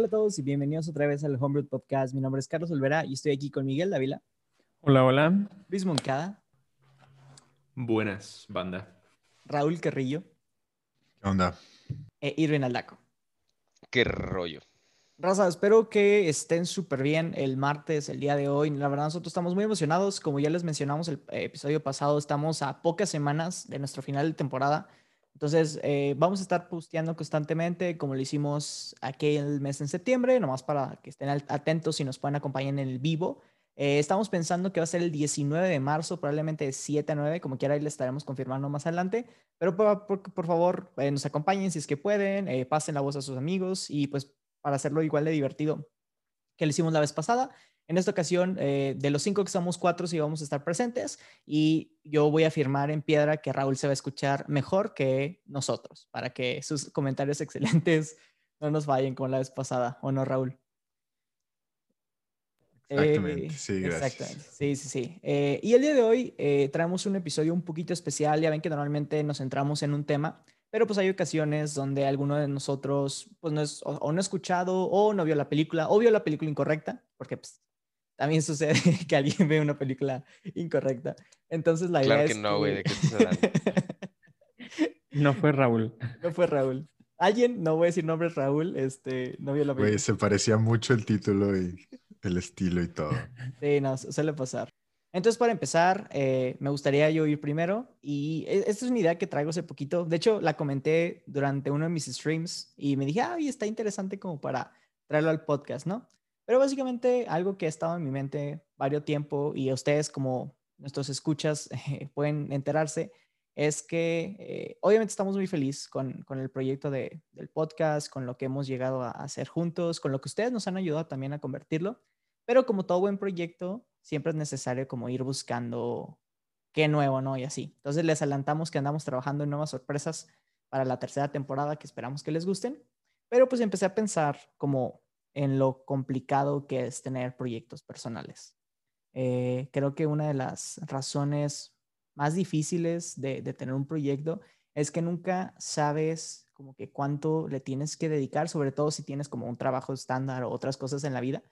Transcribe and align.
Hola 0.00 0.06
a 0.06 0.10
todos 0.12 0.38
y 0.38 0.42
bienvenidos 0.42 0.88
otra 0.88 1.06
vez 1.06 1.22
al 1.24 1.36
Homebrew 1.38 1.68
Podcast. 1.68 2.14
Mi 2.14 2.22
nombre 2.22 2.40
es 2.40 2.48
Carlos 2.48 2.70
Olvera 2.70 3.04
y 3.04 3.12
estoy 3.12 3.32
aquí 3.32 3.50
con 3.50 3.66
Miguel 3.66 3.90
Dávila. 3.90 4.22
Hola, 4.80 5.04
hola. 5.04 5.50
Luis 5.68 5.84
Moncada. 5.84 6.42
Buenas, 7.74 8.46
banda. 8.48 8.98
Raúl 9.44 9.78
Carrillo. 9.78 10.22
¿Qué 11.20 11.28
onda? 11.28 11.54
E 12.18 12.32
Irvin 12.38 12.64
Aldaco. 12.64 12.96
Qué 13.90 14.04
rollo. 14.04 14.60
Raza, 15.18 15.46
espero 15.46 15.90
que 15.90 16.30
estén 16.30 16.64
súper 16.64 17.02
bien 17.02 17.34
el 17.36 17.58
martes, 17.58 18.08
el 18.08 18.20
día 18.20 18.36
de 18.36 18.48
hoy. 18.48 18.70
La 18.70 18.88
verdad, 18.88 19.04
nosotros 19.04 19.28
estamos 19.28 19.54
muy 19.54 19.64
emocionados. 19.64 20.18
Como 20.20 20.40
ya 20.40 20.48
les 20.48 20.64
mencionamos 20.64 21.08
el 21.08 21.22
episodio 21.28 21.82
pasado, 21.82 22.16
estamos 22.16 22.62
a 22.62 22.80
pocas 22.80 23.10
semanas 23.10 23.68
de 23.68 23.78
nuestro 23.78 24.00
final 24.00 24.28
de 24.28 24.32
temporada. 24.32 24.88
Entonces, 25.40 25.80
eh, 25.82 26.14
vamos 26.18 26.40
a 26.40 26.42
estar 26.42 26.68
posteando 26.68 27.16
constantemente, 27.16 27.96
como 27.96 28.14
lo 28.14 28.20
hicimos 28.20 28.94
aquel 29.00 29.62
mes 29.62 29.80
en 29.80 29.88
septiembre, 29.88 30.38
nomás 30.38 30.62
para 30.62 31.00
que 31.02 31.08
estén 31.08 31.30
atentos 31.30 31.98
y 31.98 32.04
nos 32.04 32.18
puedan 32.18 32.36
acompañar 32.36 32.74
en 32.74 32.78
el 32.78 32.98
vivo. 32.98 33.40
Eh, 33.74 33.98
estamos 33.98 34.28
pensando 34.28 34.70
que 34.70 34.80
va 34.80 34.84
a 34.84 34.86
ser 34.86 35.00
el 35.00 35.10
19 35.10 35.66
de 35.66 35.80
marzo, 35.80 36.20
probablemente 36.20 36.66
de 36.66 36.72
7 36.74 37.12
a 37.12 37.14
9, 37.14 37.40
como 37.40 37.56
quiera, 37.56 37.72
ahí 37.72 37.80
le 37.80 37.88
estaremos 37.88 38.22
confirmando 38.22 38.68
más 38.68 38.84
adelante. 38.84 39.26
Pero 39.56 39.78
por, 39.78 40.46
favor, 40.46 40.92
eh, 40.98 41.10
nos 41.10 41.24
acompañen 41.24 41.70
si 41.70 41.78
es 41.78 41.86
que 41.86 41.96
pueden, 41.96 42.68
pasen 42.68 42.94
la 42.94 43.00
voz 43.00 43.16
a 43.16 43.22
sus 43.22 43.38
amigos 43.38 43.88
y 43.88 44.08
pues 44.08 44.34
para 44.60 44.76
hacerlo 44.76 45.02
igual 45.02 45.24
de 45.24 45.30
divertido 45.30 45.88
que 46.58 46.66
lo 46.66 46.70
hicimos 46.70 46.92
la 46.92 47.00
vez 47.00 47.14
pasada. 47.14 47.48
En 47.90 47.98
esta 47.98 48.12
ocasión, 48.12 48.56
eh, 48.60 48.94
de 48.96 49.10
los 49.10 49.20
cinco 49.20 49.42
que 49.42 49.50
somos, 49.50 49.76
cuatro 49.76 50.06
sí 50.06 50.16
vamos 50.20 50.40
a 50.40 50.44
estar 50.44 50.62
presentes 50.62 51.18
y 51.44 51.98
yo 52.04 52.30
voy 52.30 52.44
a 52.44 52.46
afirmar 52.46 52.88
en 52.92 53.02
piedra 53.02 53.38
que 53.38 53.52
Raúl 53.52 53.76
se 53.76 53.88
va 53.88 53.90
a 53.90 53.94
escuchar 53.94 54.48
mejor 54.48 54.94
que 54.94 55.42
nosotros, 55.46 56.06
para 56.12 56.30
que 56.30 56.62
sus 56.62 56.88
comentarios 56.90 57.40
excelentes 57.40 58.16
no 58.60 58.70
nos 58.70 58.86
vayan 58.86 59.16
como 59.16 59.26
la 59.26 59.38
vez 59.38 59.50
pasada, 59.50 59.98
¿o 60.02 60.12
no, 60.12 60.24
Raúl? 60.24 60.56
Exactamente, 62.88 63.46
eh, 63.46 63.50
sí, 63.50 63.80
gracias. 63.80 64.12
Exactamente, 64.12 64.50
sí, 64.52 64.76
sí, 64.76 64.88
sí. 64.88 65.18
Eh, 65.24 65.58
y 65.60 65.74
el 65.74 65.82
día 65.82 65.94
de 65.94 66.02
hoy 66.02 66.70
traemos 66.72 67.06
un 67.06 67.16
episodio 67.16 67.52
un 67.52 67.62
poquito 67.62 67.92
especial, 67.92 68.40
ya 68.40 68.50
ven 68.50 68.60
que 68.60 68.70
normalmente 68.70 69.20
nos 69.24 69.38
centramos 69.38 69.82
en 69.82 69.94
un 69.94 70.04
tema, 70.04 70.44
pero 70.70 70.86
pues 70.86 70.96
hay 71.00 71.10
ocasiones 71.10 71.74
donde 71.74 72.06
alguno 72.06 72.36
de 72.36 72.46
nosotros 72.46 73.28
pues 73.40 73.52
no 73.52 73.60
es, 73.62 73.80
o, 73.84 74.12
no 74.12 74.18
ha 74.18 74.20
escuchado 74.20 74.84
o 74.84 75.12
no 75.12 75.24
vio 75.24 75.34
la 75.34 75.48
película 75.48 75.88
o 75.88 75.98
vio 75.98 76.12
la 76.12 76.22
película 76.22 76.48
incorrecta, 76.48 77.02
porque 77.16 77.36
pues 77.36 77.60
también 78.20 78.42
sucede 78.42 78.74
que 79.08 79.16
alguien 79.16 79.48
ve 79.48 79.62
una 79.62 79.78
película 79.78 80.22
incorrecta. 80.54 81.16
Entonces 81.48 81.88
la 81.88 82.04
idea 82.04 82.16
claro 82.16 82.28
que 82.28 82.34
no, 82.34 82.58
güey, 82.58 82.74
¿de 82.74 82.82
qué 82.82 82.92
estás 82.92 83.14
hablando? 83.14 83.40
no 85.12 85.32
fue 85.32 85.52
Raúl. 85.52 85.96
No 86.22 86.30
fue 86.30 86.46
Raúl. 86.46 86.86
Alguien, 87.16 87.62
no 87.62 87.76
voy 87.76 87.84
a 87.84 87.86
decir 87.86 88.04
nombre, 88.04 88.28
Raúl, 88.28 88.76
este, 88.76 89.36
no 89.38 89.54
vio 89.54 89.64
la 89.64 89.72
película. 89.72 89.92
Güey, 89.92 89.98
se 89.98 90.14
parecía 90.16 90.58
mucho 90.58 90.92
el 90.92 91.06
título 91.06 91.56
y 91.56 91.88
el 92.20 92.36
estilo 92.36 92.82
y 92.82 92.88
todo. 92.88 93.12
Sí, 93.58 93.80
no, 93.80 93.96
suele 93.96 94.34
pasar. 94.34 94.68
Entonces, 95.14 95.38
para 95.38 95.52
empezar, 95.52 96.06
eh, 96.12 96.58
me 96.60 96.68
gustaría 96.68 97.10
yo 97.10 97.26
ir 97.26 97.40
primero. 97.40 97.88
Y 98.02 98.44
e, 98.48 98.58
esta 98.66 98.84
es 98.84 98.90
una 98.90 99.00
idea 99.00 99.16
que 99.16 99.28
traigo 99.28 99.48
hace 99.48 99.62
poquito. 99.62 100.04
De 100.04 100.16
hecho, 100.16 100.42
la 100.42 100.58
comenté 100.58 101.24
durante 101.26 101.70
uno 101.70 101.86
de 101.86 101.90
mis 101.90 102.04
streams 102.04 102.74
y 102.76 102.98
me 102.98 103.06
dije, 103.06 103.22
ay, 103.22 103.48
está 103.48 103.64
interesante 103.64 104.18
como 104.18 104.42
para 104.42 104.74
traerlo 105.06 105.30
al 105.30 105.46
podcast, 105.46 105.86
¿no? 105.86 106.06
Pero 106.50 106.58
básicamente 106.58 107.26
algo 107.28 107.56
que 107.56 107.66
ha 107.66 107.68
estado 107.68 107.96
en 107.96 108.02
mi 108.02 108.10
mente 108.10 108.60
varios 108.76 109.04
tiempo 109.04 109.52
y 109.54 109.72
ustedes 109.72 110.10
como 110.10 110.58
nuestros 110.78 111.08
escuchas 111.08 111.70
pueden 112.12 112.50
enterarse 112.50 113.12
es 113.54 113.84
que 113.84 114.34
eh, 114.40 114.78
obviamente 114.80 115.12
estamos 115.12 115.36
muy 115.36 115.46
felices 115.46 115.86
con, 115.86 116.24
con, 116.24 116.40
el 116.40 116.50
proyecto 116.50 116.90
de, 116.90 117.22
del 117.30 117.50
podcast, 117.50 118.10
con 118.10 118.26
lo 118.26 118.36
que 118.36 118.46
hemos 118.46 118.66
llegado 118.66 119.00
a 119.02 119.12
hacer 119.12 119.46
juntos, 119.46 120.00
con 120.00 120.10
lo 120.10 120.20
que 120.20 120.26
ustedes 120.26 120.50
nos 120.50 120.66
han 120.66 120.76
ayudado 120.76 121.06
también 121.06 121.32
a 121.34 121.38
convertirlo. 121.38 122.02
Pero 122.46 122.66
como 122.66 122.84
todo 122.84 122.98
buen 122.98 123.16
proyecto, 123.16 123.86
siempre 124.02 124.30
es 124.30 124.36
necesario 124.36 124.88
como 124.88 125.08
ir 125.08 125.22
buscando 125.22 126.18
qué 126.72 126.88
nuevo, 126.88 127.22
¿no? 127.22 127.36
Y 127.36 127.44
así. 127.44 127.74
Entonces 127.76 128.04
les 128.04 128.22
adelantamos 128.22 128.72
que 128.72 128.78
andamos 128.78 129.04
trabajando 129.04 129.44
en 129.44 129.50
nuevas 129.50 129.70
sorpresas 129.70 130.26
para 130.68 130.84
la 130.84 130.98
tercera 130.98 131.30
temporada 131.30 131.76
que 131.76 131.86
esperamos 131.86 132.24
que 132.24 132.32
les 132.32 132.44
gusten. 132.44 132.82
Pero 133.28 133.48
pues 133.48 133.60
empecé 133.60 133.84
a 133.84 133.94
pensar 133.94 134.36
como 134.56 134.99
en 135.34 135.58
lo 135.58 135.84
complicado 135.84 136.66
que 136.66 136.86
es 136.86 137.02
tener 137.02 137.36
proyectos 137.36 137.82
personales. 137.82 138.56
Eh, 139.12 139.68
creo 139.72 139.94
que 139.94 140.06
una 140.06 140.28
de 140.28 140.34
las 140.34 140.80
razones 140.86 141.76
más 142.14 142.34
difíciles 142.34 143.20
de, 143.20 143.42
tener 143.54 143.74
un 143.74 143.86
proyecto 143.86 144.40
es 144.74 144.90
que 144.90 145.02
nunca 145.02 145.54
sabes 145.58 146.46
como 146.52 146.74
que 146.74 146.90
cuánto 146.90 147.48
le 147.48 147.60
tienes 147.60 147.96
que 147.96 148.08
dedicar, 148.08 148.48
sobre 148.48 148.72
todo 148.72 148.90
si 148.90 149.02
tienes 149.02 149.28
como 149.28 149.46
un 149.46 149.56
trabajo 149.56 149.92
estándar 149.92 150.44
o 150.44 150.50
otras 150.50 150.76
cosas 150.76 151.04
en 151.04 151.14
la 151.14 151.20
vida. 151.20 151.42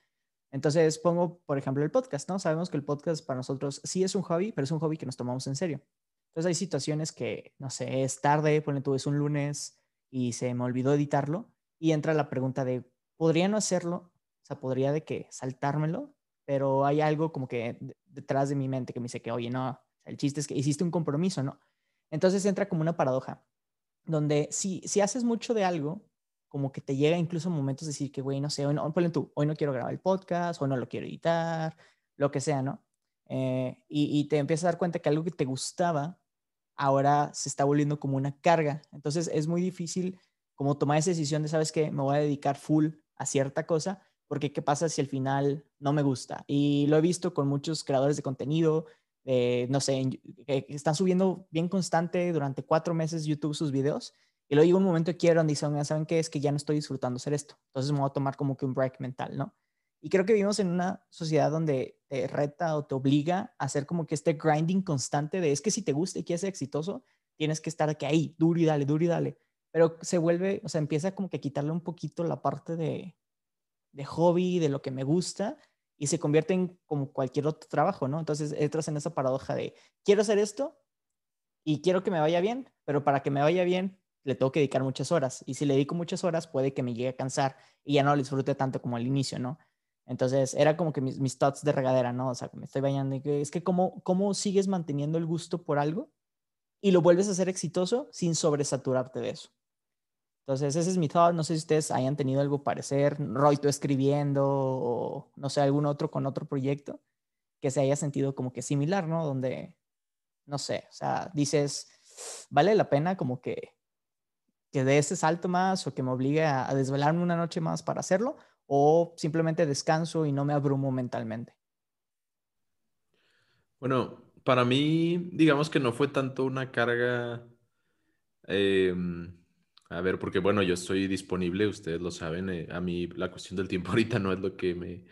Entonces 0.51 0.99
pongo, 0.99 1.41
por 1.47 1.59
ejemplo, 1.59 1.83
el 1.83 1.91
podcast, 1.91 2.29
¿no? 2.29 2.39
Sabemos 2.39 2.71
que 2.71 2.77
el 2.77 2.85
podcast 2.85 3.25
para 3.27 3.39
nosotros 3.39 3.81
sí 3.85 4.05
es 4.05 4.15
un 4.15 4.23
hobby, 4.23 4.53
pero 4.53 4.65
es 4.65 4.71
un 4.71 4.79
hobby 4.79 4.97
que 4.97 5.07
nos 5.07 5.17
tomamos 5.17 5.47
en 5.47 5.57
serio. 5.57 5.81
Entonces 6.29 6.49
hay 6.49 6.55
situaciones 6.55 7.13
que, 7.13 7.55
no 7.59 7.71
sé, 7.71 8.03
es 8.03 8.21
tarde, 8.21 8.63
ponle 8.63 8.81
tú, 8.81 8.95
es 8.95 9.07
un 9.07 9.19
lunes 9.19 9.79
y 10.11 10.33
se 10.33 10.55
me 10.55 10.65
olvidó 10.65 10.95
editarlo 10.95 11.51
y 11.79 11.93
entra 11.93 12.15
la 12.15 12.29
pregunta 12.29 12.65
de, 12.65 12.85
podría 13.19 13.49
no 13.49 13.59
hacerlo, 13.59 14.11
o 14.43 14.47
sea, 14.47 14.59
podría 14.59 14.93
de 14.93 15.05
que 15.05 15.27
saltármelo, 15.31 16.15
pero 16.47 16.87
hay 16.87 17.03
algo 17.03 17.31
como 17.33 17.47
que 17.47 17.79
detrás 18.07 18.49
de 18.49 18.55
mi 18.55 18.69
mente 18.69 18.95
que 18.95 19.01
me 19.01 19.05
dice 19.05 19.21
que, 19.21 19.31
oye, 19.31 19.51
no, 19.51 19.79
el 20.07 20.17
chiste 20.17 20.41
es 20.41 20.47
que 20.47 20.55
hiciste 20.55 20.83
un 20.83 20.91
compromiso, 20.91 21.43
¿no? 21.43 21.61
Entonces 22.11 22.47
entra 22.47 22.69
como 22.71 22.81
una 22.81 22.97
paradoja, 22.97 23.45
donde 24.07 24.49
si, 24.51 24.81
si 24.87 25.03
haces 25.03 25.25
mucho 25.25 25.53
de 25.53 25.65
algo, 25.65 26.09
como 26.49 26.73
que 26.73 26.81
te 26.81 26.97
llega 26.97 27.19
incluso 27.19 27.51
momentos 27.51 27.87
de 27.87 27.93
decir 27.93 28.11
que, 28.11 28.23
güey, 28.23 28.41
no 28.41 28.49
sé, 28.49 28.65
hoy 28.65 28.73
no, 28.73 28.91
tú, 29.13 29.31
hoy 29.35 29.47
no 29.47 29.55
quiero 29.55 29.75
grabar 29.75 29.93
el 29.93 30.01
podcast, 30.01 30.63
hoy 30.63 30.71
no 30.71 30.79
lo 30.79 30.89
quiero 30.89 31.07
editar, 31.07 31.77
lo 32.17 32.31
que 32.31 32.41
sea, 32.41 32.63
¿no? 32.63 32.83
Eh, 33.27 33.85
y, 33.89 34.19
y, 34.19 34.29
te 34.29 34.39
empiezas 34.39 34.65
a 34.65 34.69
dar 34.69 34.79
cuenta 34.79 35.01
que 35.01 35.11
algo 35.11 35.23
que 35.23 35.31
te 35.31 35.45
gustaba 35.45 36.19
ahora 36.77 37.31
se 37.35 37.51
está 37.51 37.65
volviendo 37.65 38.01
como 38.01 38.17
una 38.17 38.41
carga. 38.41 38.81
Entonces 38.91 39.29
es 39.35 39.47
muy 39.47 39.61
difícil 39.61 40.19
como 40.55 40.79
tomar 40.79 40.97
esa 40.97 41.11
decisión 41.11 41.43
de, 41.43 41.49
¿sabes 41.49 41.71
qué? 41.71 41.91
Me 41.91 42.01
voy 42.01 42.17
a 42.17 42.21
dedicar 42.21 42.57
full 42.57 42.95
a 43.19 43.27
cierta 43.27 43.67
cosa, 43.67 44.01
porque 44.27 44.53
¿qué 44.53 44.63
pasa 44.63 44.89
si 44.89 45.01
al 45.01 45.07
final 45.07 45.65
no 45.79 45.93
me 45.93 46.03
gusta? 46.03 46.45
Y 46.47 46.87
lo 46.89 46.97
he 46.97 47.01
visto 47.01 47.35
con 47.35 47.49
muchos 47.49 47.85
creadores 47.85 48.17
de 48.17 48.23
contenido, 48.23 48.87
no 49.69 49.81
sé, 49.81 50.21
que 50.47 50.67
están 50.69 50.95
subiendo 50.95 51.47
bien 51.51 51.69
constante 51.69 52.33
durante 52.33 52.63
cuatro 52.63 52.95
meses 52.95 53.25
YouTube 53.25 53.55
sus 53.55 53.73
videos, 53.73 54.15
y 54.49 54.55
luego 54.55 54.79
un 54.79 54.85
momento 54.85 55.13
que 55.13 55.19
quiero 55.19 55.41
donde 55.41 55.53
dicen, 55.53 55.85
¿saben 55.85 56.07
qué? 56.07 56.19
Es 56.19 56.31
que 56.31 56.41
ya 56.41 56.51
no 56.51 56.57
estoy 56.57 56.77
disfrutando 56.77 57.19
hacer 57.19 57.35
esto, 57.35 57.59
entonces 57.67 57.93
me 57.93 57.99
voy 57.99 58.09
a 58.09 58.13
tomar 58.13 58.37
como 58.37 58.57
que 58.57 58.65
un 58.65 58.73
break 58.73 59.01
mental, 59.01 59.37
¿no? 59.37 59.55
Y 60.01 60.11
creo 60.11 60.25
que 60.25 60.33
vivimos 60.33 60.61
en 60.61 60.69
una 60.69 61.05
sociedad 61.11 61.51
donde 61.51 61.99
te 62.07 62.29
reta 62.29 62.77
o 62.77 62.87
te 62.87 62.95
obliga 62.95 63.55
a 63.59 63.65
hacer 63.65 63.85
como 63.85 64.07
que 64.07 64.15
este 64.15 64.35
grinding 64.35 64.83
constante 64.83 65.41
de 65.41 65.51
es 65.51 65.61
que 65.61 65.71
si 65.71 65.83
te 65.83 65.93
gusta 65.93 66.21
y 66.21 66.25
quieres 66.25 66.43
ser 66.43 66.51
exitoso, 66.51 67.03
tienes 67.37 67.61
que 67.61 67.69
estar 67.69 67.89
aquí 67.91 68.07
ahí, 68.07 68.35
duro 68.39 68.61
y 68.61 68.65
dale, 68.65 68.85
duro 68.85 69.05
y 69.05 69.09
dale 69.09 69.39
pero 69.71 69.99
se 70.01 70.19
vuelve, 70.19 70.61
o 70.65 70.69
sea, 70.69 70.81
empieza 70.81 71.15
como 71.15 71.29
que 71.29 71.39
a 71.39 71.41
quitarle 71.41 71.71
un 71.71 71.83
poquito 71.83 72.25
la 72.25 72.43
parte 72.43 72.77
de, 72.77 73.17
de 73.93 74.05
hobby, 74.05 74.59
de 74.59 74.69
lo 74.69 74.83
que 74.83 74.91
me 74.91 75.05
gusta, 75.05 75.59
y 75.97 76.07
se 76.07 76.19
convierte 76.19 76.55
en 76.55 76.79
como 76.87 77.13
cualquier 77.13 77.47
otro 77.47 77.69
trabajo, 77.69 78.09
¿no? 78.09 78.19
Entonces 78.19 78.55
entras 78.57 78.89
en 78.89 78.97
esa 78.97 79.15
paradoja 79.15 79.55
de, 79.55 79.75
quiero 80.05 80.23
hacer 80.23 80.39
esto 80.39 80.79
y 81.65 81.83
quiero 81.83 82.03
que 82.03 82.11
me 82.11 82.21
vaya 82.21 82.41
bien, 82.41 82.71
pero 82.85 83.05
para 83.05 83.23
que 83.23 83.31
me 83.31 83.41
vaya 83.41 83.65
bien 83.65 83.99
le 84.25 84.35
tengo 84.35 84.53
que 84.53 84.61
dedicar 84.61 84.83
muchas 84.83 85.11
horas, 85.11 85.43
y 85.47 85.55
si 85.55 85.65
le 85.65 85.75
dedico 85.75 85.95
muchas 85.95 86.23
horas 86.23 86.47
puede 86.47 86.75
que 86.75 86.83
me 86.83 86.93
llegue 86.93 87.09
a 87.09 87.17
cansar 87.17 87.57
y 87.83 87.95
ya 87.95 88.03
no 88.03 88.11
lo 88.11 88.19
disfrute 88.19 88.55
tanto 88.55 88.83
como 88.83 88.97
al 88.97 89.07
inicio, 89.07 89.39
¿no? 89.39 89.59
Entonces 90.07 90.55
era 90.55 90.77
como 90.77 90.93
que 90.93 91.01
mis, 91.01 91.19
mis 91.19 91.39
thoughts 91.39 91.63
de 91.63 91.73
regadera, 91.73 92.13
¿no? 92.13 92.31
O 92.31 92.35
sea, 92.35 92.51
me 92.55 92.65
estoy 92.65 92.81
bañando 92.81 93.17
y 93.17 93.23
es 93.25 93.51
que 93.51 93.63
cómo, 93.63 94.03
cómo 94.03 94.33
sigues 94.35 94.67
manteniendo 94.67 95.19
el 95.19 95.27
gusto 95.27 95.63
por 95.63 95.79
algo 95.79 96.11
y 96.81 96.93
lo 96.93 97.03
vuelves 97.03 97.29
a 97.29 97.35
ser 97.35 97.49
exitoso 97.49 98.09
sin 98.13 98.35
sobresaturarte 98.35 99.21
de 99.21 99.31
eso. 99.31 99.51
Entonces, 100.49 100.77
ese 100.77 100.89
es 100.89 100.97
mi 100.97 101.09
thought. 101.09 101.35
No 101.35 101.45
sé 101.45 101.53
si 101.53 101.59
ustedes 101.59 101.91
hayan 101.91 102.17
tenido 102.17 102.41
algo 102.41 102.63
parecer. 102.63 103.19
Roy, 103.19 103.59
tú 103.59 103.69
escribiendo 103.69 104.47
o 104.49 105.31
no 105.37 105.51
sé, 105.51 105.61
algún 105.61 105.85
otro 105.85 106.11
con 106.11 106.25
otro 106.25 106.47
proyecto 106.47 107.03
que 107.61 107.71
se 107.71 107.83
haya 107.83 107.97
sentido 107.97 108.35
como 108.35 108.51
que 108.51 108.63
similar, 108.63 109.07
¿no? 109.07 109.27
Donde, 109.27 109.77
no 110.47 110.57
sé, 110.57 110.87
o 110.89 110.93
sea, 110.93 111.31
dices, 111.35 111.91
vale 112.49 112.75
la 112.75 112.89
pena 112.89 113.15
como 113.19 113.43
que, 113.43 113.75
que 114.73 114.85
dé 114.85 114.97
ese 114.97 115.17
salto 115.17 115.49
más 115.49 115.87
o 115.87 115.93
que 115.93 116.03
me 116.03 116.13
obligue 116.13 116.47
a, 116.47 116.75
desvelarme 116.75 117.23
una 117.23 117.37
noche 117.37 117.61
más 117.61 117.83
para 117.83 118.01
hacerlo 118.01 118.39
o 118.67 119.13
simplemente 119.19 119.67
descanso 119.67 120.25
y 120.25 120.33
no 120.33 120.47
me 120.47 120.55
abrumo 120.55 120.91
mentalmente. 120.91 121.55
Bueno, 123.81 124.33
para 124.45 124.65
mí, 124.65 125.29
digamos 125.31 125.69
que 125.69 125.79
no 125.79 125.93
fue 125.93 126.09
tanto 126.09 126.47
una 126.47 126.73
carga. 126.73 127.47
Eh, 128.47 128.95
a 129.91 130.01
ver, 130.01 130.19
porque 130.19 130.39
bueno, 130.39 130.63
yo 130.63 130.75
estoy 130.75 131.07
disponible, 131.07 131.67
ustedes 131.67 132.01
lo 132.01 132.11
saben, 132.11 132.51
eh, 132.51 132.69
a 132.71 132.81
mí 132.81 133.07
la 133.09 133.31
cuestión 133.31 133.57
del 133.57 133.69
tiempo 133.69 133.91
ahorita 133.91 134.19
no 134.19 134.33
es 134.33 134.41
lo 134.41 134.57
que 134.57 134.75
me, 134.75 135.05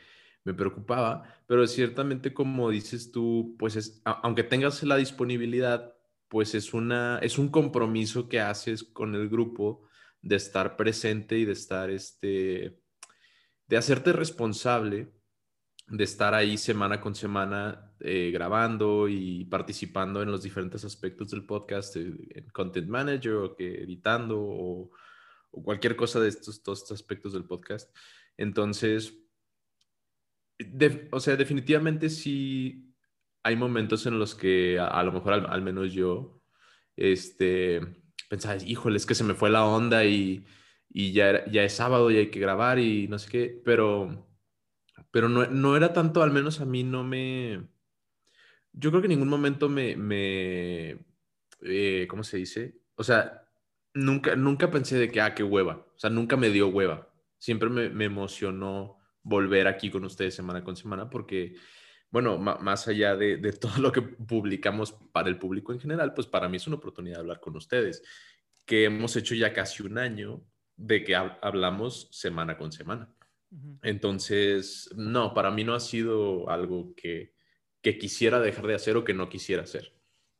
me 0.45 0.55
preocupaba, 0.55 1.25
pero 1.47 1.67
ciertamente 1.67 2.35
como 2.35 2.71
dices 2.71 3.11
tú, 3.11 3.57
pues 3.59 3.77
es, 3.77 4.03
aunque 4.05 4.45
tengas 4.45 4.83
la 4.83 4.97
disponibilidad, 4.97 5.95
pues 6.29 6.55
es, 6.55 6.75
una, 6.75 7.19
es 7.23 7.39
un 7.39 7.49
compromiso 7.49 8.29
que 8.29 8.41
haces 8.41 8.85
con 8.85 9.15
el 9.15 9.29
grupo 9.29 9.89
de 10.23 10.37
estar 10.37 10.77
presente 10.77 11.39
y 11.39 11.45
de 11.45 11.53
estar, 11.53 11.91
este, 11.91 12.81
de 13.67 13.77
hacerte 13.77 14.13
responsable 14.13 15.16
de 15.89 16.05
estar 16.05 16.35
ahí 16.35 16.59
semana 16.59 17.01
con 17.01 17.15
semana 17.15 17.93
eh, 18.01 18.31
grabando 18.33 19.09
y 19.09 19.45
participando 19.45 20.23
en 20.23 20.31
los 20.31 20.43
diferentes 20.43 20.85
aspectos 20.85 21.31
del 21.31 21.45
podcast, 21.45 21.97
eh, 21.97 22.13
en 22.31 22.49
Content 22.51 22.89
Manager 22.89 23.35
o 23.35 23.57
que 23.57 23.83
editando 23.83 24.39
o, 24.39 24.91
cualquier 25.51 25.97
cosa 25.97 26.21
de 26.21 26.29
estos, 26.29 26.57
estos 26.57 26.91
aspectos 26.93 27.33
del 27.33 27.45
podcast. 27.45 27.97
Entonces, 28.37 29.15
o 31.11 31.21
sea, 31.21 31.37
definitivamente 31.37 32.11
sí 32.11 32.95
hay 33.43 33.57
momentos 33.57 34.05
en 34.07 34.19
los 34.19 34.35
que 34.35 34.79
a, 34.79 35.03
lo 35.03 35.13
mejor 35.13 35.33
al, 35.35 35.63
menos 35.63 35.93
yo, 35.95 36.43
este, 36.97 37.81
pensaba, 38.29 38.57
híjole, 38.63 38.97
es 38.97 39.07
que 39.07 39.15
se 39.15 39.25
me 39.25 39.35
fue 39.35 39.51
la 39.51 39.65
onda 39.65 40.05
y, 40.05 40.45
y 40.91 41.13
ya, 41.13 41.47
ya 41.47 41.63
es 41.63 41.75
sábado 41.75 42.11
y 42.11 42.19
hay 42.19 42.31
que 42.31 42.41
grabar 42.41 42.79
y 42.79 43.09
no 43.09 43.19
sé 43.19 43.31
qué, 43.31 43.63
pero, 43.65 44.27
pero 45.17 45.29
no, 45.31 45.47
no 45.47 45.77
era 45.79 45.95
tanto, 45.95 46.23
al 46.23 46.31
menos 46.31 46.61
a 46.61 46.67
mí 46.67 46.85
no 46.85 47.03
me, 47.03 47.63
yo 48.73 48.91
creo 48.91 49.01
que 49.03 49.07
en 49.07 49.11
ningún 49.13 49.29
momento 49.29 49.69
me, 49.69 49.97
me 49.97 50.99
eh, 51.63 52.07
¿cómo 52.09 52.23
se 52.25 52.37
dice? 52.39 52.81
O 52.97 53.05
sea, 53.05 53.49
nunca, 53.95 54.37
nunca 54.37 54.71
pensé 54.71 54.99
de 54.99 55.11
que, 55.11 55.21
ah, 55.21 55.35
qué 55.35 55.43
hueva. 55.43 55.87
O 55.95 55.99
sea, 55.99 56.11
nunca 56.11 56.37
me 56.37 56.51
dio 56.51 56.69
hueva. 56.69 57.09
Siempre 57.39 57.69
me, 57.71 57.89
me 57.91 58.05
emocionó 58.07 58.99
volver 59.23 59.67
aquí 59.67 59.91
con 59.91 60.05
ustedes 60.05 60.35
semana 60.35 60.63
con 60.63 60.77
semana 60.77 61.11
porque, 61.11 61.57
bueno, 62.11 62.39
más 62.39 62.89
allá 62.89 63.17
de, 63.17 63.39
de 63.39 63.53
todo 63.53 63.79
lo 63.81 63.93
que 63.93 64.03
publicamos 64.03 64.93
para 65.13 65.29
el 65.29 65.39
público 65.39 65.73
en 65.73 65.81
general, 65.81 66.15
pues 66.15 66.27
para 66.27 66.49
mí 66.49 66.57
es 66.59 66.67
una 66.67 66.77
oportunidad 66.77 67.17
de 67.17 67.21
hablar 67.21 67.41
con 67.41 67.57
ustedes, 67.57 68.03
que 68.67 68.85
hemos 68.85 69.17
hecho 69.17 69.35
ya 69.35 69.53
casi 69.53 69.83
un 69.83 69.99
año 69.99 70.45
de 70.77 71.05
que 71.05 71.17
hab- 71.17 71.39
hablamos 71.43 72.09
semana 72.13 72.59
con 72.59 72.73
semana. 72.73 73.16
Entonces, 73.83 74.91
no, 74.97 75.35
para 75.35 75.51
mí 75.51 75.65
no 75.65 75.75
ha 75.75 75.81
sido 75.81 76.49
algo 76.49 76.95
que, 76.97 77.35
que 77.83 77.99
quisiera 77.99 78.41
dejar 78.41 78.67
de 78.67 78.75
hacer 78.75 78.97
o 78.97 79.05
que 79.05 79.15
no 79.15 79.29
quisiera 79.29 79.63
hacer. 79.63 79.93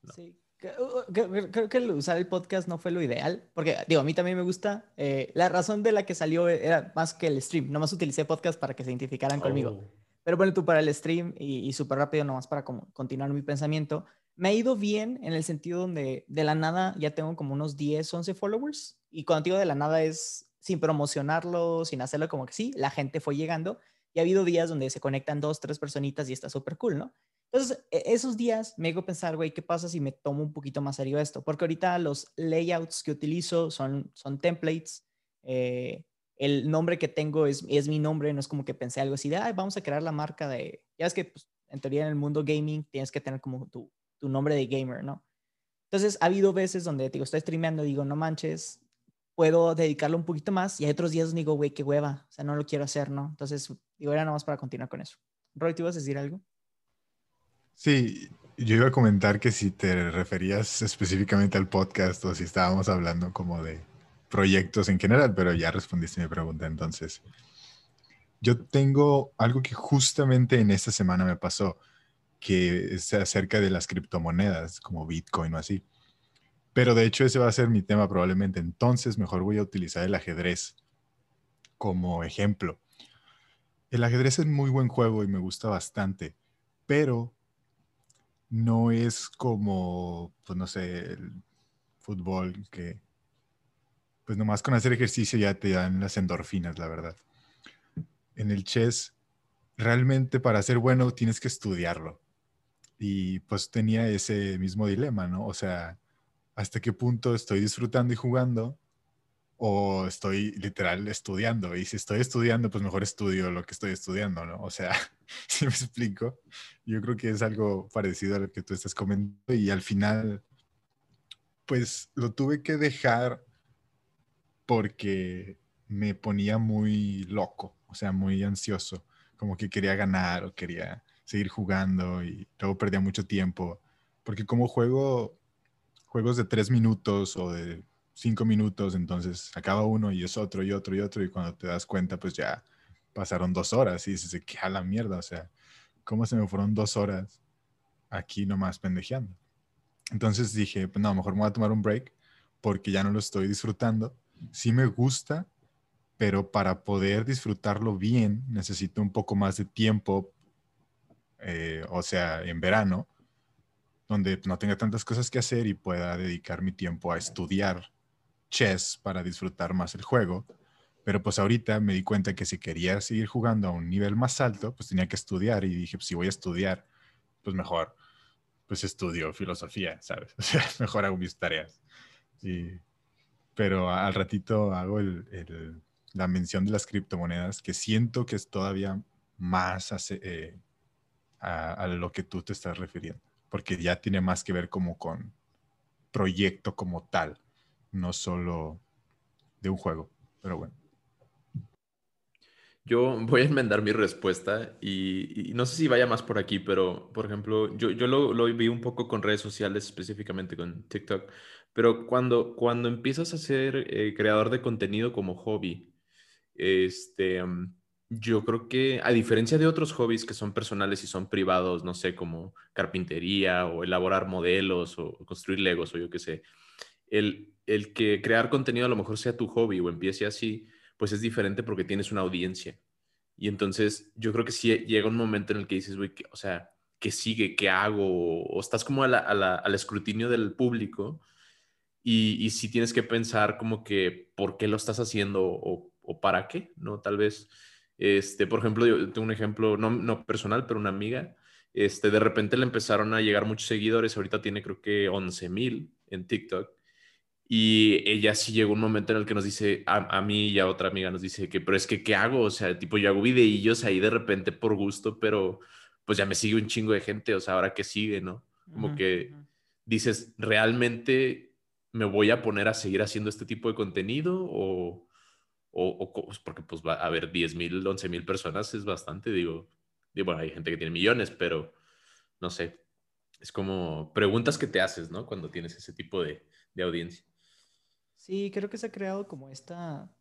No. 0.03 0.13
Sí. 0.13 0.39
Uh, 0.63 1.13
que- 1.13 1.51
Creo 1.51 1.69
que 1.69 1.77
el 1.77 1.91
usar 1.93 2.17
el 2.17 2.27
podcast 2.29 2.67
no 2.67 2.79
fue 2.79 2.91
lo 2.91 3.03
ideal, 3.03 3.49
porque 3.55 3.77
digo, 3.87 4.01
a 4.01 4.05
mí 4.05 4.15
también 4.15 4.37
me 4.37 4.43
gusta. 4.43 4.93
eh, 4.97 5.31
la 5.35 5.49
razón 5.49 5.83
de 5.83 5.93
la 5.93 6.05
que 6.05 6.15
salió 6.15 6.49
era 6.49 6.93
más 6.97 7.15
que 7.15 7.27
el 7.29 7.41
stream, 7.41 7.71
nomás 7.71 7.93
utilicé 7.93 8.25
podcast 8.25 8.59
para 8.59 8.75
que 8.75 8.83
se 8.83 8.91
identificaran 8.91 9.39
conmigo. 9.41 9.71
Oh. 9.71 9.93
Pero 10.25 10.37
bueno, 10.37 10.53
tú 10.55 10.65
para 10.65 10.81
el 10.81 10.93
stream 10.93 11.35
y, 11.39 11.69
y 11.69 11.73
súper 11.73 11.99
rápido, 11.99 12.25
nomás 12.25 12.49
para 12.49 12.65
como 12.65 12.91
continuar 12.95 13.31
mi 13.33 13.43
pensamiento, 13.43 14.07
me 14.35 14.49
ha 14.49 14.53
ido 14.53 14.75
bien 14.77 15.21
en 15.23 15.35
el 15.35 15.45
sentido 15.45 15.81
donde 15.81 16.25
de 16.27 16.43
la 16.45 16.55
nada 16.57 16.95
ya 16.99 17.15
tengo 17.15 17.37
como 17.37 17.55
unos 17.55 17.77
10, 17.77 18.13
11 18.13 18.35
followers. 18.35 18.99
Y 19.11 19.25
cuando 19.25 19.45
digo 19.45 19.59
de 19.59 19.65
la 19.67 19.75
nada 19.77 20.03
es 20.03 20.49
sin 20.67 20.81
promocionarlo, 20.81 21.85
sin 21.85 22.03
hacerlo 22.03 22.29
como 22.29 22.47
que 22.47 22.53
sí, 22.53 22.73
la 22.77 22.91
gente 22.91 23.21
fue 23.21 23.37
llegando. 23.37 23.81
Y 24.15 24.19
ha 24.19 24.23
habido 24.23 24.45
días 24.45 24.69
donde 24.69 24.91
se 24.91 25.01
conectan 25.01 25.41
dos, 25.41 25.61
tres 25.61 25.79
personitas 25.79 26.29
y 26.29 26.33
está 26.33 26.49
súper 26.49 26.77
cool, 26.79 26.99
¿no? 26.99 27.15
Entonces, 27.53 27.85
e- 27.91 28.03
esos 28.07 28.37
días 28.37 28.75
me 28.79 28.89
hago 28.91 29.05
pensar, 29.05 29.37
güey, 29.37 29.53
¿qué 29.55 29.63
pasa 29.63 29.89
si 29.89 30.01
me 30.01 30.13
tomo 30.13 30.43
un 30.43 30.53
poquito 30.53 30.81
más 30.81 30.97
serio 30.97 31.19
esto? 31.19 31.43
Porque 31.45 31.65
ahorita 31.65 31.99
los 31.99 32.33
layouts 32.37 33.03
que 33.03 33.13
utilizo 33.13 33.71
son, 33.71 34.11
son 34.15 34.39
templates. 34.41 35.05
eh, 35.43 36.05
el 36.39 36.71
nombre 36.71 36.99
que 36.99 37.09
tengo 37.09 37.47
es, 37.47 37.65
es 37.69 37.89
mi 37.89 37.99
nombre, 37.99 38.33
no 38.35 38.41
es 38.41 38.49
como 38.49 38.65
que 38.65 38.75
pensé 38.75 39.01
algo 39.01 39.15
así 39.15 39.29
de, 39.31 39.37
"Ay, 39.39 39.53
vamos 39.55 39.77
a 39.79 39.83
crear 39.83 40.03
la 40.03 40.13
marca 40.13 40.49
de, 40.49 40.85
ya 40.99 41.07
es 41.07 41.15
que 41.15 41.25
pues, 41.25 41.49
en 41.69 41.81
teoría 41.81 42.03
en 42.03 42.09
el 42.09 42.15
mundo 42.17 42.45
gaming 42.45 42.85
tienes 42.91 43.11
que 43.11 43.21
tener 43.23 43.41
como 43.41 43.67
tu, 43.69 43.91
tu 44.19 44.29
nombre 44.29 44.55
de 44.55 44.67
gamer, 44.67 45.03
¿no? 45.05 45.25
Entonces 45.91 46.19
ha 46.21 46.27
habido 46.27 46.53
veces 46.53 46.85
donde 46.85 47.11
digo, 47.11 47.25
estoy 47.25 47.41
streameando 47.41 47.85
y 47.85 47.89
digo, 47.89 48.05
no 48.05 48.17
manches, 48.17 48.81
puedo 49.37 49.75
dedicarlo 49.75 50.17
un 50.17 50.25
poquito 50.25 50.51
más 50.51 50.81
y 50.81 50.87
hay 50.87 50.91
otros 50.91 51.13
días 51.13 51.29
donde 51.29 51.43
digo, 51.43 51.53
güey, 51.53 51.71
qué 51.71 51.85
hueva, 51.85 52.27
o 52.29 52.33
sea, 52.33 52.45
no 52.45 52.57
lo 52.57 52.65
quiero 52.67 52.85
hacer, 52.85 53.11
¿no? 53.11 53.27
Entonces, 53.27 53.73
digo, 53.99 54.13
era 54.13 54.23
nada 54.23 54.33
más 54.33 54.45
para 54.45 54.57
continuar 54.57 54.89
con 54.89 55.01
eso. 55.01 55.19
Roy, 55.55 55.75
¿tú 55.75 55.83
ibas 55.83 55.95
a 55.95 56.01
decir 56.01 56.19
algo? 56.19 56.41
Sí, 57.75 58.31
yo 58.57 58.77
iba 58.77 58.89
a 58.89 58.91
comentar 58.91 59.39
que 59.39 59.53
si 59.53 59.71
te 59.71 60.11
referías 60.11 60.81
específicamente 60.81 61.59
al 61.59 61.69
podcast 61.69 62.25
o 62.25 62.35
si 62.35 62.45
estábamos 62.45 62.89
hablando 62.89 63.33
como 63.33 63.63
de 63.63 63.81
proyectos 64.31 64.89
en 64.89 64.99
general, 64.99 65.35
pero 65.35 65.53
ya 65.53 65.71
respondiste 65.71 66.23
mi 66.23 66.29
pregunta. 66.29 66.67
Entonces, 66.67 67.21
yo 68.41 68.59
tengo 68.59 69.33
algo 69.37 69.63
que 69.63 69.75
justamente 69.75 70.59
en 70.59 70.71
esta 70.71 70.91
semana 70.91 71.27
me 71.27 71.37
pasó, 71.37 71.79
que 72.41 72.95
es 72.95 73.13
acerca 73.13 73.61
de 73.61 73.69
las 73.69 73.87
criptomonedas, 73.87 74.81
como 74.81 75.07
Bitcoin 75.07 75.53
o 75.53 75.59
así. 75.59 75.85
Pero 76.77 76.95
de 76.95 77.07
hecho 77.07 77.25
ese 77.25 77.39
va 77.39 77.49
a 77.49 77.53
ser 77.53 77.71
mi 77.71 77.81
tema 77.81 78.07
probablemente. 78.07 78.61
Entonces, 78.61 79.17
mejor 79.17 79.43
voy 79.43 79.57
a 79.57 79.63
utilizar 79.63 80.05
el 80.05 80.15
ajedrez 80.15 80.77
como 81.79 82.23
ejemplo. 82.23 82.79
El 83.91 84.05
ajedrez 84.05 84.41
es 84.41 84.45
muy 84.45 84.69
buen 84.69 84.89
juego 84.89 85.25
y 85.25 85.27
me 85.27 85.39
gusta 85.39 85.71
bastante, 85.71 86.37
pero 86.85 87.35
no 88.51 88.91
es 88.91 89.31
como, 89.31 90.35
pues 90.45 90.59
no 90.59 90.67
sé, 90.67 91.13
el 91.15 91.43
fútbol 91.99 92.69
que, 92.71 93.01
pues 94.27 94.37
nomás 94.37 94.63
con 94.63 94.75
hacer 94.75 94.93
ejercicio 94.93 95.39
ya 95.39 95.55
te 95.55 95.71
dan 95.71 95.99
las 95.99 96.19
endorfinas, 96.19 96.79
la 96.79 96.89
verdad. 96.89 97.17
En 98.35 98.51
el 98.51 98.65
chess, 98.65 99.15
realmente 99.79 100.41
para 100.41 100.63
ser 100.63 100.77
bueno 100.77 101.11
tienes 101.13 101.41
que 101.41 101.49
estudiarlo. 101.49 102.21
Y 102.99 103.39
pues 103.41 103.71
tenía 103.71 104.07
ese 104.11 104.59
mismo 104.59 104.87
dilema, 104.87 105.27
¿no? 105.27 105.47
O 105.47 105.55
sea, 105.55 105.99
¿hasta 106.57 106.81
qué 106.81 106.93
punto 106.93 107.35
estoy 107.35 107.61
disfrutando 107.61 108.13
y 108.13 108.17
jugando? 108.17 108.79
O 109.59 110.07
estoy 110.07 110.53
literal 110.53 111.07
estudiando. 111.09 111.77
Y 111.77 111.85
si 111.85 111.97
estoy 111.97 112.21
estudiando, 112.21 112.71
pues 112.71 112.83
mejor 112.83 113.03
estudio 113.03 113.51
lo 113.51 113.63
que 113.65 113.73
estoy 113.73 113.93
estudiando, 113.93 114.45
¿no? 114.45 114.61
O 114.63 114.71
sea, 114.71 114.93
si 115.49 115.67
me 115.67 115.71
explico, 115.71 116.41
yo 116.85 117.01
creo 117.01 117.17
que 117.17 117.31
es 117.31 117.43
algo 117.43 117.89
parecido 117.93 118.37
a 118.37 118.41
lo 118.41 118.51
que 118.51 118.63
tú 118.63 118.75
estás 118.75 118.95
comentando. 118.95 119.55
Y 119.55 119.71
al 119.71 119.83
final, 119.83 120.43
pues 121.67 122.11
lo 122.15 122.33
tuve 122.33 122.63
que 122.63 122.77
dejar 122.77 123.45
porque 124.65 125.59
me 125.89 126.15
ponía 126.15 126.59
muy 126.59 127.25
loco, 127.25 127.77
o 127.87 127.95
sea, 127.95 128.13
muy 128.13 128.43
ansioso, 128.43 129.05
como 129.37 129.57
que 129.57 129.71
quería 129.71 129.95
ganar 129.95 130.45
o 130.45 130.55
quería 130.55 131.05
seguir 131.25 131.49
jugando 131.49 132.25
y 132.25 132.49
luego 132.59 132.79
perdía 132.79 133.01
mucho 133.01 133.27
tiempo, 133.27 133.81
porque 134.25 134.45
como 134.45 134.67
juego 134.67 135.39
juegos 136.17 136.39
de 136.39 136.47
tres 136.47 136.71
minutos 136.71 137.37
o 137.37 137.53
de 137.53 137.85
cinco 138.15 138.47
minutos, 138.47 138.95
entonces 138.95 139.51
acaba 139.55 139.85
uno 139.85 140.11
y 140.11 140.25
es 140.25 140.39
otro 140.39 140.63
y 140.63 140.73
otro 140.73 140.97
y 140.97 141.01
otro 141.01 141.23
y 141.23 141.29
cuando 141.29 141.55
te 141.55 141.67
das 141.67 141.85
cuenta, 141.85 142.19
pues 142.19 142.33
ya 142.33 142.65
pasaron 143.13 143.53
dos 143.53 143.75
horas 143.75 144.09
y 144.09 144.13
dices, 144.13 144.43
¿qué 144.47 144.57
a 144.57 144.71
la 144.71 144.83
mierda? 144.83 145.19
O 145.19 145.23
sea, 145.23 145.51
¿cómo 146.05 146.25
se 146.25 146.35
me 146.35 146.49
fueron 146.49 146.73
dos 146.73 146.97
horas 146.97 147.43
aquí 148.09 148.47
nomás 148.47 148.79
pendejeando? 148.79 149.37
Entonces 150.11 150.55
dije, 150.55 150.89
pues 150.89 151.03
no, 151.03 151.15
mejor 151.15 151.35
me 151.35 151.41
voy 151.41 151.49
a 151.49 151.53
tomar 151.53 151.71
un 151.71 151.83
break 151.83 152.11
porque 152.63 152.91
ya 152.91 153.05
no 153.05 153.11
lo 153.11 153.19
estoy 153.19 153.47
disfrutando. 153.47 154.17
Sí 154.53 154.73
me 154.73 154.87
gusta, 154.87 155.47
pero 156.17 156.51
para 156.51 156.83
poder 156.83 157.27
disfrutarlo 157.27 157.99
bien 157.99 158.43
necesito 158.49 159.03
un 159.03 159.13
poco 159.13 159.37
más 159.37 159.59
de 159.59 159.67
tiempo, 159.67 160.33
eh, 161.41 161.85
o 161.91 162.01
sea, 162.03 162.43
en 162.43 162.59
verano, 162.59 163.07
donde 164.09 164.41
no 164.45 164.59
tenga 164.59 164.77
tantas 164.77 165.05
cosas 165.05 165.31
que 165.31 165.39
hacer 165.39 165.67
y 165.67 165.75
pueda 165.75 166.17
dedicar 166.17 166.63
mi 166.63 166.73
tiempo 166.73 167.13
a 167.13 167.19
estudiar 167.19 167.91
chess 168.51 168.99
para 169.03 169.23
disfrutar 169.23 169.75
más 169.75 169.95
el 169.95 170.03
juego. 170.03 170.47
Pero 171.05 171.23
pues 171.23 171.39
ahorita 171.39 171.79
me 171.81 171.95
di 171.95 172.03
cuenta 172.03 172.35
que 172.35 172.45
si 172.45 172.59
quería 172.59 173.01
seguir 173.01 173.27
jugando 173.27 173.69
a 173.69 173.71
un 173.71 173.89
nivel 173.89 174.17
más 174.17 174.41
alto, 174.41 174.75
pues 174.75 174.89
tenía 174.89 175.09
que 175.09 175.17
estudiar 175.17 175.65
y 175.65 175.75
dije, 175.75 175.99
pues 175.99 176.07
si 176.07 176.15
voy 176.15 176.27
a 176.27 176.31
estudiar, 176.31 176.87
pues 177.43 177.55
mejor, 177.55 177.95
pues 178.67 178.83
estudio 178.85 179.33
filosofía, 179.33 180.01
¿sabes? 180.03 180.35
O 180.39 180.43
sea, 180.43 180.65
mejor 180.81 181.05
hago 181.05 181.17
mis 181.17 181.37
tareas. 181.39 181.81
Y, 182.43 182.81
pero 183.55 183.91
al 183.91 184.15
ratito 184.15 184.75
hago 184.75 185.01
la 186.13 186.29
mención 186.29 186.65
de 186.65 186.73
las 186.73 186.87
criptomonedas, 186.87 187.63
que 187.63 187.75
siento 187.75 188.27
que 188.27 188.37
es 188.37 188.51
todavía 188.51 189.01
más 189.39 190.11
eh, 190.11 190.59
a, 191.41 191.73
a, 191.73 191.87
lo 191.87 192.11
que 192.11 192.23
tú 192.23 192.43
te 192.43 192.53
estás 192.53 192.79
refiriendo, 192.79 193.23
porque 193.57 193.79
ya 193.79 193.97
tiene 193.97 194.21
más 194.21 194.45
que 194.45 194.53
ver 194.53 194.69
como 194.69 194.99
con 194.99 195.33
proyecto 196.13 196.77
como 196.77 197.09
tal, 197.09 197.41
no 197.91 198.13
solo 198.13 198.83
de 199.63 199.71
un 199.71 199.79
juego, 199.79 200.11
pero 200.43 200.59
bueno. 200.59 200.75
Yo 202.85 203.19
voy 203.19 203.41
a 203.41 203.45
enmendar 203.47 203.81
mi 203.81 203.93
respuesta 203.93 204.77
y, 204.83 205.53
no 205.55 205.65
sé 205.65 205.77
si 205.77 205.89
vaya 205.89 206.07
más 206.07 206.23
por 206.23 206.37
aquí, 206.39 206.59
pero 206.59 207.11
por 207.15 207.25
ejemplo, 207.25 207.75
yo, 207.79 207.93
yo 207.93 208.07
lo, 208.07 208.35
lo, 208.35 208.45
vi 208.45 208.69
un 208.69 208.83
poco 208.83 209.09
con 209.09 209.23
redes 209.23 209.41
sociales, 209.41 209.87
específicamente 209.87 210.55
con 210.55 210.83
TikTok, 210.87 211.33
pero 211.73 212.07
cuando, 212.07 212.57
cuando 212.57 212.91
empiezas 212.91 213.33
a 213.33 213.39
ser 213.39 213.87
eh, 213.89 214.13
creador 214.15 214.51
de 214.51 214.61
contenido 214.61 215.15
como 215.15 215.35
hobby, 215.35 215.95
este, 216.55 217.43
um, 217.43 217.73
yo 218.09 218.45
creo 218.45 218.69
que 218.69 219.01
a 219.03 219.11
diferencia 219.11 219.59
de 219.59 219.67
otros 219.67 219.93
hobbies 219.93 220.25
que 220.25 220.35
son 220.35 220.53
personales 220.55 221.03
y 221.05 221.07
son 221.09 221.29
privados, 221.29 221.85
no 221.85 221.95
sé, 221.95 222.15
como 222.15 222.55
carpintería 222.73 223.67
o 223.67 223.85
elaborar 223.85 224.29
modelos 224.29 224.99
o 224.99 225.13
construir 225.27 225.61
legos 225.61 225.95
o 225.95 225.99
yo 225.99 226.09
qué 226.11 226.19
sé, 226.21 226.43
el, 227.09 227.55
el 227.67 227.93
que 227.95 228.23
crear 228.23 228.51
contenido 228.51 228.87
a 228.87 228.89
lo 228.89 228.97
mejor 228.97 229.19
sea 229.19 229.37
tu 229.37 229.49
hobby 229.49 229.81
o 229.81 229.89
empiece 229.89 230.27
así, 230.27 230.67
pues 230.97 231.13
es 231.13 231.21
diferente 231.21 231.63
porque 231.63 231.85
tienes 231.85 232.13
una 232.13 232.23
audiencia. 232.23 232.81
Y 233.37 233.49
entonces 233.49 234.13
yo 234.17 234.33
creo 234.33 234.45
que 234.45 234.53
sí 234.53 234.71
llega 234.87 235.09
un 235.09 235.17
momento 235.17 235.53
en 235.53 235.61
el 235.61 235.67
que 235.67 235.77
dices, 235.77 235.97
güey, 235.97 236.13
o 236.33 236.37
sea, 236.37 236.71
¿qué 236.99 237.11
sigue? 237.11 237.57
¿Qué 237.57 237.71
hago? 237.71 238.45
O 238.45 238.61
estás 238.61 238.85
como 238.85 239.05
a 239.05 239.09
la- 239.09 239.19
a 239.19 239.35
la- 239.35 239.57
al 239.57 239.75
escrutinio 239.75 240.29
del 240.31 240.55
público 240.55 241.21
y, 242.03 242.45
y 242.45 242.51
sí 242.51 242.71
tienes 242.71 242.93
que 242.93 243.03
pensar 243.03 243.59
como 243.59 243.85
que 243.85 244.33
por 244.37 244.57
qué 244.59 244.69
lo 244.69 244.77
estás 244.77 245.01
haciendo 245.01 245.45
o, 245.45 245.93
o 246.03 246.21
para 246.21 246.49
qué, 246.49 246.73
¿no? 246.77 247.01
Tal 247.01 247.17
vez, 247.17 247.49
este, 247.99 248.47
por 248.47 248.61
ejemplo, 248.61 248.87
yo 248.87 249.13
tengo 249.13 249.25
un 249.25 249.33
ejemplo, 249.33 249.77
no, 249.77 249.91
no 249.91 250.25
personal, 250.27 250.67
pero 250.67 250.81
una 250.81 250.91
amiga, 250.91 251.37
este, 251.75 252.11
de 252.11 252.21
repente 252.21 252.57
le 252.57 252.65
empezaron 252.65 253.15
a 253.15 253.21
llegar 253.21 253.45
muchos 253.47 253.69
seguidores, 253.69 254.17
ahorita 254.17 254.43
tiene 254.43 254.63
creo 254.63 254.81
que 254.81 255.09
11 255.09 255.49
mil 255.49 255.95
en 256.09 256.27
TikTok. 256.27 256.71
Y 257.49 258.03
ella 258.11 258.35
sí 258.35 258.53
llegó 258.53 258.73
un 258.73 258.81
momento 258.81 259.13
en 259.13 259.21
el 259.21 259.27
que 259.27 259.35
nos 259.35 259.45
dice, 259.45 259.85
a, 259.87 260.17
a 260.19 260.21
mí 260.23 260.49
y 260.49 260.59
a 260.59 260.67
otra 260.69 260.89
amiga 260.89 261.11
nos 261.13 261.23
dice 261.23 261.49
que, 261.49 261.61
pero 261.61 261.77
es 261.77 261.87
que, 261.87 262.03
¿qué 262.03 262.15
hago? 262.17 262.41
O 262.43 262.51
sea, 262.51 262.77
tipo, 262.79 262.99
yo 262.99 263.09
hago 263.11 263.23
videillos 263.23 263.85
ahí 263.85 264.01
de 264.01 264.11
repente 264.11 264.51
por 264.53 264.75
gusto, 264.75 265.21
pero 265.21 265.61
pues 266.05 266.19
ya 266.19 266.27
me 266.27 266.35
sigue 266.35 266.57
un 266.57 266.67
chingo 266.67 266.93
de 266.93 267.01
gente, 267.01 267.35
o 267.35 267.41
sea, 267.41 267.55
ahora 267.55 267.73
que 267.75 267.85
sigue, 267.85 268.21
¿no? 268.21 268.45
Como 268.71 268.93
Ujú, 268.93 268.93
que 268.95 269.39
dices, 269.85 270.35
¿realmente 270.39 271.55
me 271.93 272.05
voy 272.05 272.31
a 272.31 272.43
poner 272.43 272.67
a 272.69 272.75
seguir 272.75 273.01
haciendo 273.03 273.31
este 273.31 273.47
tipo 273.47 273.69
de 273.69 273.75
contenido? 273.77 274.45
O, 274.51 275.06
o, 275.79 276.13
pues, 276.13 276.39
porque 276.39 276.63
pues 276.63 276.83
va 276.83 276.95
a 276.95 277.07
haber 277.07 277.33
10 277.33 277.55
mil, 277.55 277.87
11 277.87 278.09
mil 278.09 278.25
personas, 278.25 278.73
es 278.75 278.85
bastante, 278.85 279.31
digo, 279.31 279.71
y 280.15 280.23
bueno, 280.23 280.41
hay 280.41 280.51
gente 280.51 280.71
que 280.71 280.77
tiene 280.79 280.91
millones, 280.93 281.31
pero 281.31 281.75
no 282.41 282.51
sé, 282.51 282.87
es 283.41 283.53
como 283.53 284.13
preguntas 284.15 284.59
que 284.59 284.67
te 284.67 284.81
haces, 284.81 285.11
¿no? 285.11 285.27
Cuando 285.27 285.51
tienes 285.51 285.77
ese 285.77 285.93
tipo 285.93 286.23
de, 286.23 286.47
de 286.75 286.83
audiencia. 286.83 287.27
Sí, 288.17 288.51
creo 288.53 288.69
que 288.69 288.77
se 288.79 288.87
ha 288.87 288.93
creado 288.93 289.27
como 289.29 289.49
esta 289.51 290.15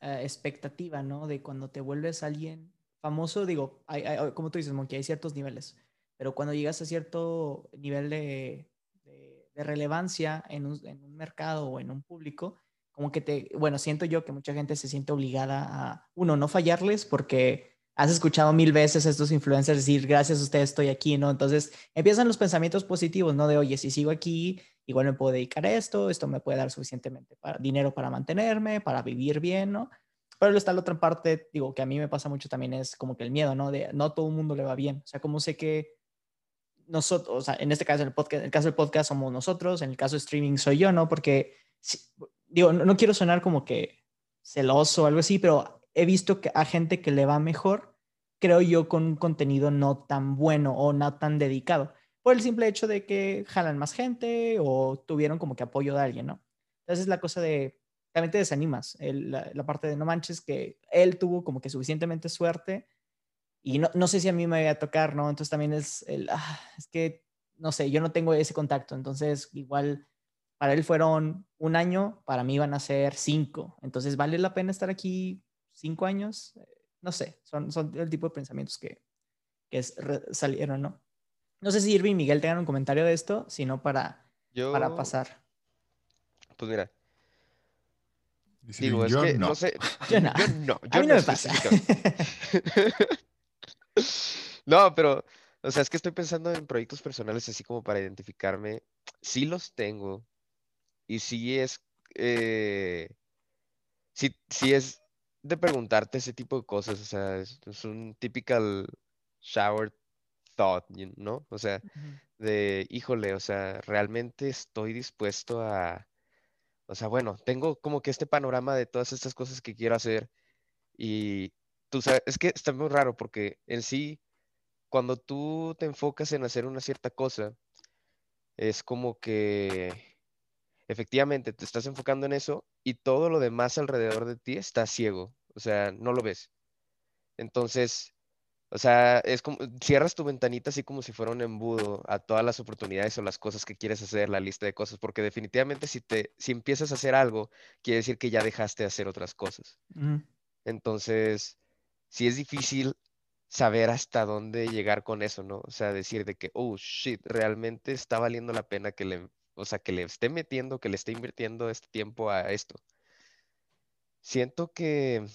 eh, 0.00 0.20
expectativa, 0.22 1.02
¿no? 1.02 1.26
De 1.26 1.42
cuando 1.42 1.70
te 1.70 1.80
vuelves 1.80 2.22
alguien 2.22 2.72
famoso, 3.00 3.46
digo, 3.46 3.84
como 4.34 4.50
tú 4.50 4.58
dices, 4.58 4.72
Monkey, 4.72 4.96
hay 4.98 5.02
ciertos 5.04 5.34
niveles, 5.34 5.76
pero 6.16 6.34
cuando 6.34 6.54
llegas 6.54 6.82
a 6.82 6.84
cierto 6.86 7.70
nivel 7.76 8.10
de, 8.10 8.70
de- 9.04 9.50
de 9.54 9.64
relevancia 9.64 10.42
en 10.48 10.66
un, 10.66 10.84
en 10.86 11.02
un 11.04 11.16
mercado 11.16 11.68
o 11.68 11.80
en 11.80 11.90
un 11.90 12.02
público, 12.02 12.56
como 12.98 13.12
que 13.12 13.20
te, 13.20 13.48
bueno, 13.54 13.78
siento 13.78 14.06
yo 14.06 14.24
que 14.24 14.32
mucha 14.32 14.52
gente 14.52 14.74
se 14.74 14.88
siente 14.88 15.12
obligada 15.12 15.68
a, 15.70 16.10
uno, 16.16 16.36
no 16.36 16.48
fallarles 16.48 17.04
porque 17.04 17.78
has 17.94 18.10
escuchado 18.10 18.52
mil 18.52 18.72
veces 18.72 19.06
a 19.06 19.10
estos 19.10 19.30
influencers 19.30 19.78
decir, 19.78 20.04
gracias 20.04 20.40
a 20.40 20.42
ustedes 20.42 20.70
estoy 20.70 20.88
aquí, 20.88 21.16
¿no? 21.16 21.30
Entonces 21.30 21.72
empiezan 21.94 22.26
los 22.26 22.36
pensamientos 22.36 22.82
positivos, 22.82 23.36
¿no? 23.36 23.46
De, 23.46 23.56
oye, 23.56 23.76
si 23.76 23.92
sigo 23.92 24.10
aquí, 24.10 24.60
igual 24.84 25.06
me 25.06 25.12
puedo 25.12 25.30
dedicar 25.30 25.64
a 25.64 25.74
esto, 25.74 26.10
esto 26.10 26.26
me 26.26 26.40
puede 26.40 26.58
dar 26.58 26.72
suficientemente 26.72 27.36
para, 27.36 27.56
dinero 27.58 27.94
para 27.94 28.10
mantenerme, 28.10 28.80
para 28.80 29.02
vivir 29.02 29.38
bien, 29.38 29.70
¿no? 29.70 29.90
Pero 30.40 30.56
está 30.56 30.72
la 30.72 30.80
otra 30.80 30.98
parte, 30.98 31.48
digo, 31.52 31.72
que 31.76 31.82
a 31.82 31.86
mí 31.86 32.00
me 32.00 32.08
pasa 32.08 32.28
mucho 32.28 32.48
también 32.48 32.74
es 32.74 32.96
como 32.96 33.16
que 33.16 33.22
el 33.22 33.30
miedo, 33.30 33.54
¿no? 33.54 33.70
De 33.70 33.90
no 33.92 34.12
todo 34.12 34.26
el 34.26 34.34
mundo 34.34 34.56
le 34.56 34.64
va 34.64 34.74
bien. 34.74 35.02
O 35.04 35.06
sea, 35.06 35.20
como 35.20 35.38
sé 35.38 35.56
que 35.56 35.92
nosotros, 36.88 37.36
o 37.36 37.42
sea, 37.42 37.56
en 37.60 37.70
este 37.70 37.84
caso, 37.84 38.02
el, 38.02 38.12
podcast, 38.12 38.40
en 38.40 38.46
el 38.46 38.50
caso 38.50 38.66
del 38.66 38.74
podcast 38.74 39.10
somos 39.10 39.32
nosotros, 39.32 39.82
en 39.82 39.90
el 39.90 39.96
caso 39.96 40.16
de 40.16 40.18
streaming 40.18 40.56
soy 40.56 40.78
yo, 40.78 40.90
¿no? 40.90 41.08
Porque, 41.08 41.54
digo, 42.48 42.72
no, 42.72 42.84
no 42.84 42.96
quiero 42.96 43.14
sonar 43.14 43.42
como 43.42 43.64
que 43.64 44.04
celoso 44.42 45.04
o 45.04 45.06
algo 45.06 45.20
así, 45.20 45.38
pero 45.38 45.82
he 45.94 46.06
visto 46.06 46.40
que 46.40 46.50
a 46.54 46.64
gente 46.64 47.00
que 47.00 47.10
le 47.10 47.26
va 47.26 47.38
mejor, 47.38 47.96
creo 48.40 48.60
yo, 48.60 48.88
con 48.88 49.04
un 49.04 49.16
contenido 49.16 49.70
no 49.70 50.04
tan 50.06 50.36
bueno 50.36 50.72
o 50.76 50.92
no 50.92 51.18
tan 51.18 51.38
dedicado 51.38 51.92
por 52.22 52.34
el 52.34 52.42
simple 52.42 52.66
hecho 52.68 52.86
de 52.86 53.06
que 53.06 53.44
jalan 53.48 53.78
más 53.78 53.92
gente 53.92 54.58
o 54.60 54.98
tuvieron 55.06 55.38
como 55.38 55.56
que 55.56 55.62
apoyo 55.62 55.94
de 55.94 56.00
alguien, 56.02 56.26
¿no? 56.26 56.44
Entonces 56.86 57.06
la 57.08 57.20
cosa 57.20 57.40
de, 57.40 57.80
también 58.12 58.30
te 58.30 58.38
desanimas, 58.38 58.96
el- 59.00 59.30
la, 59.30 59.50
la 59.54 59.66
parte 59.66 59.86
de 59.88 59.96
no 59.96 60.04
manches 60.04 60.40
que 60.40 60.78
él 60.90 61.18
tuvo 61.18 61.44
como 61.44 61.60
que 61.60 61.70
suficientemente 61.70 62.28
suerte 62.28 62.86
y 63.62 63.78
no, 63.78 63.90
no 63.94 64.08
sé 64.08 64.20
si 64.20 64.28
a 64.28 64.32
mí 64.32 64.46
me 64.46 64.58
vaya 64.58 64.72
a 64.72 64.78
tocar, 64.78 65.14
¿no? 65.16 65.28
Entonces 65.30 65.50
también 65.50 65.72
es 65.72 66.02
el, 66.08 66.28
ah, 66.30 66.60
es 66.78 66.86
que, 66.88 67.24
no 67.56 67.72
sé, 67.72 67.90
yo 67.90 68.00
no 68.00 68.12
tengo 68.12 68.34
ese 68.34 68.54
contacto, 68.54 68.94
entonces 68.94 69.50
igual 69.52 70.08
para 70.58 70.72
él 70.74 70.84
fueron 70.84 71.46
un 71.58 71.76
año, 71.76 72.22
para 72.26 72.44
mí 72.44 72.58
van 72.58 72.74
a 72.74 72.80
ser 72.80 73.14
cinco, 73.14 73.78
entonces 73.82 74.16
vale 74.16 74.38
la 74.38 74.54
pena 74.54 74.70
estar 74.70 74.90
aquí 74.90 75.42
cinco 75.72 76.04
años, 76.06 76.52
Eh, 76.56 76.66
no 77.00 77.12
sé, 77.12 77.40
son, 77.44 77.70
son 77.70 77.96
el 77.96 78.10
tipo 78.10 78.26
de 78.28 78.34
pensamientos 78.34 78.76
que, 78.76 79.00
que 79.70 79.78
es- 79.78 79.94
salieron, 80.32 80.82
¿no? 80.82 81.00
No 81.60 81.70
sé 81.70 81.80
si 81.80 81.92
Irving 81.94 82.12
y 82.12 82.14
Miguel 82.16 82.40
tengan 82.40 82.58
un 82.58 82.64
comentario 82.66 83.04
de 83.04 83.12
esto, 83.12 83.46
sino 83.48 83.82
para, 83.82 84.28
Yo, 84.52 84.72
para 84.72 84.94
pasar. 84.94 85.42
pues 86.56 86.68
mira, 86.70 86.90
Dice 88.62 88.84
digo, 88.84 89.04
es 89.04 89.12
yo 89.12 89.22
que 89.22 89.34
no. 89.38 89.48
no 89.48 89.54
sé, 89.54 89.74
Yo 90.10 90.20
no. 90.20 90.32
yo 90.36 90.48
no, 90.48 90.80
A 90.90 91.00
mí 91.00 91.06
no 91.06 91.14
no 91.14 91.20
me 91.20 91.22
pasa. 91.22 91.52
No, 94.66 94.94
pero, 94.94 95.24
o 95.62 95.70
sea, 95.70 95.82
es 95.82 95.90
que 95.90 95.96
estoy 95.96 96.12
pensando 96.12 96.52
en 96.52 96.66
proyectos 96.66 97.00
personales 97.02 97.48
así 97.48 97.64
como 97.64 97.82
para 97.82 98.00
identificarme. 98.00 98.82
Sí 99.22 99.46
los 99.46 99.72
tengo. 99.74 100.24
Y 101.08 101.18
sí 101.18 101.58
es, 101.58 101.80
eh, 102.14 103.08
sí 104.12 104.72
es 104.72 105.02
de 105.42 105.56
preguntarte 105.56 106.18
ese 106.18 106.32
tipo 106.32 106.60
de 106.60 106.66
cosas. 106.66 107.00
O 107.00 107.04
sea, 107.04 107.38
es, 107.38 107.60
es 107.66 107.84
un 107.84 108.14
typical 108.20 108.86
shower 109.40 109.92
thought, 110.54 110.84
¿no? 111.16 111.46
O 111.50 111.58
sea, 111.58 111.80
de, 112.38 112.86
híjole, 112.90 113.34
o 113.34 113.40
sea, 113.40 113.80
realmente 113.82 114.48
estoy 114.48 114.92
dispuesto 114.92 115.62
a, 115.62 116.08
o 116.86 116.94
sea, 116.94 117.08
bueno, 117.08 117.36
tengo 117.46 117.76
como 117.80 118.02
que 118.02 118.10
este 118.10 118.26
panorama 118.26 118.74
de 118.74 118.86
todas 118.86 119.12
estas 119.12 119.34
cosas 119.34 119.62
que 119.62 119.76
quiero 119.76 119.94
hacer 119.94 120.30
y 120.96 121.52
tú 121.90 122.02
sabes, 122.02 122.22
es 122.26 122.38
que 122.38 122.48
está 122.48 122.72
muy 122.72 122.88
raro 122.88 123.16
porque 123.16 123.58
en 123.66 123.82
sí, 123.82 124.20
cuando 124.88 125.16
tú 125.16 125.76
te 125.78 125.86
enfocas 125.86 126.32
en 126.32 126.44
hacer 126.44 126.66
una 126.66 126.80
cierta 126.80 127.10
cosa, 127.10 127.54
es 128.56 128.82
como 128.82 129.18
que 129.20 130.17
efectivamente 130.88 131.52
te 131.52 131.64
estás 131.64 131.86
enfocando 131.86 132.26
en 132.26 132.32
eso 132.32 132.64
y 132.82 132.94
todo 132.94 133.30
lo 133.30 133.38
demás 133.38 133.78
alrededor 133.78 134.24
de 134.24 134.36
ti 134.36 134.56
está 134.56 134.86
ciego, 134.86 135.34
o 135.54 135.60
sea, 135.60 135.92
no 135.92 136.12
lo 136.12 136.22
ves. 136.22 136.50
Entonces, 137.36 138.14
o 138.70 138.78
sea, 138.78 139.20
es 139.20 139.42
como, 139.42 139.58
cierras 139.82 140.14
tu 140.14 140.24
ventanita 140.24 140.70
así 140.70 140.82
como 140.82 141.02
si 141.02 141.12
fuera 141.12 141.32
un 141.32 141.42
embudo 141.42 142.02
a 142.06 142.18
todas 142.18 142.44
las 142.44 142.58
oportunidades 142.60 143.16
o 143.18 143.22
las 143.22 143.38
cosas 143.38 143.64
que 143.64 143.76
quieres 143.76 144.02
hacer, 144.02 144.28
la 144.28 144.40
lista 144.40 144.66
de 144.66 144.74
cosas, 144.74 144.98
porque 144.98 145.22
definitivamente 145.22 145.86
si 145.86 146.00
te, 146.00 146.32
si 146.38 146.52
empiezas 146.52 146.90
a 146.90 146.94
hacer 146.94 147.14
algo, 147.14 147.50
quiere 147.82 147.98
decir 147.98 148.18
que 148.18 148.30
ya 148.30 148.42
dejaste 148.42 148.82
de 148.82 148.88
hacer 148.88 149.08
otras 149.08 149.34
cosas. 149.34 149.78
Entonces, 150.64 151.58
sí 152.08 152.26
es 152.26 152.36
difícil 152.36 152.94
saber 153.48 153.90
hasta 153.90 154.26
dónde 154.26 154.68
llegar 154.68 155.02
con 155.02 155.22
eso, 155.22 155.42
¿no? 155.42 155.60
O 155.64 155.70
sea, 155.70 155.92
decir 155.92 156.24
de 156.24 156.34
que, 156.34 156.50
oh, 156.52 156.76
shit, 156.76 157.20
realmente 157.24 157.92
está 157.92 158.18
valiendo 158.18 158.52
la 158.52 158.68
pena 158.68 158.92
que 158.92 159.04
le, 159.06 159.28
o 159.58 159.64
sea, 159.64 159.78
que 159.78 159.92
le 159.92 160.02
esté 160.02 160.28
metiendo, 160.28 160.80
que 160.80 160.88
le 160.88 160.96
esté 160.96 161.12
invirtiendo 161.12 161.70
este 161.70 161.88
tiempo 161.90 162.30
a 162.30 162.52
esto. 162.52 162.76
Siento 164.20 164.72
que, 164.72 165.26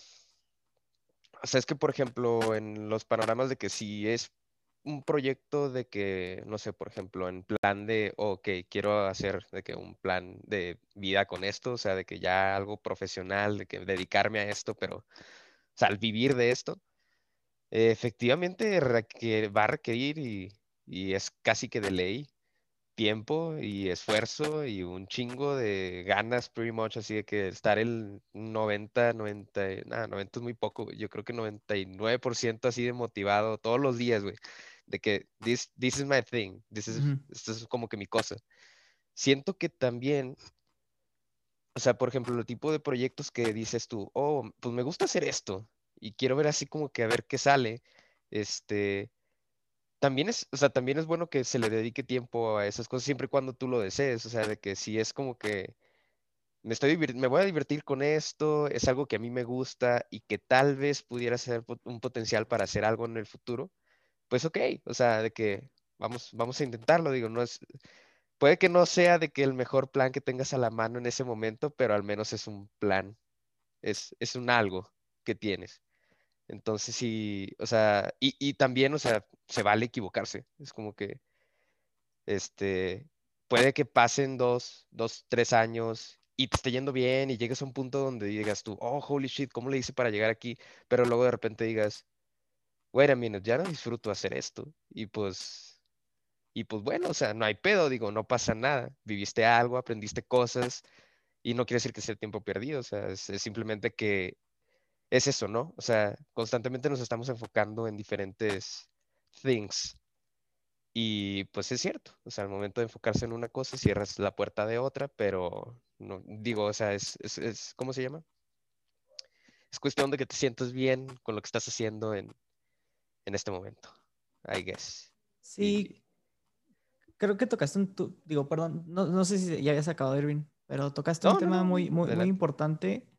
o 1.42 1.48
sea, 1.48 1.60
es 1.60 1.65
que, 1.65 1.75
por 1.75 1.89
ejemplo, 1.89 2.56
en 2.56 2.89
los 2.89 3.06
panoramas 3.06 3.50
de 3.50 3.58
que 3.58 3.70
si 3.70 4.08
es 4.08 4.32
un 4.84 5.03
proyecto 5.03 5.70
de 5.72 5.88
que, 5.88 6.44
no 6.46 6.58
sé, 6.58 6.74
por 6.74 6.89
ejemplo, 6.89 7.30
en 7.30 7.44
plan 7.44 7.86
de, 7.86 8.13
ok, 8.18 8.50
quiero 8.70 9.08
hacer 9.08 9.46
de 9.51 9.63
que 9.63 9.75
un 9.75 9.96
plan 9.96 10.39
de 10.44 10.80
vida 10.96 11.25
con 11.25 11.44
esto, 11.44 11.74
o 11.74 11.77
sea, 11.77 11.96
de 11.96 12.06
que 12.06 12.20
ya 12.20 12.56
algo 12.56 12.77
profesional, 12.82 13.58
de 13.58 13.65
que 13.68 13.80
dedicarme 13.80 14.39
a 14.39 14.50
esto, 14.50 14.75
pero, 14.75 14.98
o 14.98 15.06
sea, 15.75 15.88
al 15.89 15.98
vivir 15.98 16.36
de 16.36 16.51
esto, 16.51 16.82
efectivamente 17.72 18.80
va 19.50 19.63
a 19.65 19.68
requerir 19.68 20.18
y, 20.20 20.51
y 20.86 21.13
es 21.13 21.32
casi 21.42 21.70
que 21.70 21.82
de 21.82 21.92
ley 21.92 22.33
tiempo 22.95 23.57
y 23.59 23.89
esfuerzo 23.89 24.65
y 24.65 24.83
un 24.83 25.07
chingo 25.07 25.55
de 25.55 26.03
ganas, 26.07 26.50
pretty 26.50 26.71
much, 26.71 26.97
así 26.97 27.15
de 27.15 27.25
que 27.25 27.47
estar 27.47 27.79
el 27.79 28.21
90, 28.33 29.13
90, 29.13 29.62
nada, 29.85 30.07
90 30.07 30.39
es 30.39 30.43
muy 30.43 30.53
poco, 30.53 30.85
güey, 30.85 30.97
yo 30.97 31.09
creo 31.09 31.23
que 31.23 31.33
99% 31.33 32.67
así 32.67 32.83
de 32.83 32.93
motivado 32.93 33.57
todos 33.57 33.79
los 33.79 33.97
días, 33.97 34.23
güey, 34.23 34.35
de 34.85 35.00
que 35.00 35.27
this, 35.39 35.71
this 35.79 35.97
is 35.97 36.05
my 36.05 36.21
thing, 36.21 36.59
this 36.71 36.88
is, 36.88 36.97
Ujú. 36.97 37.19
esto 37.29 37.51
es 37.51 37.67
como 37.67 37.88
que 37.88 37.97
mi 37.97 38.05
cosa. 38.05 38.35
Siento 39.13 39.57
que 39.57 39.69
también, 39.69 40.35
o 41.75 41.79
sea, 41.79 41.97
por 41.97 42.09
ejemplo, 42.09 42.38
el 42.38 42.45
tipo 42.45 42.71
de 42.71 42.79
proyectos 42.79 43.31
que 43.31 43.53
dices 43.53 43.88
tú, 43.88 44.09
oh, 44.13 44.50
pues 44.59 44.73
me 44.73 44.83
gusta 44.83 45.05
hacer 45.05 45.23
esto 45.23 45.67
y 46.00 46.13
quiero 46.13 46.35
ver 46.35 46.47
así 46.47 46.65
como 46.67 46.89
que 46.89 47.03
a 47.03 47.07
ver 47.07 47.25
qué 47.25 47.38
sale, 47.38 47.81
este 48.29 49.12
también 50.03 50.27
es, 50.27 50.48
o 50.51 50.57
sea, 50.57 50.69
también 50.69 50.98
es 51.00 51.05
bueno 51.05 51.29
que 51.29 51.45
se 51.45 51.60
le 51.60 51.69
dedique 51.69 52.03
tiempo 52.03 52.57
a 52.57 52.67
esas 52.67 52.89
cosas 52.89 53.05
siempre 53.05 53.27
y 53.27 53.29
cuando 53.29 53.53
tú 53.53 53.69
lo 53.69 53.79
desees, 53.79 54.25
o 54.25 54.29
sea, 54.29 54.45
de 54.45 54.57
que 54.60 54.75
si 54.75 55.00
es 55.00 55.13
como 55.13 55.38
que 55.38 55.77
me 56.63 56.74
estoy 56.74 56.98
me 56.98 57.27
voy 57.27 57.41
a 57.41 57.45
divertir 57.45 57.83
con 57.86 58.01
esto, 58.03 58.67
es 58.67 58.88
algo 58.89 59.07
que 59.07 59.17
a 59.17 59.19
mí 59.19 59.29
me 59.31 59.43
gusta 59.45 60.05
y 60.12 60.22
que 60.22 60.39
tal 60.39 60.75
vez 60.77 61.03
pudiera 61.03 61.38
ser 61.38 61.63
un 61.86 62.01
potencial 62.01 62.48
para 62.48 62.65
hacer 62.65 62.86
algo 62.86 63.05
en 63.05 63.17
el 63.17 63.25
futuro, 63.25 63.72
pues 64.29 64.45
ok, 64.45 64.57
o 64.86 64.93
sea, 64.95 65.22
de 65.24 65.31
que 65.31 65.72
vamos, 66.00 66.31
vamos 66.33 66.60
a 66.62 66.65
intentarlo, 66.65 67.12
digo, 67.12 67.29
no 67.29 67.41
es, 67.43 67.60
puede 68.39 68.57
que 68.60 68.69
no 68.69 68.86
sea 68.86 69.19
de 69.19 69.31
que 69.31 69.43
el 69.43 69.53
mejor 69.53 69.91
plan 69.91 70.12
que 70.13 70.22
tengas 70.22 70.53
a 70.53 70.60
la 70.60 70.72
mano 70.72 71.00
en 71.00 71.07
ese 71.07 71.24
momento, 71.25 71.72
pero 71.72 71.95
al 71.95 72.03
menos 72.03 72.33
es 72.33 72.48
un 72.48 72.69
plan, 72.79 73.17
es, 73.81 74.15
es 74.19 74.36
un 74.36 74.50
algo 74.50 74.93
que 75.25 75.36
tienes. 75.36 75.81
Entonces 76.47 76.95
sí, 76.95 77.50
o 77.59 77.65
sea, 77.65 78.13
y, 78.19 78.35
y 78.39 78.53
también, 78.55 78.93
o 78.93 79.00
sea, 79.00 79.25
se 79.47 79.63
vale 79.63 79.85
equivocarse. 79.85 80.45
Es 80.59 80.73
como 80.73 80.93
que, 80.93 81.19
este, 82.25 83.09
puede 83.47 83.73
que 83.73 83.85
pasen 83.85 84.38
dos, 84.38 84.88
dos, 84.91 85.25
tres 85.29 85.53
años 85.53 86.19
y 86.35 86.47
te 86.47 86.55
esté 86.57 86.71
yendo 86.71 86.91
bien 86.93 87.29
y 87.29 87.38
llegues 87.38 87.62
a 87.62 87.65
un 87.65 87.73
punto 87.73 88.00
donde 88.00 88.27
digas 88.27 88.63
tú, 88.63 88.77
oh, 88.81 89.00
holy 89.00 89.27
shit, 89.27 89.51
¿cómo 89.51 89.69
le 89.69 89.77
hice 89.77 89.93
para 89.93 90.09
llegar 90.09 90.29
aquí? 90.29 90.57
Pero 90.88 91.05
luego 91.05 91.25
de 91.25 91.31
repente 91.31 91.65
digas, 91.65 92.05
wait 92.93 93.09
a 93.12 93.15
minute, 93.15 93.47
ya 93.47 93.57
no 93.57 93.65
disfruto 93.65 94.12
hacer 94.12 94.33
esto. 94.35 94.73
Y 94.89 95.07
pues, 95.07 95.81
y 96.53 96.65
pues 96.65 96.83
bueno, 96.83 97.09
o 97.09 97.13
sea, 97.13 97.33
no 97.33 97.45
hay 97.45 97.55
pedo, 97.55 97.89
digo, 97.89 98.12
no 98.12 98.25
pasa 98.27 98.55
nada. 98.55 98.91
Viviste 99.03 99.45
algo, 99.45 99.77
aprendiste 99.77 100.23
cosas 100.23 100.83
y 101.43 101.53
no 101.55 101.65
quiere 101.65 101.77
decir 101.77 101.93
que 101.93 102.01
sea 102.01 102.15
tiempo 102.15 102.41
perdido, 102.43 102.79
o 102.81 102.83
sea, 102.83 103.07
es, 103.09 103.29
es 103.29 103.41
simplemente 103.41 103.91
que 103.93 104.38
es 105.17 105.27
eso, 105.27 105.48
¿no? 105.48 105.74
O 105.77 105.82
sea, 105.82 106.15
constantemente 106.34 106.89
nos 106.89 107.00
estamos 107.01 107.29
enfocando 107.29 107.88
en 107.88 107.98
diferentes 107.98 108.89
things. 109.41 109.98
Y 110.93 111.46
pues 111.46 111.72
es 111.72 111.82
cierto, 111.82 112.13
o 112.24 112.32
sea, 112.32 112.43
al 112.46 112.50
momento 112.51 112.82
de 112.82 112.86
enfocarse 112.86 113.25
en 113.25 113.34
una 113.34 113.50
cosa, 113.50 113.77
cierras 113.77 114.20
la 114.20 114.36
puerta 114.36 114.65
de 114.67 114.79
otra, 114.79 115.08
pero 115.08 115.82
no, 116.00 116.22
digo, 116.25 116.65
o 116.65 116.74
sea, 116.74 116.93
es, 116.93 117.17
es, 117.22 117.38
es 117.39 117.74
¿cómo 117.75 117.93
se 117.93 118.03
llama? 118.03 118.24
Es 119.72 119.79
cuestión 119.79 120.10
de 120.12 120.17
que 120.17 120.25
te 120.25 120.36
sientas 120.38 120.72
bien 120.72 121.08
con 121.24 121.36
lo 121.36 121.41
que 121.41 121.48
estás 121.48 121.67
haciendo 121.67 122.13
en, 122.13 122.34
en 123.25 123.36
este 123.36 123.51
momento, 123.51 123.89
I 124.46 124.63
guess. 124.63 125.13
Sí, 125.41 126.03
creo 127.17 127.38
que 127.38 127.48
tocaste 127.48 127.79
un, 127.79 127.96
tu- 127.96 128.22
digo, 128.25 128.48
perdón, 128.50 128.84
no, 128.88 129.05
no 129.08 129.25
sé 129.25 129.38
si 129.38 129.62
ya 129.63 129.72
habías 129.72 129.88
acabado, 129.88 130.17
Irving, 130.17 130.46
pero 130.65 130.93
tocaste 130.93 131.27
No, 131.27 131.34
un 131.34 131.38
no, 131.39 131.39
tema 131.39 131.63
muy, 131.63 131.89
muy, 131.89 132.12
muy 132.12 132.27
importante 132.27 133.12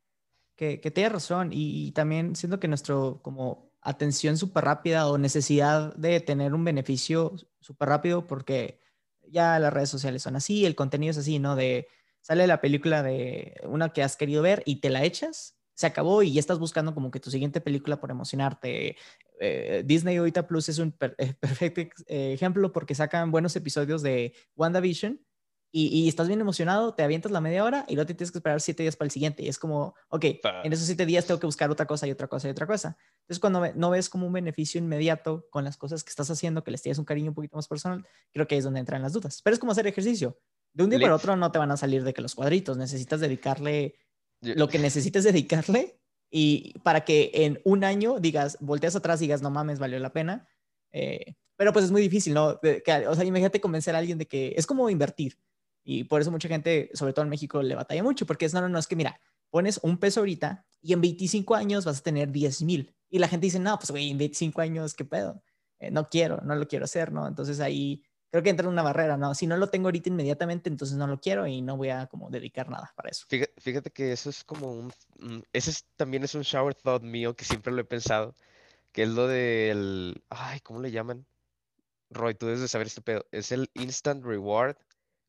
que, 0.56 0.80
que 0.80 1.08
razón 1.08 1.50
y, 1.52 1.92
también 1.92 2.36
siento 2.36 2.60
que 2.60 2.68
nuestro 2.68 3.20
como 3.22 3.72
atención 3.82 4.36
súper 4.36 4.64
rápida 4.64 5.08
o 5.08 5.18
necesidad 5.18 5.94
de 5.96 6.20
tener 6.20 6.54
un 6.54 6.64
beneficio 6.64 7.34
súper 7.60 7.88
rápido 7.88 8.26
porque 8.26 8.80
ya 9.28 9.58
las 9.58 9.72
redes 9.72 9.90
sociales 9.90 10.22
son 10.22 10.36
así, 10.36 10.64
el 10.64 10.74
contenido 10.74 11.10
es 11.10 11.18
así, 11.18 11.38
¿no? 11.38 11.56
De 11.56 11.88
sale 12.20 12.46
la 12.46 12.60
película 12.60 13.02
de 13.02 13.54
una 13.64 13.90
que 13.90 14.02
has 14.02 14.16
querido 14.16 14.42
ver 14.42 14.62
y 14.64 14.76
te 14.76 14.90
la 14.90 15.04
echas, 15.04 15.58
se 15.74 15.86
acabó 15.86 16.22
y 16.22 16.32
ya 16.32 16.40
estás 16.40 16.58
buscando 16.58 16.94
como 16.94 17.10
que 17.10 17.20
tu 17.20 17.30
siguiente 17.30 17.60
película 17.60 18.00
por 18.00 18.10
emocionarte. 18.10 18.96
Eh, 19.40 19.82
Disney 19.84 20.16
ahorita 20.16 20.46
Plus 20.46 20.68
es 20.68 20.78
un 20.78 20.92
per- 20.92 21.16
perfecto 21.40 22.02
eh, 22.06 22.32
ejemplo 22.32 22.72
porque 22.72 22.94
sacan 22.94 23.30
buenos 23.30 23.56
episodios 23.56 24.02
de 24.02 24.32
WandaVision 24.56 25.20
y, 25.76 25.88
y 26.04 26.08
estás 26.08 26.28
bien 26.28 26.40
emocionado, 26.40 26.94
te 26.94 27.02
avientas 27.02 27.32
la 27.32 27.40
media 27.40 27.64
hora 27.64 27.84
y 27.88 27.94
luego 27.96 28.06
te 28.06 28.14
tienes 28.14 28.30
que 28.30 28.38
esperar 28.38 28.60
siete 28.60 28.84
días 28.84 28.94
para 28.96 29.06
el 29.06 29.10
siguiente. 29.10 29.42
Y 29.42 29.48
es 29.48 29.58
como, 29.58 29.94
ok, 30.08 30.24
en 30.62 30.72
esos 30.72 30.86
siete 30.86 31.04
días 31.04 31.26
tengo 31.26 31.40
que 31.40 31.46
buscar 31.46 31.70
otra 31.70 31.86
cosa 31.86 32.06
y 32.06 32.12
otra 32.12 32.28
cosa 32.28 32.46
y 32.46 32.52
otra 32.52 32.66
cosa. 32.66 32.96
Entonces, 33.22 33.40
cuando 33.40 33.60
no 33.74 33.90
ves 33.90 34.08
como 34.08 34.26
un 34.26 34.32
beneficio 34.32 34.78
inmediato 34.78 35.48
con 35.50 35.64
las 35.64 35.76
cosas 35.76 36.04
que 36.04 36.10
estás 36.10 36.30
haciendo, 36.30 36.62
que 36.62 36.70
les 36.70 36.80
tienes 36.82 36.98
un 36.98 37.04
cariño 37.04 37.30
un 37.30 37.34
poquito 37.34 37.56
más 37.56 37.66
personal, 37.66 38.06
creo 38.32 38.46
que 38.46 38.54
ahí 38.54 38.58
es 38.60 38.64
donde 38.64 38.80
entran 38.80 39.02
las 39.02 39.12
dudas. 39.14 39.40
Pero 39.42 39.54
es 39.54 39.58
como 39.60 39.72
hacer 39.72 39.86
ejercicio. 39.88 40.38
De 40.72 40.84
un 40.84 40.90
día 40.90 40.98
para 41.00 41.14
otro 41.16 41.34
no 41.36 41.50
te 41.50 41.58
van 41.58 41.70
a 41.72 41.76
salir 41.76 42.04
de 42.04 42.14
que 42.14 42.22
los 42.22 42.34
cuadritos, 42.36 42.76
necesitas 42.76 43.20
dedicarle 43.20 43.96
Yo- 44.40 44.54
lo 44.56 44.68
que 44.68 44.78
necesites 44.78 45.24
dedicarle 45.24 45.98
y 46.30 46.78
para 46.80 47.04
que 47.04 47.30
en 47.34 47.60
un 47.64 47.84
año 47.84 48.20
digas, 48.20 48.58
volteas 48.60 48.94
atrás 48.96 49.20
y 49.20 49.24
digas, 49.24 49.42
no 49.42 49.50
mames, 49.50 49.78
valió 49.78 49.98
la 49.98 50.12
pena. 50.12 50.48
Eh, 50.92 51.34
pero 51.56 51.72
pues 51.72 51.84
es 51.84 51.90
muy 51.92 52.02
difícil, 52.02 52.34
¿no? 52.34 52.46
O 53.08 53.14
sea, 53.14 53.24
imagínate 53.24 53.60
convencer 53.60 53.94
a 53.94 53.98
alguien 53.98 54.18
de 54.18 54.26
que 54.26 54.54
es 54.56 54.66
como 54.66 54.90
invertir. 54.90 55.38
Y 55.84 56.04
por 56.04 56.20
eso 56.20 56.30
mucha 56.30 56.48
gente, 56.48 56.90
sobre 56.94 57.12
todo 57.12 57.24
en 57.24 57.28
México, 57.30 57.62
le 57.62 57.74
batalla 57.74 58.02
mucho, 58.02 58.26
porque 58.26 58.46
es, 58.46 58.54
no, 58.54 58.60
no, 58.62 58.68
no, 58.68 58.78
es 58.78 58.86
que 58.86 58.96
mira, 58.96 59.20
pones 59.50 59.78
un 59.82 59.98
peso 59.98 60.20
ahorita 60.20 60.64
y 60.80 60.92
en 60.94 61.00
25 61.00 61.54
años 61.54 61.84
vas 61.84 62.00
a 62.00 62.02
tener 62.02 62.32
10 62.32 62.62
mil. 62.62 62.94
Y 63.10 63.18
la 63.18 63.28
gente 63.28 63.46
dice, 63.46 63.58
no, 63.58 63.78
pues 63.78 63.90
güey, 63.90 64.10
en 64.10 64.18
25 64.18 64.60
años, 64.60 64.94
¿qué 64.94 65.04
pedo? 65.04 65.42
Eh, 65.78 65.90
no 65.90 66.08
quiero, 66.08 66.40
no 66.42 66.54
lo 66.56 66.66
quiero 66.66 66.86
hacer, 66.86 67.12
¿no? 67.12 67.26
Entonces 67.28 67.60
ahí 67.60 68.02
creo 68.30 68.42
que 68.42 68.50
entra 68.50 68.68
una 68.68 68.82
barrera, 68.82 69.16
¿no? 69.16 69.34
Si 69.34 69.46
no 69.46 69.56
lo 69.56 69.68
tengo 69.68 69.86
ahorita 69.88 70.08
inmediatamente, 70.08 70.68
entonces 70.68 70.96
no 70.96 71.06
lo 71.06 71.20
quiero 71.20 71.46
y 71.46 71.62
no 71.62 71.76
voy 71.76 71.90
a 71.90 72.06
como 72.06 72.30
dedicar 72.30 72.68
nada 72.68 72.92
para 72.96 73.10
eso. 73.10 73.26
Fíjate, 73.28 73.52
fíjate 73.60 73.90
que 73.90 74.10
eso 74.12 74.30
es 74.30 74.42
como 74.42 74.72
un, 74.72 74.92
un- 75.20 75.44
ese 75.52 75.70
es- 75.70 75.84
también 75.96 76.24
es 76.24 76.34
un 76.34 76.42
shower 76.42 76.74
thought 76.74 77.02
mío 77.02 77.36
que 77.36 77.44
siempre 77.44 77.72
lo 77.72 77.80
he 77.80 77.84
pensado, 77.84 78.34
que 78.90 79.04
es 79.04 79.08
lo 79.10 79.28
del, 79.28 80.24
ay, 80.30 80.60
¿cómo 80.60 80.80
le 80.80 80.90
llaman? 80.90 81.26
Roy, 82.10 82.34
tú 82.34 82.46
debes 82.46 82.60
de 82.60 82.68
saber 82.68 82.86
este 82.86 83.00
pedo. 83.02 83.26
Es 83.30 83.52
el 83.52 83.70
instant 83.74 84.24
reward, 84.24 84.76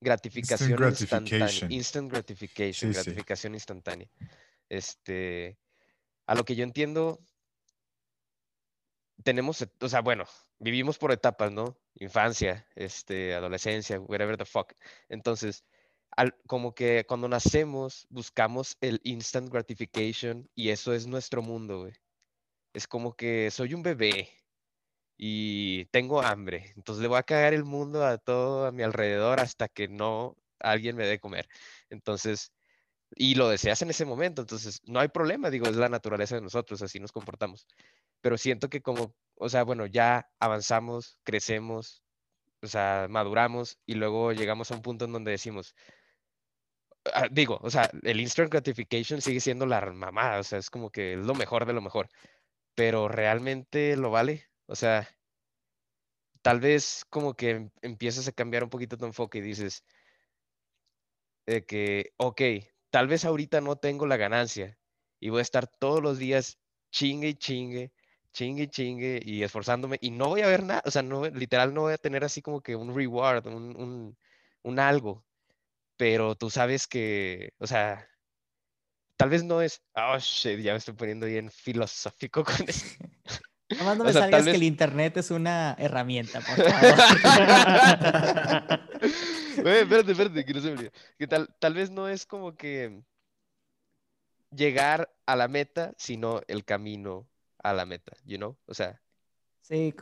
gratificación 0.05 0.83
instantánea, 0.83 1.67
instant 1.71 2.11
gratification, 2.11 2.93
Sí, 2.93 2.93
sí. 2.93 2.93
gratificación 2.93 3.53
instantánea. 3.55 4.07
Este, 4.69 5.57
a 6.27 6.35
lo 6.35 6.45
que 6.45 6.55
yo 6.55 6.63
entiendo, 6.63 7.19
tenemos, 9.23 9.61
et- 9.61 9.83
o 9.83 9.89
sea, 9.89 10.01
bueno, 10.01 10.25
vivimos 10.59 10.97
por 10.97 11.11
etapas, 11.11 11.51
¿no? 11.51 11.77
Infancia, 11.95 12.67
este, 12.75 13.33
adolescencia, 13.33 13.99
whatever 13.99 14.37
the 14.37 14.45
fuck. 14.45 14.73
Entonces, 15.09 15.63
al- 16.11 16.35
como 16.47 16.73
que 16.73 17.05
cuando 17.07 17.27
nacemos 17.27 18.07
buscamos 18.09 18.77
el 18.81 18.99
instant 19.03 19.49
gratification 19.51 20.49
y 20.55 20.69
eso 20.69 20.93
es 20.93 21.07
nuestro 21.07 21.41
mundo, 21.41 21.79
güey. 21.81 21.93
Es 22.73 22.87
como 22.87 23.13
que 23.15 23.49
soy 23.51 23.73
un 23.73 23.83
bebé 23.83 24.29
y 25.17 25.85
tengo 25.87 26.21
hambre, 26.21 26.73
entonces 26.75 27.01
le 27.01 27.07
voy 27.07 27.19
a 27.19 27.23
cagar 27.23 27.53
el 27.53 27.63
mundo 27.65 28.05
a 28.05 28.17
todo 28.17 28.65
a 28.65 28.71
mi 28.71 28.83
alrededor 28.83 29.39
hasta 29.39 29.67
que 29.69 29.87
no 29.87 30.35
alguien 30.59 30.95
me 30.95 31.05
dé 31.05 31.19
comer. 31.19 31.47
Entonces, 31.89 32.51
y 33.15 33.35
lo 33.35 33.49
deseas 33.49 33.81
en 33.81 33.89
ese 33.91 34.05
momento, 34.05 34.41
entonces 34.41 34.81
no 34.85 34.99
hay 34.99 35.07
problema, 35.09 35.49
digo, 35.49 35.67
es 35.67 35.75
la 35.77 35.89
naturaleza 35.89 36.35
de 36.35 36.41
nosotros, 36.41 36.81
así 36.81 36.99
nos 36.99 37.11
comportamos. 37.11 37.67
Pero 38.21 38.37
siento 38.37 38.69
que 38.69 38.81
como, 38.81 39.15
o 39.35 39.49
sea, 39.49 39.63
bueno, 39.63 39.85
ya 39.85 40.27
avanzamos, 40.39 41.19
crecemos, 41.23 42.03
o 42.61 42.67
sea, 42.67 43.07
maduramos 43.09 43.79
y 43.85 43.95
luego 43.95 44.33
llegamos 44.33 44.71
a 44.71 44.75
un 44.75 44.81
punto 44.81 45.05
en 45.05 45.13
donde 45.13 45.31
decimos, 45.31 45.75
ah, 47.13 47.27
digo, 47.31 47.59
o 47.61 47.69
sea, 47.69 47.89
el 48.03 48.19
instant 48.19 48.51
gratification 48.51 49.21
sigue 49.21 49.39
siendo 49.39 49.65
la 49.65 49.81
mamada, 49.91 50.39
o 50.39 50.43
sea, 50.43 50.59
es 50.59 50.69
como 50.69 50.89
que 50.89 51.13
es 51.13 51.19
lo 51.25 51.35
mejor 51.35 51.65
de 51.65 51.73
lo 51.73 51.81
mejor, 51.81 52.09
pero 52.75 53.07
realmente 53.07 53.95
lo 53.97 54.11
vale, 54.11 54.49
o 54.67 54.75
sea, 54.75 55.07
tal 56.41 56.59
vez 56.59 57.05
como 57.09 57.33
que 57.35 57.49
em- 57.51 57.71
empiezas 57.81 58.27
a 58.27 58.31
cambiar 58.31 58.63
un 58.63 58.69
poquito 58.69 58.97
tu 58.97 59.05
enfoque 59.05 59.39
y 59.39 59.41
dices 59.41 59.83
de 61.45 61.65
que, 61.65 62.13
ok, 62.17 62.41
tal 62.89 63.07
vez 63.07 63.25
ahorita 63.25 63.61
no 63.61 63.75
tengo 63.77 64.05
la 64.07 64.17
ganancia 64.17 64.79
y 65.19 65.29
voy 65.29 65.39
a 65.39 65.41
estar 65.43 65.67
todos 65.67 66.01
los 66.01 66.17
días 66.17 66.59
chingue 66.91 67.29
y 67.29 67.35
chingue, 67.35 67.93
chingue 68.33 68.63
y 68.63 68.67
chingue 68.67 69.19
y 69.23 69.43
esforzándome 69.43 69.97
y 70.01 70.11
no 70.11 70.29
voy 70.29 70.41
a 70.41 70.47
ver 70.47 70.63
nada, 70.63 70.81
o 70.85 70.91
sea, 70.91 71.01
no, 71.03 71.25
literal 71.27 71.73
no 71.73 71.81
voy 71.81 71.93
a 71.93 71.97
tener 71.97 72.23
así 72.23 72.41
como 72.41 72.61
que 72.61 72.75
un 72.75 72.95
reward, 72.95 73.47
un, 73.47 73.75
un, 73.77 74.17
un 74.63 74.79
algo, 74.79 75.25
pero 75.97 76.35
tú 76.35 76.49
sabes 76.51 76.87
que, 76.87 77.51
o 77.59 77.67
sea, 77.67 78.09
tal 79.17 79.29
vez 79.29 79.43
no 79.43 79.61
es, 79.61 79.81
oh 79.95 80.17
shit, 80.19 80.59
ya 80.59 80.73
me 80.73 80.77
estoy 80.77 80.93
poniendo 80.95 81.25
bien 81.25 81.49
filosófico 81.51 82.43
con 82.43 82.55
eso. 83.69 83.79
Nomás 83.83 83.97
no 83.97 84.03
O 84.03 84.07
me 84.07 84.13
sea, 84.13 84.21
salgas 84.23 84.39
tal 84.39 84.45
que 84.45 84.51
vez- 84.51 84.55
el 84.55 84.63
internet 84.63 85.17
es 85.17 85.31
una 85.31 85.75
herramienta, 85.79 86.39
por 86.41 86.55
favor. 86.55 86.95
Güey, 89.57 89.77
espérate, 89.83 90.11
espérate, 90.11 90.45
que 90.45 90.53
no 90.53 90.59
se 90.59 90.67
me 90.67 90.73
olvide. 90.73 90.91
Que 91.17 91.27
tal, 91.27 91.47
tal 91.59 91.73
vez 91.73 91.89
no 91.89 92.07
es 92.09 92.25
como 92.25 92.55
que 92.55 93.01
llegar 94.51 95.13
a 95.25 95.35
la 95.35 95.47
meta, 95.47 95.93
sino 95.97 96.41
el 96.47 96.65
camino 96.65 97.27
a 97.63 97.73
la 97.73 97.85
meta, 97.85 98.15
you 98.25 98.37
know? 98.37 98.57
O 98.65 98.73
sea, 98.73 99.01
sí, 99.61 99.93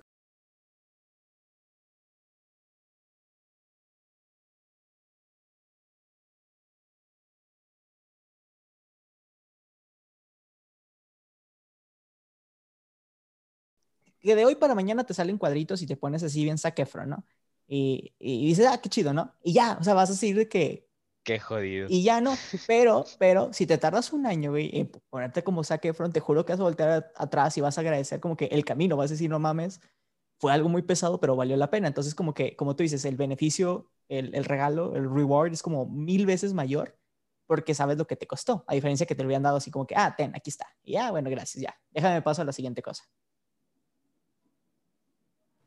que 14.23 14.35
de 14.35 14.45
hoy 14.45 14.55
para 14.55 14.75
mañana 14.75 15.05
te 15.05 15.13
salen 15.13 15.37
cuadritos 15.37 15.81
y 15.81 15.87
te 15.87 15.97
pones 15.97 16.23
así 16.23 16.43
bien 16.43 16.57
Zac 16.57 16.79
Efron, 16.79 17.09
¿no? 17.09 17.25
Y, 17.67 18.15
y 18.19 18.47
dices, 18.47 18.67
ah, 18.67 18.79
qué 18.81 18.89
chido, 18.89 19.13
¿no? 19.13 19.35
Y 19.43 19.53
ya, 19.53 19.77
o 19.79 19.83
sea, 19.83 19.93
vas 19.93 20.09
a 20.09 20.15
seguir 20.15 20.37
de 20.37 20.49
que, 20.49 20.89
qué 21.23 21.39
jodido. 21.39 21.89
y 21.89 22.03
ya 22.03 22.21
no, 22.21 22.49
pero, 22.65 23.05
pero 23.19 23.51
si 23.53 23.67
te 23.67 23.77
tardas 23.77 24.13
un 24.13 24.25
año, 24.25 24.51
güey, 24.51 24.69
en 24.79 24.91
ponerte 25.09 25.43
como 25.43 25.63
Zac 25.63 25.85
Efron, 25.85 26.13
te 26.13 26.19
juro 26.21 26.45
que 26.45 26.53
vas 26.53 26.59
a 26.59 26.63
voltear 26.63 27.11
atrás 27.15 27.57
y 27.57 27.61
vas 27.61 27.77
a 27.77 27.81
agradecer 27.81 28.19
como 28.19 28.37
que 28.37 28.45
el 28.45 28.65
camino, 28.65 28.97
vas 28.97 29.11
a 29.11 29.15
decir, 29.15 29.29
no 29.29 29.39
mames, 29.39 29.81
fue 30.39 30.53
algo 30.53 30.69
muy 30.69 30.81
pesado, 30.83 31.19
pero 31.19 31.35
valió 31.35 31.57
la 31.57 31.69
pena. 31.69 31.87
Entonces, 31.87 32.15
como 32.15 32.33
que, 32.33 32.55
como 32.55 32.75
tú 32.75 32.83
dices, 32.83 33.05
el 33.05 33.17
beneficio, 33.17 33.91
el, 34.09 34.35
el 34.35 34.45
regalo, 34.45 34.95
el 34.95 35.09
reward 35.13 35.53
es 35.53 35.63
como 35.63 35.85
mil 35.87 36.25
veces 36.25 36.53
mayor 36.53 36.97
porque 37.45 37.73
sabes 37.75 37.97
lo 37.97 38.07
que 38.07 38.15
te 38.15 38.27
costó, 38.27 38.63
a 38.67 38.73
diferencia 38.73 39.05
que 39.05 39.15
te 39.15 39.23
lo 39.23 39.27
hubieran 39.27 39.43
dado 39.43 39.57
así 39.57 39.69
como 39.71 39.85
que, 39.85 39.95
ah, 39.97 40.15
ten, 40.17 40.35
aquí 40.35 40.49
está. 40.49 40.67
Y 40.83 40.93
ya, 40.93 41.11
bueno, 41.11 41.29
gracias, 41.29 41.61
ya. 41.61 41.75
Déjame 41.91 42.21
paso 42.21 42.41
a 42.41 42.45
la 42.45 42.53
siguiente 42.53 42.81
cosa. 42.81 43.03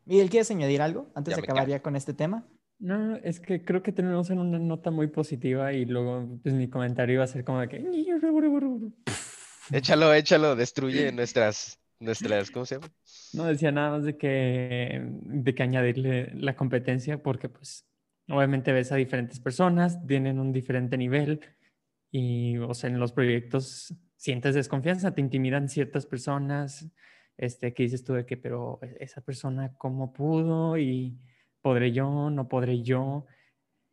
Miguel, 0.06 0.30
¿quieres 0.30 0.50
añadir 0.50 0.80
algo 0.80 1.10
antes 1.14 1.32
Ya 1.32 1.36
de 1.36 1.42
acabar 1.42 1.68
ya 1.68 1.82
con 1.82 1.96
este 1.96 2.14
tema? 2.14 2.46
No, 2.78 3.16
es 3.16 3.40
que 3.40 3.64
creo 3.64 3.82
que 3.82 3.92
tenemos 3.92 4.30
en 4.30 4.38
una 4.38 4.58
nota 4.58 4.90
muy 4.90 5.08
positiva 5.08 5.72
y 5.72 5.84
luego 5.84 6.38
pues 6.42 6.54
mi 6.54 6.68
comentario 6.68 7.14
iba 7.14 7.24
a 7.24 7.26
ser 7.26 7.44
como 7.44 7.60
de 7.60 7.68
que... 7.68 7.78
Échalo, 9.72 10.14
échalo, 10.14 10.54
destruye 10.54 11.10
nuestras 11.10 11.80
nuestras, 11.98 12.50
¿cómo 12.50 12.66
se 12.66 12.76
llama? 12.76 12.92
No 13.32 13.44
decía 13.44 13.72
nada 13.72 13.90
más 13.90 14.04
de 14.04 14.16
que, 14.16 15.00
de 15.02 15.54
que 15.54 15.62
añadirle 15.62 16.30
la 16.34 16.54
competencia 16.54 17.22
porque 17.22 17.48
pues 17.48 17.86
obviamente 18.28 18.72
ves 18.72 18.92
a 18.92 18.96
diferentes 18.96 19.40
personas, 19.40 20.04
tienen 20.06 20.38
un 20.38 20.52
diferente 20.52 20.96
nivel 20.96 21.40
y 22.10 22.58
o 22.58 22.74
sea, 22.74 22.90
en 22.90 22.98
los 22.98 23.12
proyectos 23.12 23.94
sientes 24.16 24.54
desconfianza, 24.54 25.14
te 25.14 25.20
intimidan 25.20 25.68
ciertas 25.68 26.06
personas, 26.06 26.86
este, 27.38 27.74
que 27.74 27.84
dices 27.84 28.04
tú 28.04 28.14
de 28.14 28.26
que, 28.26 28.36
pero 28.36 28.78
e, 28.82 28.96
esa 29.00 29.20
persona, 29.20 29.74
¿cómo 29.78 30.12
pudo? 30.12 30.78
Y 30.78 31.18
podré 31.62 31.92
yo, 31.92 32.30
no 32.30 32.48
podré 32.48 32.82
yo. 32.82 33.26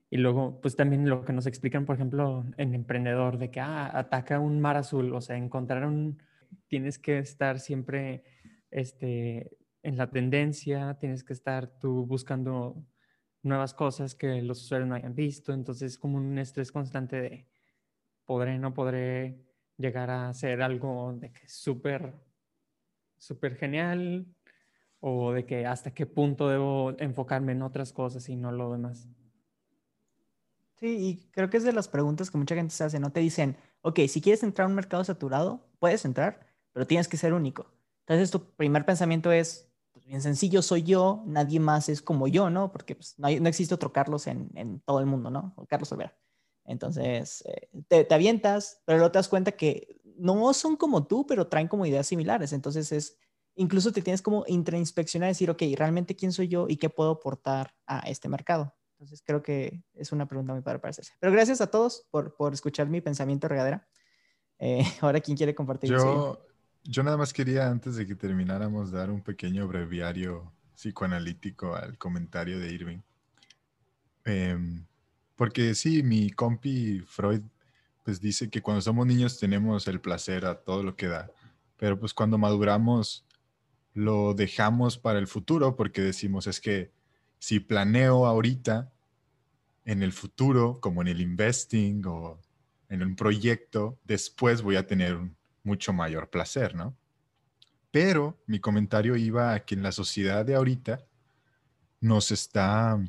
Y 0.09 0.17
luego, 0.17 0.61
pues 0.61 0.75
también 0.75 1.09
lo 1.09 1.25
que 1.25 1.33
nos 1.33 1.47
explican, 1.47 1.85
por 1.85 1.95
ejemplo, 1.95 2.45
en 2.57 2.75
Emprendedor, 2.75 3.37
de 3.37 3.49
que, 3.51 3.59
ah, 3.59 3.89
ataca 3.97 4.39
un 4.39 4.61
mar 4.61 4.77
azul, 4.77 5.13
o 5.13 5.21
sea, 5.21 5.37
encontrar 5.37 5.85
un, 5.85 6.21
tienes 6.67 6.99
que 6.99 7.19
estar 7.19 7.59
siempre, 7.59 8.23
este, 8.71 9.57
en 9.83 9.97
la 9.97 10.09
tendencia, 10.09 10.97
tienes 10.99 11.23
que 11.23 11.33
estar 11.33 11.67
tú 11.79 12.05
buscando 12.05 12.85
nuevas 13.43 13.73
cosas 13.73 14.15
que 14.15 14.41
los 14.41 14.63
usuarios 14.63 14.87
no 14.89 14.95
hayan 14.95 15.15
visto, 15.15 15.53
entonces 15.53 15.93
es 15.93 15.97
como 15.97 16.17
un 16.17 16.37
estrés 16.39 16.71
constante 16.71 17.21
de, 17.21 17.47
podré, 18.25 18.57
no 18.57 18.73
podré 18.73 19.37
llegar 19.77 20.09
a 20.09 20.29
hacer 20.29 20.61
algo 20.61 21.13
de 21.19 21.31
que 21.31 21.47
súper, 21.47 22.13
súper 23.23 23.55
genial, 23.55 24.25
o 24.99 25.33
de 25.33 25.45
que 25.45 25.65
hasta 25.65 25.93
qué 25.93 26.05
punto 26.05 26.47
debo 26.47 26.93
enfocarme 26.99 27.51
en 27.51 27.61
otras 27.61 27.91
cosas 27.91 28.29
y 28.29 28.35
no 28.35 28.51
lo 28.51 28.71
demás. 28.71 29.07
Sí, 30.75 30.97
y 30.97 31.29
creo 31.31 31.49
que 31.49 31.57
es 31.57 31.63
de 31.63 31.73
las 31.73 31.87
preguntas 31.87 32.29
que 32.29 32.37
mucha 32.37 32.55
gente 32.55 32.73
se 32.73 32.83
hace, 32.83 32.99
¿no? 32.99 33.11
Te 33.11 33.19
dicen, 33.19 33.57
ok, 33.81 34.01
si 34.07 34.21
quieres 34.21 34.43
entrar 34.43 34.65
a 34.65 34.69
un 34.69 34.75
mercado 34.75 35.03
saturado, 35.03 35.65
puedes 35.79 36.03
entrar, 36.05 36.45
pero 36.71 36.87
tienes 36.87 37.07
que 37.07 37.17
ser 37.17 37.33
único. 37.33 37.67
Entonces 38.01 38.31
tu 38.31 38.43
primer 38.55 38.85
pensamiento 38.85 39.31
es, 39.31 39.69
pues 39.91 40.05
bien 40.05 40.21
sencillo, 40.21 40.61
soy 40.61 40.83
yo, 40.83 41.23
nadie 41.25 41.59
más 41.59 41.89
es 41.89 42.01
como 42.01 42.27
yo, 42.27 42.49
¿no? 42.49 42.71
Porque 42.71 42.95
pues, 42.95 43.17
no, 43.17 43.29
no 43.29 43.49
existe 43.49 43.75
otro 43.75 43.93
Carlos 43.93 44.27
en, 44.27 44.51
en 44.55 44.79
todo 44.81 44.99
el 44.99 45.05
mundo, 45.05 45.29
¿no? 45.29 45.53
O 45.55 45.65
Carlos 45.65 45.91
Olvera. 45.91 46.17
Entonces, 46.65 47.43
eh, 47.45 47.69
te, 47.87 48.03
te 48.03 48.13
avientas, 48.15 48.81
pero 48.85 48.97
luego 48.97 49.11
te 49.11 49.19
das 49.19 49.29
cuenta 49.29 49.53
que 49.53 50.01
no 50.23 50.53
son 50.53 50.77
como 50.77 51.05
tú, 51.05 51.27
pero 51.27 51.47
traen 51.47 51.67
como 51.67 51.85
ideas 51.85 52.07
similares. 52.07 52.53
Entonces, 52.53 52.91
es, 52.93 53.17
incluso 53.55 53.91
te 53.91 54.01
tienes 54.01 54.21
como 54.21 54.45
introinspeccionar 54.47 55.27
y 55.27 55.31
decir, 55.31 55.49
ok, 55.49 55.61
¿realmente 55.75 56.15
quién 56.15 56.31
soy 56.31 56.47
yo 56.47 56.67
y 56.69 56.77
qué 56.77 56.89
puedo 56.89 57.11
aportar 57.11 57.75
a 57.85 57.99
este 57.99 58.29
mercado? 58.29 58.73
Entonces, 58.93 59.21
creo 59.25 59.43
que 59.43 59.83
es 59.93 60.13
una 60.13 60.25
pregunta 60.25 60.53
muy 60.53 60.61
padre 60.61 60.79
para 60.79 60.91
hacerse. 60.91 61.11
Pero 61.19 61.33
gracias 61.33 61.59
a 61.59 61.67
todos 61.67 62.07
por, 62.09 62.35
por 62.37 62.53
escuchar 62.53 62.87
mi 62.87 63.01
pensamiento 63.01 63.49
regadera. 63.49 63.85
Eh, 64.59 64.81
ahora, 65.01 65.19
¿quién 65.19 65.35
quiere 65.35 65.53
compartir? 65.53 65.89
Yo, 65.89 66.39
yo 66.85 67.03
nada 67.03 67.17
más 67.17 67.33
quería, 67.33 67.69
antes 67.69 67.97
de 67.97 68.07
que 68.07 68.15
termináramos, 68.15 68.91
dar 68.91 69.11
un 69.11 69.21
pequeño 69.21 69.67
breviario 69.67 70.53
psicoanalítico 70.73 71.75
al 71.75 71.97
comentario 71.97 72.59
de 72.59 72.71
Irving. 72.71 72.99
Em, 74.23 74.85
porque 75.35 75.75
sí, 75.75 76.01
mi 76.01 76.29
compi 76.29 77.01
Freud, 77.01 77.41
pues 78.03 78.19
dice 78.19 78.49
que 78.49 78.61
cuando 78.61 78.81
somos 78.81 79.07
niños 79.07 79.39
tenemos 79.39 79.87
el 79.87 80.01
placer 80.01 80.45
a 80.45 80.55
todo 80.55 80.83
lo 80.83 80.95
que 80.95 81.07
da, 81.07 81.31
pero 81.77 81.99
pues 81.99 82.13
cuando 82.13 82.37
maduramos 82.37 83.25
lo 83.93 84.33
dejamos 84.33 84.97
para 84.97 85.19
el 85.19 85.27
futuro 85.27 85.75
porque 85.75 86.01
decimos 86.01 86.47
es 86.47 86.59
que 86.59 86.91
si 87.39 87.59
planeo 87.59 88.25
ahorita, 88.25 88.91
en 89.85 90.01
el 90.01 90.13
futuro, 90.13 90.79
como 90.79 91.01
en 91.01 91.09
el 91.09 91.19
investing 91.19 92.03
o 92.05 92.39
en 92.89 93.03
un 93.03 93.15
proyecto, 93.15 93.99
después 94.05 94.61
voy 94.61 94.77
a 94.77 94.87
tener 94.87 95.15
un 95.15 95.35
mucho 95.63 95.93
mayor 95.93 96.29
placer, 96.29 96.75
¿no? 96.75 96.95
Pero 97.91 98.41
mi 98.47 98.59
comentario 98.59 99.15
iba 99.15 99.53
a 99.53 99.65
que 99.65 99.75
en 99.75 99.83
la 99.83 99.91
sociedad 99.91 100.45
de 100.45 100.55
ahorita 100.55 101.05
nos 102.01 102.31
está 102.31 102.99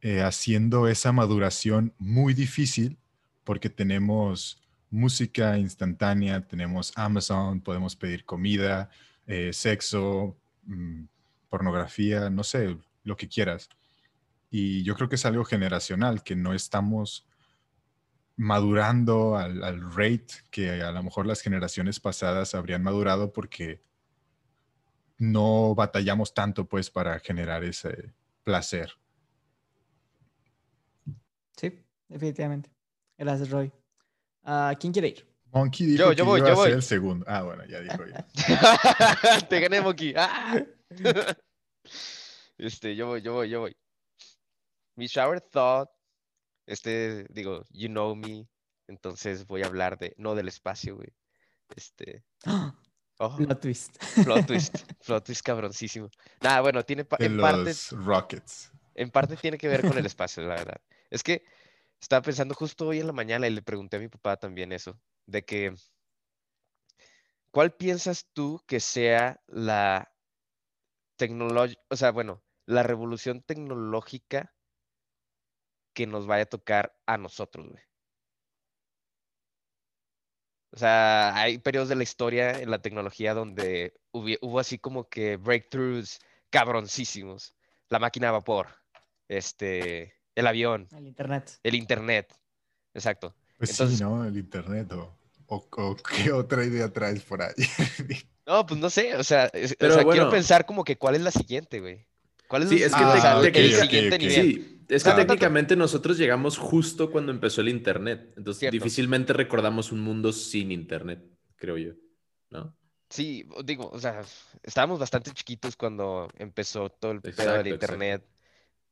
eh, 0.00 0.22
haciendo 0.22 0.88
esa 0.88 1.12
maduración 1.12 1.94
muy 1.98 2.34
difícil 2.34 2.98
porque 3.44 3.70
tenemos 3.70 4.62
música 4.90 5.58
instantánea, 5.58 6.46
tenemos 6.46 6.92
Amazon, 6.96 7.60
podemos 7.60 7.96
pedir 7.96 8.24
comida, 8.24 8.90
eh, 9.26 9.52
sexo, 9.52 10.36
mm, 10.64 11.04
pornografía, 11.48 12.30
no 12.30 12.44
sé, 12.44 12.76
lo 13.04 13.16
que 13.16 13.28
quieras. 13.28 13.68
Y 14.50 14.82
yo 14.82 14.94
creo 14.94 15.08
que 15.08 15.16
es 15.16 15.26
algo 15.26 15.44
generacional, 15.44 16.22
que 16.22 16.36
no 16.36 16.52
estamos 16.52 17.26
madurando 18.36 19.36
al, 19.36 19.62
al 19.62 19.92
rate 19.92 20.44
que 20.50 20.82
a 20.82 20.92
lo 20.92 21.02
mejor 21.02 21.26
las 21.26 21.42
generaciones 21.42 22.00
pasadas 22.00 22.54
habrían 22.54 22.82
madurado 22.82 23.32
porque 23.32 23.82
no 25.18 25.74
batallamos 25.74 26.34
tanto 26.34 26.66
pues 26.66 26.90
para 26.90 27.18
generar 27.20 27.62
ese 27.64 28.12
placer. 28.42 28.92
Sí, 31.56 31.78
definitivamente. 32.08 32.71
Gracias, 33.22 33.50
Roy. 33.50 33.72
Ah, 34.42 34.74
¿Quién 34.80 34.92
quiere 34.92 35.08
ir? 35.08 35.24
Monkey 35.52 35.86
dijo 35.86 36.04
Yo- 36.06 36.10
que 36.10 36.16
yo 36.16 36.24
voy, 36.24 36.40
iba 36.40 36.48
yo 36.48 36.54
a 36.54 36.56
ser 36.56 36.64
voy. 36.64 36.72
el 36.72 36.82
segundo. 36.82 37.24
Ah, 37.28 37.42
bueno, 37.42 37.64
ya 37.66 37.78
dijo 37.78 38.04
ya. 38.06 38.26
Te 39.48 39.60
gané, 39.60 39.80
Monkey. 39.80 40.12
¡Ah! 40.16 40.60
Este, 42.58 42.94
yo 42.94 43.06
voy, 43.08 43.22
yo 43.22 43.32
voy, 43.32 43.48
yo 43.48 43.60
voy. 43.60 43.76
Mi 44.96 45.06
shower 45.06 45.40
thought, 45.40 45.88
este, 46.66 47.26
digo, 47.30 47.64
you 47.70 47.88
know 47.88 48.14
me, 48.14 48.46
entonces 48.86 49.46
voy 49.46 49.62
a 49.62 49.66
hablar 49.66 49.98
de, 49.98 50.14
no 50.18 50.34
del 50.36 50.46
espacio, 50.48 50.94
güey. 50.96 51.08
Este, 51.74 52.24
oh, 53.18 53.36
Plot 53.36 53.60
twist. 53.60 53.96
plot 54.22 54.46
twist, 54.46 54.76
plot 55.06 55.24
twist 55.24 55.42
cabroncísimo. 55.44 56.08
Nada, 56.40 56.60
bueno, 56.60 56.84
tiene, 56.84 57.04
pa- 57.04 57.16
De 57.16 57.26
en 57.26 57.40
parte, 57.40 57.64
los 57.64 57.90
Rockets. 57.92 58.70
en 58.94 59.10
parte 59.10 59.36
tiene 59.36 59.58
que 59.58 59.68
ver 59.68 59.80
con 59.82 59.96
el 59.98 60.06
espacio, 60.06 60.42
la 60.44 60.54
verdad. 60.56 60.80
Es 61.10 61.22
que 61.24 61.42
estaba 62.02 62.22
pensando 62.22 62.54
justo 62.54 62.88
hoy 62.88 63.00
en 63.00 63.06
la 63.06 63.12
mañana 63.12 63.46
y 63.46 63.50
le 63.50 63.62
pregunté 63.62 63.96
a 63.96 64.00
mi 64.00 64.08
papá 64.08 64.36
también 64.36 64.72
eso, 64.72 65.00
de 65.26 65.44
que, 65.44 65.74
¿cuál 67.52 67.74
piensas 67.76 68.28
tú 68.32 68.60
que 68.66 68.80
sea 68.80 69.40
la 69.46 70.12
tecnología, 71.16 71.78
o 71.88 71.96
sea, 71.96 72.10
bueno, 72.12 72.42
la 72.66 72.82
revolución 72.82 73.42
tecnológica 73.42 74.54
que 75.94 76.06
nos 76.06 76.26
vaya 76.26 76.42
a 76.44 76.46
tocar 76.46 76.98
a 77.06 77.16
nosotros, 77.18 77.68
güey? 77.68 77.82
O 80.70 80.78
sea, 80.78 81.34
hay 81.36 81.58
periodos 81.58 81.88
de 81.90 81.96
la 81.96 82.02
historia 82.02 82.60
en 82.60 82.70
la 82.70 82.80
tecnología 82.80 83.34
donde 83.34 83.94
hubi- 84.12 84.38
hubo 84.40 84.58
así 84.58 84.78
como 84.78 85.08
que 85.08 85.36
breakthroughs 85.36 86.18
cabroncísimos. 86.50 87.54
La 87.88 87.98
máquina 87.98 88.28
de 88.28 88.32
vapor, 88.32 88.68
este, 89.28 90.14
el 90.34 90.46
avión, 90.46 90.88
El 90.96 91.06
internet. 91.06 91.58
el 91.62 91.74
internet. 91.74 92.34
Exacto. 92.94 93.34
Pues 93.58 93.70
Entonces- 93.70 93.98
sí, 93.98 94.04
¿no? 94.04 94.24
El 94.24 94.36
internet 94.36 94.92
o, 94.92 95.16
o- 95.46 95.66
o 95.70 95.96
qué 95.96 96.32
otra 96.32 96.64
idea 96.64 96.92
traes 96.92 97.22
por 97.22 97.42
ahí. 97.42 97.54
No, 98.44 98.66
pues 98.66 98.80
no 98.80 98.90
sé, 98.90 99.14
o 99.14 99.22
sea, 99.22 99.46
es- 99.52 99.70
o 99.72 99.74
Pero 99.78 100.08
quiero 100.10 100.28
pensar 100.28 100.66
como 100.66 100.82
que 100.82 100.96
cuál 100.98 101.14
es 101.14 101.20
la 101.22 101.30
siguiente, 101.30 101.78
güey. 101.80 102.04
¿Cuál 102.48 102.64
es, 102.64 102.70
Sí, 102.70 102.80
la- 102.80 102.86
es 102.86 102.92
que 102.94 103.00
Ah, 103.04 103.20
sea, 103.20 103.40
te- 103.40 103.46
el 103.46 103.52
técnica- 103.52 103.80
siguiente 103.82 104.16
ok, 104.16 104.20
ok. 104.22 104.28
nivel? 104.28 104.52
Sí, 104.54 104.84
es 104.88 105.04
que 105.04 105.10
Ah. 105.10 105.16
técnicamente 105.16 105.76
nosotros 105.76 106.18
llegamos 106.18 106.58
justo 106.58 107.12
cuando 107.12 107.30
empezó 107.30 107.60
el 107.60 107.68
Internet. 107.68 108.34
Entonces 108.36 108.58
Cierto. 108.58 108.74
difícilmente 108.74 109.32
recordamos 109.32 109.92
un 109.92 110.00
mundo 110.00 110.32
sin 110.32 110.72
Internet, 110.72 111.22
creo 111.54 111.78
yo. 111.78 111.92
¿No? 112.50 112.76
Sí, 113.10 113.46
digo, 113.64 113.88
o 113.92 113.98
sea, 114.00 114.22
estábamos 114.64 114.98
bastante 114.98 115.30
chiquitos 115.30 115.76
cuando 115.76 116.28
empezó 116.36 116.88
todo 116.90 117.12
el 117.12 117.20
pedo 117.22 117.36
del 117.36 117.46
exacto. 117.68 117.68
internet. 117.68 118.24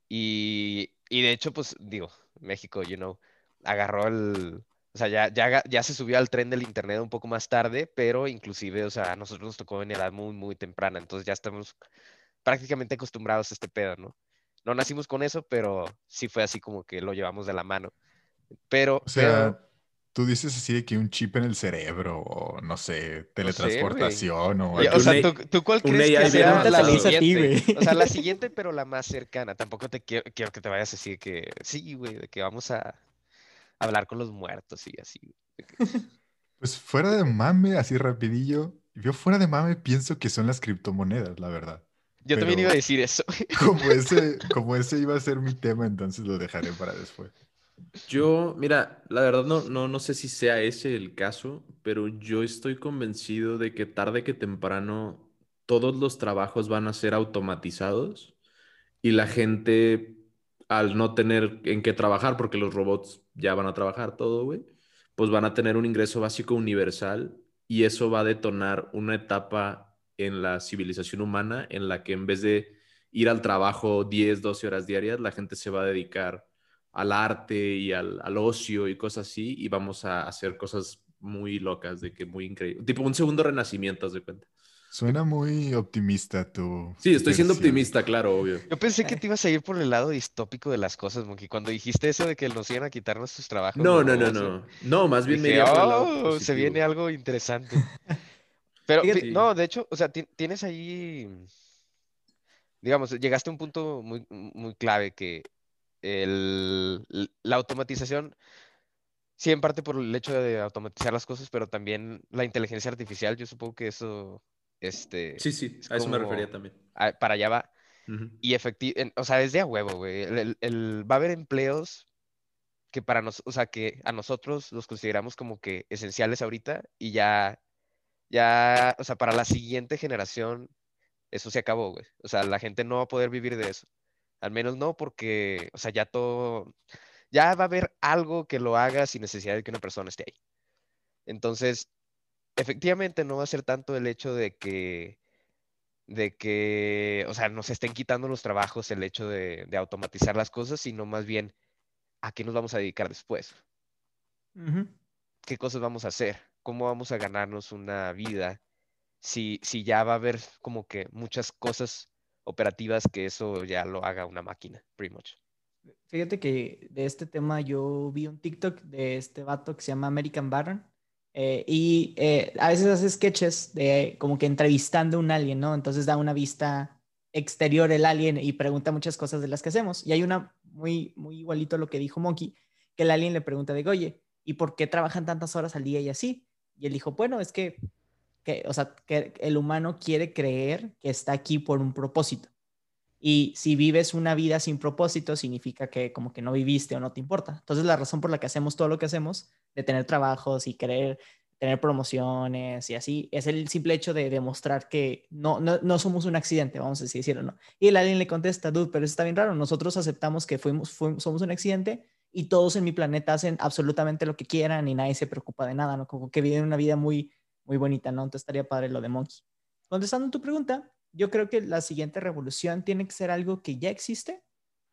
Y, 0.09 0.91
y 1.11 1.21
de 1.21 1.33
hecho, 1.33 1.53
pues, 1.53 1.77
digo, 1.79 2.11
México, 2.41 2.83
you 2.83 2.97
know, 2.97 3.19
agarró 3.65 4.07
el, 4.07 4.65
o 4.95 4.99
sea, 4.99 5.09
ya, 5.09 5.29
ya, 5.29 5.63
ya 5.69 5.83
se 5.83 5.93
subió 5.93 6.17
al 6.17 6.31
tren 6.31 6.49
del 6.49 6.63
internet 6.63 7.01
un 7.01 7.11
poco 7.11 7.29
más 7.29 7.49
tarde, 7.49 7.87
pero 7.87 8.27
inclusive, 8.27 8.85
o 8.85 8.91
sea, 8.91 9.13
a 9.13 9.17
nosotros 9.17 9.45
nos 9.47 9.57
tocó 9.59 9.83
en 9.83 9.91
edad 9.91 10.13
muy, 10.13 10.33
muy 10.33 10.57
temprana, 10.57 10.99
entonces 10.99 11.27
ya 11.27 11.35
estamos 11.35 11.77
prácticamente 12.43 12.95
acostumbrados 12.95 13.51
a 13.51 13.55
este 13.55 13.69
pedo, 13.69 13.97
¿no? 13.97 14.17
No 14.65 14.75
nacimos 14.75 15.07
con 15.07 15.23
eso, 15.23 15.43
pero 15.43 15.85
sí 16.07 16.29
fue 16.29 16.43
así 16.43 16.61
como 16.61 16.85
que 16.85 17.01
lo 17.01 17.13
llevamos 17.13 17.47
de 17.47 17.53
la 17.53 17.65
mano. 17.65 17.93
Pero, 18.69 19.03
O 19.05 19.09
sea, 19.09 19.27
pero- 19.29 19.70
tú 20.13 20.27
dices 20.27 20.57
así 20.57 20.73
de 20.75 20.85
que 20.85 20.99
un 20.99 21.11
chip 21.11 21.37
en 21.37 21.45
el 21.45 21.55
cerebro 21.57 22.21
o 22.23 22.61
no 22.63 22.77
sé, 22.77 23.25
teletransportación 23.35 24.61
o 24.61 24.79
y- 24.79 24.87
algo 24.87 24.97
o 24.97 25.01
sea, 25.01 25.15
¿tú, 25.21 25.35
tú 25.35 25.63
cuál 25.63 25.85
crees 25.85 26.11
que 26.11 26.27
sea 26.27 26.65
la 26.65 26.85
ti, 26.85 26.99
siguiente? 26.99 27.51
O 27.75 27.83
sea, 27.83 27.95
la 27.95 28.07
siguiente, 28.07 28.51
pero 28.51 28.73
la 28.73 28.85
más 28.85 29.07
cercana. 29.07 29.55
Tampoco 29.55 29.89
te 29.89 30.01
quiero, 30.03 30.31
quiero 30.35 30.53
que 30.53 30.61
te 30.61 30.69
vayas 30.69 30.95
así 30.95 31.11
de 31.13 31.19
que, 31.19 31.51
sí, 31.63 31.95
güey, 31.95 32.15
de 32.17 32.29
que 32.29 32.43
vamos 32.43 32.71
a 32.71 32.95
hablar 33.79 34.07
con 34.07 34.19
los 34.19 34.33
muertos 34.33 34.87
y 34.89 34.93
así. 35.01 35.21
Pues 36.59 36.79
fuera 36.79 37.11
de 37.13 37.25
mame, 37.25 37.77
así 37.77 37.97
rapidillo. 37.99 38.75
Yo 38.95 39.13
fuera 39.13 39.39
de 39.39 39.47
mame 39.47 39.77
pienso 39.77 40.19
que 40.19 40.29
son 40.31 40.47
las 40.47 40.61
criptomonedas, 40.61 41.41
la 41.41 41.49
verdad. 41.49 41.85
Yo 42.25 42.39
también 42.39 42.59
iba 42.61 42.71
a 42.71 42.75
decir 42.75 43.01
eso. 43.01 43.25
Como 43.55 43.91
ese, 43.93 44.49
como 44.51 44.77
ese 44.77 44.99
iba 44.99 45.15
a 45.17 45.21
ser 45.21 45.39
mi 45.41 45.55
tema, 45.55 45.87
entonces 45.87 46.25
lo 46.27 46.39
dejaré 46.39 46.73
para 46.73 46.95
después. 46.95 47.33
Yo, 48.09 48.55
mira, 48.59 49.03
la 49.09 49.23
verdad 49.23 49.45
no, 49.45 49.63
no, 49.63 49.89
no 49.89 49.99
sé 50.01 50.15
si 50.15 50.29
sea 50.29 50.63
ese 50.63 50.97
el 50.97 51.15
caso, 51.15 51.65
pero 51.83 52.09
yo 52.09 52.43
estoy 52.43 52.77
convencido 52.77 53.59
de 53.59 53.75
que 53.75 53.87
tarde 53.87 54.25
que 54.25 54.35
temprano 54.35 55.31
todos 55.67 55.97
los 55.97 56.19
trabajos 56.19 56.69
van 56.69 56.89
a 56.89 56.93
ser 56.93 57.15
automatizados 57.15 58.37
y 59.03 59.13
la 59.13 59.27
gente, 59.27 60.19
al 60.69 60.97
no 60.97 61.15
tener 61.15 61.61
en 61.65 61.83
qué 61.83 61.93
trabajar, 61.93 62.37
porque 62.37 62.59
los 62.59 62.75
robots 62.75 63.23
ya 63.35 63.55
van 63.55 63.67
a 63.67 63.75
trabajar 63.75 64.17
todo, 64.17 64.45
güey, 64.45 64.67
pues 65.15 65.31
van 65.31 65.45
a 65.45 65.55
tener 65.55 65.77
un 65.77 65.87
ingreso 65.87 66.21
básico 66.21 66.55
universal 66.55 67.37
y 67.69 67.85
eso 67.85 68.11
va 68.11 68.21
a 68.21 68.25
detonar 68.25 68.91
una 68.93 69.15
etapa 69.17 69.97
en 70.17 70.43
la 70.43 70.61
civilización 70.61 71.23
humana 71.23 71.67
en 71.71 71.89
la 71.89 72.03
que 72.05 72.13
en 72.15 72.27
vez 72.27 72.43
de 72.43 72.79
ir 73.13 73.29
al 73.29 73.43
trabajo 73.43 74.05
10, 74.05 74.43
12 74.43 74.67
horas 74.67 74.87
diarias, 74.87 75.21
la 75.21 75.33
gente 75.33 75.57
se 75.57 75.71
va 75.71 75.83
a 75.83 75.87
dedicar 75.87 76.47
al 76.93 77.13
arte 77.13 77.57
y 77.77 77.93
al, 77.93 78.21
al 78.23 78.37
ocio 78.39 78.89
y 78.89 78.97
cosas 78.97 79.29
así 79.29 79.55
y 79.59 79.69
vamos 79.69 80.05
a 80.05 80.27
hacer 80.27 80.57
cosas 80.57 81.01
muy 81.21 81.59
locas, 81.59 82.01
de 82.01 82.13
que 82.13 82.25
muy 82.27 82.47
increíble. 82.47 82.83
Tipo 82.85 83.03
un 83.03 83.15
segundo 83.15 83.43
renacimiento, 83.43 84.07
haz 84.07 84.13
de 84.15 84.23
cuenta. 84.23 84.47
Suena 84.91 85.23
muy 85.23 85.73
optimista 85.75 86.53
tu. 86.53 86.97
Sí, 86.99 87.15
estoy 87.15 87.33
siendo 87.35 87.55
optimista, 87.55 88.03
claro, 88.03 88.41
obvio. 88.41 88.59
Yo 88.69 88.77
pensé 88.77 89.05
que 89.07 89.15
te 89.17 89.29
ibas 89.29 89.45
a 89.45 89.51
ir 89.51 89.63
por 89.63 89.81
el 89.81 89.89
lado 89.89 90.09
distópico 90.09 90.69
de 90.73 90.79
las 90.79 90.97
cosas, 90.97 91.27
Monkey. 91.27 91.47
Cuando 91.47 91.71
dijiste 91.71 92.09
eso 92.09 92.27
de 92.27 92.35
que 92.35 92.49
nos 92.49 92.69
iban 92.71 92.83
a 92.85 92.91
quitar 92.91 93.17
nuestros 93.17 93.47
trabajos. 93.47 93.81
No, 93.81 94.03
no, 94.03 94.17
no, 94.17 94.33
no. 94.33 94.67
No, 94.83 95.07
más 95.07 95.29
bien 95.29 95.43
me 95.43 95.49
Dije, 95.49 95.61
lado 95.61 96.03
"Oh, 96.03 96.17
se 96.17 96.23
positivo". 96.33 96.57
viene 96.57 96.83
algo 96.83 97.09
interesante. 97.09 97.77
Pero, 98.87 99.03
Fíjate- 99.03 99.31
no, 99.31 99.55
de 99.55 99.63
hecho, 99.63 99.87
o 99.89 99.95
sea, 99.97 100.09
ti- 100.09 100.27
tienes 100.35 100.65
ahí, 100.65 101.29
digamos, 102.81 103.13
llegaste 103.13 103.49
a 103.51 103.53
un 103.53 103.59
punto 103.59 104.03
muy, 104.03 104.27
muy 104.29 104.75
clave 104.75 105.13
que 105.13 105.45
el, 106.03 107.05
la 107.43 107.57
automatización, 107.57 108.35
sí, 109.37 109.51
en 109.53 109.61
parte 109.61 109.83
por 109.83 109.97
el 109.97 110.15
hecho 110.15 110.33
de 110.41 110.61
automatizar 110.61 111.13
las 111.13 111.27
cosas, 111.27 111.51
pero 111.51 111.69
también 111.69 112.23
la 112.31 112.45
inteligencia 112.45 112.91
artificial, 112.91 113.37
yo 113.37 113.47
supongo 113.47 113.75
que 113.75 113.89
eso, 113.89 114.43
este, 114.81 115.45
Sí, 115.45 115.53
sí, 115.53 115.79
es 115.81 115.91
a 115.91 115.97
eso 115.97 116.09
me 116.11 116.19
refería 116.19 116.51
también. 116.51 116.75
a- 116.95 117.13
para 117.13 117.35
allá 117.35 117.49
va. 117.49 117.71
Y 118.41 118.55
efectivamente, 118.55 119.15
o 119.21 119.25
sea, 119.25 119.43
es 119.43 119.53
de 119.53 119.61
a 119.61 119.67
huevo, 119.67 119.97
güey. 119.99 120.23
El, 120.25 120.39
el- 120.39 120.59
el- 120.63 121.11
va 121.11 121.17
a 121.17 121.19
haber 121.19 121.31
empleos 121.33 122.09
que 122.91 123.03
para 123.03 123.23
nos, 123.23 123.43
o 123.47 123.53
sea, 123.53 123.67
que 123.67 124.01
a 124.05 124.13
nosotros 124.13 124.73
los 124.73 124.87
consideramos 124.87 125.37
como 125.37 125.61
que 125.61 125.87
esenciales 125.91 126.43
ahorita 126.43 126.85
y 126.99 127.13
ya, 127.13 127.61
ya, 128.31 128.97
o 128.99 129.05
sea, 129.05 129.17
para 129.17 129.33
la 129.33 129.45
siguiente 129.47 129.99
generación, 129.99 130.71
eso 131.31 131.51
se 131.51 131.61
acabó, 131.61 131.93
güey. 131.93 132.05
O 132.25 132.29
sea, 132.29 132.45
la 132.45 132.59
gente 132.61 132.85
no 132.85 132.99
va 132.99 133.05
a 133.05 133.09
poder 133.09 133.31
vivir 133.31 133.57
de 133.57 133.71
eso. 133.71 133.87
Al 134.41 134.51
menos 134.53 134.77
no 134.77 134.97
porque, 134.97 135.71
o 135.73 135.79
sea, 135.79 135.93
ya 135.93 136.07
todo, 136.07 136.75
ya 137.31 137.55
va 137.55 137.65
a 137.65 137.67
haber 137.67 137.95
algo 138.01 138.47
que 138.47 138.61
lo 138.61 138.77
haga 138.77 139.07
sin 139.07 139.23
necesidad 139.23 139.55
de 139.55 139.63
que 139.63 139.71
una 139.71 139.81
persona 139.81 140.09
esté 140.09 140.25
ahí. 140.27 140.41
Entonces, 141.27 141.91
efectivamente 142.57 143.25
no 143.25 143.37
va 143.39 143.45
a 143.45 143.47
ser 143.47 143.63
tanto 143.63 143.97
el 143.97 144.07
hecho 144.07 144.35
de 144.35 144.57
que 144.57 145.19
de 146.07 146.37
que, 146.37 147.25
o 147.29 147.35
sea, 147.35 147.49
nos 147.49 147.71
estén 147.71 147.93
quitando 147.93 148.27
los 148.29 148.43
trabajos 148.43 148.91
el 148.91 149.03
hecho 149.05 149.29
de, 149.29 149.65
de 149.69 149.77
automatizar 149.77 150.37
las 150.37 150.51
cosas, 150.51 150.81
sino 150.81 151.07
más 151.07 151.25
bien 151.25 151.55
a 152.21 152.33
qué 152.33 152.45
nos 152.45 152.55
vamos 152.55 152.75
a 152.75 152.79
dedicar 152.79 153.09
después, 153.09 153.55
qué 155.43 155.57
cosas 155.57 155.81
vamos 155.81 156.05
a 156.05 156.09
hacer, 156.09 156.41
cómo 156.63 156.87
vamos 156.87 157.13
a 157.13 157.19
ganarnos 157.19 157.73
una 157.73 158.13
vida, 158.13 158.61
si, 159.21 159.61
si 159.63 159.85
ya 159.85 160.03
va 160.05 160.13
a 160.13 160.17
haber 160.17 160.41
como 160.61 160.87
que 160.87 161.07
muchas 161.13 161.53
cosas 161.53 162.10
operativas 162.51 163.05
que 163.11 163.27
eso 163.27 163.65
ya 163.65 163.85
lo 163.85 164.05
haga 164.05 164.27
una 164.27 164.43
máquina, 164.43 164.83
pretty 164.97 165.15
much. 165.15 165.31
Fíjate 166.07 166.39
que 166.39 166.89
de 166.91 167.07
este 167.07 167.27
tema 167.27 167.61
yo 167.61 168.11
vi 168.13 168.27
un 168.27 168.39
TikTok 168.39 168.83
de 168.83 169.17
este 169.17 169.43
vato 169.45 169.77
que 169.77 169.83
se 169.83 169.93
llama 169.93 170.09
American 170.09 170.51
Baron 170.51 170.85
eh, 171.33 171.65
y 171.67 172.15
eh, 172.17 172.53
a 172.59 172.69
veces 172.69 172.87
hace 172.87 173.09
sketches 173.09 173.73
de 173.75 174.17
como 174.19 174.37
que 174.37 174.47
entrevistando 174.47 175.17
a 175.17 175.21
un 175.21 175.31
alien, 175.31 175.61
¿no? 175.61 175.75
Entonces 175.75 176.07
da 176.07 176.17
una 176.17 176.33
vista 176.33 177.01
exterior 177.33 177.93
el 177.93 178.05
alien 178.05 178.39
y 178.39 178.53
pregunta 178.53 178.93
muchas 178.93 179.17
cosas 179.17 179.41
de 179.41 179.49
las 179.49 179.63
que 179.63 179.69
hacemos. 179.69 180.07
Y 180.07 180.13
hay 180.13 180.23
una 180.23 180.57
muy, 180.65 181.13
muy 181.17 181.39
igualito 181.39 181.77
a 181.77 181.79
lo 181.79 181.89
que 181.89 181.99
dijo 181.99 182.21
Monkey, 182.21 182.55
que 182.97 183.05
el 183.05 183.11
alien 183.11 183.33
le 183.33 183.41
pregunta 183.41 183.73
de, 183.73 183.89
oye, 183.89 184.21
¿y 184.45 184.55
por 184.55 184.75
qué 184.75 184.87
trabajan 184.87 185.27
tantas 185.27 185.55
horas 185.57 185.77
al 185.77 185.85
día 185.85 186.01
y 186.01 186.09
así? 186.09 186.47
Y 186.77 186.87
él 186.87 186.93
dijo, 186.93 187.13
bueno, 187.13 187.41
es 187.41 187.53
que, 187.53 187.77
que 188.43 188.63
o 188.67 188.73
sea, 188.73 188.95
que 189.07 189.35
el 189.41 189.57
humano 189.57 189.99
quiere 189.99 190.33
creer 190.33 190.93
que 191.01 191.11
está 191.11 191.33
aquí 191.33 191.59
por 191.59 191.81
un 191.81 191.93
propósito. 191.93 192.49
Y 193.23 193.53
si 193.55 193.77
vives 193.77 194.15
una 194.15 194.35
vida 194.35 194.61
sin 194.61 194.79
propósito, 194.79 195.37
significa 195.37 195.89
que 195.89 196.13
como 196.13 196.33
que 196.33 196.41
no 196.41 196.53
viviste 196.53 196.97
o 196.97 197.01
no 197.01 197.13
te 197.13 197.21
importa. 197.21 197.57
Entonces 197.59 197.85
la 197.85 197.97
razón 197.97 198.23
por 198.23 198.31
la 198.31 198.39
que 198.39 198.47
hacemos 198.47 198.77
todo 198.77 198.89
lo 198.89 198.99
que 198.99 199.07
hacemos, 199.07 199.51
de 199.75 199.83
tener 199.83 200.07
trabajos 200.07 200.67
y 200.67 200.75
querer 200.75 201.19
tener 201.61 201.79
promociones 201.79 202.89
y 202.89 202.95
así, 202.95 203.29
es 203.33 203.47
el 203.47 203.69
simple 203.69 203.93
hecho 203.93 204.15
de 204.15 204.31
demostrar 204.31 204.89
que 204.89 205.27
no, 205.29 205.61
no, 205.61 205.79
no 205.83 205.99
somos 205.99 206.25
un 206.25 206.35
accidente, 206.35 206.81
vamos 206.81 207.03
a 207.03 207.05
así 207.05 207.19
decirlo, 207.19 207.43
¿no? 207.43 207.59
Y 207.79 207.89
el 207.89 207.99
alien 207.99 208.19
le 208.19 208.27
contesta, 208.27 208.71
dude, 208.71 208.91
pero 208.91 209.05
eso 209.05 209.13
está 209.13 209.25
bien 209.25 209.37
raro, 209.37 209.55
nosotros 209.55 209.99
aceptamos 209.99 210.47
que 210.47 210.57
fuimos, 210.57 210.91
fuimos, 210.91 211.23
somos 211.23 211.43
un 211.43 211.51
accidente 211.51 212.03
y 212.33 212.45
todos 212.45 212.77
en 212.77 212.85
mi 212.85 212.93
planeta 212.93 213.35
hacen 213.35 213.59
absolutamente 213.61 214.25
lo 214.25 214.37
que 214.39 214.47
quieran 214.47 214.89
y 214.89 214.95
nadie 214.95 215.15
se 215.15 215.27
preocupa 215.27 215.67
de 215.67 215.75
nada, 215.75 215.99
¿no? 215.99 216.07
Como 216.07 216.31
que 216.31 216.41
viven 216.41 216.65
una 216.65 216.79
vida 216.79 216.97
muy, 216.97 217.31
muy 217.71 217.77
bonita, 217.77 218.11
¿no? 218.11 218.25
Entonces 218.25 218.43
estaría 218.43 218.69
padre 218.69 218.89
lo 218.89 219.01
de 219.01 219.09
Monkey. 219.09 219.37
Contestando 219.89 220.29
tu 220.29 220.41
pregunta, 220.41 220.91
yo 221.13 221.31
creo 221.31 221.49
que 221.49 221.61
la 221.61 221.81
siguiente 221.81 222.19
revolución 222.19 222.85
tiene 222.85 223.07
que 223.07 223.13
ser 223.13 223.31
algo 223.31 223.63
que 223.63 223.79
ya 223.79 223.91
existe, 223.91 224.43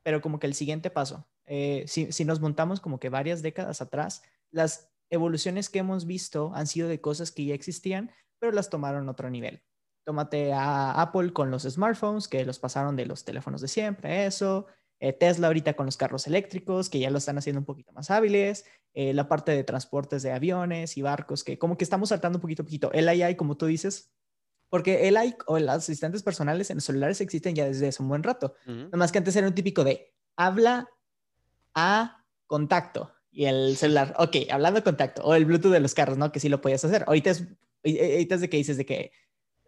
pero 0.04 0.22
como 0.22 0.38
que 0.38 0.46
el 0.46 0.54
siguiente 0.54 0.92
paso. 0.92 1.28
Eh, 1.48 1.86
si, 1.88 2.12
si 2.12 2.24
nos 2.24 2.40
montamos 2.40 2.80
como 2.80 3.00
que 3.00 3.10
varias 3.10 3.42
décadas 3.42 3.82
atrás, 3.82 4.22
las 4.52 4.92
evoluciones 5.10 5.72
que 5.72 5.80
hemos 5.80 6.06
visto 6.06 6.52
han 6.54 6.68
sido 6.68 6.88
de 6.88 7.02
cosas 7.02 7.32
que 7.32 7.46
ya 7.46 7.56
existían, 7.56 8.12
pero 8.38 8.52
las 8.52 8.70
tomaron 8.70 9.08
a 9.08 9.12
otro 9.12 9.32
nivel. 9.32 9.64
Tómate 10.06 10.54
a 10.54 11.02
Apple 11.02 11.34
con 11.34 11.50
los 11.50 11.64
smartphones, 11.64 12.28
que 12.28 12.46
los 12.46 12.60
pasaron 12.60 12.96
de 12.96 13.08
los 13.08 13.26
teléfonos 13.26 13.60
de 13.60 13.70
siempre, 13.70 14.28
eso. 14.28 14.68
Eh, 15.00 15.14
Tesla 15.14 15.48
ahorita 15.48 15.76
con 15.76 15.86
los 15.86 15.98
carros 15.98 16.28
eléctricos, 16.28 16.90
que 16.90 17.00
ya 17.00 17.12
lo 17.12 17.20
están 17.20 17.38
haciendo 17.38 17.60
un 17.60 17.66
poquito 17.66 17.92
más 17.92 18.10
hábiles. 18.10 18.66
Eh, 18.94 19.14
la 19.14 19.28
parte 19.30 19.52
de 19.52 19.64
transportes 19.64 20.24
de 20.24 20.32
aviones 20.32 20.98
y 20.98 21.04
barcos, 21.04 21.44
que 21.44 21.60
como 21.60 21.78
que 21.78 21.84
estamos 21.84 22.10
saltando 22.10 22.38
un 22.38 22.42
poquito 22.42 22.64
a 22.64 22.66
poquito. 22.66 22.92
El 22.94 23.08
AI, 23.08 23.36
como 23.36 23.56
tú 23.56 23.68
dices, 23.68 24.12
porque 24.70 25.08
el 25.08 25.18
AI 25.18 25.36
o 25.46 25.60
los 25.60 25.70
asistentes 25.70 26.24
personales 26.24 26.70
en 26.72 26.78
los 26.78 26.86
celulares 26.86 27.22
existen 27.22 27.54
ya 27.54 27.66
desde 27.66 27.88
hace 27.90 28.02
un 28.02 28.10
buen 28.10 28.24
rato. 28.24 28.56
Nada 28.66 28.98
más 28.98 29.12
que 29.12 29.20
antes 29.20 29.36
era 29.36 29.48
un 29.48 29.54
típico 29.54 29.84
de 29.84 30.14
habla 30.36 30.90
a 31.76 32.26
contacto 32.48 33.14
y 33.32 33.46
el 33.46 33.78
celular, 33.78 34.16
ok, 34.18 34.36
hablando 34.50 34.80
a 34.80 34.84
contacto, 34.84 35.22
o 35.24 35.36
el 35.36 35.46
Bluetooth 35.46 35.72
de 35.72 35.80
los 35.80 35.94
carros, 35.94 36.18
¿no? 36.18 36.32
Que 36.32 36.40
sí 36.40 36.50
lo 36.50 36.60
podías 36.60 36.84
hacer. 36.84 37.04
Ahorita 37.06 37.30
es, 37.30 37.44
ahorita 37.84 38.36
es 38.36 38.42
de 38.42 38.50
que 38.50 38.58
dices 38.58 38.78
de 38.78 38.86
que, 38.88 39.12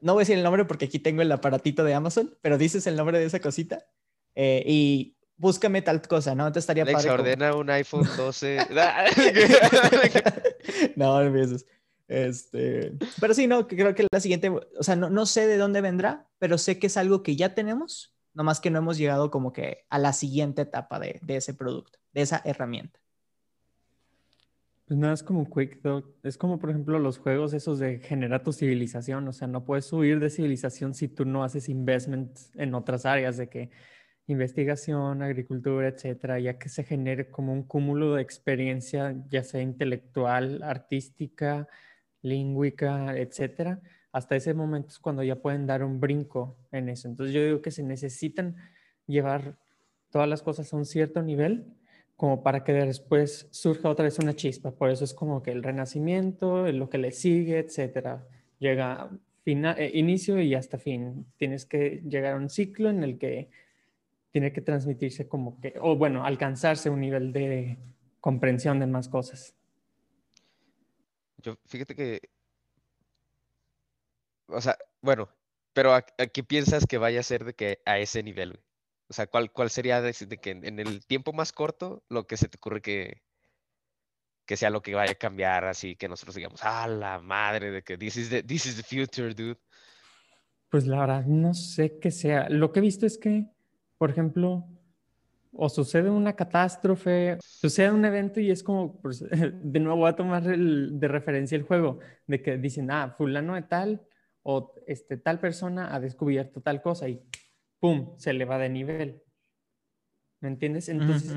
no 0.02 0.14
voy 0.14 0.22
a 0.22 0.24
decir 0.24 0.38
el 0.38 0.44
nombre 0.44 0.66
porque 0.66 0.86
aquí 0.86 0.98
tengo 0.98 1.22
el 1.22 1.32
aparatito 1.32 1.84
de 1.84 1.94
Amazon, 1.94 2.36
pero 2.42 2.58
dices 2.58 2.88
el 2.88 2.96
nombre 2.96 3.20
de 3.20 3.26
esa 3.26 3.40
cosita 3.40 3.86
eh, 4.34 4.64
y 4.66 5.18
búscame 5.40 5.82
tal 5.82 6.02
cosa, 6.04 6.36
¿no? 6.36 6.44
Entonces 6.46 6.64
estaría 6.64 6.86
padre. 6.86 7.08
como- 7.10 7.14
ordena 7.22 7.56
un 7.56 7.70
iPhone 7.72 8.08
12. 8.18 8.58
no, 10.96 11.20
no 11.20 11.22
empieces. 11.22 11.66
Este, 12.08 12.94
pero 13.22 13.34
sí, 13.36 13.46
no, 13.48 13.68
que 13.68 13.76
creo 13.76 13.94
que 13.94 14.08
la 14.12 14.20
siguiente, 14.20 14.50
o 14.50 14.84
sea, 14.84 14.96
no, 14.96 15.10
no 15.10 15.26
sé 15.28 15.46
de 15.48 15.58
dónde 15.58 15.82
vendrá, 15.82 16.28
pero 16.40 16.58
sé 16.58 16.80
que 16.80 16.88
es 16.88 16.98
algo 16.98 17.22
que 17.22 17.36
ya 17.36 17.54
tenemos, 17.54 18.16
nomás 18.34 18.60
que 18.60 18.72
no 18.72 18.80
hemos 18.80 18.98
llegado 18.98 19.30
como 19.30 19.54
que 19.54 19.86
a 19.90 20.00
la 20.00 20.14
siguiente 20.14 20.64
etapa 20.64 21.00
de, 21.00 21.20
de 21.22 21.36
ese 21.36 21.54
producto, 21.54 22.00
de 22.14 22.22
esa 22.22 22.42
herramienta. 22.46 23.00
Pues 24.88 25.00
nada, 25.00 25.14
es 25.14 25.22
como 25.22 25.48
Quick 25.48 25.84
Dog. 25.84 26.16
Es 26.24 26.36
como, 26.36 26.58
por 26.58 26.72
ejemplo, 26.72 26.98
los 26.98 27.20
juegos 27.20 27.54
esos 27.54 27.78
de 27.78 28.00
generar 28.00 28.42
tu 28.42 28.52
civilización. 28.52 29.28
O 29.28 29.34
sea, 29.34 29.48
no 29.48 29.64
puedes 29.64 29.86
subir 29.86 30.20
de 30.20 30.32
civilización 30.32 30.96
si 30.96 31.08
tú 31.08 31.26
no 31.26 31.44
haces 31.44 31.70
investment 31.70 32.32
en 32.56 32.74
otras 32.74 33.06
áreas 33.06 33.38
de 33.38 33.50
que 33.50 33.70
investigación, 34.32 35.22
agricultura, 35.22 35.88
etcétera, 35.88 36.40
ya 36.40 36.58
que 36.58 36.70
se 36.70 36.84
genere 36.84 37.30
como 37.30 37.54
un 37.54 37.64
cúmulo 37.64 38.16
de 38.16 38.22
experiencia, 38.22 39.16
ya 39.30 39.44
sea 39.44 39.62
intelectual, 39.62 40.62
artística, 40.64 41.68
lingüítica, 42.22 43.18
etcétera. 43.18 43.82
Hasta 44.12 44.36
ese 44.36 44.54
momento 44.54 44.90
es 44.90 45.00
cuando 45.00 45.24
ya 45.24 45.36
pueden 45.36 45.66
dar 45.68 45.84
un 45.84 46.00
brinco 46.00 46.58
en 46.72 46.90
eso. 46.90 47.08
Entonces 47.08 47.34
yo 47.34 47.44
digo 47.44 47.62
que 47.62 47.72
se 47.72 47.84
necesitan 47.84 48.56
llevar 49.08 49.58
todas 50.10 50.28
las 50.28 50.42
cosas 50.42 50.74
a 50.74 50.78
un 50.78 50.86
cierto 50.86 51.22
nivel 51.22 51.66
como 52.16 52.44
para 52.44 52.64
que 52.64 52.74
después 52.74 53.48
surja 53.52 53.90
otra 53.90 54.04
vez 54.04 54.20
una 54.20 54.36
chispa. 54.36 54.72
Por 54.72 54.90
eso 54.90 55.06
es 55.06 55.14
como 55.14 55.42
que 55.42 55.52
el 55.52 55.64
renacimiento, 55.64 56.70
lo 56.72 56.90
que 56.90 56.98
le 56.98 57.12
sigue, 57.12 57.60
etcétera. 57.60 58.28
Llega 58.60 59.10
fina- 59.46 59.76
eh, 59.78 59.92
inicio 59.94 60.42
y 60.42 60.54
hasta 60.54 60.78
fin. 60.78 61.26
Tienes 61.38 61.66
que 61.66 62.02
llegar 62.08 62.34
a 62.34 62.38
un 62.38 62.50
ciclo 62.50 62.90
en 62.90 63.04
el 63.04 63.18
que 63.18 63.50
tiene 64.32 64.54
que 64.54 64.62
transmitirse 64.62 65.28
como 65.28 65.60
que, 65.60 65.76
o 65.82 65.96
bueno, 65.96 66.26
alcanzarse 66.26 66.90
un 66.90 67.02
nivel 67.02 67.34
de 67.34 67.78
comprensión 68.20 68.80
de 68.80 68.88
más 68.88 69.10
cosas. 69.10 69.56
Yo, 71.38 71.58
fíjate 71.66 71.96
que, 71.96 72.22
o 74.48 74.60
sea, 74.62 74.78
bueno, 75.02 75.30
pero 75.74 75.94
¿a, 75.94 75.98
a 75.98 76.28
qué 76.28 76.44
piensas 76.44 76.86
que 76.86 76.98
vaya 76.98 77.22
a 77.22 77.24
ser 77.24 77.46
de 77.46 77.54
que 77.54 77.80
a 77.86 77.98
ese 78.00 78.24
nivel, 78.24 78.52
güey? 78.54 78.64
O 79.10 79.14
sea, 79.14 79.26
¿cuál, 79.26 79.52
cuál 79.52 79.72
sería 79.72 80.02
de, 80.02 80.14
de 80.14 80.38
que 80.38 80.52
en, 80.52 80.64
en 80.64 80.80
el 80.80 81.04
tiempo 81.06 81.34
más 81.34 81.52
corto 81.52 82.04
lo 82.10 82.28
que 82.28 82.38
se 82.38 82.48
te 82.48 82.58
ocurre 82.58 82.82
que, 82.82 83.24
que 84.46 84.56
sea 84.56 84.70
lo 84.70 84.84
que 84.84 84.94
vaya 84.94 85.14
a 85.14 85.16
cambiar, 85.16 85.66
así 85.66 85.96
que 85.96 86.08
nosotros 86.08 86.36
digamos, 86.36 86.60
ah, 86.64 86.88
la 86.88 87.20
madre 87.20 87.72
de 87.72 87.82
que 87.82 87.98
this 87.98 88.18
is 88.18 88.30
the, 88.30 88.44
this 88.44 88.68
is 88.68 88.76
the 88.76 88.84
future, 88.84 89.34
dude. 89.34 89.60
Pues 90.70 90.86
la 90.86 91.00
verdad, 91.00 91.26
no 91.26 91.56
sé 91.56 91.98
qué 92.00 92.12
sea. 92.12 92.50
Lo 92.50 92.72
que 92.72 92.80
he 92.80 92.82
visto 92.84 93.08
es 93.08 93.18
que, 93.18 93.46
por 94.00 94.10
ejemplo, 94.10 94.66
o 95.52 95.68
sucede 95.70 96.10
una 96.10 96.34
catástrofe, 96.36 97.38
sucede 97.44 97.92
un 97.92 98.06
evento 98.06 98.40
y 98.40 98.50
es 98.50 98.64
como, 98.64 99.00
pues, 99.02 99.20
de 99.30 99.80
nuevo 99.80 99.98
voy 100.00 100.10
a 100.10 100.16
tomar 100.16 100.48
el- 100.48 101.00
de 101.00 101.08
referencia 101.08 101.56
el 101.56 101.64
juego, 101.64 102.00
de 102.26 102.42
que 102.42 102.58
dicen, 102.58 102.90
ah, 102.92 103.14
fulano 103.18 103.56
de 103.56 103.64
tal 103.64 104.02
o 104.42 104.74
este, 104.88 105.18
tal 105.18 105.40
persona 105.40 105.94
ha 105.94 106.00
descubierto 106.00 106.62
tal 106.62 106.82
cosa 106.82 107.10
y 107.10 107.22
¡pum! 107.80 108.16
se 108.18 108.32
le 108.34 108.46
va 108.46 108.58
de 108.58 108.70
nivel. 108.70 109.22
¿Me 110.40 110.48
entiendes? 110.48 110.88
Entonces. 110.88 111.34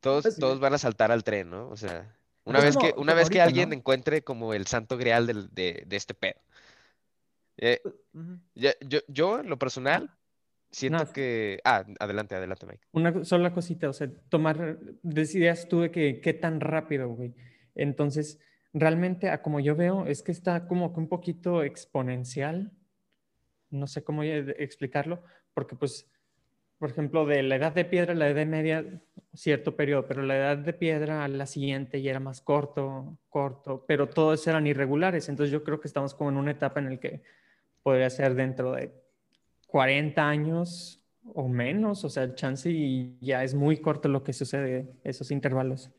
Todos, 0.00 0.22
Pues, 0.22 0.36
todos 0.38 0.60
van 0.60 0.74
a 0.74 0.78
saltar 0.78 1.10
al 1.12 1.24
tren, 1.24 1.50
¿no? 1.50 1.68
O 1.68 1.76
sea, 1.76 2.16
una 2.44 2.60
vez 2.60 2.76
como- 2.76 2.86
que, 2.94 3.00
una 3.00 3.14
vez 3.14 3.30
que 3.30 3.40
ahorita, 3.40 3.44
alguien 3.48 3.68
¿no? 3.70 3.74
encuentre 3.74 4.22
como 4.22 4.54
el 4.54 4.66
santo 4.66 4.96
grial 4.96 5.26
del- 5.26 5.48
de, 5.52 5.84
de 5.86 5.96
este 5.96 6.14
pedo. 6.14 6.40
Eh, 7.56 7.80
yo, 8.54 8.98
yo, 9.08 9.40
en 9.40 9.48
lo 9.48 9.58
personal, 9.58 10.10
siento 10.72 11.02
es- 11.04 11.10
que... 11.10 11.60
Ah, 11.64 11.84
adelante, 12.00 12.34
adelante, 12.34 12.66
Mike. 12.66 12.86
Una 12.92 13.24
sola 13.24 13.52
cosita, 13.52 13.88
o 13.88 13.92
sea, 13.92 14.10
tomar, 14.28 14.78
decidas 15.02 15.68
tú 15.68 15.80
de 15.80 15.90
que 15.90 16.20
qué 16.20 16.32
tan 16.34 16.60
rápido, 16.60 17.08
güey. 17.10 17.34
Entonces, 17.74 18.40
realmente, 18.72 19.30
a 19.30 19.42
como 19.42 19.60
yo 19.60 19.76
veo, 19.76 20.06
es 20.06 20.22
que 20.22 20.32
está 20.32 20.66
como 20.66 20.92
que 20.92 21.00
un 21.00 21.08
poquito 21.08 21.62
exponencial. 21.62 22.72
No 23.70 23.86
sé 23.86 24.02
cómo 24.04 24.22
explicarlo, 24.22 25.22
porque 25.54 25.76
pues, 25.76 26.10
por 26.78 26.90
ejemplo, 26.90 27.24
de 27.26 27.42
la 27.42 27.56
edad 27.56 27.72
de 27.72 27.84
piedra 27.84 28.12
a 28.12 28.16
la 28.16 28.28
edad 28.28 28.44
media, 28.44 28.84
cierto 29.34 29.76
periodo, 29.76 30.06
pero 30.06 30.22
la 30.22 30.36
edad 30.36 30.58
de 30.58 30.72
piedra 30.72 31.24
a 31.24 31.28
la 31.28 31.46
siguiente 31.46 32.02
ya 32.02 32.10
era 32.10 32.20
más 32.20 32.40
corto, 32.42 33.18
corto, 33.28 33.84
pero 33.86 34.08
todos 34.08 34.46
eran 34.46 34.66
irregulares. 34.66 35.28
Entonces, 35.28 35.52
yo 35.52 35.62
creo 35.64 35.80
que 35.80 35.88
estamos 35.88 36.14
como 36.14 36.30
en 36.30 36.36
una 36.36 36.50
etapa 36.50 36.80
en 36.80 36.90
la 36.90 36.96
que 36.98 37.22
podría 37.82 38.10
ser 38.10 38.34
dentro 38.34 38.72
de 38.72 38.92
40 39.72 40.28
años 40.28 41.00
o 41.34 41.48
menos, 41.48 42.04
o 42.04 42.10
sea, 42.10 42.24
el 42.24 42.34
chance 42.34 42.70
y 42.70 43.16
ya 43.22 43.42
es 43.42 43.54
muy 43.54 43.78
corto 43.80 44.06
lo 44.06 44.22
que 44.22 44.34
sucede 44.34 44.92
esos 45.02 45.30
intervalos. 45.30 45.90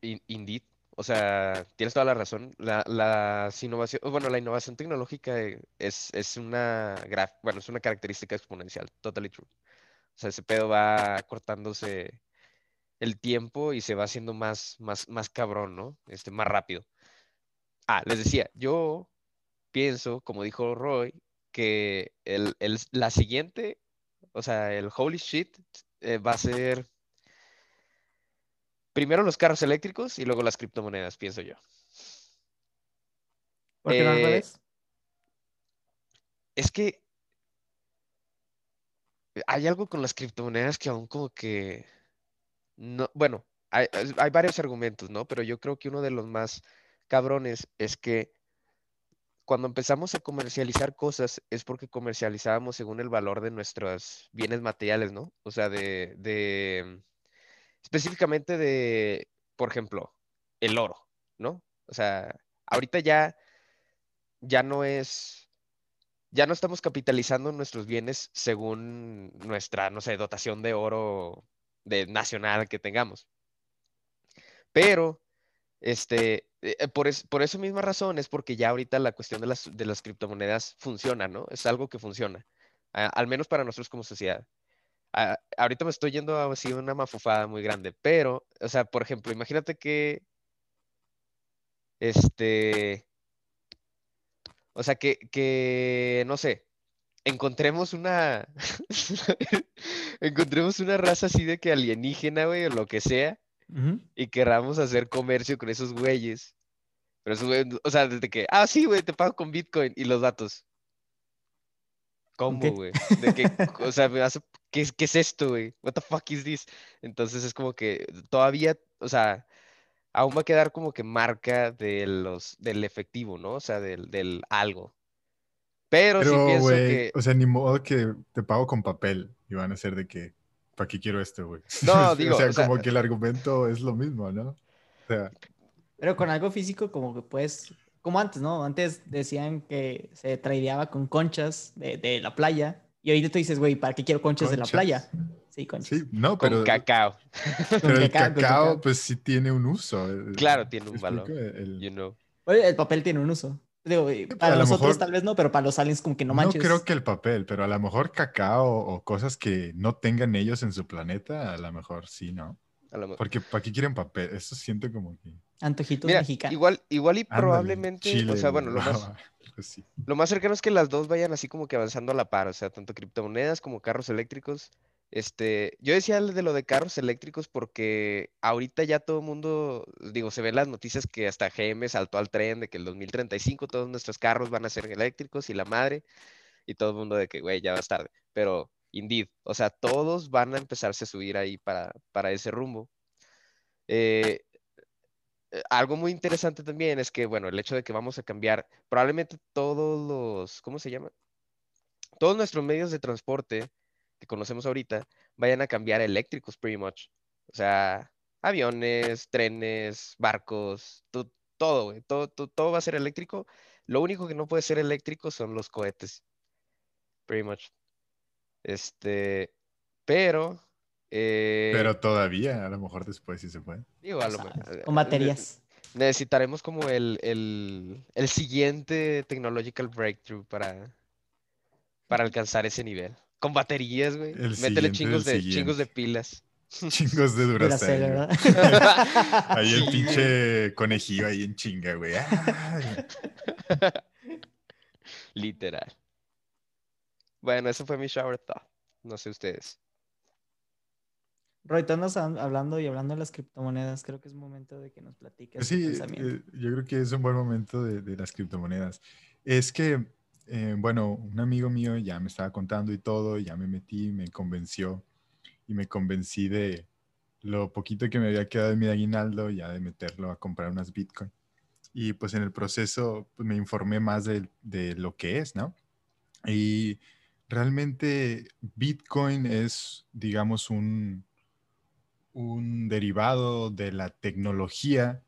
Indeed. 0.00 0.62
O 0.96 1.02
sea, 1.02 1.66
tienes 1.76 1.92
toda 1.92 2.06
la 2.06 2.14
razón. 2.14 2.54
La, 2.56 3.50
innovación, 3.60 4.00
bueno, 4.10 4.30
la 4.30 4.38
innovación 4.38 4.76
tecnológica 4.76 5.38
eh, 5.42 5.60
es, 5.78 6.08
es 6.14 6.38
una 6.38 6.96
graf- 7.06 7.38
bueno, 7.42 7.58
es 7.58 7.68
una 7.68 7.80
característica 7.80 8.34
exponencial. 8.34 8.88
Totally 9.02 9.28
true. 9.28 9.46
O 9.46 10.18
sea, 10.18 10.30
ese 10.30 10.42
pedo 10.42 10.70
va 10.70 11.22
cortándose 11.28 12.18
el 12.98 13.20
tiempo 13.20 13.74
y 13.74 13.82
se 13.82 13.94
va 13.94 14.04
haciendo 14.04 14.32
más, 14.32 14.76
más, 14.80 15.06
más 15.10 15.28
cabrón, 15.28 15.76
¿no? 15.76 15.98
Este, 16.06 16.30
más 16.30 16.46
rápido. 16.46 16.82
Ah, 17.86 18.02
les 18.06 18.24
decía, 18.24 18.48
yo 18.54 19.10
pienso, 19.70 20.22
como 20.22 20.42
dijo 20.44 20.74
Roy, 20.74 21.12
que 21.52 22.12
el, 22.24 22.54
el- 22.60 22.78
la 22.92 23.10
siguiente, 23.10 23.80
o 24.32 24.42
sea, 24.42 24.74
el 24.74 24.90
holy 24.94 25.18
shit, 25.18 25.56
eh, 26.00 26.18
va 26.18 26.32
a 26.32 26.38
ser 26.38 26.86
primero 28.92 29.22
los 29.22 29.36
carros 29.36 29.62
eléctricos 29.62 30.18
y 30.18 30.24
luego 30.24 30.42
las 30.42 30.56
criptomonedas, 30.56 31.16
pienso 31.16 31.42
yo. 31.42 31.54
¿Por 33.82 33.94
qué 33.94 34.04
no 34.04 34.10
al 34.10 34.16
Eh, 34.16 34.22
revés? 34.22 34.60
Es 36.54 36.70
que 36.70 37.02
hay 39.46 39.66
algo 39.66 39.88
con 39.88 40.02
las 40.02 40.14
criptomonedas 40.14 40.78
que 40.78 40.88
aún 40.88 41.06
como 41.06 41.30
que 41.30 41.86
no, 42.76 43.10
bueno, 43.14 43.46
hay, 43.70 43.86
hay 44.18 44.30
varios 44.30 44.58
argumentos, 44.58 45.10
¿no? 45.10 45.26
Pero 45.26 45.42
yo 45.42 45.60
creo 45.60 45.78
que 45.78 45.88
uno 45.88 46.02
de 46.02 46.10
los 46.10 46.26
más 46.26 46.62
cabrones 47.08 47.68
es 47.78 47.96
que 47.96 48.32
cuando 49.50 49.66
empezamos 49.66 50.14
a 50.14 50.20
comercializar 50.20 50.94
cosas 50.94 51.42
es 51.50 51.64
porque 51.64 51.88
comercializábamos 51.88 52.76
según 52.76 53.00
el 53.00 53.08
valor 53.08 53.40
de 53.40 53.50
nuestros 53.50 54.30
bienes 54.30 54.60
materiales, 54.60 55.10
¿no? 55.10 55.32
O 55.42 55.50
sea, 55.50 55.68
de, 55.68 57.02
específicamente 57.82 58.56
de, 58.56 59.26
por 59.56 59.68
ejemplo, 59.68 60.14
el 60.60 60.78
oro, 60.78 61.04
¿no? 61.36 61.64
O 61.86 61.92
sea, 61.92 62.32
ahorita 62.64 63.00
ya, 63.00 63.34
ya 64.40 64.62
no 64.62 64.84
es, 64.84 65.48
ya 66.30 66.46
no 66.46 66.52
estamos 66.52 66.80
capitalizando 66.80 67.50
nuestros 67.50 67.86
bienes 67.86 68.30
según 68.32 69.32
nuestra, 69.40 69.90
no 69.90 70.00
sé, 70.00 70.16
dotación 70.16 70.62
de 70.62 70.74
oro 70.74 71.44
de 71.82 72.06
nacional 72.06 72.68
que 72.68 72.78
tengamos. 72.78 73.26
Pero, 74.70 75.20
este, 75.80 76.48
eh, 76.62 76.88
por, 76.88 77.08
es- 77.08 77.24
por 77.26 77.42
esa 77.42 77.58
misma 77.58 77.82
razón 77.82 78.18
es 78.18 78.28
porque 78.28 78.56
ya 78.56 78.70
ahorita 78.70 78.98
la 78.98 79.12
cuestión 79.12 79.40
de 79.40 79.46
las, 79.48 79.70
de 79.76 79.84
las 79.86 80.02
criptomonedas 80.02 80.74
funciona, 80.78 81.28
¿no? 81.28 81.46
Es 81.50 81.66
algo 81.66 81.88
que 81.88 81.98
funciona, 81.98 82.46
al 82.92 83.26
menos 83.26 83.48
para 83.48 83.64
nosotros 83.64 83.88
como 83.88 84.02
sociedad. 84.04 84.46
A- 85.14 85.38
ahorita 85.58 85.84
me 85.86 85.90
estoy 85.92 86.12
yendo 86.12 86.36
a 86.38 86.52
así 86.52 86.72
una 86.72 86.94
mafufada 86.94 87.46
muy 87.48 87.62
grande, 87.62 87.94
pero, 88.02 88.46
o 88.60 88.68
sea, 88.68 88.84
por 88.84 89.02
ejemplo, 89.02 89.32
imagínate 89.32 89.76
que, 89.78 90.22
este, 92.00 93.06
o 94.72 94.82
sea, 94.82 94.94
que, 94.96 95.18
que, 95.30 96.24
no 96.26 96.36
sé, 96.36 96.66
encontremos 97.24 97.94
una, 97.94 98.48
encontremos 100.20 100.80
una 100.80 100.96
raza 100.96 101.26
así 101.26 101.44
de 101.44 101.58
que 101.60 101.72
alienígena, 101.72 102.46
güey, 102.46 102.66
o 102.66 102.70
lo 102.70 102.86
que 102.86 103.00
sea, 103.00 103.40
Y 104.14 104.28
querramos 104.28 104.78
hacer 104.78 105.08
comercio 105.08 105.56
con 105.58 105.68
esos 105.68 105.92
güeyes. 105.92 106.54
Pero 107.22 107.34
esos 107.34 107.46
güeyes, 107.48 107.66
o 107.84 107.90
sea, 107.90 108.08
desde 108.08 108.28
que, 108.30 108.46
ah, 108.50 108.66
sí, 108.66 108.84
güey, 108.86 109.02
te 109.02 109.12
pago 109.12 109.34
con 109.34 109.50
Bitcoin 109.50 109.92
y 109.96 110.04
los 110.04 110.20
datos. 110.22 110.64
¿Cómo, 112.36 112.58
güey? 112.72 112.92
De 113.20 113.34
que, 113.34 113.50
o 113.80 113.92
sea, 113.92 114.08
me 114.08 114.22
hace- 114.22 114.40
¿qué, 114.70 114.80
es- 114.80 114.92
qué 114.92 115.04
es 115.04 115.14
esto, 115.16 115.50
güey? 115.50 115.74
What 115.82 115.92
the 115.92 116.00
fuck 116.00 116.28
is 116.30 116.42
this? 116.44 116.66
Entonces 117.02 117.44
es 117.44 117.52
como 117.52 117.74
que 117.74 118.06
todavía, 118.30 118.76
o 118.98 119.08
sea, 119.08 119.46
aún 120.14 120.34
va 120.34 120.40
a 120.40 120.44
quedar 120.44 120.72
como 120.72 120.92
que 120.92 121.02
marca 121.02 121.70
de 121.70 122.06
los, 122.06 122.56
del 122.58 122.82
efectivo, 122.84 123.36
¿no? 123.36 123.54
O 123.54 123.60
sea, 123.60 123.78
del, 123.80 124.10
del 124.10 124.42
algo. 124.48 124.94
Pero, 125.90 126.22
sí 126.22 126.30
Pero, 126.30 126.46
pienso 126.46 126.62
güey, 126.62 126.88
que, 126.88 127.12
o 127.14 127.20
sea, 127.20 127.34
ni 127.34 127.44
modo 127.46 127.82
que 127.82 128.14
te 128.32 128.42
pago 128.42 128.66
con 128.66 128.82
papel 128.82 129.34
y 129.48 129.54
van 129.56 129.72
a 129.72 129.76
ser 129.76 129.94
de 129.94 130.06
que, 130.06 130.34
¿para 130.80 130.88
qué 130.88 130.98
quiero 130.98 131.20
esto, 131.20 131.46
güey? 131.46 131.60
No, 131.82 132.12
O 132.12 132.16
digo, 132.16 132.36
sea, 132.38 132.48
o 132.48 132.52
sea- 132.54 132.66
como 132.66 132.80
que 132.80 132.88
el 132.88 132.96
argumento 132.96 133.68
es 133.68 133.80
lo 133.80 133.94
mismo, 133.94 134.32
¿no? 134.32 134.48
O 134.50 134.56
sea, 135.06 135.30
Pero 135.98 136.16
con 136.16 136.30
algo 136.30 136.50
físico, 136.50 136.90
como 136.90 137.14
que 137.14 137.20
puedes, 137.20 137.74
como 138.00 138.18
antes, 138.18 138.40
¿no? 138.40 138.64
Antes 138.64 139.02
decían 139.10 139.60
que 139.60 140.08
se 140.14 140.38
tradeaba 140.38 140.86
con 140.88 141.06
conchas 141.06 141.72
de, 141.76 141.98
de 141.98 142.20
la 142.22 142.34
playa. 142.34 142.82
Y 143.02 143.10
ahorita 143.10 143.28
tú 143.28 143.36
dices, 143.38 143.58
güey, 143.58 143.76
¿para 143.76 143.92
qué 143.92 144.04
quiero 144.04 144.22
conchas, 144.22 144.50
de 144.50 144.56
la 144.56 144.62
¿Conchas? 144.62 144.72
playa? 144.72 145.10
Sí, 145.50 145.66
conchas. 145.66 145.98
sí, 145.98 146.04
no, 146.12 146.38
con 146.38 146.48
pero, 146.48 146.64
cacao, 146.64 147.16
pero 147.82 147.98
el 147.98 148.10
cacao, 148.10 148.32
con 148.32 148.42
cacao, 148.42 148.80
pues 148.80 148.98
sí 149.00 149.16
tiene 149.16 149.52
un 149.52 149.66
uso. 149.66 150.10
eh, 150.10 150.32
Claro, 150.34 150.66
tiene 150.66 150.88
un 150.88 150.94
¿me 150.96 151.00
valor? 151.02 151.30
El- 151.30 151.78
you 151.78 151.90
know. 151.90 152.16
Oye, 152.44 152.66
el 152.66 152.76
papel 152.76 153.02
tiene 153.02 153.20
un 153.20 153.28
uso. 153.28 153.60
Digo, 153.84 154.10
y 154.10 154.26
para 154.26 154.56
nosotros 154.56 154.80
mejor- 154.82 154.98
tal 154.98 155.12
vez 155.12 155.22
no, 155.22 155.34
pero 155.34 155.50
para 155.50 155.64
los 155.64 155.78
aliens 155.78 156.02
como 156.02 156.16
que 156.16 156.24
no 156.24 156.34
No 156.34 156.42
manches. 156.42 156.62
creo 156.62 156.84
que 156.84 156.92
el 156.92 157.02
papel, 157.02 157.46
pero 157.46 157.64
a 157.64 157.66
lo 157.66 157.80
mejor 157.80 158.12
cacao 158.12 158.68
o 158.68 159.02
cosas 159.04 159.36
que 159.36 159.72
no 159.74 159.94
tengan 159.94 160.34
ellos 160.36 160.62
en 160.62 160.72
su 160.72 160.86
planeta, 160.86 161.54
a 161.54 161.58
lo 161.58 161.72
mejor 161.72 162.06
sí, 162.06 162.32
¿no? 162.32 162.58
A 162.90 162.96
lo 162.98 163.02
mejor. 163.08 163.16
Porque 163.18 163.40
¿para 163.40 163.62
qué 163.62 163.72
quieren 163.72 163.94
papel? 163.94 164.30
Eso 164.34 164.54
siento 164.54 164.92
como 164.92 165.16
que... 165.22 165.32
Antojitos 165.62 166.08
Mira, 166.08 166.20
mexicanos. 166.20 166.52
igual, 166.52 166.82
igual 166.88 167.18
y 167.18 167.20
ándale, 167.22 167.40
probablemente, 167.40 168.10
chile, 168.10 168.32
o 168.32 168.36
sea, 168.36 168.50
bueno, 168.50 168.70
lo 168.70 168.80
más, 168.80 169.10
así. 169.58 169.84
lo 170.06 170.16
más 170.16 170.28
cercano 170.28 170.52
es 170.54 170.62
que 170.62 170.70
las 170.70 170.88
dos 170.88 171.08
vayan 171.08 171.32
así 171.32 171.48
como 171.48 171.66
que 171.66 171.76
avanzando 171.76 172.12
a 172.12 172.14
la 172.14 172.26
par, 172.30 172.48
o 172.48 172.52
sea, 172.52 172.70
tanto 172.70 172.94
criptomonedas 172.94 173.60
como 173.60 173.80
carros 173.80 174.08
eléctricos. 174.08 174.70
Este, 175.10 175.76
yo 175.80 175.94
decía 175.94 176.20
de 176.20 176.42
lo 176.42 176.52
de 176.52 176.64
carros 176.64 176.96
eléctricos 176.96 177.48
porque 177.48 178.30
ahorita 178.42 178.84
ya 178.84 179.00
todo 179.00 179.18
el 179.18 179.24
mundo, 179.24 179.84
digo, 180.12 180.30
se 180.30 180.42
ven 180.42 180.54
las 180.54 180.68
noticias 180.68 181.06
que 181.06 181.26
hasta 181.26 181.50
GM 181.50 181.88
saltó 181.88 182.18
al 182.18 182.30
tren 182.30 182.60
de 182.60 182.68
que 182.68 182.78
el 182.78 182.84
2035 182.84 183.66
todos 183.66 183.88
nuestros 183.88 184.18
carros 184.18 184.50
van 184.50 184.64
a 184.66 184.70
ser 184.70 184.86
eléctricos 184.86 185.50
y 185.50 185.54
la 185.54 185.64
madre, 185.64 186.04
y 186.66 186.74
todo 186.74 186.90
el 186.90 186.96
mundo 186.96 187.16
de 187.16 187.28
que, 187.28 187.40
güey, 187.40 187.60
ya 187.62 187.72
vas 187.74 187.88
tarde. 187.88 188.10
Pero, 188.32 188.70
indeed, 188.92 189.28
o 189.44 189.54
sea, 189.54 189.70
todos 189.70 190.30
van 190.30 190.54
a 190.54 190.58
empezarse 190.58 191.04
a 191.04 191.06
subir 191.08 191.36
ahí 191.36 191.58
para, 191.58 191.92
para 192.12 192.32
ese 192.32 192.50
rumbo. 192.52 192.88
Eh, 193.88 194.40
eh, 195.52 195.62
algo 195.70 195.96
muy 195.96 196.12
interesante 196.12 196.62
también 196.62 196.98
es 196.98 197.10
que, 197.10 197.26
bueno, 197.26 197.48
el 197.48 197.58
hecho 197.58 197.74
de 197.74 197.82
que 197.82 197.92
vamos 197.92 198.18
a 198.18 198.22
cambiar 198.22 198.66
probablemente 198.88 199.38
todos 199.52 200.08
los, 200.08 200.60
¿cómo 200.62 200.78
se 200.78 200.90
llama? 200.90 201.10
Todos 202.20 202.36
nuestros 202.36 202.64
medios 202.64 202.90
de 202.90 202.98
transporte 203.00 203.70
que 204.20 204.26
conocemos 204.26 204.66
ahorita 204.66 205.06
vayan 205.36 205.62
a 205.62 205.66
cambiar 205.66 206.00
a 206.00 206.04
eléctricos, 206.04 206.56
pretty 206.56 206.76
much. 206.76 207.08
O 207.52 207.56
sea, 207.56 208.12
aviones, 208.42 209.28
trenes, 209.28 210.14
barcos, 210.18 211.04
to- 211.10 211.32
todo, 211.56 211.84
güey, 211.86 212.02
todo, 212.02 212.28
to- 212.28 212.48
todo 212.48 212.70
va 212.70 212.78
a 212.78 212.82
ser 212.82 212.94
eléctrico. 212.94 213.46
Lo 213.86 214.00
único 214.00 214.28
que 214.28 214.34
no 214.34 214.46
puede 214.46 214.62
ser 214.62 214.78
eléctrico 214.78 215.30
son 215.30 215.54
los 215.54 215.68
cohetes, 215.68 216.22
pretty 217.26 217.42
much. 217.42 217.64
Este, 218.62 219.52
pero, 220.04 220.60
eh, 221.10 221.70
Pero 221.72 221.98
todavía, 221.98 222.66
a 222.66 222.68
lo 222.68 222.78
mejor 222.78 223.04
después 223.04 223.40
sí 223.40 223.50
se 223.50 223.60
puede. 223.60 223.84
digo, 224.00 224.20
a 224.20 224.28
lo 224.28 224.38
mejor, 224.38 224.84
Con 224.84 224.94
eh, 224.94 224.96
baterías. 224.96 225.62
Necesitaremos 225.94 226.62
como 226.62 226.88
el, 226.88 227.18
el, 227.22 228.04
el 228.14 228.28
siguiente 228.28 229.24
technological 229.24 229.88
breakthrough 229.88 230.44
para, 230.46 230.94
para 232.06 232.22
alcanzar 232.22 232.64
ese 232.64 232.84
nivel. 232.84 233.16
Con 233.40 233.52
baterías, 233.52 234.16
güey. 234.16 234.32
El 234.32 234.56
Métele 234.58 234.92
chingos 234.92 235.24
de, 235.24 235.40
chingos 235.42 235.76
de 235.78 235.86
pilas. 235.86 236.44
Chingos 236.88 237.34
de 237.36 237.44
Duracell. 237.46 238.00
¿verdad? 238.00 238.30
Ahí 239.48 239.72
el 239.74 239.90
pinche 239.90 240.72
conejillo 240.76 241.26
ahí 241.26 241.42
en 241.42 241.56
chinga, 241.56 241.94
güey. 241.94 242.14
Ay. 242.14 243.06
Literal. 245.34 245.96
Bueno, 247.40 247.68
eso 247.70 247.84
fue 247.86 247.96
mi 247.98 248.06
shower 248.06 248.38
thought. 248.38 248.62
No 249.02 249.16
sé 249.18 249.30
ustedes. 249.30 249.80
Roy, 251.64 251.84
tú 251.84 251.92
andas 251.94 252.16
hab- 252.16 252.38
hablando 252.38 252.78
y 252.80 252.86
hablando 252.86 253.14
de 253.14 253.18
las 253.18 253.32
criptomonedas. 253.32 254.02
Creo 254.02 254.20
que 254.20 254.28
es 254.28 254.34
momento 254.34 254.78
de 254.78 254.92
que 254.92 255.00
nos 255.00 255.16
platiques 255.16 255.66
Sí, 255.66 255.82
pensamiento. 255.88 256.28
eh, 256.28 256.42
yo 256.54 256.70
creo 256.72 256.84
que 256.84 257.00
es 257.00 257.12
un 257.12 257.22
buen 257.22 257.34
momento 257.34 257.82
de, 257.82 258.00
de 258.02 258.16
las 258.16 258.32
criptomonedas. 258.32 259.00
Es 259.44 259.72
que, 259.72 260.06
eh, 260.50 260.74
bueno, 260.76 261.12
un 261.14 261.38
amigo 261.38 261.70
mío 261.70 261.96
ya 261.96 262.18
me 262.18 262.26
estaba 262.26 262.50
contando 262.50 262.92
y 262.92 262.98
todo, 262.98 263.38
y 263.38 263.44
ya 263.44 263.56
me 263.56 263.68
metí, 263.68 264.12
me 264.12 264.28
convenció 264.28 265.04
y 265.68 265.74
me 265.74 265.86
convencí 265.86 266.48
de 266.48 266.86
lo 267.42 267.72
poquito 267.72 268.10
que 268.10 268.18
me 268.18 268.26
había 268.26 268.48
quedado 268.48 268.70
de 268.70 268.76
mi 268.76 268.88
aguinaldo, 268.88 269.50
ya 269.50 269.70
de 269.70 269.78
meterlo 269.80 270.30
a 270.30 270.38
comprar 270.40 270.72
unas 270.72 270.92
Bitcoin. 270.92 271.30
Y 271.92 272.14
pues 272.14 272.34
en 272.34 272.42
el 272.42 272.52
proceso 272.52 273.28
pues, 273.36 273.46
me 273.46 273.54
informé 273.54 274.00
más 274.00 274.24
de, 274.24 274.48
de 274.62 274.96
lo 274.96 275.16
que 275.16 275.38
es, 275.38 275.54
¿no? 275.54 275.74
Y 276.44 276.98
realmente 277.48 278.48
Bitcoin 278.74 279.46
es, 279.46 280.06
digamos, 280.12 280.68
un, 280.68 281.24
un 282.32 282.88
derivado 282.88 283.70
de 283.70 283.92
la 283.92 284.10
tecnología 284.10 285.22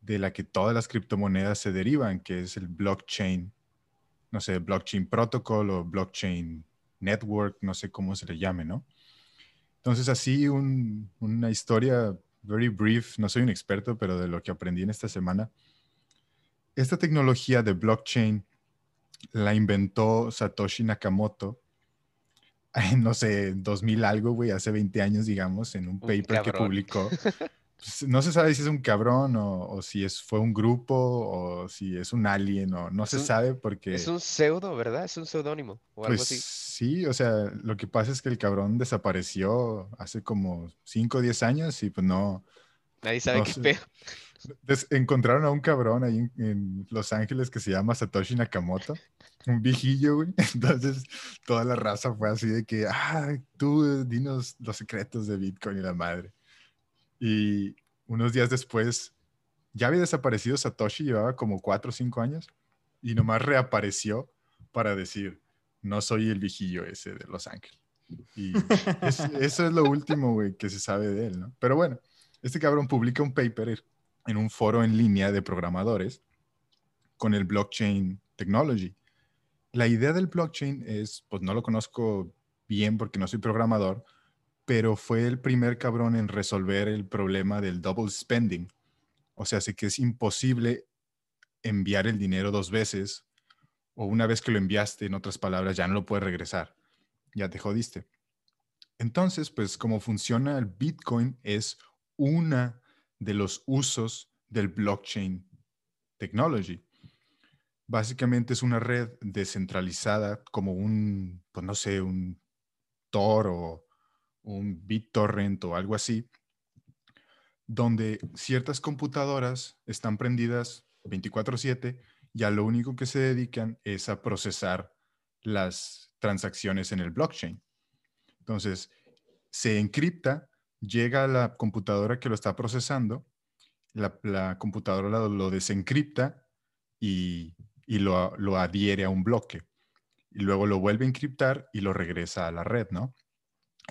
de 0.00 0.18
la 0.20 0.32
que 0.32 0.44
todas 0.44 0.74
las 0.74 0.86
criptomonedas 0.86 1.58
se 1.58 1.72
derivan, 1.72 2.20
que 2.20 2.40
es 2.40 2.56
el 2.56 2.68
blockchain, 2.68 3.52
no 4.30 4.40
sé, 4.40 4.58
blockchain 4.58 5.06
protocol 5.08 5.70
o 5.70 5.84
blockchain 5.84 6.64
network, 7.00 7.58
no 7.60 7.74
sé 7.74 7.90
cómo 7.90 8.14
se 8.16 8.26
le 8.26 8.38
llame, 8.38 8.64
¿no? 8.64 8.84
Entonces 9.76 10.08
así 10.08 10.48
un- 10.48 11.10
una 11.20 11.50
historia 11.50 12.16
very 12.42 12.68
brief, 12.68 13.18
no 13.18 13.28
soy 13.28 13.42
un 13.42 13.48
experto, 13.48 13.96
pero 13.96 14.18
de 14.18 14.28
lo 14.28 14.42
que 14.42 14.50
aprendí 14.50 14.82
en 14.82 14.90
esta 14.90 15.08
semana, 15.08 15.50
esta 16.76 16.96
tecnología 16.96 17.62
de 17.62 17.72
blockchain 17.72 18.44
la 19.32 19.54
inventó 19.54 20.30
Satoshi 20.30 20.84
Nakamoto, 20.84 21.60
en, 22.74 23.02
no 23.02 23.14
sé, 23.14 23.54
2000 23.54 24.04
algo, 24.04 24.32
güey, 24.32 24.50
hace 24.50 24.70
20 24.70 25.02
años, 25.02 25.26
digamos, 25.26 25.74
en 25.74 25.88
un 25.88 25.98
paper 26.00 26.42
que 26.42 26.50
cabrón. 26.52 26.68
publicó. 26.68 27.10
Pues, 27.78 28.02
no 28.08 28.22
se 28.22 28.32
sabe 28.32 28.54
si 28.54 28.62
es 28.62 28.68
un 28.68 28.78
cabrón 28.82 29.36
o, 29.36 29.68
o 29.68 29.82
si 29.82 30.04
es, 30.04 30.20
fue 30.22 30.40
un 30.40 30.52
grupo 30.52 30.94
o 30.94 31.68
si 31.68 31.96
es 31.96 32.12
un 32.12 32.26
alien 32.26 32.74
o 32.74 32.90
no 32.90 33.04
Es 33.04 33.10
se 33.10 33.18
un- 33.18 33.24
sabe 33.24 33.54
porque... 33.54 33.94
Es 33.94 34.06
un 34.08 34.20
pseudo, 34.20 34.74
¿verdad? 34.76 35.04
Es 35.04 35.16
un 35.16 35.26
seudónimo 35.26 35.80
o 35.94 36.06
algo 36.06 36.16
Pues 36.16 36.22
así. 36.24 36.38
sí, 36.38 37.06
o 37.06 37.12
sea, 37.12 37.30
lo 37.62 37.76
que 37.76 37.86
pasa 37.86 38.12
es 38.12 38.22
que 38.22 38.28
el 38.30 38.38
cabrón 38.38 38.78
desapareció 38.78 39.90
hace 39.98 40.22
como 40.22 40.72
5 40.84 41.18
o 41.18 41.20
10 41.20 41.42
años 41.42 41.82
y 41.82 41.90
pues 41.90 42.06
no, 42.06 42.44
Nadie 43.02 43.20
sabe 43.20 43.38
no 43.38 43.44
qué 43.44 43.52
sé. 43.52 43.60
pedo. 43.60 43.80
Des- 44.62 44.86
encontraron 44.90 45.44
a 45.44 45.50
un 45.50 45.60
cabrón 45.60 46.04
ahí 46.04 46.18
en, 46.18 46.32
en 46.38 46.86
Los 46.90 47.12
Ángeles 47.12 47.50
que 47.50 47.60
se 47.60 47.70
llama 47.72 47.94
Satoshi 47.94 48.34
Nakamoto, 48.36 48.94
un 49.46 49.60
viejillo, 49.62 50.16
güey. 50.16 50.28
Entonces, 50.54 51.04
toda 51.46 51.64
la 51.64 51.74
raza 51.76 52.14
fue 52.14 52.30
así 52.30 52.46
de 52.48 52.64
que, 52.64 52.86
ah, 52.88 53.36
tú 53.56 54.04
dinos 54.04 54.56
los 54.60 54.76
secretos 54.76 55.26
de 55.26 55.36
Bitcoin 55.36 55.78
y 55.78 55.80
la 55.82 55.94
madre. 55.94 56.32
Y 57.18 57.76
unos 58.06 58.32
días 58.32 58.50
después, 58.50 59.14
ya 59.72 59.88
había 59.88 60.00
desaparecido 60.00 60.56
Satoshi, 60.56 61.04
llevaba 61.04 61.36
como 61.36 61.60
cuatro 61.60 61.90
o 61.90 61.92
cinco 61.92 62.20
años, 62.20 62.48
y 63.02 63.14
nomás 63.14 63.42
reapareció 63.42 64.30
para 64.72 64.96
decir, 64.96 65.40
no 65.82 66.00
soy 66.00 66.30
el 66.30 66.38
viejillo 66.38 66.84
ese 66.84 67.14
de 67.14 67.26
Los 67.26 67.46
Ángeles. 67.46 67.78
Y 68.34 68.52
es- 69.02 69.20
eso 69.40 69.66
es 69.66 69.72
lo 69.72 69.84
último, 69.84 70.32
güey, 70.32 70.56
que 70.56 70.70
se 70.70 70.80
sabe 70.80 71.08
de 71.08 71.26
él, 71.26 71.38
¿no? 71.40 71.52
Pero 71.58 71.76
bueno, 71.76 72.00
este 72.42 72.58
cabrón 72.58 72.88
publica 72.88 73.22
un 73.22 73.34
paper 73.34 73.84
en 74.26 74.36
un 74.36 74.50
foro 74.50 74.82
en 74.84 74.96
línea 74.96 75.30
de 75.32 75.42
programadores 75.42 76.22
con 77.16 77.34
el 77.34 77.44
blockchain 77.44 78.20
technology. 78.36 78.94
La 79.72 79.86
idea 79.86 80.12
del 80.12 80.28
blockchain 80.28 80.84
es, 80.86 81.24
pues 81.28 81.42
no 81.42 81.52
lo 81.52 81.62
conozco 81.62 82.32
bien 82.68 82.96
porque 82.96 83.18
no 83.18 83.26
soy 83.26 83.38
programador, 83.38 84.04
pero 84.68 84.96
fue 84.96 85.26
el 85.26 85.40
primer 85.40 85.78
cabrón 85.78 86.14
en 86.14 86.28
resolver 86.28 86.88
el 86.88 87.06
problema 87.06 87.62
del 87.62 87.80
double 87.80 88.10
spending. 88.10 88.70
O 89.32 89.46
sea, 89.46 89.62
sí 89.62 89.72
que 89.72 89.86
es 89.86 89.98
imposible 89.98 90.84
enviar 91.62 92.06
el 92.06 92.18
dinero 92.18 92.50
dos 92.50 92.70
veces 92.70 93.26
o 93.94 94.04
una 94.04 94.26
vez 94.26 94.42
que 94.42 94.50
lo 94.50 94.58
enviaste, 94.58 95.06
en 95.06 95.14
otras 95.14 95.38
palabras, 95.38 95.74
ya 95.74 95.88
no 95.88 95.94
lo 95.94 96.04
puedes 96.04 96.22
regresar. 96.22 96.76
Ya 97.34 97.48
te 97.48 97.58
jodiste. 97.58 98.08
Entonces, 98.98 99.50
pues 99.50 99.78
como 99.78 100.00
funciona 100.00 100.58
el 100.58 100.66
Bitcoin 100.66 101.38
es 101.42 101.78
una 102.16 102.78
de 103.18 103.32
los 103.32 103.62
usos 103.64 104.30
del 104.50 104.68
blockchain 104.68 105.48
technology. 106.18 106.84
Básicamente 107.86 108.52
es 108.52 108.62
una 108.62 108.80
red 108.80 109.12
descentralizada 109.22 110.44
como 110.44 110.74
un, 110.74 111.42
pues 111.52 111.64
no 111.64 111.74
sé, 111.74 112.02
un 112.02 112.38
Tor 113.08 113.46
o 113.46 113.87
un 114.48 114.86
BitTorrent 114.86 115.62
o 115.64 115.76
algo 115.76 115.94
así, 115.94 116.28
donde 117.66 118.18
ciertas 118.34 118.80
computadoras 118.80 119.78
están 119.86 120.16
prendidas 120.16 120.86
24/7 121.04 121.98
y 122.32 122.42
a 122.44 122.50
lo 122.50 122.64
único 122.64 122.96
que 122.96 123.06
se 123.06 123.18
dedican 123.18 123.78
es 123.84 124.08
a 124.08 124.22
procesar 124.22 124.94
las 125.42 126.12
transacciones 126.18 126.92
en 126.92 127.00
el 127.00 127.10
blockchain. 127.10 127.62
Entonces, 128.40 128.90
se 129.50 129.78
encripta, 129.78 130.48
llega 130.80 131.24
a 131.24 131.28
la 131.28 131.56
computadora 131.56 132.18
que 132.18 132.28
lo 132.28 132.34
está 132.34 132.56
procesando, 132.56 133.26
la, 133.92 134.58
computadora 134.58 135.08
lo, 135.08 135.28
lo 135.28 135.50
desencripta 135.50 136.46
y, 137.00 137.54
y 137.86 137.98
lo, 137.98 138.34
lo 138.38 138.56
adhiere 138.56 139.04
a 139.04 139.10
un 139.10 139.24
bloque. 139.24 139.62
Y 140.30 140.40
luego 140.40 140.66
lo 140.66 140.78
vuelve 140.78 141.04
a 141.04 141.08
encriptar 141.08 141.68
y 141.72 141.80
lo 141.80 141.92
regresa 141.92 142.46
a 142.46 142.52
la 142.52 142.64
red, 142.64 142.88
¿no? 142.90 143.14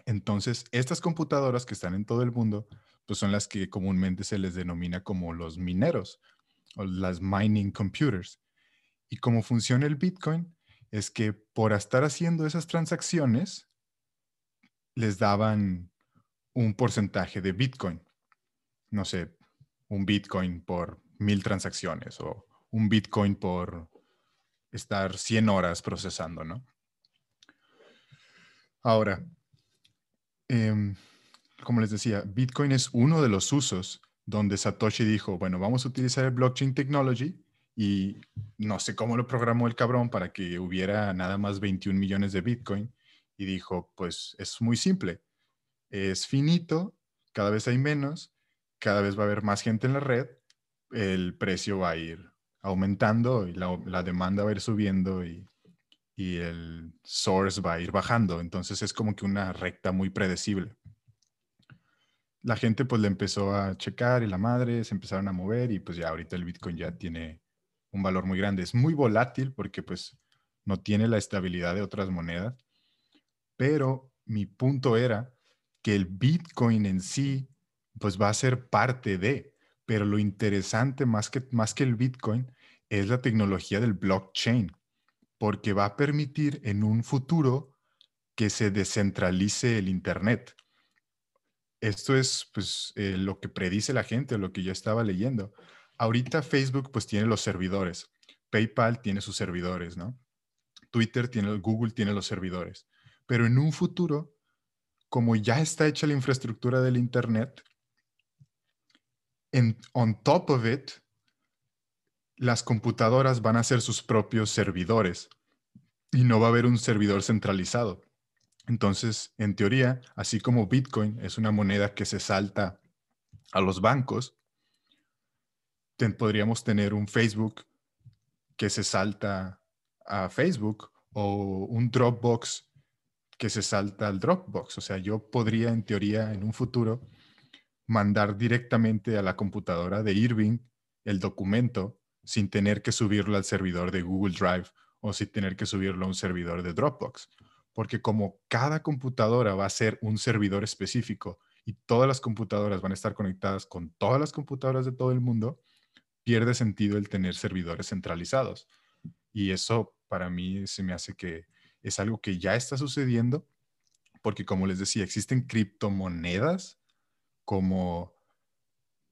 Entonces, 0.05 0.65
estas 0.71 1.01
computadoras 1.01 1.65
que 1.65 1.73
están 1.73 1.93
en 1.93 2.05
todo 2.05 2.21
el 2.21 2.31
mundo, 2.31 2.67
pues 3.05 3.19
son 3.19 3.31
las 3.31 3.47
que 3.47 3.69
comúnmente 3.69 4.23
se 4.23 4.37
les 4.37 4.53
denomina 4.53 5.03
como 5.03 5.33
los 5.33 5.57
mineros 5.57 6.19
o 6.75 6.85
las 6.85 7.21
mining 7.21 7.71
computers. 7.71 8.39
Y 9.09 9.17
cómo 9.17 9.41
funciona 9.41 9.85
el 9.85 9.95
Bitcoin 9.95 10.53
es 10.91 11.09
que 11.09 11.33
por 11.33 11.73
estar 11.73 12.03
haciendo 12.03 12.45
esas 12.45 12.67
transacciones, 12.67 13.67
les 14.95 15.17
daban 15.17 15.91
un 16.53 16.73
porcentaje 16.73 17.41
de 17.41 17.51
Bitcoin. 17.51 18.01
No 18.89 19.05
sé, 19.05 19.35
un 19.89 20.05
Bitcoin 20.05 20.61
por 20.61 21.01
mil 21.19 21.43
transacciones 21.43 22.19
o 22.19 22.45
un 22.71 22.89
Bitcoin 22.89 23.35
por 23.35 23.89
estar 24.71 25.17
100 25.17 25.49
horas 25.49 25.81
procesando, 25.81 26.43
¿no? 26.43 26.65
Ahora, 28.83 29.23
em, 30.47 30.95
como 31.63 31.81
les 31.81 31.89
decía, 31.89 32.21
Bitcoin 32.25 32.71
es 32.71 32.89
uno 32.93 33.21
de 33.21 33.29
los 33.29 33.51
usos 33.51 34.01
donde 34.25 34.57
Satoshi 34.57 35.05
dijo, 35.05 35.37
bueno, 35.37 35.59
vamos 35.59 35.85
a 35.85 35.89
utilizar 35.89 36.25
el 36.25 36.31
blockchain 36.31 36.73
technology 36.73 37.41
y 37.75 38.17
no 38.57 38.79
sé 38.79 38.95
cómo 38.95 39.15
lo 39.17 39.27
programó 39.27 39.67
el 39.67 39.75
cabrón 39.75 40.09
para 40.09 40.33
que 40.33 40.59
hubiera 40.59 41.13
nada 41.13 41.37
más 41.37 41.59
21 41.59 41.97
millones 41.97 42.33
de 42.33 42.41
Bitcoin 42.41 42.93
y 43.37 43.45
dijo, 43.45 43.91
pues 43.95 44.35
es 44.39 44.61
muy 44.61 44.77
simple, 44.77 45.21
es 45.89 46.27
finito, 46.27 46.95
cada 47.33 47.49
vez 47.49 47.67
hay 47.67 47.77
menos, 47.77 48.33
cada 48.79 49.01
vez 49.01 49.17
va 49.17 49.23
a 49.23 49.25
haber 49.27 49.43
más 49.43 49.61
gente 49.61 49.87
en 49.87 49.93
la 49.93 49.99
red, 49.99 50.27
el 50.91 51.35
precio 51.35 51.79
va 51.79 51.91
a 51.91 51.97
ir 51.97 52.31
aumentando 52.61 53.47
y 53.47 53.53
la, 53.53 53.79
la 53.85 54.03
demanda 54.03 54.43
va 54.43 54.49
a 54.49 54.53
ir 54.53 54.61
subiendo 54.61 55.23
y, 55.23 55.47
y 56.17 56.37
el 56.37 56.93
source 57.03 57.61
va 57.61 57.73
a 57.73 57.79
ir 57.79 57.91
bajando. 57.91 58.41
Entonces 58.41 58.81
es 58.81 58.91
como 58.91 59.15
que 59.15 59.23
una 59.23 59.53
recta 59.53 59.91
muy 59.91 60.09
predecible. 60.09 60.75
La 62.41 62.55
gente 62.55 62.85
pues 62.85 63.01
le 63.01 63.07
empezó 63.07 63.55
a 63.55 63.77
checar 63.77 64.23
y 64.23 64.27
la 64.27 64.39
madre 64.39 64.83
se 64.83 64.95
empezaron 64.95 65.27
a 65.27 65.31
mover 65.31 65.71
y 65.71 65.79
pues 65.79 65.97
ya 65.97 66.09
ahorita 66.09 66.35
el 66.35 66.43
Bitcoin 66.43 66.75
ya 66.75 66.97
tiene 66.97 67.39
un 67.91 68.01
valor 68.01 68.25
muy 68.25 68.39
grande. 68.39 68.63
Es 68.63 68.73
muy 68.73 68.95
volátil 68.95 69.53
porque 69.53 69.83
pues 69.83 70.17
no 70.65 70.79
tiene 70.79 71.07
la 71.07 71.17
estabilidad 71.17 71.75
de 71.75 71.83
otras 71.83 72.09
monedas, 72.09 72.65
pero 73.55 74.11
mi 74.25 74.47
punto 74.47 74.97
era 74.97 75.31
que 75.83 75.95
el 75.95 76.05
Bitcoin 76.05 76.87
en 76.87 76.99
sí 76.99 77.47
pues 77.99 78.19
va 78.19 78.29
a 78.29 78.33
ser 78.33 78.69
parte 78.69 79.19
de, 79.19 79.53
pero 79.85 80.03
lo 80.03 80.17
interesante 80.17 81.05
más 81.05 81.29
que, 81.29 81.47
más 81.51 81.75
que 81.75 81.83
el 81.83 81.95
Bitcoin 81.95 82.51
es 82.89 83.07
la 83.07 83.21
tecnología 83.21 83.79
del 83.79 83.93
blockchain, 83.93 84.71
porque 85.37 85.73
va 85.73 85.85
a 85.85 85.95
permitir 85.95 86.61
en 86.63 86.83
un 86.83 87.03
futuro 87.03 87.71
que 88.35 88.49
se 88.49 88.71
descentralice 88.71 89.77
el 89.77 89.89
Internet. 89.89 90.55
Esto 91.81 92.15
es 92.15 92.49
pues 92.53 92.93
eh, 92.95 93.15
lo 93.17 93.39
que 93.39 93.49
predice 93.49 93.93
la 93.93 94.03
gente, 94.03 94.37
lo 94.37 94.51
que 94.51 94.63
yo 94.63 94.71
estaba 94.71 95.03
leyendo. 95.03 95.53
Ahorita 95.97 96.41
Facebook 96.41 96.91
pues 96.91 97.07
tiene 97.07 97.27
los 97.27 97.41
servidores, 97.41 98.09
PayPal 98.49 99.01
tiene 99.01 99.21
sus 99.21 99.35
servidores, 99.35 99.97
¿no? 99.97 100.19
Twitter 100.91 101.27
tiene, 101.27 101.57
Google 101.57 101.91
tiene 101.91 102.13
los 102.13 102.25
servidores. 102.25 102.87
Pero 103.25 103.45
en 103.45 103.57
un 103.57 103.71
futuro, 103.71 104.33
como 105.09 105.35
ya 105.35 105.59
está 105.59 105.87
hecha 105.87 106.07
la 106.07 106.13
infraestructura 106.13 106.81
del 106.81 106.97
Internet, 106.97 107.61
en, 109.51 109.77
on 109.93 110.21
top 110.23 110.49
of 110.51 110.65
it, 110.65 110.91
las 112.37 112.63
computadoras 112.63 113.41
van 113.41 113.57
a 113.57 113.63
ser 113.63 113.81
sus 113.81 114.01
propios 114.01 114.49
servidores 114.49 115.29
y 116.11 116.23
no 116.23 116.39
va 116.39 116.47
a 116.47 116.49
haber 116.49 116.65
un 116.65 116.77
servidor 116.77 117.23
centralizado. 117.23 118.01
Entonces, 118.67 119.33
en 119.37 119.55
teoría, 119.55 120.01
así 120.15 120.39
como 120.39 120.67
Bitcoin 120.67 121.19
es 121.21 121.37
una 121.37 121.51
moneda 121.51 121.93
que 121.93 122.05
se 122.05 122.19
salta 122.19 122.79
a 123.51 123.61
los 123.61 123.81
bancos, 123.81 124.37
podríamos 126.17 126.63
tener 126.63 126.93
un 126.93 127.07
Facebook 127.07 127.65
que 128.55 128.69
se 128.69 128.83
salta 128.83 129.61
a 130.05 130.29
Facebook 130.29 130.91
o 131.13 131.65
un 131.65 131.89
Dropbox 131.89 132.65
que 133.37 133.49
se 133.49 133.61
salta 133.61 134.07
al 134.07 134.19
Dropbox. 134.19 134.77
O 134.77 134.81
sea, 134.81 134.97
yo 134.97 135.29
podría 135.29 135.69
en 135.69 135.83
teoría 135.83 136.33
en 136.33 136.43
un 136.43 136.53
futuro 136.53 137.01
mandar 137.87 138.37
directamente 138.37 139.17
a 139.17 139.21
la 139.21 139.35
computadora 139.35 140.03
de 140.03 140.13
Irving 140.13 140.59
el 141.05 141.19
documento 141.19 141.96
sin 142.27 142.49
tener 142.49 142.81
que 142.81 142.91
subirlo 142.91 143.37
al 143.37 143.45
servidor 143.45 143.89
de 143.89 144.01
Google 144.01 144.35
Drive 144.37 144.65
o 144.99 145.13
sin 145.13 145.31
tener 145.31 145.55
que 145.55 145.65
subirlo 145.65 146.03
a 146.05 146.09
un 146.09 146.13
servidor 146.13 146.61
de 146.61 146.73
Dropbox. 146.73 147.29
Porque 147.71 148.01
como 148.01 148.41
cada 148.49 148.83
computadora 148.83 149.55
va 149.55 149.65
a 149.65 149.69
ser 149.69 149.97
un 150.01 150.17
servidor 150.17 150.65
específico 150.65 151.39
y 151.63 151.73
todas 151.85 152.05
las 152.05 152.19
computadoras 152.19 152.81
van 152.81 152.91
a 152.91 152.95
estar 152.95 153.13
conectadas 153.13 153.65
con 153.65 153.91
todas 153.97 154.19
las 154.19 154.33
computadoras 154.33 154.85
de 154.85 154.91
todo 154.91 155.13
el 155.13 155.21
mundo, 155.21 155.61
pierde 156.23 156.53
sentido 156.53 156.97
el 156.97 157.07
tener 157.07 157.35
servidores 157.35 157.87
centralizados. 157.87 158.67
Y 159.31 159.51
eso 159.51 159.95
para 160.09 160.29
mí 160.29 160.67
se 160.67 160.83
me 160.83 160.91
hace 160.91 161.15
que 161.15 161.45
es 161.81 161.97
algo 161.99 162.19
que 162.19 162.39
ya 162.39 162.55
está 162.55 162.75
sucediendo, 162.75 163.47
porque 164.21 164.43
como 164.43 164.67
les 164.67 164.79
decía, 164.79 165.05
existen 165.05 165.47
criptomonedas 165.47 166.77
como 167.45 168.16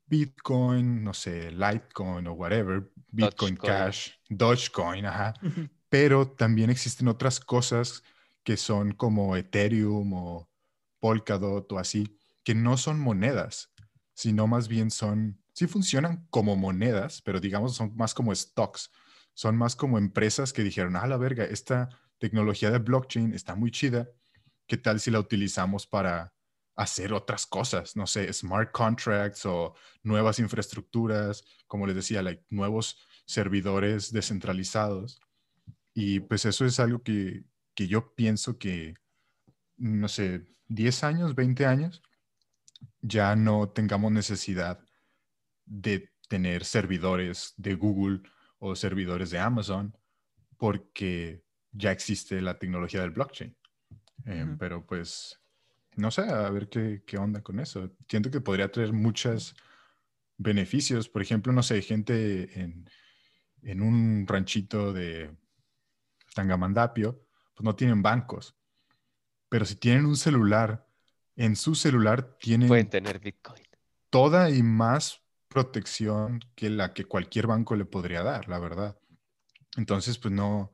Bitcoin, 0.07 1.03
no 1.03 1.13
sé, 1.13 1.51
Litecoin 1.51 2.27
o 2.27 2.33
whatever, 2.33 2.91
Bitcoin 3.07 3.55
Cash, 3.55 4.11
Dogecoin, 4.29 5.05
ajá. 5.05 5.33
Pero 5.89 6.27
también 6.27 6.69
existen 6.69 7.07
otras 7.07 7.39
cosas 7.39 8.03
que 8.43 8.57
son 8.57 8.91
como 8.91 9.35
Ethereum 9.35 10.13
o 10.13 10.49
Polkadot 10.99 11.71
o 11.71 11.79
así, 11.79 12.19
que 12.43 12.53
no 12.53 12.77
son 12.77 12.99
monedas, 12.99 13.73
sino 14.13 14.45
más 14.47 14.67
bien 14.67 14.91
son, 14.91 15.41
sí 15.53 15.65
funcionan 15.65 16.27
como 16.29 16.55
monedas, 16.55 17.21
pero 17.23 17.39
digamos 17.39 17.75
son 17.75 17.95
más 17.95 18.13
como 18.13 18.33
stocks, 18.33 18.91
son 19.33 19.57
más 19.57 19.75
como 19.75 19.97
empresas 19.97 20.53
que 20.53 20.63
dijeron, 20.63 20.95
ah, 20.95 21.07
la 21.07 21.17
verga, 21.17 21.43
esta 21.43 21.89
tecnología 22.19 22.69
de 22.69 22.77
blockchain 22.77 23.33
está 23.33 23.55
muy 23.55 23.71
chida, 23.71 24.07
¿qué 24.67 24.77
tal 24.77 24.99
si 24.99 25.09
la 25.09 25.19
utilizamos 25.19 25.87
para 25.87 26.34
hacer 26.75 27.13
otras 27.13 27.45
cosas, 27.45 27.95
no 27.95 28.05
sé, 28.05 28.31
smart 28.33 28.71
contracts 28.71 29.45
o 29.45 29.75
nuevas 30.03 30.39
infraestructuras, 30.39 31.45
como 31.67 31.87
les 31.87 31.95
decía, 31.95 32.23
nuevos 32.49 33.07
servidores 33.25 34.11
descentralizados. 34.11 35.21
Y 35.93 36.19
pues 36.19 36.45
eso 36.45 36.65
es 36.65 36.79
algo 36.79 37.01
que, 37.01 37.45
que 37.73 37.87
yo 37.87 38.13
pienso 38.13 38.57
que, 38.57 38.95
no 39.77 40.07
sé, 40.09 40.45
10 40.67 41.03
años, 41.03 41.35
20 41.35 41.65
años, 41.65 42.01
ya 43.01 43.35
no 43.35 43.69
tengamos 43.69 44.11
necesidad 44.11 44.79
de 45.65 46.11
tener 46.27 46.65
servidores 46.65 47.53
de 47.57 47.75
Google 47.75 48.21
o 48.59 48.75
servidores 48.75 49.29
de 49.29 49.39
Amazon 49.39 49.95
porque 50.57 51.43
ya 51.71 51.91
existe 51.91 52.41
la 52.41 52.57
tecnología 52.57 53.01
del 53.01 53.11
blockchain. 53.11 53.55
Em, 54.25 54.57
pero 54.57 54.85
pues 54.85 55.39
no 55.95 56.11
sé, 56.11 56.21
a 56.21 56.49
ver 56.49 56.69
qué, 56.69 57.03
qué, 57.05 57.17
onda 57.17 57.41
con 57.41 57.59
eso. 57.59 57.91
Siento 58.07 58.31
que 58.31 58.41
podría 58.41 58.71
traer 58.71 58.93
muchos 58.93 59.55
beneficios. 60.37 61.09
Por 61.09 61.21
ejemplo, 61.21 61.53
no 61.53 61.63
sé, 61.63 61.81
gente 61.81 62.59
en, 62.59 62.89
en 63.61 63.81
un 63.81 64.25
ranchito 64.27 64.93
de 64.93 65.31
Tangamandapio, 66.33 67.25
pues 67.53 67.63
no 67.63 67.75
tienen 67.75 68.01
bancos. 68.01 68.55
Pero 69.49 69.65
si 69.65 69.75
tienen 69.75 70.05
un 70.05 70.17
celular, 70.17 70.87
en 71.35 71.55
su 71.55 71.75
celular 71.75 72.37
tienen... 72.39 72.67
Pueden 72.67 72.89
tener 72.89 73.19
Bitcoin. 73.19 73.63
Toda 74.09 74.49
y 74.49 74.63
más 74.63 75.21
protección 75.47 76.41
que 76.55 76.69
la 76.69 76.93
que 76.93 77.05
cualquier 77.05 77.47
banco 77.47 77.75
le 77.75 77.85
podría 77.85 78.23
dar, 78.23 78.47
la 78.49 78.59
verdad. 78.59 78.97
Entonces, 79.77 80.17
pues 80.17 80.33
no, 80.33 80.73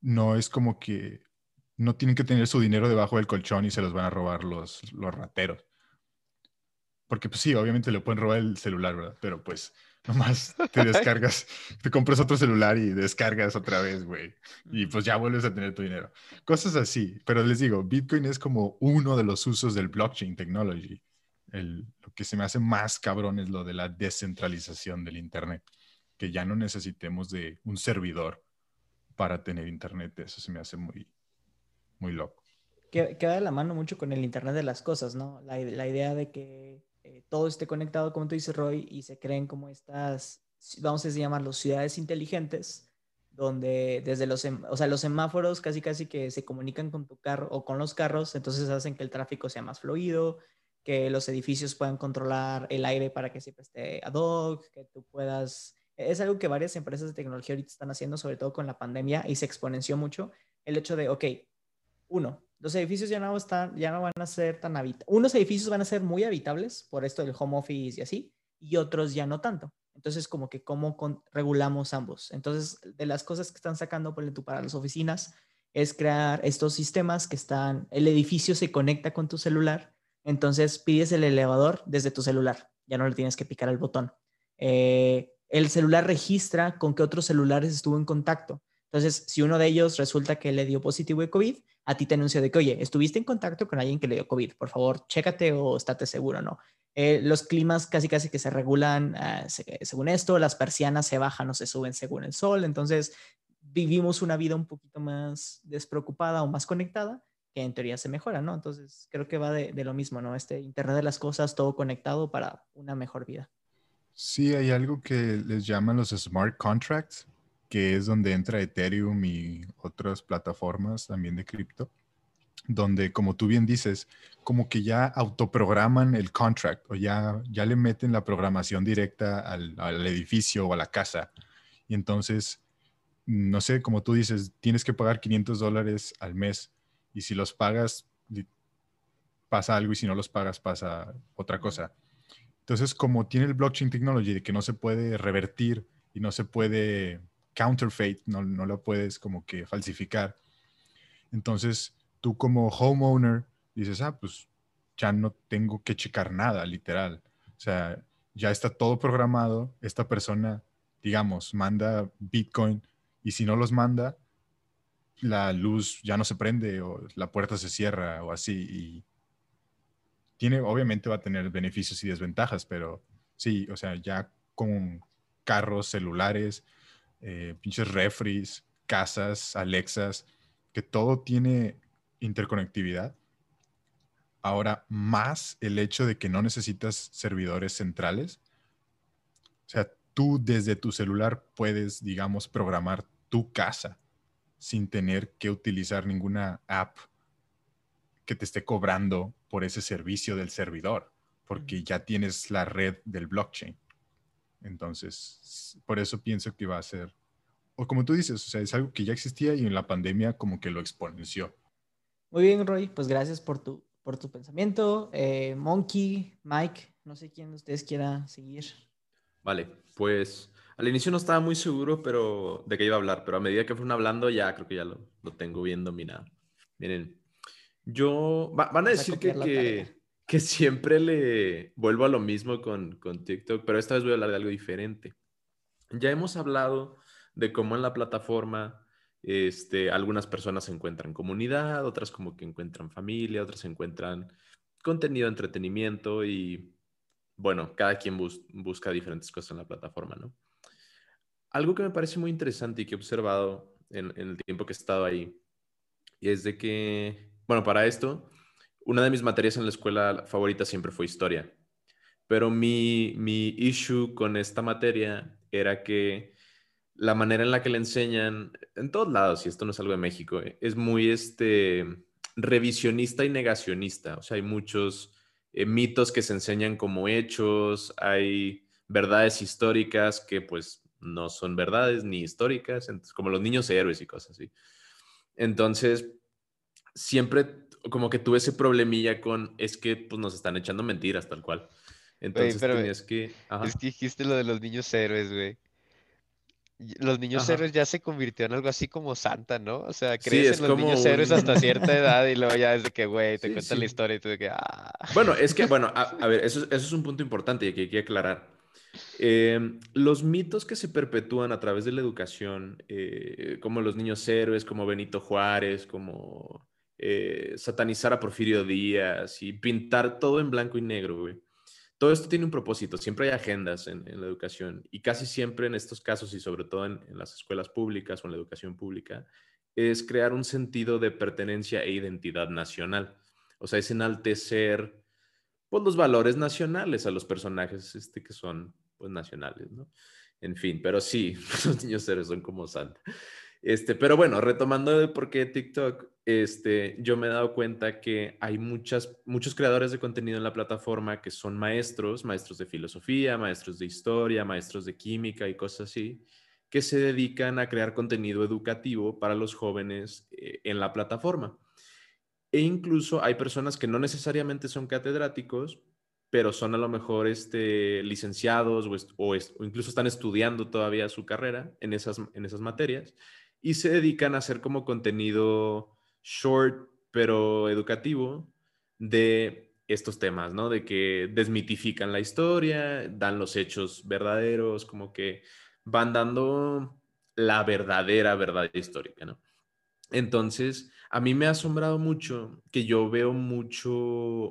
no 0.00 0.36
es 0.36 0.48
como 0.48 0.78
que 0.78 1.22
no 1.76 1.96
tienen 1.96 2.14
que 2.14 2.24
tener 2.24 2.46
su 2.46 2.60
dinero 2.60 2.88
debajo 2.88 3.16
del 3.16 3.26
colchón 3.26 3.64
y 3.64 3.70
se 3.70 3.82
los 3.82 3.92
van 3.92 4.04
a 4.06 4.10
robar 4.10 4.44
los, 4.44 4.92
los 4.92 5.14
rateros. 5.14 5.64
Porque 7.06 7.28
pues 7.28 7.40
sí, 7.40 7.54
obviamente 7.54 7.92
le 7.92 8.00
pueden 8.00 8.20
robar 8.20 8.38
el 8.38 8.56
celular, 8.56 8.96
¿verdad? 8.96 9.18
Pero 9.20 9.42
pues 9.44 9.72
nomás 10.06 10.54
te 10.72 10.84
descargas, 10.84 11.46
te 11.82 11.90
compras 11.90 12.20
otro 12.20 12.36
celular 12.36 12.76
y 12.76 12.90
descargas 12.90 13.56
otra 13.56 13.80
vez, 13.80 14.04
güey. 14.04 14.34
Y 14.70 14.86
pues 14.86 15.04
ya 15.04 15.16
vuelves 15.16 15.44
a 15.44 15.54
tener 15.54 15.74
tu 15.74 15.82
dinero. 15.82 16.12
Cosas 16.44 16.76
así. 16.76 17.18
Pero 17.24 17.44
les 17.44 17.58
digo, 17.58 17.82
Bitcoin 17.82 18.24
es 18.26 18.38
como 18.38 18.76
uno 18.80 19.16
de 19.16 19.24
los 19.24 19.46
usos 19.46 19.74
del 19.74 19.88
blockchain 19.88 20.36
technology. 20.36 21.02
El, 21.52 21.86
lo 22.02 22.12
que 22.14 22.24
se 22.24 22.36
me 22.36 22.44
hace 22.44 22.58
más 22.58 22.98
cabrón 22.98 23.38
es 23.38 23.48
lo 23.48 23.64
de 23.64 23.74
la 23.74 23.88
descentralización 23.88 25.04
del 25.04 25.16
Internet. 25.16 25.62
Que 26.16 26.30
ya 26.30 26.44
no 26.44 26.56
necesitemos 26.56 27.30
de 27.30 27.60
un 27.64 27.76
servidor 27.76 28.44
para 29.16 29.42
tener 29.42 29.68
Internet. 29.68 30.18
Eso 30.18 30.40
se 30.40 30.52
me 30.52 30.60
hace 30.60 30.76
muy, 30.76 31.06
muy 31.98 32.12
loco. 32.12 32.42
Que, 32.90 33.16
queda 33.16 33.34
de 33.34 33.40
la 33.40 33.50
mano 33.50 33.74
mucho 33.74 33.98
con 33.98 34.12
el 34.12 34.24
Internet 34.24 34.54
de 34.54 34.62
las 34.62 34.82
cosas, 34.82 35.14
¿no? 35.14 35.40
La, 35.42 35.58
la 35.58 35.88
idea 35.88 36.14
de 36.14 36.30
que 36.30 36.84
eh, 37.04 37.22
todo 37.28 37.46
esté 37.46 37.66
conectado, 37.66 38.12
como 38.12 38.26
tú 38.26 38.34
dices, 38.34 38.56
Roy, 38.56 38.86
y 38.90 39.02
se 39.02 39.18
creen 39.18 39.46
como 39.46 39.68
estas, 39.68 40.42
vamos 40.78 41.04
a 41.04 41.10
llamarlos 41.10 41.58
ciudades 41.58 41.98
inteligentes, 41.98 42.90
donde 43.30 44.02
desde 44.04 44.26
los, 44.26 44.44
o 44.44 44.76
sea, 44.76 44.86
los 44.86 45.00
semáforos 45.00 45.60
casi 45.60 45.80
casi 45.80 46.06
que 46.06 46.30
se 46.30 46.44
comunican 46.44 46.90
con 46.90 47.06
tu 47.06 47.16
carro 47.18 47.48
o 47.50 47.64
con 47.64 47.78
los 47.78 47.92
carros, 47.92 48.34
entonces 48.34 48.68
hacen 48.70 48.94
que 48.94 49.02
el 49.02 49.10
tráfico 49.10 49.48
sea 49.48 49.60
más 49.60 49.80
fluido, 49.80 50.38
que 50.82 51.10
los 51.10 51.28
edificios 51.28 51.74
puedan 51.74 51.96
controlar 51.96 52.66
el 52.70 52.84
aire 52.84 53.10
para 53.10 53.30
que 53.32 53.40
siempre 53.40 53.62
esté 53.62 54.00
ad 54.04 54.14
hoc, 54.14 54.64
que 54.70 54.84
tú 54.84 55.04
puedas... 55.10 55.76
Es 55.96 56.20
algo 56.20 56.38
que 56.38 56.48
varias 56.48 56.74
empresas 56.76 57.08
de 57.08 57.14
tecnología 57.14 57.54
ahorita 57.54 57.68
están 57.68 57.90
haciendo, 57.90 58.16
sobre 58.16 58.36
todo 58.36 58.52
con 58.52 58.66
la 58.66 58.78
pandemia, 58.78 59.24
y 59.26 59.36
se 59.36 59.44
exponenció 59.46 59.96
mucho 59.96 60.32
el 60.64 60.76
hecho 60.76 60.96
de, 60.96 61.08
ok, 61.08 61.24
uno, 62.14 62.42
los 62.60 62.74
edificios 62.76 63.10
ya 63.10 63.20
no, 63.20 63.36
están, 63.36 63.76
ya 63.76 63.90
no 63.90 64.02
van 64.02 64.12
a 64.18 64.26
ser 64.26 64.60
tan 64.60 64.76
habitables. 64.76 65.06
Unos 65.08 65.34
edificios 65.34 65.68
van 65.68 65.82
a 65.82 65.84
ser 65.84 66.00
muy 66.00 66.24
habitables 66.24 66.86
por 66.88 67.04
esto 67.04 67.24
del 67.24 67.34
home 67.38 67.58
office 67.58 68.00
y 68.00 68.02
así, 68.02 68.32
y 68.60 68.76
otros 68.76 69.14
ya 69.14 69.26
no 69.26 69.40
tanto. 69.40 69.72
Entonces, 69.94 70.28
como 70.28 70.48
que 70.48 70.62
cómo 70.62 70.96
regulamos 71.32 71.92
ambos. 71.92 72.30
Entonces, 72.30 72.80
de 72.82 73.06
las 73.06 73.22
cosas 73.22 73.52
que 73.52 73.56
están 73.56 73.76
sacando 73.76 74.14
por 74.14 74.44
para 74.44 74.62
las 74.62 74.74
oficinas 74.74 75.34
es 75.72 75.92
crear 75.92 76.40
estos 76.44 76.72
sistemas 76.72 77.28
que 77.28 77.36
están, 77.36 77.88
el 77.90 78.06
edificio 78.06 78.54
se 78.54 78.70
conecta 78.70 79.12
con 79.12 79.28
tu 79.28 79.38
celular, 79.38 79.92
entonces 80.22 80.78
pides 80.78 81.10
el 81.12 81.24
elevador 81.24 81.82
desde 81.84 82.12
tu 82.12 82.22
celular, 82.22 82.70
ya 82.86 82.96
no 82.96 83.08
le 83.08 83.14
tienes 83.14 83.36
que 83.36 83.44
picar 83.44 83.68
el 83.68 83.78
botón. 83.78 84.12
Eh, 84.56 85.32
el 85.48 85.68
celular 85.68 86.06
registra 86.06 86.78
con 86.78 86.94
qué 86.94 87.02
otros 87.02 87.26
celulares 87.26 87.74
estuvo 87.74 87.96
en 87.96 88.04
contacto. 88.04 88.62
Entonces, 88.86 89.24
si 89.26 89.42
uno 89.42 89.58
de 89.58 89.66
ellos 89.66 89.98
resulta 89.98 90.36
que 90.36 90.52
le 90.52 90.64
dio 90.64 90.80
positivo 90.80 91.20
de 91.20 91.28
COVID, 91.30 91.56
a 91.86 91.96
ti 91.96 92.06
te 92.06 92.14
anuncia 92.14 92.40
de 92.40 92.50
que, 92.50 92.58
oye, 92.58 92.82
estuviste 92.82 93.18
en 93.18 93.24
contacto 93.24 93.68
con 93.68 93.78
alguien 93.78 93.98
que 93.98 94.08
le 94.08 94.16
dio 94.16 94.28
COVID, 94.28 94.54
por 94.54 94.68
favor, 94.68 95.06
chécate 95.06 95.52
o 95.52 95.76
estate 95.76 96.06
seguro, 96.06 96.40
¿no? 96.40 96.58
Eh, 96.94 97.20
los 97.22 97.42
climas 97.42 97.86
casi 97.86 98.08
casi 98.08 98.28
que 98.28 98.38
se 98.38 98.50
regulan 98.50 99.16
ah, 99.16 99.46
según 99.48 100.08
esto, 100.08 100.38
las 100.38 100.54
persianas 100.54 101.06
se 101.06 101.18
bajan 101.18 101.50
o 101.50 101.54
se 101.54 101.66
suben 101.66 101.92
según 101.92 102.22
el 102.22 102.32
sol, 102.32 102.64
entonces 102.64 103.14
vivimos 103.60 104.22
una 104.22 104.36
vida 104.36 104.54
un 104.54 104.66
poquito 104.66 105.00
más 105.00 105.60
despreocupada 105.64 106.42
o 106.42 106.46
más 106.46 106.66
conectada, 106.66 107.24
que 107.52 107.62
en 107.62 107.74
teoría 107.74 107.96
se 107.96 108.08
mejora, 108.08 108.42
¿no? 108.42 108.54
Entonces 108.54 109.08
creo 109.10 109.26
que 109.26 109.38
va 109.38 109.50
de, 109.50 109.72
de 109.72 109.84
lo 109.84 109.94
mismo, 109.94 110.22
¿no? 110.22 110.34
Este 110.34 110.60
Internet 110.60 110.96
de 110.96 111.02
las 111.02 111.18
cosas, 111.18 111.54
todo 111.54 111.74
conectado 111.74 112.30
para 112.30 112.64
una 112.74 112.94
mejor 112.94 113.26
vida. 113.26 113.50
Sí, 114.12 114.54
hay 114.54 114.70
algo 114.70 115.00
que 115.02 115.42
les 115.44 115.66
llaman 115.66 115.96
los 115.96 116.10
smart 116.10 116.56
contracts, 116.56 117.26
que 117.68 117.96
es 117.96 118.06
donde 118.06 118.32
entra 118.32 118.60
Ethereum 118.60 119.24
y 119.24 119.62
otras 119.78 120.22
plataformas 120.22 121.06
también 121.06 121.36
de 121.36 121.44
cripto, 121.44 121.90
donde, 122.66 123.12
como 123.12 123.36
tú 123.36 123.46
bien 123.46 123.66
dices, 123.66 124.08
como 124.42 124.68
que 124.68 124.82
ya 124.82 125.06
autoprograman 125.06 126.14
el 126.14 126.32
contract 126.32 126.84
o 126.90 126.94
ya, 126.94 127.42
ya 127.50 127.66
le 127.66 127.76
meten 127.76 128.12
la 128.12 128.24
programación 128.24 128.84
directa 128.84 129.40
al, 129.40 129.74
al 129.78 130.06
edificio 130.06 130.66
o 130.66 130.72
a 130.72 130.76
la 130.76 130.86
casa. 130.86 131.32
Y 131.88 131.94
entonces, 131.94 132.62
no 133.26 133.60
sé, 133.60 133.82
como 133.82 134.02
tú 134.02 134.14
dices, 134.14 134.52
tienes 134.60 134.84
que 134.84 134.94
pagar 134.94 135.20
500 135.20 135.58
dólares 135.58 136.14
al 136.20 136.34
mes 136.34 136.72
y 137.12 137.22
si 137.22 137.34
los 137.34 137.52
pagas 137.52 138.06
pasa 139.48 139.76
algo 139.76 139.92
y 139.92 139.96
si 139.96 140.06
no 140.06 140.16
los 140.16 140.28
pagas 140.28 140.58
pasa 140.58 141.14
otra 141.36 141.60
cosa. 141.60 141.92
Entonces, 142.60 142.94
como 142.94 143.28
tiene 143.28 143.46
el 143.46 143.54
blockchain 143.54 143.88
technology 143.88 144.34
de 144.34 144.42
que 144.42 144.52
no 144.52 144.62
se 144.62 144.72
puede 144.72 145.16
revertir 145.16 145.86
y 146.12 146.20
no 146.20 146.32
se 146.32 146.44
puede 146.44 147.20
counterfeit, 147.54 148.20
no, 148.26 148.42
no 148.42 148.66
lo 148.66 148.82
puedes 148.82 149.18
como 149.18 149.44
que 149.46 149.66
falsificar, 149.66 150.38
entonces 151.32 151.94
tú 152.20 152.36
como 152.36 152.68
homeowner 152.68 153.44
dices, 153.74 154.00
ah, 154.00 154.18
pues 154.18 154.48
ya 154.96 155.12
no 155.12 155.32
tengo 155.48 155.82
que 155.82 155.96
checar 155.96 156.32
nada, 156.32 156.64
literal. 156.64 157.22
O 157.48 157.60
sea, 157.60 158.02
ya 158.34 158.50
está 158.50 158.70
todo 158.70 158.98
programado, 158.98 159.74
esta 159.80 160.08
persona, 160.08 160.62
digamos, 161.02 161.54
manda 161.54 162.10
Bitcoin 162.18 162.82
y 163.22 163.32
si 163.32 163.44
no 163.44 163.56
los 163.56 163.72
manda, 163.72 164.16
la 165.20 165.52
luz 165.52 166.00
ya 166.02 166.16
no 166.16 166.24
se 166.24 166.34
prende 166.34 166.80
o 166.82 167.06
la 167.14 167.30
puerta 167.30 167.56
se 167.56 167.68
cierra 167.68 168.22
o 168.22 168.32
así. 168.32 168.66
Y 168.70 169.04
tiene, 170.36 170.60
obviamente 170.60 171.08
va 171.08 171.16
a 171.16 171.20
tener 171.20 171.50
beneficios 171.50 172.02
y 172.04 172.08
desventajas, 172.08 172.66
pero 172.66 173.02
sí, 173.36 173.66
o 173.70 173.76
sea, 173.76 173.94
ya 173.96 174.30
con 174.54 175.00
carros, 175.44 175.88
celulares, 175.88 176.64
eh, 177.26 177.54
pinches 177.58 177.88
refries, 177.88 178.64
casas, 178.86 179.56
Alexas, 179.56 180.26
que 180.74 180.82
todo 180.82 181.20
tiene 181.20 181.80
interconectividad. 182.20 183.16
Ahora, 184.42 184.84
más 184.90 185.56
el 185.62 185.78
hecho 185.78 186.04
de 186.04 186.18
que 186.18 186.28
no 186.28 186.42
necesitas 186.42 187.08
servidores 187.12 187.72
centrales. 187.72 188.40
O 189.66 189.68
sea, 189.68 189.90
tú 190.12 190.38
desde 190.38 190.76
tu 190.76 190.92
celular 190.92 191.46
puedes, 191.54 192.04
digamos, 192.04 192.46
programar 192.46 193.06
tu 193.30 193.52
casa 193.52 193.98
sin 194.58 194.88
tener 194.88 195.32
que 195.38 195.48
utilizar 195.48 196.06
ninguna 196.06 196.60
app 196.66 196.98
que 198.26 198.34
te 198.34 198.44
esté 198.44 198.66
cobrando 198.66 199.34
por 199.48 199.64
ese 199.64 199.80
servicio 199.80 200.36
del 200.36 200.50
servidor, 200.50 201.10
porque 201.46 201.82
ya 201.82 202.04
tienes 202.04 202.50
la 202.50 202.66
red 202.66 202.96
del 203.06 203.26
blockchain. 203.26 203.78
Entonces, 204.64 205.78
por 205.86 205.98
eso 205.98 206.20
pienso 206.20 206.54
que 206.56 206.66
va 206.66 206.78
a 206.78 206.82
ser, 206.82 207.14
o 207.76 207.86
como 207.86 208.04
tú 208.04 208.14
dices, 208.14 208.44
o 208.46 208.50
sea, 208.50 208.60
es 208.60 208.74
algo 208.74 208.92
que 208.92 209.04
ya 209.04 209.12
existía 209.12 209.54
y 209.54 209.66
en 209.66 209.74
la 209.74 209.86
pandemia 209.86 210.36
como 210.36 210.58
que 210.58 210.70
lo 210.70 210.80
exponenció. 210.80 211.54
Muy 212.30 212.42
bien, 212.42 212.66
Roy, 212.66 212.88
pues 212.88 213.06
gracias 213.06 213.40
por 213.40 213.58
tu, 213.62 213.84
por 214.02 214.16
tu 214.16 214.30
pensamiento. 214.30 215.10
Eh, 215.12 215.54
Monkey, 215.54 216.38
Mike, 216.42 216.94
no 217.04 217.14
sé 217.14 217.30
quién 217.30 217.50
de 217.50 217.56
ustedes 217.56 217.84
quiera 217.84 218.26
seguir. 218.26 218.64
Vale, 219.42 219.68
pues 219.94 220.50
al 220.76 220.88
inicio 220.88 221.12
no 221.12 221.18
estaba 221.18 221.38
muy 221.38 221.54
seguro 221.54 222.02
pero 222.02 222.64
de 222.66 222.76
qué 222.78 222.84
iba 222.84 222.96
a 222.96 222.98
hablar, 222.98 223.24
pero 223.24 223.36
a 223.36 223.40
medida 223.40 223.66
que 223.66 223.74
fueron 223.74 223.92
hablando 223.92 224.30
ya 224.30 224.54
creo 224.54 224.66
que 224.66 224.76
ya 224.76 224.84
lo, 224.84 224.98
lo 225.22 225.36
tengo 225.36 225.62
bien 225.62 225.84
dominado. 225.84 226.24
Miren, 226.78 227.20
yo, 227.84 228.50
van 228.54 228.86
a 228.86 228.90
decir 228.90 229.18
que, 229.18 229.34
que, 229.34 230.02
siempre 230.28 231.00
le 231.00 231.72
vuelvo 231.76 232.04
a 232.04 232.08
lo 232.08 232.20
mismo 232.20 232.60
con, 232.60 232.96
con 232.96 233.24
TikTok, 233.24 233.64
pero 233.64 233.78
esta 233.78 233.94
vez 233.94 234.02
voy 234.02 234.12
a 234.12 234.14
hablar 234.14 234.30
de 234.30 234.36
algo 234.36 234.50
diferente. 234.50 235.14
Ya 235.90 236.10
hemos 236.10 236.36
hablado 236.36 236.98
de 237.34 237.52
cómo 237.52 237.76
en 237.76 237.82
la 237.82 237.92
plataforma 237.92 238.84
este, 239.22 239.90
algunas 239.90 240.26
personas 240.26 240.68
encuentran 240.68 241.14
comunidad, 241.14 241.86
otras 241.86 242.10
como 242.10 242.36
que 242.36 242.44
encuentran 242.44 242.90
familia, 242.90 243.42
otras 243.42 243.64
encuentran 243.64 244.32
contenido, 244.82 245.28
entretenimiento 245.28 246.24
y 246.24 246.74
bueno, 247.36 247.74
cada 247.74 247.98
quien 247.98 248.16
busca 248.18 248.90
diferentes 248.90 249.32
cosas 249.32 249.52
en 249.52 249.56
la 249.58 249.66
plataforma, 249.66 250.14
¿no? 250.14 250.32
Algo 251.50 251.74
que 251.74 251.82
me 251.82 251.90
parece 251.90 252.18
muy 252.18 252.30
interesante 252.30 252.82
y 252.82 252.86
que 252.86 252.94
he 252.94 252.98
observado 252.98 253.74
en, 253.90 254.12
el 254.16 254.36
tiempo 254.44 254.66
que 254.66 254.72
he 254.72 254.76
estado 254.76 255.04
ahí 255.04 255.40
es 256.20 256.42
de 256.42 256.58
que, 256.58 257.32
bueno, 257.46 257.62
para 257.62 257.86
esto, 257.86 258.30
una 258.84 259.02
de 259.02 259.10
mis 259.10 259.22
materias 259.22 259.56
en 259.56 259.64
la 259.64 259.70
escuela 259.70 260.24
favorita 260.26 260.64
siempre 260.64 260.92
fue 260.92 261.06
historia, 261.06 261.52
pero 262.26 262.50
mi, 262.50 263.14
mi 263.16 263.48
issue 263.58 264.14
con 264.14 264.36
esta 264.36 264.62
materia 264.62 265.38
era 265.50 265.82
que 265.82 266.34
la 266.96 267.14
manera 267.14 267.42
en 267.42 267.50
la 267.50 267.62
que 267.62 267.70
le 267.70 267.78
enseñan, 267.78 268.52
en 268.76 268.90
todos 268.90 269.12
lados, 269.12 269.44
y 269.44 269.48
esto 269.48 269.64
no 269.64 269.72
es 269.72 269.80
algo 269.80 269.92
de 269.92 269.98
México, 269.98 270.40
eh, 270.40 270.58
es 270.60 270.76
muy 270.76 271.10
este, 271.10 271.86
revisionista 272.36 273.24
y 273.24 273.30
negacionista. 273.30 274.16
O 274.16 274.22
sea, 274.22 274.36
hay 274.36 274.42
muchos 274.42 275.12
eh, 275.52 275.66
mitos 275.66 276.12
que 276.12 276.22
se 276.22 276.32
enseñan 276.32 276.76
como 276.76 277.08
hechos, 277.08 277.92
hay 277.96 278.68
verdades 278.88 279.42
históricas 279.42 280.20
que 280.20 280.40
pues 280.40 280.82
no 281.00 281.28
son 281.28 281.56
verdades 281.56 282.04
ni 282.04 282.22
históricas, 282.22 282.88
como 283.14 283.30
los 283.30 283.40
niños 283.40 283.68
héroes 283.70 284.00
y 284.00 284.06
cosas 284.06 284.32
así. 284.32 284.50
Entonces, 285.36 286.06
siempre 286.94 287.44
como 287.90 288.10
que 288.10 288.18
tuve 288.18 288.38
ese 288.38 288.52
problemilla 288.52 289.20
con, 289.20 289.54
es 289.58 289.76
que 289.76 289.96
pues 289.96 290.18
nos 290.20 290.34
están 290.34 290.56
echando 290.56 290.82
mentiras 290.82 291.28
tal 291.28 291.42
cual. 291.42 291.68
Entonces 292.20 292.58
tenías 292.60 293.02
que... 293.02 293.32
Es 293.64 293.76
que 293.76 293.86
dijiste 293.86 294.24
lo 294.24 294.34
de 294.34 294.44
los 294.44 294.60
niños 294.60 294.92
héroes, 294.94 295.30
güey. 295.30 295.58
Los 296.98 297.18
niños 297.18 297.48
héroes 297.48 297.72
ya 297.72 297.86
se 297.86 298.00
convirtió 298.00 298.46
en 298.46 298.52
algo 298.52 298.68
así 298.68 298.88
como 298.88 299.14
Santa, 299.14 299.58
¿no? 299.58 299.78
O 299.80 299.92
sea, 299.92 300.18
crees 300.18 300.58
en 300.58 300.68
los 300.68 300.76
niños 300.76 301.04
héroes 301.04 301.30
hasta 301.30 301.58
cierta 301.58 301.92
edad 301.98 302.26
y 302.26 302.34
luego 302.34 302.56
ya 302.56 302.74
es 302.74 302.82
de 302.82 302.90
que, 302.90 303.06
güey, 303.06 303.38
te 303.38 303.52
cuentan 303.52 303.78
la 303.78 303.84
historia 303.84 304.16
y 304.16 304.20
tú 304.20 304.28
de 304.28 304.38
que, 304.38 304.48
ah. 304.48 304.92
Bueno, 305.14 305.34
es 305.34 305.54
que, 305.54 305.66
bueno, 305.66 305.92
a, 305.94 306.26
ver, 306.26 306.44
eso, 306.44 306.64
eso, 306.64 306.74
es 306.74 306.92
un 306.92 307.02
punto 307.02 307.22
importante 307.22 307.66
y 307.66 307.72
que 307.72 307.82
hay 307.82 307.90
que 307.90 308.00
aclarar. 308.00 308.48
Em, 309.18 309.80
los 309.92 310.24
mitos 310.24 310.64
que 310.64 310.76
se 310.76 310.88
perpetúan 310.88 311.52
a 311.52 311.60
través 311.60 311.84
de 311.84 311.92
la 311.92 312.00
educación, 312.00 312.82
eh, 312.88 313.58
como 313.60 313.80
los 313.80 313.96
niños 313.96 314.26
héroes, 314.28 314.64
como 314.64 314.86
Benito 314.86 315.20
Juárez, 315.20 315.86
como 315.86 316.66
eh, 316.98 317.54
satanizar 317.56 318.12
a 318.12 318.20
Porfirio 318.20 318.64
Díaz 318.64 319.42
y 319.42 319.52
pintar 319.52 320.18
todo 320.18 320.40
en 320.40 320.50
blanco 320.50 320.78
y 320.78 320.82
negro, 320.82 321.20
güey 321.20 321.40
todo 321.98 322.12
esto 322.12 322.28
tiene 322.28 322.44
un 322.44 322.50
propósito, 322.50 322.98
siempre 322.98 323.28
hay 323.28 323.34
agendas 323.34 323.86
en, 323.86 324.04
la 324.04 324.26
educación 324.26 324.86
y 324.90 325.00
casi 325.00 325.26
siempre 325.26 325.66
en 325.66 325.74
estos 325.74 326.00
casos 326.00 326.34
y 326.34 326.40
sobre 326.40 326.64
todo 326.64 326.86
en, 326.86 327.00
las 327.14 327.34
escuelas 327.34 327.68
públicas 327.68 328.22
o 328.22 328.26
en 328.26 328.32
la 328.32 328.36
educación 328.36 328.76
pública, 328.76 329.24
es 329.76 330.02
crear 330.02 330.32
un 330.32 330.44
sentido 330.44 330.98
de 330.98 331.10
pertenencia 331.10 331.82
e 331.82 331.92
identidad 331.92 332.48
nacional. 332.48 333.16
O 333.58 333.66
sea, 333.66 333.78
es 333.78 333.90
enaltecer 333.90 335.02
pues, 335.68 335.82
los 335.82 335.96
valores 335.96 336.36
nacionales 336.36 337.06
a 337.06 337.10
los 337.10 337.24
personajes 337.24 337.94
este, 337.94 338.22
que 338.22 338.32
son 338.32 338.74
pues, 338.98 339.10
nacionales, 339.10 339.70
¿no? 339.70 339.88
En 340.40 340.56
fin, 340.56 340.80
pero 340.82 341.00
sí, 341.00 341.34
los 341.64 341.82
niños 341.82 342.08
héroes 342.08 342.28
son 342.28 342.40
como 342.40 342.66
Santa. 342.66 343.00
Este, 343.62 343.94
pero 343.94 344.16
bueno, 344.16 344.40
retomando 344.40 344.98
de 344.98 345.08
por 345.08 345.30
qué 345.30 345.46
TikTok, 345.46 346.06
este, 346.26 346.96
yo 347.00 347.16
me 347.16 347.26
he 347.26 347.30
dado 347.30 347.52
cuenta 347.52 348.00
que 348.00 348.38
hay 348.40 348.56
muchas, 348.56 349.18
muchos 349.26 349.54
creadores 349.54 349.92
de 349.92 349.98
contenido 349.98 350.38
en 350.38 350.44
la 350.44 350.54
plataforma 350.54 351.20
que 351.20 351.30
son 351.30 351.58
maestros, 351.58 352.24
maestros 352.24 352.58
de 352.58 352.66
filosofía, 352.66 353.36
maestros 353.36 353.78
de 353.78 353.86
historia, 353.86 354.44
maestros 354.44 354.86
de 354.86 354.96
química 354.96 355.48
y 355.48 355.54
cosas 355.54 355.90
así, 355.90 356.24
que 356.70 356.80
se 356.80 356.98
dedican 356.98 357.58
a 357.58 357.68
crear 357.68 357.92
contenido 357.92 358.42
educativo 358.42 359.18
para 359.18 359.34
los 359.34 359.54
jóvenes 359.54 360.26
eh, 360.30 360.60
en 360.64 360.80
la 360.80 360.92
plataforma. 360.92 361.58
E 362.50 362.60
incluso 362.60 363.22
hay 363.22 363.34
personas 363.34 363.76
que 363.76 363.86
no 363.86 363.98
necesariamente 363.98 364.68
son 364.68 364.86
catedráticos, 364.86 365.80
pero 366.30 366.52
son 366.52 366.74
a 366.74 366.78
lo 366.78 366.88
mejor 366.88 367.28
este, 367.28 368.02
licenciados 368.02 368.86
o, 368.86 369.26
o, 369.28 369.34
incluso 369.64 369.90
están 369.90 370.06
estudiando 370.06 370.68
todavía 370.68 371.08
su 371.08 371.26
carrera 371.26 371.72
en 371.80 371.92
esas, 371.92 372.20
en 372.32 372.44
esas 372.44 372.60
materias 372.60 373.14
y 373.60 373.74
se 373.74 373.88
dedican 373.88 374.34
a 374.34 374.38
hacer 374.38 374.60
como 374.60 374.84
contenido 374.84 375.93
short, 376.24 376.88
pero 377.12 377.68
educativo 377.68 378.50
de 378.98 379.72
estos 379.86 380.18
temas, 380.18 380.54
¿no? 380.54 380.68
De 380.68 380.84
que 380.84 381.30
desmitifican 381.30 382.10
la 382.10 382.20
historia, 382.20 383.08
dan 383.08 383.38
los 383.38 383.54
hechos 383.54 384.08
verdaderos, 384.08 384.86
como 384.86 385.12
que 385.12 385.42
van 385.84 386.12
dando 386.12 387.00
la 387.36 387.62
verdadera 387.62 388.34
verdad 388.34 388.70
histórica, 388.72 389.26
¿no? 389.26 389.38
Entonces, 390.10 390.90
a 391.10 391.20
mí 391.20 391.34
me 391.34 391.46
ha 391.46 391.50
asombrado 391.50 391.98
mucho 391.98 392.62
que 392.70 392.84
yo 392.84 393.10
veo 393.10 393.32
mucho, 393.32 393.92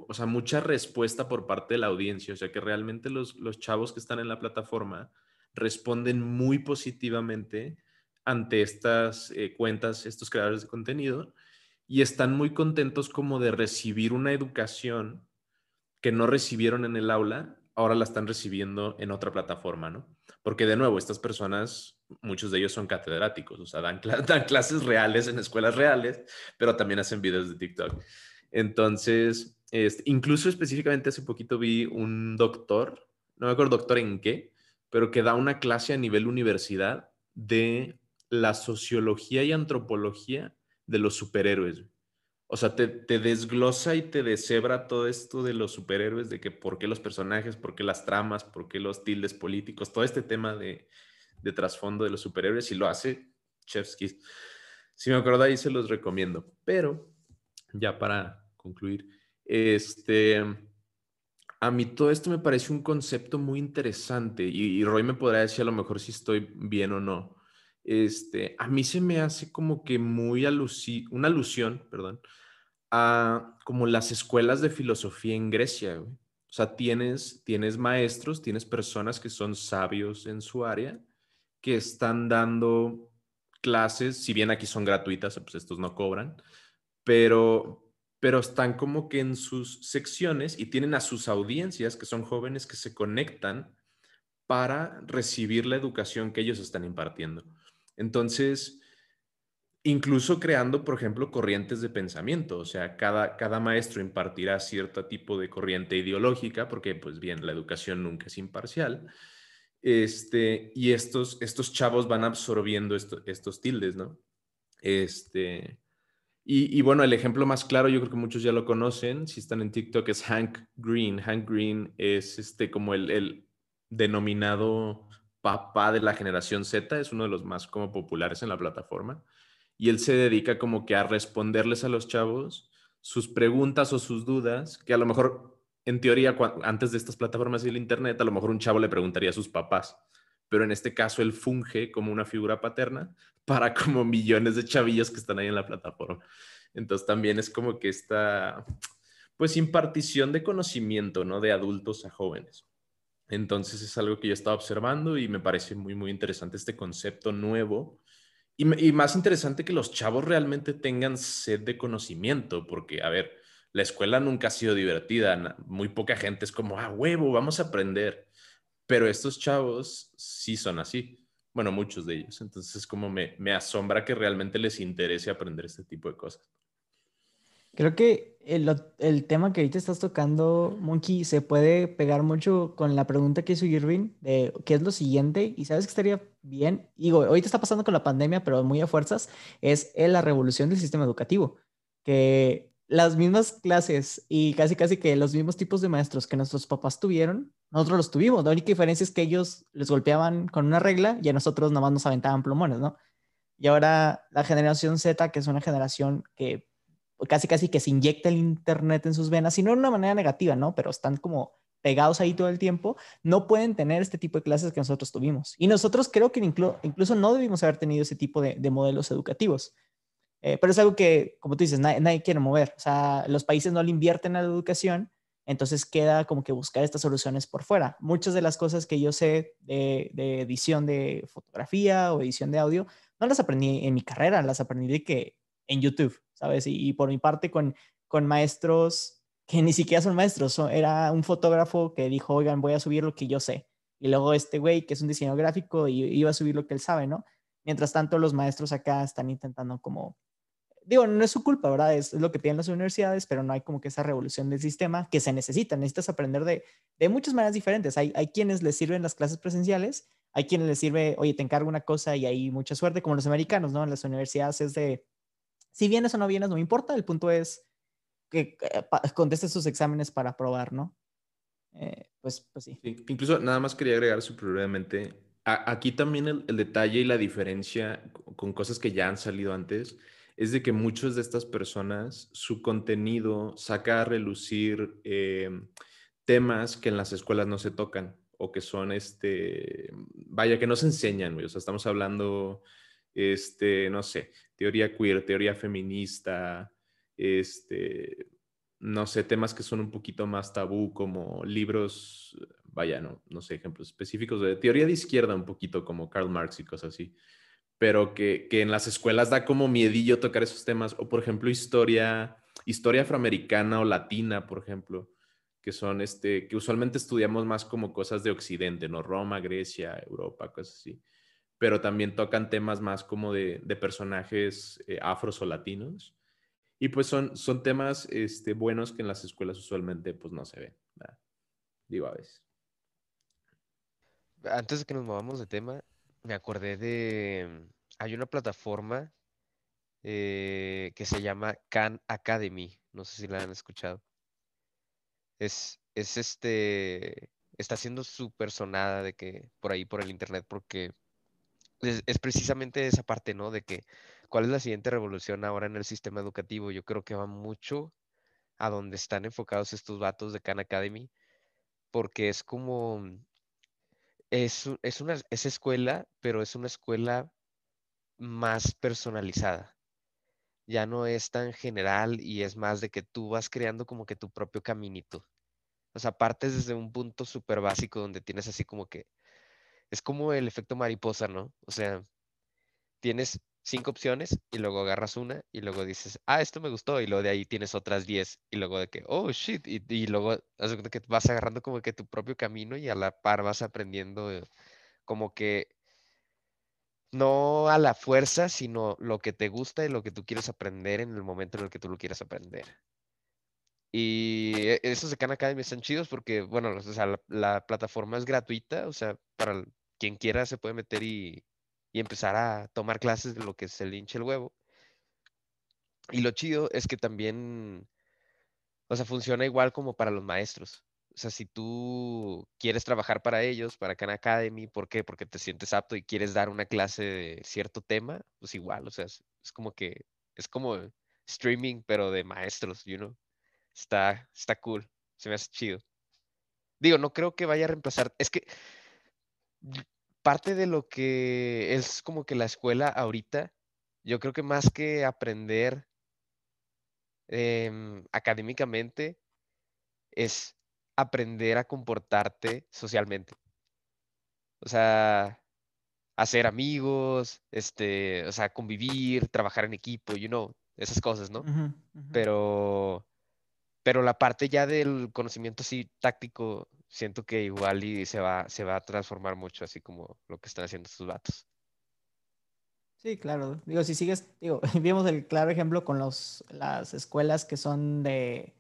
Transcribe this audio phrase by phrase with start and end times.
[0.06, 3.60] o sea, mucha respuesta por parte de la audiencia, o sea, que realmente los, los
[3.60, 5.12] chavos que están en la plataforma
[5.56, 7.78] responden muy positivamente
[8.26, 11.34] ante estas eh, cuentas, estos creadores de contenido,
[11.88, 15.28] y están muy contentos como de recibir una educación
[16.02, 20.08] que no recibieron en el aula, ahora la están recibiendo en otra plataforma, ¿no?
[20.42, 25.28] Porque de nuevo, estas personas, muchos de ellos son catedráticos, o sea, dan, clases reales
[25.28, 26.22] en escuelas reales,
[26.58, 28.02] pero también hacen videos de TikTok.
[28.52, 33.08] Entonces, este, incluso específicamente hace poquito vi un doctor,
[33.38, 34.54] no me acuerdo doctor en qué,
[34.90, 40.56] pero que da una clase a nivel universidad de la sociología y antropología
[40.86, 41.86] de los superhéroes.
[42.48, 46.52] O sea, te, te, desglosa y te deshebra todo esto de los superhéroes, de que
[46.52, 50.22] por qué los personajes, por qué las tramas, por qué los tildes políticos, todo este
[50.22, 50.88] tema de,
[51.42, 53.34] de trasfondo de los superhéroes y lo hace
[53.66, 54.20] Chevsky.
[54.96, 56.46] Si me acuerdo ahí se los recomiendo.
[56.64, 57.12] Pero,
[57.74, 59.08] ya para concluir,
[59.46, 60.44] este,
[61.60, 65.40] a mí todo esto me parece un concepto muy interesante y, y Roy me podrá
[65.40, 67.36] decir a lo mejor si estoy bien o no.
[67.84, 72.22] Este, a mí se me hace como que muy alusi una alusión, perdón,
[72.92, 76.00] a como las escuelas de filosofía en Grecia.
[76.02, 81.00] O sea, tienes, tienes maestros, tienes personas que son sabios en su área,
[81.62, 83.10] que están dando
[83.62, 86.36] clases, si bien aquí son gratuitas, pues estos no cobran,
[87.04, 92.24] pero, pero están como que en sus secciones y tienen a sus audiencias, que son
[92.24, 93.74] jóvenes que se conectan
[94.46, 97.46] para recibir la educación que ellos están impartiendo.
[97.98, 98.82] Entonces,
[99.84, 102.58] incluso creando, por ejemplo, corrientes de pensamiento.
[102.58, 107.52] O sea, cada, cada maestro impartirá cierto tipo de corriente ideológica, porque, pues bien, la
[107.52, 109.08] educación nunca es imparcial.
[109.82, 114.18] Este, y estos, estos chavos van absorbiendo estos tildes, ¿no?
[114.82, 115.80] Este,
[116.46, 119.42] y, y, bueno, el ejemplo más claro, yo creo que muchos ya lo conocen, si
[119.42, 121.20] están en TikTok, es Hank Green.
[121.20, 123.48] Hank Green es este, como el, el
[123.90, 125.08] denominado
[125.44, 129.22] papá de la generación Z, es uno de los más como populares en la plataforma
[129.78, 132.72] y él se dedica como que a responderles a los chavos
[133.02, 137.66] sus preguntas o sus dudas, que a lo mejor en teoría antes de estas plataformas
[137.66, 139.98] y el internet, a lo mejor un chavo le preguntaría a sus papás,
[140.48, 143.14] pero en este caso él funge como una figura paterna
[143.46, 146.24] para como millones de chavillos que están ahí en la plataforma.
[146.74, 148.66] Entonces también es como que esta,
[149.36, 151.42] pues impartición de conocimiento, ¿no?
[151.42, 152.66] De adultos a jóvenes.
[153.34, 157.32] Entonces es algo que yo estaba observando y me parece muy, muy interesante este concepto
[157.32, 158.00] nuevo
[158.56, 163.32] y, más interesante que los chavos realmente tengan sed de conocimiento, porque, a ver,
[163.72, 167.64] la escuela nunca ha sido divertida, muy poca gente es como, ah, huevo, vamos a
[167.64, 168.28] aprender.
[168.86, 172.42] Pero estos chavos sí son así, bueno, muchos de ellos.
[172.42, 176.52] Entonces, como me, me asombra que realmente les interese aprender este tipo de cosas.
[177.76, 178.70] Creo que el,
[179.00, 183.54] el, tema que ahorita estás tocando, Monkey, se puede pegar mucho con la pregunta que
[183.54, 185.54] hizo Irving de qué es lo siguiente.
[185.58, 188.88] Y sabes que estaría bien, digo, ahorita está pasando con la pandemia, pero muy a
[188.88, 189.30] fuerzas,
[189.62, 191.58] es la revolución del sistema educativo.
[192.04, 196.68] Que las mismas clases y casi casi que los mismos tipos de maestros que nuestros
[196.68, 198.44] papás tuvieron, nosotros los tuvimos.
[198.44, 201.82] La única diferencia es que ellos les golpeaban con una regla y a nosotros nada
[201.82, 202.96] más nos aventaban plumones, ¿no?
[203.58, 206.68] Y ahora la generación Z, que es una generación que
[207.28, 210.16] casi casi que se inyecta el Internet en sus venas, y no de una manera
[210.16, 210.76] negativa, ¿no?
[210.76, 211.54] Pero están como
[211.84, 215.54] pegados ahí todo el tiempo, no pueden tener este tipo de clases que nosotros tuvimos.
[215.60, 219.76] Y nosotros creo que incluso no debimos haber tenido ese tipo de, modelos educativos.
[220.42, 222.74] Eh, pero es algo que, como tú dices, nadie, quiere mover.
[222.78, 225.12] O sea, los países no le invierten a la educación,
[225.46, 227.98] entonces queda como que buscar estas soluciones por fuera.
[228.00, 232.60] Muchas de las cosas que yo sé de, de edición de fotografía o edición de
[232.60, 232.88] audio,
[233.20, 236.18] no las aprendí en mi carrera, las aprendí de que en YouTube.
[236.44, 236.68] ¿Sabes?
[236.68, 237.74] Y, por mi parte con,
[238.10, 242.80] con maestros que ni siquiera son maestros, era un fotógrafo que dijo, oigan, voy a
[242.82, 243.68] subir lo que yo sé.
[244.00, 246.74] Y luego este güey, que es un diseñador gráfico, y iba a subir lo que
[246.74, 247.24] él sabe, ¿no?
[247.64, 250.18] Mientras tanto, los maestros acá están intentando como,
[250.86, 251.96] digo, no es su culpa, ¿verdad?
[251.96, 255.08] Es, lo que piden las universidades, pero no hay como que esa revolución del sistema
[255.10, 255.78] que se necesita.
[255.78, 256.66] Necesitas aprender de,
[257.00, 257.98] de muchas maneras diferentes.
[257.98, 261.70] Hay, hay quienes les sirven las clases presenciales, hay quienes les sirve, oye, te encargo
[261.70, 263.84] una cosa y hay mucha suerte, como los americanos, ¿no?
[263.84, 265.06] En las universidades es de,
[265.74, 266.96] si vienes o no vienes, no importa.
[266.96, 267.68] El punto es
[268.30, 270.96] que eh, contestes sus exámenes para probar, ¿no?
[271.74, 272.80] Eh, pues, pues sí.
[272.84, 275.14] Incluso nada más quería agregar súper brevemente.
[275.44, 278.04] aquí también el, detalle y la diferencia
[278.36, 279.98] con cosas que ya han salido antes
[280.38, 285.68] es de que muchas de estas personas, su contenido saca a relucir em,
[286.26, 290.76] temas que en las escuelas no se tocan o que son, este, vaya, que no
[290.76, 292.64] se enseñan, O sea, estamos hablando
[293.14, 296.72] este, no sé, teoría queer, teoría feminista,
[297.18, 298.28] este,
[298.80, 303.56] no sé, temas que son un poquito más tabú como libros, vaya, no, no sé,
[303.56, 307.16] ejemplos específicos de teoría de izquierda un poquito como Karl Marx y cosas así,
[307.78, 311.50] pero que, que en las escuelas da como miedillo tocar esos temas, o por ejemplo
[311.50, 315.10] historia, historia afroamericana o latina, por ejemplo,
[315.62, 319.02] que son, este, que usualmente estudiamos más como cosas de Occidente, ¿no?
[319.02, 321.02] Roma, Grecia, Europa, cosas así
[321.64, 326.14] pero también tocan temas más como de, personajes eh, afros o latinos.
[326.78, 330.60] Y pues son, son temas este, buenos que en las escuelas usualmente pues no se
[330.60, 330.78] ven.
[331.88, 332.44] Digo a veces.
[334.44, 335.80] Antes de que nos movamos de tema,
[336.24, 337.66] me acordé de...
[337.98, 339.14] Hay una plataforma
[340.04, 342.78] eh, que se llama Khan Academy.
[342.92, 344.04] No sé si la han escuchado.
[345.40, 350.92] Es, es este, está siendo súper sonada de que por ahí, por el internet, porque
[351.84, 353.52] es, es precisamente esa parte, ¿no?
[353.52, 353.84] De que,
[354.30, 356.72] ¿cuál es la siguiente revolución ahora en el sistema educativo?
[356.72, 357.94] Yo creo que va mucho
[358.58, 361.12] a donde están enfocados estos vatos de Khan Academy,
[361.92, 363.04] porque es como,
[364.32, 367.32] es, u- es una es escuela, pero es una escuela
[368.18, 369.76] más personalizada.
[370.68, 374.16] Ya no es tan general y es más de que tú vas creando como que
[374.18, 375.26] tu propio caminito.
[375.94, 379.08] O sea, partes desde un punto súper básico donde tienes así como que,
[379.94, 381.54] es como el efecto mariposa, ¿no?
[381.68, 382.04] O sea,
[383.00, 387.08] tienes cinco opciones y luego agarras una y luego dices, ah, esto me gustó y
[387.08, 390.38] luego de ahí tienes otras 10 y luego de que, oh, shit, y, luego
[390.92, 394.44] que vas agarrando como que tu propio camino y a la par vas aprendiendo eh,
[395.06, 395.68] como que
[397.12, 401.02] no a la fuerza, sino lo que te gusta y lo que tú quieres aprender
[401.02, 402.66] en el momento en el que tú lo quieras aprender.
[403.94, 408.18] Y e- esos de Khan Academy están chidos porque, bueno, o sea, la, la plataforma
[408.18, 409.64] es gratuita, o sea, para
[410.04, 411.46] quien quiera se puede meter y,
[411.94, 414.54] y empezar a tomar clases de lo que se le hinche el huevo.
[416.12, 417.88] Y lo chido es que también,
[418.90, 420.84] o sea, funciona igual como para los maestros.
[421.16, 425.06] O sea, si tú quieres trabajar para ellos, para Khan Academy, ¿por qué?
[425.06, 428.92] Porque te sientes apto y quieres dar una clase de cierto tema, pues igual, o
[428.92, 430.02] sea, es, es como que,
[430.36, 430.82] es como
[431.28, 433.16] streaming, pero de maestros, you know.
[433.74, 434.86] Está, está cool,
[435.16, 435.80] se me hace chido.
[436.80, 438.46] Digo, no creo que vaya a reemplazar, es que
[440.24, 443.54] parte de lo que es como que la escuela ahorita,
[444.04, 445.88] yo creo que más que aprender
[447.28, 449.20] em, académicamente,
[450.12, 450.56] es
[450.96, 453.34] aprender a comportarte socialmente.
[454.62, 455.42] O sea,
[456.16, 461.44] hacer amigos, este, o sea, convivir, trabajar en equipo, you know, esas cosas, ¿no?
[462.12, 463.06] Pero,
[463.84, 468.64] pero la parte ya del conocimiento así táctico, siento que igual y se va, se
[468.64, 471.48] va a transformar mucho, así como lo que están haciendo estos vatos.
[472.98, 473.62] Sí, claro.
[473.66, 478.54] Digo, si sigues, digo, vimos el claro ejemplo con los, las escuelas que son de,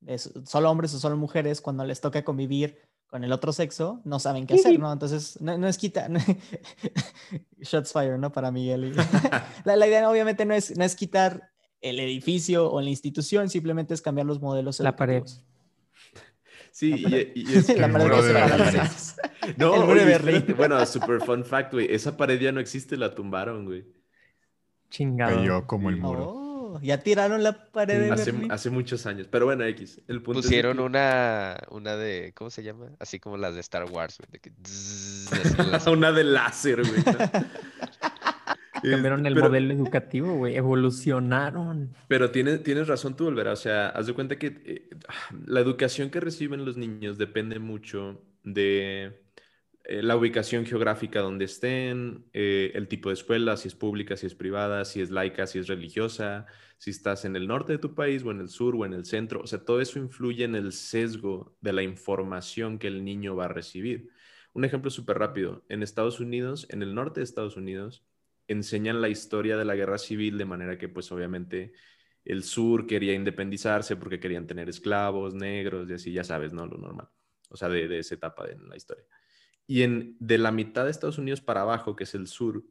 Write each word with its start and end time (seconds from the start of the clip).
de 0.00 0.18
solo 0.18 0.70
hombres 0.70 0.94
o 0.94 0.98
solo 1.00 1.16
mujeres, 1.16 1.60
cuando 1.60 1.84
les 1.84 2.00
toca 2.00 2.24
convivir 2.24 2.80
con 3.08 3.24
el 3.24 3.32
otro 3.32 3.52
sexo, 3.52 4.00
no 4.04 4.20
saben 4.20 4.46
qué 4.46 4.54
hacer, 4.54 4.78
¿no? 4.78 4.92
Entonces, 4.92 5.40
no, 5.40 5.58
no 5.58 5.66
es 5.66 5.78
quitar, 5.78 6.10
shots 7.58 7.92
fire, 7.92 8.18
¿no? 8.18 8.30
Para 8.30 8.52
Miguel. 8.52 8.84
y- 8.84 8.92
la, 9.64 9.74
la 9.76 9.86
idea 9.88 10.08
obviamente 10.08 10.44
no 10.44 10.54
es, 10.54 10.76
no 10.76 10.84
es 10.84 10.94
quitar 10.94 11.50
el 11.80 12.00
edificio 12.00 12.70
o 12.70 12.80
la 12.80 12.90
institución, 12.90 13.48
simplemente 13.50 13.94
es 13.94 14.02
cambiar 14.02 14.26
los 14.26 14.40
modelos 14.40 14.80
La 14.80 14.96
pared. 14.96 15.22
Sí, 16.70 16.94
y, 16.96 17.32
y 17.40 17.56
es 17.56 17.68
La 17.78 17.90
pared 17.90 18.10
de 18.24 18.32
las- 18.32 19.16
No, 19.56 19.74
El 19.74 19.80
muro 19.80 19.92
oye, 19.92 20.04
de 20.04 20.12
espérate, 20.12 20.32
Berlín. 20.40 20.56
Bueno, 20.56 20.86
super 20.86 21.20
fun 21.20 21.44
fact, 21.44 21.72
güey. 21.72 21.92
Esa 21.92 22.16
pared 22.16 22.38
ya 22.40 22.52
no 22.52 22.60
existe, 22.60 22.96
la 22.96 23.14
tumbaron, 23.14 23.64
güey. 23.64 23.84
Chingado. 24.90 25.36
Cayó 25.36 25.66
como 25.66 25.90
el 25.90 25.96
muro. 25.96 26.24
Oh, 26.34 26.80
ya 26.82 26.98
tiraron 27.02 27.42
la 27.42 27.70
pared 27.70 28.00
de 28.02 28.10
Hace, 28.12 28.30
Berlín. 28.32 28.52
hace 28.52 28.70
muchos 28.70 29.06
años. 29.06 29.26
Pero 29.30 29.46
bueno, 29.46 29.64
X. 29.64 30.00
El 30.06 30.22
punto 30.22 30.40
es 30.40 30.44
de 30.44 30.48
Pusieron 30.48 30.76
que- 30.76 30.82
una, 30.82 31.58
una 31.70 31.96
de, 31.96 32.32
¿cómo 32.36 32.50
se 32.50 32.62
llama? 32.62 32.90
Así 32.98 33.18
como 33.18 33.36
las 33.38 33.54
de 33.54 33.60
Star 33.60 33.84
Wars, 33.90 34.18
güey, 34.18 34.30
de 34.32 34.38
que 34.40 34.52
una 35.90 36.12
de 36.12 36.24
láser, 36.24 36.82
güey. 36.86 37.02
Cambiaron 38.82 39.26
el 39.26 39.34
Pero- 39.34 39.46
modelo 39.46 39.72
educativo, 39.74 40.34
güey. 40.34 40.56
Evolucionaron. 40.56 41.94
Pero 42.08 42.30
tienes, 42.30 42.62
tienes 42.62 42.88
razón 42.88 43.16
tú, 43.16 43.26
Olvera. 43.26 43.52
O 43.52 43.56
sea, 43.56 43.88
haz 43.88 44.06
de 44.06 44.12
cuenta 44.14 44.38
que 44.38 44.46
eh, 44.64 44.88
la 45.46 45.60
educación 45.60 46.10
que 46.10 46.20
reciben 46.20 46.64
los 46.64 46.76
niños 46.76 47.18
depende 47.18 47.58
mucho 47.58 48.22
de 48.44 49.22
eh, 49.84 50.02
la 50.02 50.16
ubicación 50.16 50.66
geográfica 50.66 51.20
donde 51.20 51.44
estén, 51.46 52.26
eh, 52.32 52.72
el 52.74 52.88
tipo 52.88 53.08
de 53.08 53.14
escuela, 53.14 53.56
si 53.56 53.68
es 53.68 53.74
pública, 53.74 54.16
si 54.16 54.26
es 54.26 54.34
privada, 54.34 54.84
si 54.84 55.00
es 55.00 55.10
laica, 55.10 55.46
si 55.46 55.58
es 55.58 55.66
religiosa, 55.66 56.46
si 56.78 56.90
estás 56.90 57.24
en 57.24 57.36
el 57.36 57.46
norte 57.46 57.72
de 57.72 57.78
tu 57.78 57.94
país 57.94 58.22
o 58.24 58.30
en 58.30 58.40
el 58.40 58.48
sur 58.48 58.76
o 58.76 58.84
en 58.84 58.92
el 58.92 59.04
centro. 59.04 59.40
O 59.40 59.46
sea, 59.46 59.64
todo 59.64 59.80
eso 59.80 59.98
influye 59.98 60.44
en 60.44 60.54
el 60.54 60.72
sesgo 60.72 61.56
de 61.60 61.72
la 61.72 61.82
información 61.82 62.78
que 62.78 62.86
el 62.88 63.04
niño 63.04 63.34
va 63.34 63.46
a 63.46 63.48
recibir. 63.48 64.10
Un 64.52 64.64
ejemplo 64.64 64.90
súper 64.90 65.18
rápido. 65.18 65.64
En 65.68 65.82
Estados 65.82 66.20
Unidos, 66.20 66.66
en 66.70 66.82
el 66.82 66.94
norte 66.94 67.20
de 67.20 67.24
Estados 67.24 67.56
Unidos, 67.56 68.04
enseñan 68.48 69.00
la 69.00 69.08
historia 69.08 69.56
de 69.56 69.64
la 69.64 69.76
guerra 69.76 69.98
civil 69.98 70.38
de 70.38 70.44
manera 70.44 70.78
que 70.78 70.88
pues 70.88 71.12
obviamente 71.12 71.72
el 72.24 72.42
sur 72.42 72.86
quería 72.86 73.14
independizarse 73.14 73.96
porque 73.96 74.20
querían 74.20 74.46
tener 74.46 74.68
esclavos 74.68 75.34
negros 75.34 75.88
y 75.90 75.94
así, 75.94 76.12
ya 76.12 76.24
sabes, 76.24 76.52
¿no? 76.52 76.66
Lo 76.66 76.78
normal. 76.78 77.08
O 77.50 77.56
sea, 77.56 77.68
de, 77.68 77.88
de 77.88 78.00
esa 78.00 78.14
etapa 78.16 78.46
de 78.46 78.58
la 78.58 78.76
historia. 78.76 79.04
Y 79.66 79.82
en, 79.82 80.16
de 80.20 80.38
la 80.38 80.52
mitad 80.52 80.84
de 80.84 80.90
Estados 80.90 81.18
Unidos 81.18 81.40
para 81.40 81.62
abajo, 81.62 81.96
que 81.96 82.04
es 82.04 82.14
el 82.14 82.26
sur, 82.26 82.64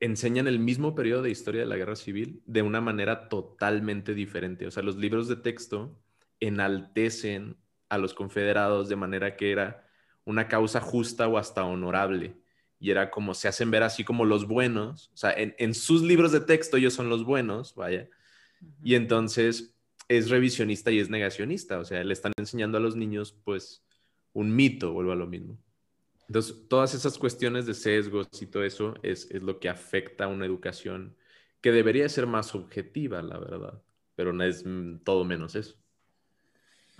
enseñan 0.00 0.46
el 0.48 0.58
mismo 0.58 0.94
periodo 0.94 1.22
de 1.22 1.30
historia 1.30 1.62
de 1.62 1.66
la 1.66 1.76
guerra 1.76 1.96
civil 1.96 2.42
de 2.46 2.62
una 2.62 2.80
manera 2.80 3.28
totalmente 3.28 4.14
diferente. 4.14 4.66
O 4.66 4.70
sea, 4.70 4.82
los 4.82 4.96
libros 4.96 5.28
de 5.28 5.36
texto 5.36 6.00
enaltecen 6.40 7.56
a 7.88 7.98
los 7.98 8.14
confederados 8.14 8.88
de 8.88 8.96
manera 8.96 9.36
que 9.36 9.52
era 9.52 9.86
una 10.24 10.48
causa 10.48 10.80
justa 10.80 11.28
o 11.28 11.38
hasta 11.38 11.64
honorable. 11.64 12.41
Y 12.82 12.90
era 12.90 13.12
como 13.12 13.32
se 13.32 13.46
hacen 13.46 13.70
ver 13.70 13.84
así 13.84 14.02
como 14.02 14.24
los 14.24 14.48
buenos. 14.48 15.12
O 15.14 15.16
sea, 15.16 15.32
en, 15.32 15.54
en 15.58 15.72
sus 15.72 16.02
libros 16.02 16.32
de 16.32 16.40
texto 16.40 16.76
ellos 16.76 16.92
son 16.92 17.08
los 17.08 17.24
buenos, 17.24 17.76
vaya. 17.76 18.08
Y 18.82 18.96
entonces 18.96 19.76
es 20.08 20.30
revisionista 20.30 20.90
y 20.90 20.98
es 20.98 21.08
negacionista. 21.08 21.78
O 21.78 21.84
sea, 21.84 22.02
le 22.02 22.12
están 22.12 22.32
enseñando 22.36 22.78
a 22.78 22.80
los 22.80 22.96
niños, 22.96 23.38
pues, 23.44 23.84
un 24.32 24.56
mito, 24.56 24.92
vuelvo 24.92 25.12
a 25.12 25.16
lo 25.16 25.28
mismo. 25.28 25.56
Entonces, 26.26 26.56
todas 26.68 26.92
esas 26.94 27.18
cuestiones 27.18 27.66
de 27.66 27.74
sesgos 27.74 28.26
y 28.40 28.46
todo 28.46 28.64
eso 28.64 28.94
es, 29.04 29.30
es 29.30 29.44
lo 29.44 29.60
que 29.60 29.68
afecta 29.68 30.24
a 30.24 30.28
una 30.28 30.44
educación 30.44 31.16
que 31.60 31.70
debería 31.70 32.08
ser 32.08 32.26
más 32.26 32.52
objetiva, 32.56 33.22
la 33.22 33.38
verdad. 33.38 33.80
Pero 34.16 34.32
no 34.32 34.42
es 34.42 34.66
mm, 34.66 35.04
todo 35.04 35.24
menos 35.24 35.54
eso. 35.54 35.76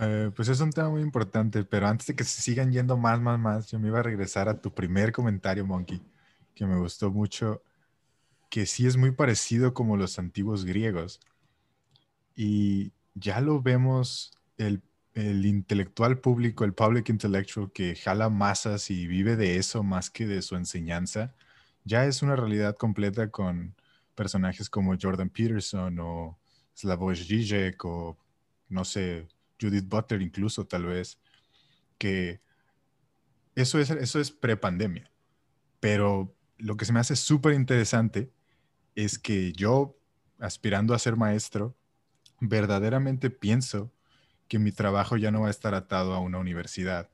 Eh, 0.04 0.32
pues 0.34 0.48
es 0.48 0.60
un 0.60 0.70
tema 0.70 0.90
muy 0.90 1.00
importante, 1.00 1.62
pero 1.64 1.86
antes 1.86 2.08
de 2.08 2.16
que 2.16 2.24
se 2.24 2.42
sigan 2.42 2.72
yendo 2.72 2.96
más, 2.96 3.20
más, 3.20 3.38
más, 3.38 3.70
yo 3.70 3.78
me 3.78 3.86
iba 3.88 4.00
a 4.00 4.02
regresar 4.02 4.48
a 4.48 4.60
tu 4.60 4.74
primer 4.74 5.12
comentario, 5.12 5.64
Monkey, 5.64 6.02
que 6.56 6.66
me 6.66 6.76
gustó 6.76 7.12
mucho, 7.12 7.62
que 8.50 8.66
sí 8.66 8.86
es 8.86 8.96
muy 8.96 9.12
parecido 9.12 9.74
como 9.74 9.96
los 9.96 10.18
antiguos 10.18 10.64
griegos. 10.64 11.20
Y 12.34 12.92
ya 13.14 13.40
lo 13.40 13.62
vemos, 13.62 14.32
el, 14.58 14.82
el 15.14 15.46
intelectual 15.46 16.18
público, 16.18 16.64
el 16.64 16.74
public 16.74 17.08
intellectual 17.10 17.70
que 17.72 17.94
jala 17.94 18.28
masas 18.28 18.90
y 18.90 19.06
vive 19.06 19.36
de 19.36 19.56
eso 19.56 19.84
más 19.84 20.10
que 20.10 20.26
de 20.26 20.42
su 20.42 20.56
enseñanza, 20.56 21.34
ya 21.84 22.06
es 22.06 22.22
una 22.22 22.36
realidad 22.36 22.76
completa 22.76 23.30
con 23.30 23.76
personajes 24.16 24.70
como 24.70 24.96
Jordan 25.00 25.30
Peterson 25.30 25.98
o 26.00 26.38
Slavoj 26.74 27.14
Žižek 27.14 27.84
o 27.84 28.18
no 28.68 28.84
sé, 28.84 29.28
Judith 29.62 29.88
Butler 29.88 30.20
incluso 30.20 30.66
tal 30.66 30.86
vez, 30.86 31.18
que 31.98 32.42
eso 33.54 33.78
es, 33.78 33.90
eso 33.90 34.20
es 34.20 34.30
prepandemia. 34.30 35.10
Pero 35.80 36.34
lo 36.58 36.76
que 36.76 36.84
se 36.84 36.92
me 36.92 37.00
hace 37.00 37.16
súper 37.16 37.54
interesante 37.54 38.32
es 38.94 39.18
que 39.18 39.52
yo, 39.52 39.98
aspirando 40.38 40.94
a 40.94 40.98
ser 40.98 41.16
maestro, 41.16 41.76
verdaderamente 42.40 43.30
pienso 43.30 43.92
que 44.48 44.58
mi 44.58 44.72
trabajo 44.72 45.16
ya 45.16 45.30
no 45.30 45.42
va 45.42 45.48
a 45.48 45.50
estar 45.50 45.74
atado 45.74 46.14
a 46.14 46.20
una 46.20 46.38
universidad, 46.38 47.10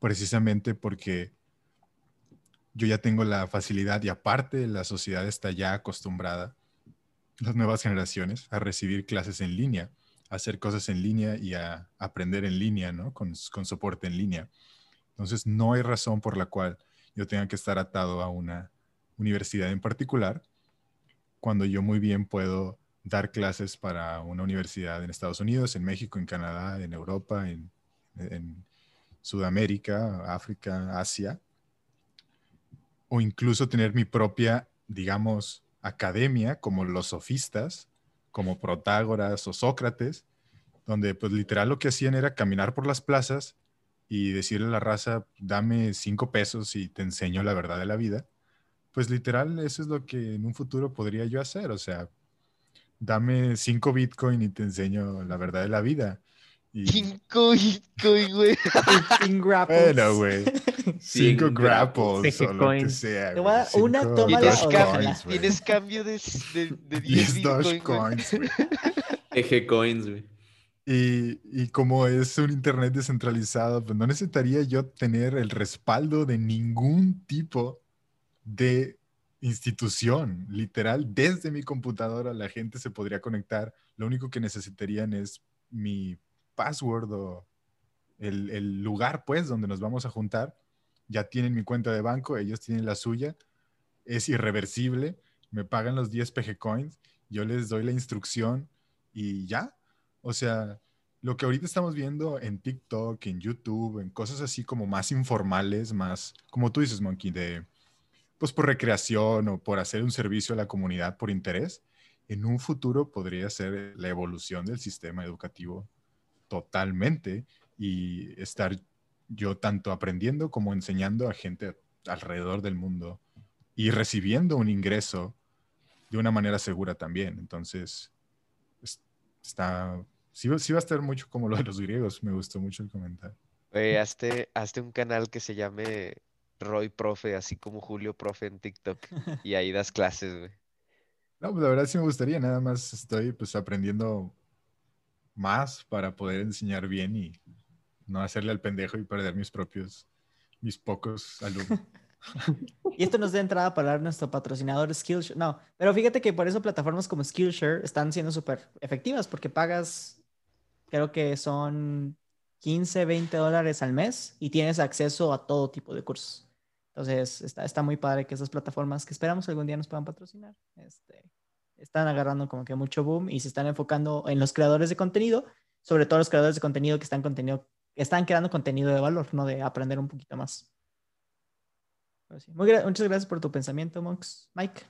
precisamente 0.00 0.74
porque 0.74 1.32
yo 2.74 2.86
ya 2.86 2.98
tengo 2.98 3.24
la 3.24 3.46
facilidad 3.46 4.02
y 4.02 4.08
aparte 4.08 4.66
la 4.66 4.84
sociedad 4.84 5.26
está 5.26 5.50
ya 5.50 5.74
acostumbrada, 5.74 6.56
las 7.38 7.54
nuevas 7.54 7.82
generaciones, 7.82 8.46
a 8.50 8.58
recibir 8.58 9.06
clases 9.06 9.40
en 9.40 9.56
línea, 9.56 9.90
hacer 10.30 10.58
cosas 10.58 10.88
en 10.88 11.02
línea 11.02 11.36
y 11.36 11.54
a 11.54 11.90
aprender 11.98 12.44
en 12.44 12.58
línea, 12.58 12.92
¿no? 12.92 13.12
Con, 13.12 13.34
con 13.52 13.66
soporte 13.66 14.06
en 14.06 14.16
línea. 14.16 14.48
Entonces, 15.10 15.46
no 15.46 15.74
hay 15.74 15.82
razón 15.82 16.20
por 16.20 16.36
la 16.36 16.46
cual 16.46 16.78
yo 17.14 17.26
tenga 17.26 17.46
que 17.48 17.56
estar 17.56 17.78
atado 17.78 18.22
a 18.22 18.28
una 18.28 18.70
universidad 19.18 19.70
en 19.70 19.80
particular, 19.80 20.42
cuando 21.40 21.64
yo 21.64 21.82
muy 21.82 21.98
bien 21.98 22.24
puedo 22.24 22.78
dar 23.02 23.32
clases 23.32 23.76
para 23.76 24.20
una 24.20 24.42
universidad 24.42 25.02
en 25.02 25.10
Estados 25.10 25.40
Unidos, 25.40 25.76
en 25.76 25.84
México, 25.84 26.18
en 26.18 26.26
Canadá, 26.26 26.82
en 26.82 26.92
Europa, 26.92 27.50
en, 27.50 27.70
en 28.16 28.64
Sudamérica, 29.20 30.32
África, 30.34 30.98
Asia, 30.98 31.40
o 33.08 33.20
incluso 33.20 33.68
tener 33.68 33.94
mi 33.94 34.04
propia, 34.04 34.68
digamos, 34.86 35.64
academia, 35.82 36.60
como 36.60 36.84
los 36.84 37.08
sofistas, 37.08 37.89
como 38.30 38.60
Protágoras 38.60 39.46
o 39.46 39.52
Sócrates, 39.52 40.24
donde 40.86 41.14
pues 41.14 41.32
literal 41.32 41.68
lo 41.68 41.78
que 41.78 41.88
hacían 41.88 42.14
era 42.14 42.34
caminar 42.34 42.74
por 42.74 42.86
las 42.86 43.00
plazas 43.00 43.56
y 44.08 44.32
decirle 44.32 44.66
a 44.66 44.70
la 44.70 44.80
raza, 44.80 45.26
dame 45.38 45.94
cinco 45.94 46.32
pesos 46.32 46.74
y 46.74 46.88
te 46.88 47.02
enseño 47.02 47.42
la 47.42 47.54
verdad 47.54 47.78
de 47.78 47.86
la 47.86 47.96
vida. 47.96 48.26
Pues 48.92 49.08
literal 49.08 49.58
eso 49.60 49.82
es 49.82 49.88
lo 49.88 50.04
que 50.04 50.34
en 50.34 50.44
un 50.44 50.54
futuro 50.54 50.92
podría 50.92 51.24
yo 51.26 51.40
hacer, 51.40 51.70
o 51.70 51.78
sea, 51.78 52.08
dame 52.98 53.56
cinco 53.56 53.92
Bitcoin 53.92 54.42
y 54.42 54.48
te 54.48 54.64
enseño 54.64 55.22
la 55.24 55.36
verdad 55.36 55.62
de 55.62 55.68
la 55.68 55.80
vida. 55.80 56.20
Y, 56.72 56.86
Cinco 56.86 57.52
Bitcoin, 57.52 58.34
güey. 58.34 58.56
Sin 59.24 59.40
grapples. 59.40 59.94
bueno, 59.94 60.14
güey, 60.16 60.44
Cinco 61.00 61.46
cinco 61.48 61.60
grapples 61.62 62.36
Cinco 62.36 62.50
o 62.50 62.54
lo 62.54 62.60
que 62.60 62.66
coins. 62.66 62.94
sea. 62.94 63.34
Te 63.34 63.40
voy 63.40 63.50
a 63.52 63.54
dar 63.56 63.68
güey, 63.72 63.84
una 63.84 64.14
toma 64.14 64.40
de 64.40 64.50
güey. 64.50 65.38
tienes 65.38 65.60
cambio 65.60 66.04
de, 66.04 66.20
de, 66.54 66.78
de 66.88 67.00
10 67.00 67.02
10 67.02 67.34
Bitcoin, 67.34 67.62
güey. 67.62 67.78
Dogecoins, 67.80 68.34
güey. 68.34 68.50
Eje 69.32 69.66
Coins, 69.66 70.08
güey. 70.08 70.24
Y, 70.86 71.40
y 71.44 71.68
como 71.68 72.06
es 72.06 72.36
un 72.38 72.50
internet 72.50 72.92
descentralizado, 72.92 73.84
pues 73.84 73.96
no 73.96 74.06
necesitaría 74.06 74.62
yo 74.62 74.86
tener 74.86 75.36
el 75.36 75.50
respaldo 75.50 76.26
de 76.26 76.38
ningún 76.38 77.24
tipo 77.26 77.80
de 78.44 78.98
institución. 79.40 80.46
Literal, 80.50 81.14
desde 81.14 81.50
mi 81.50 81.62
computadora 81.62 82.34
la 82.34 82.48
gente 82.48 82.78
se 82.78 82.90
podría 82.90 83.20
conectar. 83.20 83.72
Lo 83.96 84.06
único 84.06 84.30
que 84.30 84.40
necesitarían 84.40 85.12
es 85.12 85.42
mi 85.70 86.16
password 86.56 87.12
o 87.12 87.46
el, 88.18 88.50
el 88.50 88.82
lugar, 88.82 89.24
pues, 89.24 89.48
donde 89.48 89.68
nos 89.68 89.80
vamos 89.80 90.04
a 90.06 90.10
juntar. 90.10 90.56
Ya 91.10 91.24
tienen 91.24 91.54
mi 91.54 91.64
cuenta 91.64 91.92
de 91.92 92.02
banco, 92.02 92.38
ellos 92.38 92.60
tienen 92.60 92.86
la 92.86 92.94
suya. 92.94 93.36
Es 94.04 94.28
irreversible. 94.28 95.18
Me 95.50 95.64
pagan 95.64 95.96
los 95.96 96.10
10 96.10 96.30
PG 96.30 96.56
coins. 96.56 97.00
Yo 97.28 97.44
les 97.44 97.68
doy 97.68 97.82
la 97.82 97.90
instrucción 97.90 98.68
y 99.12 99.44
ya. 99.46 99.74
O 100.22 100.32
sea, 100.32 100.80
lo 101.20 101.36
que 101.36 101.46
ahorita 101.46 101.66
estamos 101.66 101.94
viendo 101.94 102.40
en 102.40 102.60
TikTok, 102.60 103.26
en 103.26 103.40
YouTube, 103.40 103.98
en 103.98 104.10
cosas 104.10 104.40
así 104.40 104.62
como 104.62 104.86
más 104.86 105.10
informales, 105.10 105.92
más, 105.92 106.32
como 106.48 106.70
tú 106.70 106.80
dices, 106.80 107.00
Monkey, 107.00 107.32
de, 107.32 107.66
pues 108.38 108.52
por 108.52 108.66
recreación 108.66 109.48
o 109.48 109.58
por 109.58 109.80
hacer 109.80 110.04
un 110.04 110.12
servicio 110.12 110.52
a 110.52 110.56
la 110.56 110.68
comunidad 110.68 111.16
por 111.16 111.28
interés, 111.28 111.82
en 112.28 112.44
un 112.44 112.60
futuro 112.60 113.10
podría 113.10 113.50
ser 113.50 113.94
la 113.96 114.08
evolución 114.08 114.64
del 114.64 114.78
sistema 114.78 115.24
educativo 115.24 115.88
totalmente 116.46 117.44
y 117.76 118.40
estar 118.40 118.80
yo 119.30 119.58
tanto 119.58 119.92
aprendiendo 119.92 120.50
como 120.52 120.74
enseñando 120.74 121.30
a 121.30 121.34
gente 121.34 121.78
alrededor 122.06 122.62
del 122.62 122.76
mundo 122.76 123.20
y 123.76 123.90
recibiendo 123.90 124.58
un 124.58 124.70
ingreso 124.70 125.34
de 126.10 126.18
una 126.18 126.30
manera 126.32 126.58
segura 126.58 126.94
también. 126.96 127.38
Entonces, 127.38 128.12
es- 128.82 129.00
está, 129.42 130.04
sí, 130.32 130.48
va- 130.48 130.58
sí 130.60 130.72
va 130.74 130.78
a 130.78 130.80
estar 130.80 131.02
mucho 131.02 131.28
como 131.30 131.48
lo 131.48 131.56
de 131.58 131.64
los 131.64 131.80
griegos. 131.80 132.22
Me 132.24 132.32
gustó 132.32 132.60
mucho 132.60 132.82
el 132.84 132.90
comentario. 132.90 133.36
Hazte, 134.00 134.48
hazte 134.54 134.80
un 134.80 134.92
canal 134.92 135.28
que 135.30 135.40
se 135.40 135.54
llame 135.54 136.14
Roy 136.60 136.88
Profe, 136.88 137.34
así 137.36 137.56
como 137.56 137.80
Julio 137.80 138.14
Profe 138.16 138.46
en 138.46 138.60
TikTok. 138.60 138.98
Y 139.44 139.54
ahí 139.54 139.72
das 139.72 139.92
clases, 139.92 140.38
güey. 140.38 140.50
No, 141.40 141.52
pues 141.52 141.62
la 141.62 141.70
verdad 141.70 141.86
sí 141.86 141.96
me 141.98 142.04
gustaría, 142.04 142.38
nada 142.38 142.60
más 142.60 142.92
estoy 142.92 143.32
pues 143.32 143.56
aprendiendo 143.56 144.34
más 145.34 145.84
para 145.84 146.14
poder 146.14 146.40
enseñar 146.42 146.86
bien 146.88 147.16
y 147.16 147.32
no 148.10 148.22
hacerle 148.22 148.50
al 148.50 148.60
pendejo 148.60 148.98
y 148.98 149.04
perder 149.04 149.34
mis 149.34 149.50
propios, 149.50 150.06
mis 150.60 150.78
pocos 150.78 151.42
alumnos. 151.42 151.80
Y 152.98 153.04
esto 153.04 153.16
nos 153.16 153.32
da 153.32 153.40
entrada 153.40 153.72
para 153.72 153.92
dar 153.92 154.02
nuestro 154.02 154.30
patrocinador 154.30 154.94
Skillshare. 154.94 155.38
No, 155.38 155.58
pero 155.78 155.94
fíjate 155.94 156.20
que 156.20 156.34
por 156.34 156.46
eso 156.46 156.60
plataformas 156.60 157.08
como 157.08 157.24
Skillshare 157.24 157.82
están 157.82 158.12
siendo 158.12 158.30
súper 158.30 158.68
efectivas 158.78 159.26
porque 159.26 159.48
pagas, 159.48 160.22
creo 160.90 161.12
que 161.12 161.34
son 161.38 162.18
15, 162.58 163.06
20 163.06 163.36
dólares 163.38 163.82
al 163.82 163.94
mes 163.94 164.36
y 164.38 164.50
tienes 164.50 164.78
acceso 164.78 165.32
a 165.32 165.46
todo 165.46 165.70
tipo 165.70 165.94
de 165.94 166.02
cursos. 166.02 166.46
Entonces, 166.88 167.40
está, 167.40 167.64
está 167.64 167.82
muy 167.82 167.96
padre 167.96 168.26
que 168.26 168.34
esas 168.34 168.50
plataformas 168.50 169.06
que 169.06 169.14
esperamos 169.14 169.48
algún 169.48 169.66
día 169.66 169.76
nos 169.78 169.88
puedan 169.88 170.04
patrocinar, 170.04 170.54
este, 170.76 171.24
están 171.78 172.06
agarrando 172.08 172.48
como 172.48 172.64
que 172.64 172.74
mucho 172.74 173.02
boom 173.02 173.30
y 173.30 173.40
se 173.40 173.48
están 173.48 173.66
enfocando 173.66 174.24
en 174.28 174.38
los 174.38 174.52
creadores 174.52 174.90
de 174.90 174.96
contenido, 174.96 175.46
sobre 175.80 176.04
todo 176.04 176.18
los 176.18 176.28
creadores 176.28 176.56
de 176.56 176.60
contenido 176.60 176.98
que 176.98 177.04
están, 177.04 177.22
contenido, 177.22 177.66
están 177.94 178.24
creando 178.24 178.50
contenido 178.50 178.92
de 178.92 179.00
valor, 179.00 179.32
no 179.32 179.44
de 179.44 179.62
aprender 179.62 179.98
un 179.98 180.08
poquito 180.08 180.36
más. 180.36 180.72
Muchas 182.54 183.08
gracias 183.08 183.26
por 183.26 183.40
tu 183.40 183.50
pensamiento, 183.50 184.00
Monks. 184.00 184.50
Mike. 184.54 184.82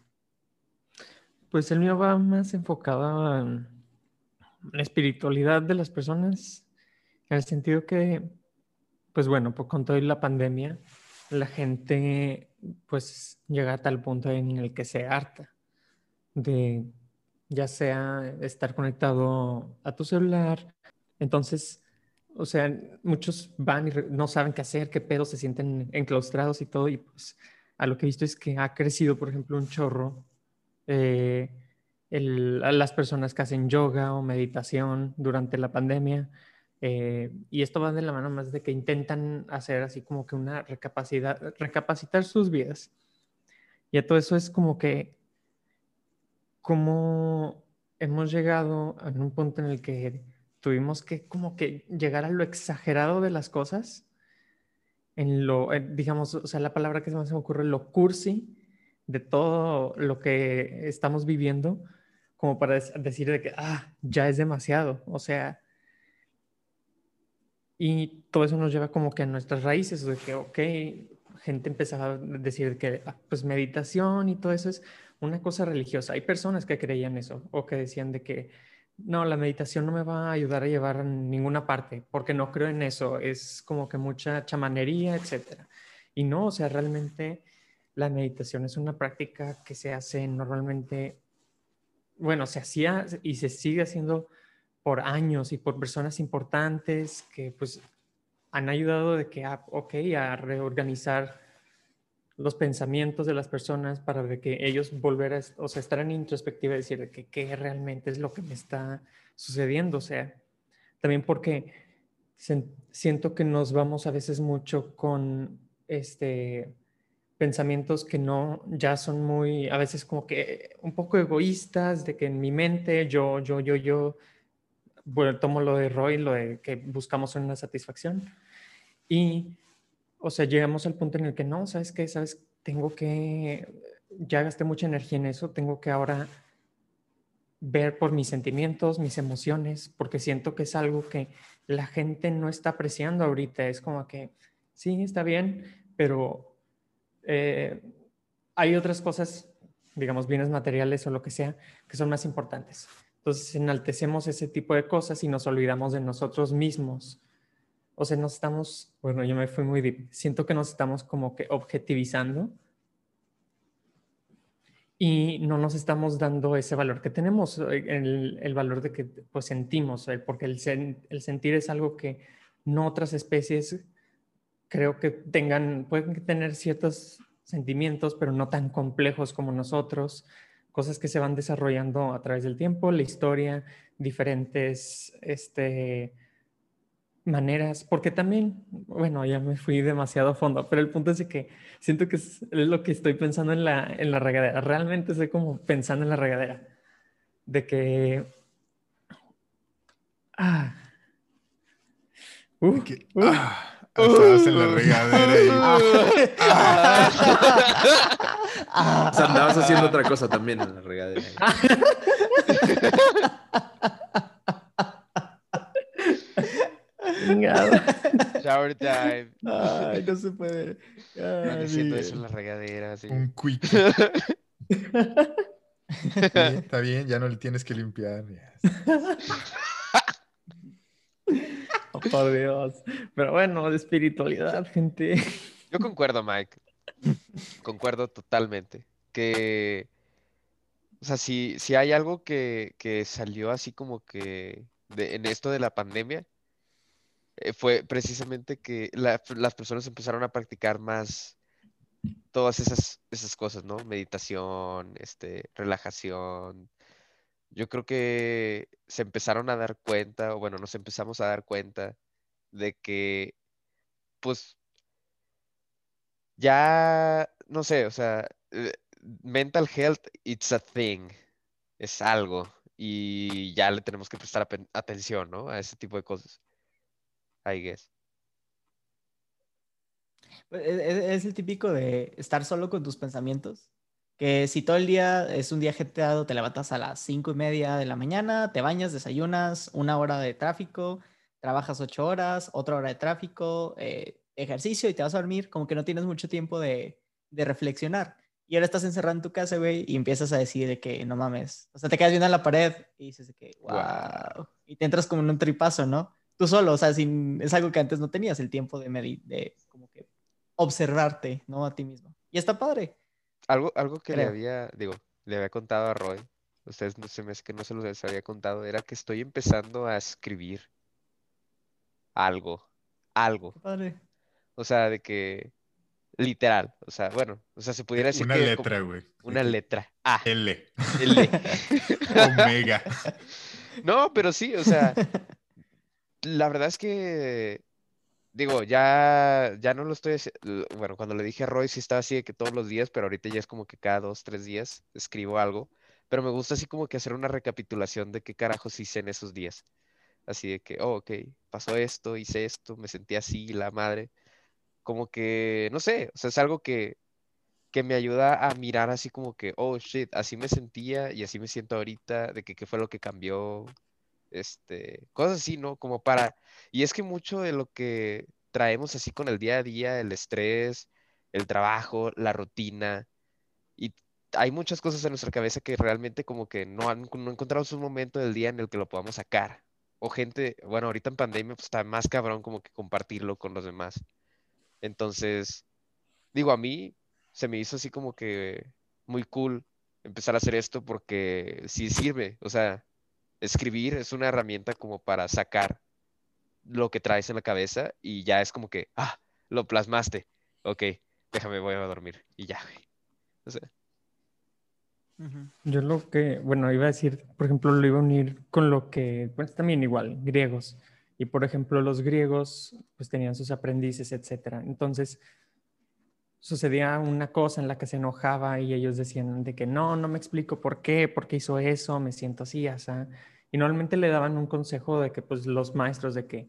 Pues 1.50 1.70
el 1.70 1.80
mío 1.80 1.96
va 1.96 2.16
más 2.18 2.52
enfocado 2.54 3.40
en 3.40 3.66
la 4.72 4.82
espiritualidad 4.82 5.62
de 5.62 5.74
las 5.74 5.90
personas, 5.90 6.66
en 7.28 7.38
el 7.38 7.44
sentido 7.44 7.86
que, 7.86 8.22
pues 9.12 9.26
bueno, 9.26 9.54
pues 9.54 9.68
con 9.68 9.84
toda 9.84 10.00
la 10.00 10.20
pandemia, 10.20 10.78
la 11.30 11.46
gente 11.46 12.54
pues 12.86 13.40
llega 13.48 13.72
a 13.72 13.78
tal 13.78 14.02
punto 14.02 14.30
en 14.30 14.58
el 14.58 14.74
que 14.74 14.84
se 14.84 15.06
harta 15.06 15.50
de 16.34 16.84
ya 17.48 17.66
sea 17.66 18.34
estar 18.40 18.74
conectado 18.74 19.78
a 19.82 19.92
tu 19.92 20.04
celular. 20.04 20.74
Entonces, 21.18 21.79
o 22.36 22.46
sea, 22.46 22.74
muchos 23.02 23.52
van 23.58 23.88
y 23.88 23.90
no 24.10 24.26
saben 24.26 24.52
qué 24.52 24.62
hacer, 24.62 24.90
qué 24.90 25.00
pedo, 25.00 25.24
se 25.24 25.36
sienten 25.36 25.88
enclaustrados 25.92 26.60
y 26.62 26.66
todo. 26.66 26.88
Y 26.88 26.98
pues 26.98 27.36
a 27.78 27.86
lo 27.86 27.96
que 27.96 28.06
he 28.06 28.08
visto 28.08 28.24
es 28.24 28.36
que 28.36 28.58
ha 28.58 28.74
crecido, 28.74 29.16
por 29.16 29.28
ejemplo, 29.28 29.56
un 29.56 29.68
chorro 29.68 30.24
eh, 30.86 31.50
las 32.10 32.92
personas 32.92 33.34
que 33.34 33.42
hacen 33.42 33.68
yoga 33.68 34.12
o 34.14 34.22
meditación 34.22 35.14
durante 35.16 35.58
la 35.58 35.70
pandemia. 35.70 36.28
eh, 36.80 37.30
y 37.50 37.62
esto 37.62 37.80
va 37.80 37.92
de 37.92 38.02
la 38.02 38.12
mano 38.12 38.30
más 38.30 38.50
de 38.52 38.62
que 38.62 38.70
intentan 38.72 39.46
hacer 39.50 39.82
así 39.82 40.02
como 40.02 40.26
que 40.26 40.34
una 40.34 40.62
recapacidad, 40.62 41.38
recapacitar 41.58 42.24
sus 42.24 42.50
vidas. 42.50 42.90
Y 43.92 43.98
a 43.98 44.06
todo 44.06 44.18
eso 44.18 44.34
es 44.36 44.50
como 44.50 44.78
que, 44.78 45.14
como 46.62 47.64
hemos 47.98 48.32
llegado 48.32 48.96
a 49.00 49.08
un 49.08 49.30
punto 49.30 49.60
en 49.60 49.68
el 49.68 49.82
que 49.82 50.24
tuvimos 50.60 51.02
que 51.02 51.26
como 51.26 51.56
que 51.56 51.84
llegar 51.88 52.24
a 52.24 52.30
lo 52.30 52.42
exagerado 52.44 53.20
de 53.20 53.30
las 53.30 53.48
cosas, 53.48 54.06
en 55.16 55.46
lo, 55.46 55.68
digamos, 55.90 56.34
o 56.34 56.46
sea, 56.46 56.60
la 56.60 56.72
palabra 56.72 57.02
que 57.02 57.10
más 57.10 57.28
se 57.28 57.34
me 57.34 57.40
ocurre, 57.40 57.64
lo 57.64 57.90
cursi 57.90 58.56
de 59.06 59.20
todo 59.20 59.94
lo 59.96 60.20
que 60.20 60.88
estamos 60.88 61.26
viviendo, 61.26 61.82
como 62.36 62.58
para 62.58 62.78
decir 62.78 63.30
de 63.30 63.42
que, 63.42 63.52
ah, 63.56 63.92
ya 64.02 64.28
es 64.28 64.36
demasiado, 64.36 65.02
o 65.06 65.18
sea, 65.18 65.60
y 67.76 68.24
todo 68.30 68.44
eso 68.44 68.56
nos 68.56 68.72
lleva 68.72 68.92
como 68.92 69.10
que 69.10 69.22
a 69.22 69.26
nuestras 69.26 69.62
raíces, 69.62 70.04
de 70.04 70.16
que, 70.16 70.34
ok, 70.34 70.58
gente 71.42 71.70
empezaba 71.70 72.12
a 72.14 72.18
decir 72.18 72.78
que, 72.78 73.02
ah, 73.06 73.16
pues 73.28 73.44
meditación 73.44 74.28
y 74.28 74.36
todo 74.36 74.52
eso 74.52 74.68
es 74.68 74.82
una 75.20 75.40
cosa 75.42 75.64
religiosa. 75.64 76.12
Hay 76.12 76.20
personas 76.20 76.66
que 76.66 76.78
creían 76.78 77.16
eso 77.16 77.42
o 77.50 77.66
que 77.66 77.76
decían 77.76 78.12
de 78.12 78.22
que, 78.22 78.50
no, 79.04 79.24
la 79.24 79.36
meditación 79.36 79.86
no 79.86 79.92
me 79.92 80.02
va 80.02 80.28
a 80.28 80.32
ayudar 80.32 80.62
a 80.62 80.68
llevar 80.68 80.98
a 80.98 81.04
ninguna 81.04 81.66
parte 81.66 82.04
porque 82.10 82.34
no 82.34 82.50
creo 82.50 82.68
en 82.68 82.82
eso, 82.82 83.18
es 83.18 83.62
como 83.62 83.88
que 83.88 83.98
mucha 83.98 84.44
chamanería, 84.44 85.14
etcétera. 85.16 85.68
Y 86.14 86.24
no, 86.24 86.46
o 86.46 86.50
sea, 86.50 86.68
realmente 86.68 87.42
la 87.94 88.08
meditación 88.08 88.64
es 88.64 88.76
una 88.76 88.96
práctica 88.96 89.62
que 89.64 89.74
se 89.74 89.92
hace 89.92 90.26
normalmente, 90.26 91.20
bueno, 92.16 92.46
se 92.46 92.60
hacía 92.60 93.06
y 93.22 93.34
se 93.34 93.48
sigue 93.48 93.82
haciendo 93.82 94.28
por 94.82 95.00
años 95.00 95.52
y 95.52 95.58
por 95.58 95.78
personas 95.78 96.20
importantes 96.20 97.24
que 97.34 97.52
pues 97.52 97.80
han 98.52 98.68
ayudado 98.68 99.16
de 99.16 99.28
que, 99.28 99.44
ah, 99.44 99.64
ok, 99.70 99.94
a 100.16 100.36
reorganizar 100.36 101.40
los 102.40 102.54
pensamientos 102.54 103.26
de 103.26 103.34
las 103.34 103.48
personas 103.48 104.00
para 104.00 104.22
de 104.22 104.40
que 104.40 104.58
ellos 104.60 104.98
volver 104.98 105.34
a, 105.34 105.40
o 105.58 105.68
sea, 105.68 105.80
estar 105.80 105.98
en 105.98 106.10
introspectiva 106.10 106.72
y 106.72 106.78
decir 106.78 106.98
de 106.98 107.10
que 107.10 107.26
qué 107.26 107.54
realmente 107.54 108.08
es 108.08 108.18
lo 108.18 108.32
que 108.32 108.40
me 108.40 108.54
está 108.54 109.02
sucediendo. 109.34 109.98
O 109.98 110.00
sea, 110.00 110.34
también 111.00 111.22
porque 111.22 111.70
siento 112.36 113.34
que 113.34 113.44
nos 113.44 113.72
vamos 113.72 114.06
a 114.06 114.10
veces 114.10 114.40
mucho 114.40 114.96
con 114.96 115.58
este 115.86 116.72
pensamientos 117.36 118.04
que 118.04 118.18
no 118.18 118.62
ya 118.68 118.96
son 118.96 119.22
muy 119.22 119.68
a 119.68 119.76
veces 119.76 120.04
como 120.04 120.26
que 120.26 120.76
un 120.82 120.94
poco 120.94 121.18
egoístas 121.18 122.04
de 122.04 122.16
que 122.16 122.26
en 122.26 122.40
mi 122.40 122.50
mente 122.50 123.08
yo 123.08 123.40
yo 123.40 123.60
yo 123.60 123.76
yo 123.76 124.16
bueno, 125.04 125.38
tomo 125.38 125.60
lo 125.60 125.76
de 125.76 125.88
Roy 125.88 126.18
lo 126.18 126.32
de 126.32 126.60
que 126.60 126.76
buscamos 126.76 127.34
una 127.36 127.56
satisfacción 127.56 128.30
y 129.08 129.56
o 130.20 130.30
sea 130.30 130.44
llegamos 130.44 130.86
al 130.86 130.94
punto 130.94 131.18
en 131.18 131.26
el 131.26 131.34
que 131.34 131.44
no 131.44 131.66
sabes 131.66 131.92
qué 131.92 132.06
sabes 132.06 132.42
tengo 132.62 132.94
que 132.94 133.66
ya 134.10 134.42
gasté 134.42 134.64
mucha 134.64 134.86
energía 134.86 135.18
en 135.18 135.26
eso 135.26 135.50
tengo 135.50 135.80
que 135.80 135.90
ahora 135.90 136.28
ver 137.60 137.98
por 137.98 138.10
mis 138.12 138.28
sentimientos, 138.28 138.98
mis 138.98 139.18
emociones, 139.18 139.92
porque 139.96 140.18
siento 140.18 140.54
que 140.54 140.64
es 140.64 140.74
algo 140.74 141.08
que 141.08 141.28
la 141.66 141.86
gente 141.86 142.30
no 142.30 142.48
está 142.48 142.70
apreciando 142.70 143.24
ahorita. 143.24 143.68
Es 143.68 143.80
como 143.80 144.06
que, 144.08 144.32
sí, 144.72 145.02
está 145.02 145.22
bien, 145.22 145.64
pero 145.96 146.56
eh, 147.22 147.80
hay 148.54 148.74
otras 148.74 149.02
cosas, 149.02 149.48
digamos, 149.94 150.26
bienes 150.26 150.48
materiales 150.48 151.06
o 151.06 151.10
lo 151.10 151.22
que 151.22 151.30
sea, 151.30 151.56
que 151.86 151.96
son 151.96 152.08
más 152.08 152.24
importantes. 152.24 152.88
Entonces 153.18 153.54
enaltecemos 153.54 154.26
ese 154.26 154.48
tipo 154.48 154.74
de 154.74 154.88
cosas 154.88 155.22
y 155.22 155.28
nos 155.28 155.46
olvidamos 155.46 155.92
de 155.92 156.00
nosotros 156.00 156.52
mismos. 156.52 157.20
O 158.00 158.06
sea, 158.06 158.16
nos 158.16 158.32
estamos, 158.32 158.94
bueno, 159.02 159.22
yo 159.24 159.34
me 159.34 159.46
fui 159.46 159.62
muy 159.62 159.82
deep. 159.82 160.08
Siento 160.10 160.46
que 160.46 160.54
nos 160.54 160.70
estamos 160.70 161.04
como 161.04 161.36
que 161.36 161.46
objetivizando 161.50 162.50
y 164.96 165.38
no 165.40 165.58
nos 165.58 165.74
estamos 165.74 166.18
dando 166.18 166.56
ese 166.56 166.74
valor 166.74 167.02
que 167.02 167.10
tenemos, 167.10 167.58
eh, 167.58 167.84
el, 167.88 168.38
el 168.40 168.54
valor 168.54 168.80
de 168.80 168.92
que 168.92 169.04
pues 169.04 169.44
sentimos, 169.44 170.08
eh, 170.08 170.18
porque 170.18 170.46
el, 170.46 170.96
el, 171.10 171.20
sentir 171.20 171.52
es 171.52 171.68
algo 171.68 171.98
que 171.98 172.20
no 172.64 172.86
otras 172.86 173.12
especies 173.12 173.84
creo 174.68 174.98
que 174.98 175.10
tengan, 175.10 175.84
pueden 175.86 176.24
tener 176.24 176.54
ciertos 176.54 177.18
sentimientos, 177.42 178.14
pero 178.14 178.32
no 178.32 178.48
tan 178.48 178.70
complejos 178.70 179.34
como 179.34 179.52
nosotros, 179.52 180.24
cosas 180.72 180.98
que 180.98 181.08
se 181.08 181.18
van 181.18 181.34
desarrollando 181.34 182.14
a 182.14 182.22
través 182.22 182.44
del 182.44 182.56
tiempo, 182.56 182.92
la 182.92 183.02
historia, 183.02 183.62
diferentes, 183.98 185.12
este, 185.20 186.14
maneras, 187.30 187.84
porque 187.84 188.10
también, 188.10 188.64
bueno, 188.70 189.24
ya 189.24 189.38
me 189.38 189.56
fui 189.56 189.80
demasiado 189.80 190.30
a 190.30 190.34
fondo, 190.34 190.68
pero 190.68 190.82
el 190.82 190.90
punto 190.90 191.10
es 191.10 191.24
que 191.24 191.48
siento 191.78 192.08
que 192.08 192.16
es, 192.16 192.44
lo 192.50 192.82
que 192.82 192.92
estoy 192.92 193.14
pensando 193.14 193.52
en 193.52 193.64
la, 193.64 193.94
en 193.98 194.10
la 194.10 194.18
regadera. 194.18 194.60
Realmente 194.60 195.12
estoy 195.12 195.28
como 195.28 195.58
pensando 195.58 196.04
en 196.04 196.10
la 196.10 196.16
regadera. 196.16 196.66
De 197.46 197.66
que... 197.66 198.26
Ah. 200.36 200.74
Uh, 202.60 202.82
uh, 203.14 203.22
ah, 203.22 203.88
estabas 203.94 204.46
en 204.46 204.58
la 204.58 204.68
uh. 204.68 204.74
regadera 204.74 205.42
y... 205.42 205.48
Ah. 208.72 209.10
andabas 209.16 209.56
haciendo 209.56 209.86
otra 209.86 210.02
cosa 210.02 210.28
también 210.28 210.60
en 210.60 210.74
la 210.74 210.80
regadera. 210.80 211.22
Shower 217.40 218.74
time. 218.76 219.30
Ay, 219.44 220.04
no 220.06 220.16
se 220.16 220.30
puede. 220.32 220.78
Ay, 221.16 221.68
siento 221.68 221.96
eso 221.96 222.14
en 222.14 222.22
la 222.22 222.28
regadera. 222.28 222.94
Un 223.08 223.32
quick. 223.32 223.68
está, 226.16 226.80
bien, 226.80 227.06
ya 227.06 227.18
no 227.18 227.28
le 227.28 227.36
tienes 227.36 227.64
que 227.64 227.74
limpiar. 227.74 228.24
Oh, 231.92 231.98
por 231.98 232.32
Dios. 232.32 232.84
Pero 233.16 233.32
bueno, 233.32 233.68
de 233.68 233.76
espiritualidad, 233.76 234.64
gente. 234.72 235.16
Yo 235.72 235.80
concuerdo, 235.80 236.22
Mike. 236.22 236.56
Concuerdo 237.62 238.06
totalmente. 238.06 238.86
Que, 239.10 239.88
o 241.00 241.04
sea, 241.04 241.16
si, 241.16 241.56
si 241.58 241.74
hay 241.74 241.90
algo 241.90 242.22
que, 242.22 242.76
que 242.78 243.04
salió 243.04 243.50
así 243.50 243.72
como 243.72 244.04
que 244.04 244.66
de, 244.88 245.16
en 245.16 245.26
esto 245.26 245.50
de 245.50 245.58
la 245.58 245.70
pandemia, 245.70 246.24
eh, 247.40 247.52
fue 247.54 247.84
precisamente 247.84 248.60
que 248.60 248.90
las 248.94 249.54
personas 249.54 249.86
empezaron 249.86 250.22
a 250.22 250.32
practicar 250.32 250.78
más 250.78 251.38
todas 252.32 252.60
esas, 252.60 253.00
esas 253.10 253.36
cosas, 253.36 253.64
¿no? 253.64 253.78
Meditación, 253.84 254.94
este, 254.98 255.50
relajación. 255.54 256.70
Yo 257.50 257.68
creo 257.68 257.86
que 257.86 258.68
se 258.88 259.02
empezaron 259.02 259.50
a 259.50 259.56
dar 259.56 259.78
cuenta, 259.84 260.34
o 260.36 260.38
bueno, 260.38 260.58
nos 260.58 260.74
empezamos 260.74 261.20
a 261.20 261.26
dar 261.26 261.44
cuenta 261.44 261.96
de 262.52 262.74
que, 262.74 263.36
pues, 264.20 264.56
ya, 266.36 267.28
no 267.48 267.64
sé, 267.64 267.86
o 267.86 267.90
sea, 267.90 268.26
eh, 268.50 268.72
mental 269.22 269.68
health, 269.74 270.06
it's 270.24 270.52
a 270.52 270.58
thing, 270.58 271.08
es 271.78 272.02
algo, 272.02 272.52
y 272.76 273.54
ya 273.54 273.70
le 273.70 273.82
tenemos 273.82 274.08
que 274.08 274.18
prestar 274.18 274.48
atención, 274.72 275.30
¿no? 275.30 275.48
A 275.48 275.58
ese 275.58 275.76
tipo 275.76 275.96
de 275.96 276.04
cosas. 276.04 276.40
I 277.46 277.60
guess. 277.62 277.90
Pues, 280.48 280.62
e, 280.62 280.70
e, 280.70 281.14
es, 281.14 281.24
el 281.24 281.34
típico 281.34 281.72
de 281.72 282.14
estar 282.16 282.44
solo 282.44 282.70
con 282.70 282.82
tus 282.82 282.96
pensamientos. 282.96 283.70
Que 284.18 284.48
si 284.48 284.62
todo 284.62 284.76
el 284.76 284.86
día 284.86 285.34
es 285.34 285.50
un 285.50 285.60
día 285.60 285.70
ajetreado, 285.70 286.26
te 286.26 286.34
levantas 286.34 286.72
a 286.72 286.78
las 286.78 287.00
cinco 287.00 287.30
y 287.30 287.34
media 287.34 287.76
de 287.76 287.86
la 287.86 287.96
mañana, 287.96 288.52
te 288.52 288.60
bañas, 288.60 288.92
desayunas, 288.92 289.70
una 289.72 289.96
hora 289.98 290.18
de 290.18 290.34
tráfico, 290.34 291.00
trabajas 291.40 291.80
ocho 291.80 292.06
horas, 292.06 292.50
otra 292.52 292.76
hora 292.76 292.88
de 292.88 292.96
tráfico, 292.96 293.74
eh, 293.78 294.20
ejercicio 294.36 294.90
y 294.90 294.94
te 294.94 295.02
vas 295.02 295.14
a 295.14 295.18
dormir, 295.18 295.48
como 295.48 295.66
que 295.66 295.74
no 295.74 295.84
tienes 295.86 296.04
mucho 296.04 296.28
tiempo 296.28 296.60
de, 296.60 297.00
de 297.30 297.44
reflexionar. 297.46 298.18
Y 298.46 298.56
ahora 298.56 298.66
estás 298.66 298.84
encerrado 298.84 299.16
en 299.16 299.22
tu 299.22 299.32
casa, 299.32 299.56
güey, 299.56 299.84
y 299.88 299.96
empiezas 299.96 300.32
a 300.32 300.38
decir 300.38 300.68
de 300.68 300.80
que 300.80 301.04
no 301.06 301.16
mames. 301.16 301.70
O 301.72 301.78
sea, 301.78 301.88
te 301.88 301.96
quedas 301.96 302.10
viendo 302.10 302.26
en 302.26 302.32
la 302.32 302.42
pared 302.42 302.74
y 302.98 303.06
dices 303.06 303.28
de 303.28 303.34
que, 303.34 303.52
wow. 303.62 304.46
Y 304.66 304.76
te 304.76 304.84
entras 304.84 305.06
como 305.06 305.22
en 305.22 305.30
un 305.30 305.38
tripazo, 305.38 305.86
¿no? 305.86 306.19
Tú 306.40 306.48
solo, 306.48 306.72
o 306.72 306.78
sea, 306.78 306.94
sin, 306.94 307.38
es 307.42 307.52
algo 307.52 307.70
que 307.70 307.80
antes 307.80 308.00
no 308.00 308.08
tenías 308.08 308.40
el 308.40 308.48
tiempo 308.48 308.80
de, 308.80 308.88
medir, 308.88 309.20
de 309.24 309.54
como 309.68 309.90
que 309.90 310.08
observarte, 310.54 311.44
¿no? 311.46 311.66
A 311.66 311.74
ti 311.74 311.84
mismo. 311.84 312.16
Y 312.30 312.38
está 312.38 312.58
padre. 312.58 312.96
Algo, 313.46 313.70
algo 313.74 314.00
que 314.00 314.16
le 314.16 314.24
había, 314.24 314.70
digo, 314.74 314.94
le 315.26 315.36
había 315.36 315.50
contado 315.50 315.88
a 315.88 315.92
Roy, 315.92 316.18
ustedes 316.64 316.96
no 316.96 317.08
se 317.08 317.22
me 317.22 317.32
hace 317.32 317.42
que 317.42 317.52
no 317.52 317.62
se 317.62 317.74
los 317.74 318.04
había 318.04 318.22
contado, 318.22 318.64
era 318.64 318.80
que 318.80 318.94
estoy 318.94 319.20
empezando 319.20 319.86
a 319.86 319.98
escribir 319.98 320.62
algo, 322.14 322.66
algo. 323.12 323.52
padre. 323.52 324.00
O 324.54 324.64
sea, 324.64 324.88
de 324.88 325.02
que, 325.02 325.52
literal, 326.16 326.74
o 326.86 326.90
sea, 326.90 327.10
bueno, 327.10 327.38
o 327.52 327.60
sea, 327.60 327.74
se 327.74 327.84
pudiera 327.84 328.06
decir 328.06 328.24
una 328.24 328.36
letra, 328.36 328.80
güey. 328.80 329.02
Una 329.24 329.42
letra. 329.42 329.92
Ah. 330.04 330.22
L. 330.24 330.68
L. 331.00 331.30
Omega. 332.32 332.82
No, 333.84 334.12
pero 334.12 334.32
sí, 334.32 334.54
o 334.56 334.64
sea, 334.64 334.94
la 336.22 336.48
verdad 336.48 336.68
es 336.68 336.78
que, 336.78 337.64
digo, 338.32 338.62
ya, 338.62 339.56
ya 339.60 339.74
no 339.74 339.84
lo 339.84 339.92
estoy 339.92 340.16
Bueno, 340.78 340.96
cuando 340.96 341.14
le 341.14 341.24
dije 341.24 341.44
a 341.44 341.46
Roy, 341.46 341.68
sí 341.68 341.80
estaba 341.80 342.00
así 342.00 342.16
de 342.16 342.24
que 342.24 342.34
todos 342.34 342.52
los 342.54 342.68
días, 342.68 342.90
pero 342.90 343.06
ahorita 343.06 343.28
ya 343.30 343.40
es 343.40 343.46
como 343.46 343.66
que 343.66 343.76
cada 343.78 344.00
dos, 344.00 344.24
tres 344.24 344.44
días 344.44 344.84
escribo 344.94 345.38
algo. 345.38 345.70
Pero 346.08 346.22
me 346.22 346.30
gusta 346.30 346.54
así 346.54 346.66
como 346.66 346.88
que 346.88 346.96
hacer 346.98 347.12
una 347.14 347.28
recapitulación 347.28 348.12
de 348.12 348.22
qué 348.22 348.34
carajos 348.34 348.80
hice 348.80 349.00
en 349.00 349.08
esos 349.08 349.34
días. 349.34 349.64
Así 350.26 350.50
de 350.50 350.60
que, 350.60 350.78
oh, 350.80 350.96
ok, 350.96 351.12
pasó 351.50 351.76
esto, 351.76 352.16
hice 352.16 352.44
esto, 352.44 352.76
me 352.76 352.88
sentí 352.88 353.16
así, 353.16 353.48
la 353.48 353.70
madre. 353.70 354.10
Como 354.82 355.08
que, 355.08 355.70
no 355.72 355.80
sé, 355.80 356.10
o 356.14 356.18
sea, 356.18 356.28
es 356.30 356.38
algo 356.38 356.60
que, 356.60 356.98
que 357.72 357.82
me 357.82 357.94
ayuda 357.94 358.48
a 358.48 358.54
mirar 358.54 358.90
así 358.90 359.10
como 359.10 359.34
que, 359.34 359.54
oh, 359.56 359.78
shit, 359.78 360.14
así 360.14 360.36
me 360.36 360.48
sentía 360.48 361.12
y 361.12 361.22
así 361.24 361.38
me 361.38 361.48
siento 361.48 361.76
ahorita, 361.76 362.32
de 362.32 362.42
que 362.44 362.54
qué 362.54 362.66
fue 362.66 362.78
lo 362.78 362.88
que 362.88 363.00
cambió, 363.00 363.66
este, 364.30 365.08
cosas 365.12 365.38
así, 365.38 365.56
¿no? 365.56 365.76
Como 365.76 366.02
para, 366.02 366.36
y 366.72 366.82
es 366.82 366.92
que 366.92 367.02
mucho 367.02 367.40
de 367.40 367.52
lo 367.52 367.66
que 367.66 368.26
traemos 368.50 368.94
así 368.94 369.10
con 369.12 369.28
el 369.28 369.38
día 369.38 369.58
a 369.58 369.62
día, 369.62 370.00
el 370.00 370.12
estrés, 370.12 370.88
el 371.32 371.46
trabajo, 371.46 372.10
la 372.16 372.32
rutina, 372.32 373.08
y 373.76 373.94
hay 374.32 374.50
muchas 374.50 374.80
cosas 374.80 375.04
en 375.04 375.12
nuestra 375.12 375.30
cabeza 375.30 375.60
que 375.60 375.76
realmente 375.76 376.24
como 376.24 376.48
que 376.48 376.66
no, 376.66 376.88
han, 376.90 377.08
no 377.14 377.30
encontramos 377.30 377.72
un 377.72 377.80
momento 377.80 378.18
del 378.20 378.34
día 378.34 378.50
en 378.50 378.60
el 378.60 378.68
que 378.68 378.78
lo 378.78 378.88
podamos 378.88 379.16
sacar. 379.16 379.62
O 379.98 380.10
gente, 380.10 380.56
bueno, 380.64 380.86
ahorita 380.88 381.10
en 381.10 381.16
pandemia 381.16 381.56
pues 381.56 381.66
está 381.66 381.84
más 381.84 382.08
cabrón 382.08 382.42
como 382.42 382.62
que 382.62 382.70
compartirlo 382.72 383.36
con 383.36 383.54
los 383.54 383.64
demás. 383.64 384.02
Entonces, 384.80 385.66
digo, 386.32 386.52
a 386.52 386.56
mí 386.56 386.94
se 387.32 387.48
me 387.48 387.58
hizo 387.58 387.76
así 387.76 387.90
como 387.90 388.14
que 388.14 388.72
muy 389.06 389.24
cool 389.24 389.64
empezar 390.04 390.34
a 390.34 390.38
hacer 390.38 390.54
esto 390.54 390.84
porque 390.84 391.62
sí 391.66 391.90
sirve, 391.90 392.38
o 392.40 392.48
sea, 392.50 392.84
escribir 393.40 393.94
es 393.94 394.12
una 394.12 394.28
herramienta 394.28 394.72
como 394.74 394.98
para 394.98 395.28
sacar 395.28 395.80
lo 396.64 396.90
que 396.90 397.00
traes 397.00 397.30
en 397.30 397.36
la 397.36 397.42
cabeza 397.42 397.92
y 398.02 398.24
ya 398.24 398.40
es 398.40 398.52
como 398.52 398.68
que, 398.68 398.88
ah, 398.96 399.18
lo 399.48 399.66
plasmaste, 399.66 400.26
ok, 400.62 400.82
déjame, 401.32 401.58
voy 401.58 401.74
a 401.74 401.78
dormir. 401.80 402.24
Y 402.36 402.46
ya. 402.46 402.58
O 403.46 403.50
sea. 403.50 403.70
Yo 405.64 405.80
lo 405.80 406.08
que, 406.10 406.38
bueno, 406.38 406.70
iba 406.72 406.84
a 406.84 406.88
decir, 406.88 407.24
por 407.38 407.46
ejemplo, 407.46 407.72
lo 407.72 407.86
iba 407.86 407.98
a 407.98 408.02
unir 408.02 408.42
con 408.50 408.68
lo 408.68 408.90
que, 408.90 409.30
pues 409.34 409.54
también 409.54 409.82
igual, 409.82 410.18
griegos. 410.22 410.76
Y 411.16 411.24
por 411.24 411.42
ejemplo, 411.42 411.80
los 411.80 412.02
griegos, 412.02 412.76
pues 412.96 413.08
tenían 413.08 413.34
sus 413.34 413.50
aprendices, 413.50 414.12
etcétera. 414.12 414.62
Entonces, 414.64 415.18
sucedía 416.40 416.98
una 416.98 417.30
cosa 417.32 417.60
en 417.60 417.68
la 417.68 417.78
que 417.78 417.86
se 417.86 417.96
enojaba 417.96 418.60
y 418.60 418.72
ellos 418.72 418.96
decían 418.96 419.44
de 419.44 419.54
que 419.54 419.66
no, 419.66 419.94
no 419.94 420.08
me 420.08 420.18
explico 420.18 420.60
por 420.60 420.82
qué, 420.82 421.06
por 421.06 421.28
qué 421.28 421.36
hizo 421.36 421.58
eso, 421.58 422.00
me 422.00 422.12
siento 422.12 422.44
así. 422.44 422.66
Y 423.52 423.58
normalmente 423.58 423.96
le 423.96 424.08
daban 424.08 424.38
un 424.38 424.46
consejo 424.46 425.00
de 425.00 425.12
que, 425.12 425.22
pues, 425.22 425.46
los 425.46 425.74
maestros 425.74 426.14
de 426.14 426.26
que, 426.26 426.48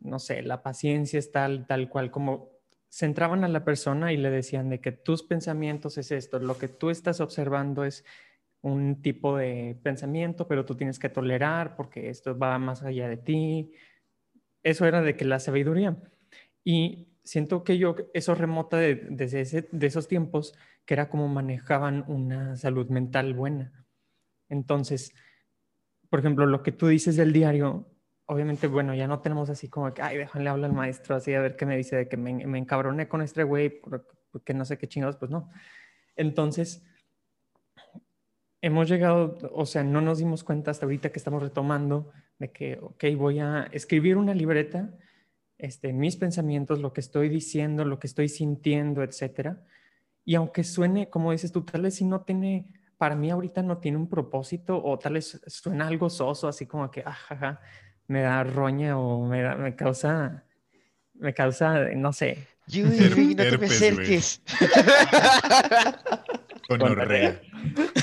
no 0.00 0.18
sé, 0.18 0.42
la 0.42 0.62
paciencia 0.62 1.18
es 1.18 1.32
tal, 1.32 1.66
tal 1.66 1.88
cual, 1.88 2.10
como 2.10 2.50
centraban 2.88 3.42
a 3.44 3.48
la 3.48 3.64
persona 3.64 4.12
y 4.12 4.16
le 4.16 4.30
decían 4.30 4.70
de 4.70 4.80
que 4.80 4.92
tus 4.92 5.22
pensamientos 5.24 5.98
es 5.98 6.12
esto, 6.12 6.38
lo 6.38 6.56
que 6.56 6.68
tú 6.68 6.90
estás 6.90 7.20
observando 7.20 7.84
es 7.84 8.04
un 8.62 9.02
tipo 9.02 9.36
de 9.36 9.78
pensamiento, 9.82 10.46
pero 10.46 10.64
tú 10.64 10.76
tienes 10.76 10.98
que 10.98 11.08
tolerar 11.08 11.76
porque 11.76 12.10
esto 12.10 12.38
va 12.38 12.58
más 12.58 12.82
allá 12.82 13.08
de 13.08 13.16
ti. 13.16 13.72
Eso 14.62 14.86
era 14.86 15.02
de 15.02 15.16
que 15.16 15.24
la 15.24 15.38
sabiduría. 15.38 15.96
Y 16.64 17.08
siento 17.26 17.64
que 17.64 17.78
yo, 17.78 17.96
eso 18.14 18.34
remota 18.34 18.78
de, 18.78 18.96
desde 19.10 19.68
de 19.72 19.86
esos 19.88 20.08
tiempos, 20.08 20.54
que 20.86 20.94
era 20.94 21.10
como 21.10 21.28
manejaban 21.28 22.04
una 22.08 22.56
salud 22.56 22.88
mental 22.88 23.34
buena. 23.34 23.86
Entonces, 24.50 25.12
por 26.10 26.20
ejemplo, 26.20 26.46
lo 26.46 26.62
que 26.62 26.72
tú 26.72 26.86
dices 26.88 27.16
del 27.16 27.32
diario, 27.32 27.86
obviamente, 28.26 28.66
bueno, 28.68 28.94
ya 28.94 29.08
no 29.08 29.20
tenemos 29.20 29.50
así 29.50 29.68
como 29.68 29.92
que, 29.92 30.02
ay, 30.02 30.18
déjale 30.18 30.48
hablar 30.50 30.70
al 30.70 30.76
maestro, 30.76 31.16
así 31.16 31.34
a 31.34 31.40
ver 31.40 31.56
qué 31.56 31.66
me 31.66 31.76
dice, 31.76 31.96
de 31.96 32.08
que 32.08 32.16
me, 32.16 32.46
me 32.46 32.58
encabroné 32.58 33.08
con 33.08 33.22
este 33.22 33.42
güey, 33.44 33.70
por- 33.80 34.06
porque 34.30 34.54
no 34.54 34.64
sé 34.64 34.78
qué 34.78 34.88
chingados, 34.88 35.16
pues 35.16 35.30
no. 35.30 35.50
Entonces, 36.16 36.84
hemos 38.62 38.88
llegado, 38.88 39.38
o 39.52 39.66
sea, 39.66 39.84
no 39.84 40.00
nos 40.00 40.18
dimos 40.18 40.44
cuenta 40.44 40.70
hasta 40.70 40.86
ahorita 40.86 41.10
que 41.12 41.18
estamos 41.18 41.42
retomando 41.42 42.12
de 42.38 42.52
que, 42.52 42.78
ok, 42.80 43.04
voy 43.16 43.38
a 43.40 43.68
escribir 43.72 44.16
una 44.16 44.34
libreta, 44.34 44.90
este, 45.58 45.92
mis 45.92 46.16
pensamientos, 46.16 46.80
lo 46.80 46.92
que 46.92 47.00
estoy 47.00 47.28
diciendo, 47.28 47.84
lo 47.84 47.98
que 47.98 48.06
estoy 48.06 48.28
sintiendo, 48.28 49.02
etcétera. 49.02 49.62
Y 50.24 50.34
aunque 50.34 50.64
suene, 50.64 51.08
como 51.08 51.32
dices 51.32 51.52
tú, 51.52 51.62
tal 51.64 51.82
vez 51.82 51.94
si 51.94 52.04
no 52.04 52.22
tiene, 52.22 52.66
para 52.98 53.14
mí 53.14 53.30
ahorita 53.30 53.62
no 53.62 53.78
tiene 53.78 53.96
un 53.98 54.08
propósito 54.08 54.82
o 54.82 54.98
tal 54.98 55.14
vez 55.14 55.40
suena 55.46 55.86
algo 55.86 56.10
soso, 56.10 56.48
así 56.48 56.66
como 56.66 56.90
que, 56.90 57.02
ajaja, 57.06 57.60
me 58.08 58.22
da 58.22 58.42
roña 58.44 58.98
o 58.98 59.26
me, 59.26 59.42
da- 59.42 59.56
me 59.56 59.74
causa, 59.76 60.44
me 61.14 61.32
causa, 61.32 61.88
no 61.94 62.12
sé, 62.12 62.46
Yui, 62.68 63.34
no 63.36 63.44
te 63.44 63.58
me 63.58 63.66
acerques. 63.66 64.42
Gonorrea. 66.68 67.40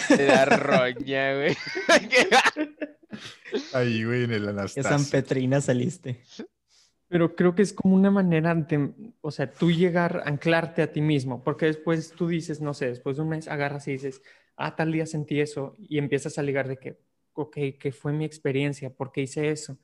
Te 0.07 0.25
da 0.25 0.45
roña, 0.45 1.35
güey. 1.35 1.57
Ahí, 3.73 4.03
güey, 4.05 4.23
en 4.23 4.31
el 4.31 4.43
Que 4.43 4.49
Anastasia. 4.49 4.83
San 4.83 5.05
Petrina 5.05 5.59
saliste. 5.61 6.21
Pero 7.13 7.35
creo 7.35 7.53
que 7.53 7.61
es 7.61 7.73
como 7.73 7.93
una 7.95 8.09
manera 8.09 8.55
de, 8.55 8.91
o 9.21 9.29
sea, 9.29 9.51
tú 9.53 9.69
llegar, 9.71 10.23
anclarte 10.25 10.81
a 10.81 10.91
ti 10.91 10.99
mismo, 10.99 11.43
porque 11.43 11.67
después 11.67 12.11
tú 12.13 12.27
dices, 12.27 12.59
no 12.59 12.73
sé, 12.73 12.87
después 12.87 13.17
de 13.17 13.21
un 13.21 13.29
mes 13.29 13.47
agarras 13.47 13.87
y 13.87 13.91
dices, 13.91 14.23
ah, 14.57 14.75
tal 14.75 14.91
día 14.91 15.05
sentí 15.05 15.39
eso, 15.39 15.75
y 15.77 15.99
empiezas 15.99 16.39
a 16.39 16.41
ligar 16.43 16.67
de 16.67 16.77
que, 16.77 16.97
ok, 17.33 17.55
¿qué 17.79 17.91
fue 17.91 18.13
mi 18.13 18.25
experiencia? 18.25 18.89
¿Por 18.89 19.11
qué 19.11 19.21
hice 19.21 19.51
eso? 19.51 19.77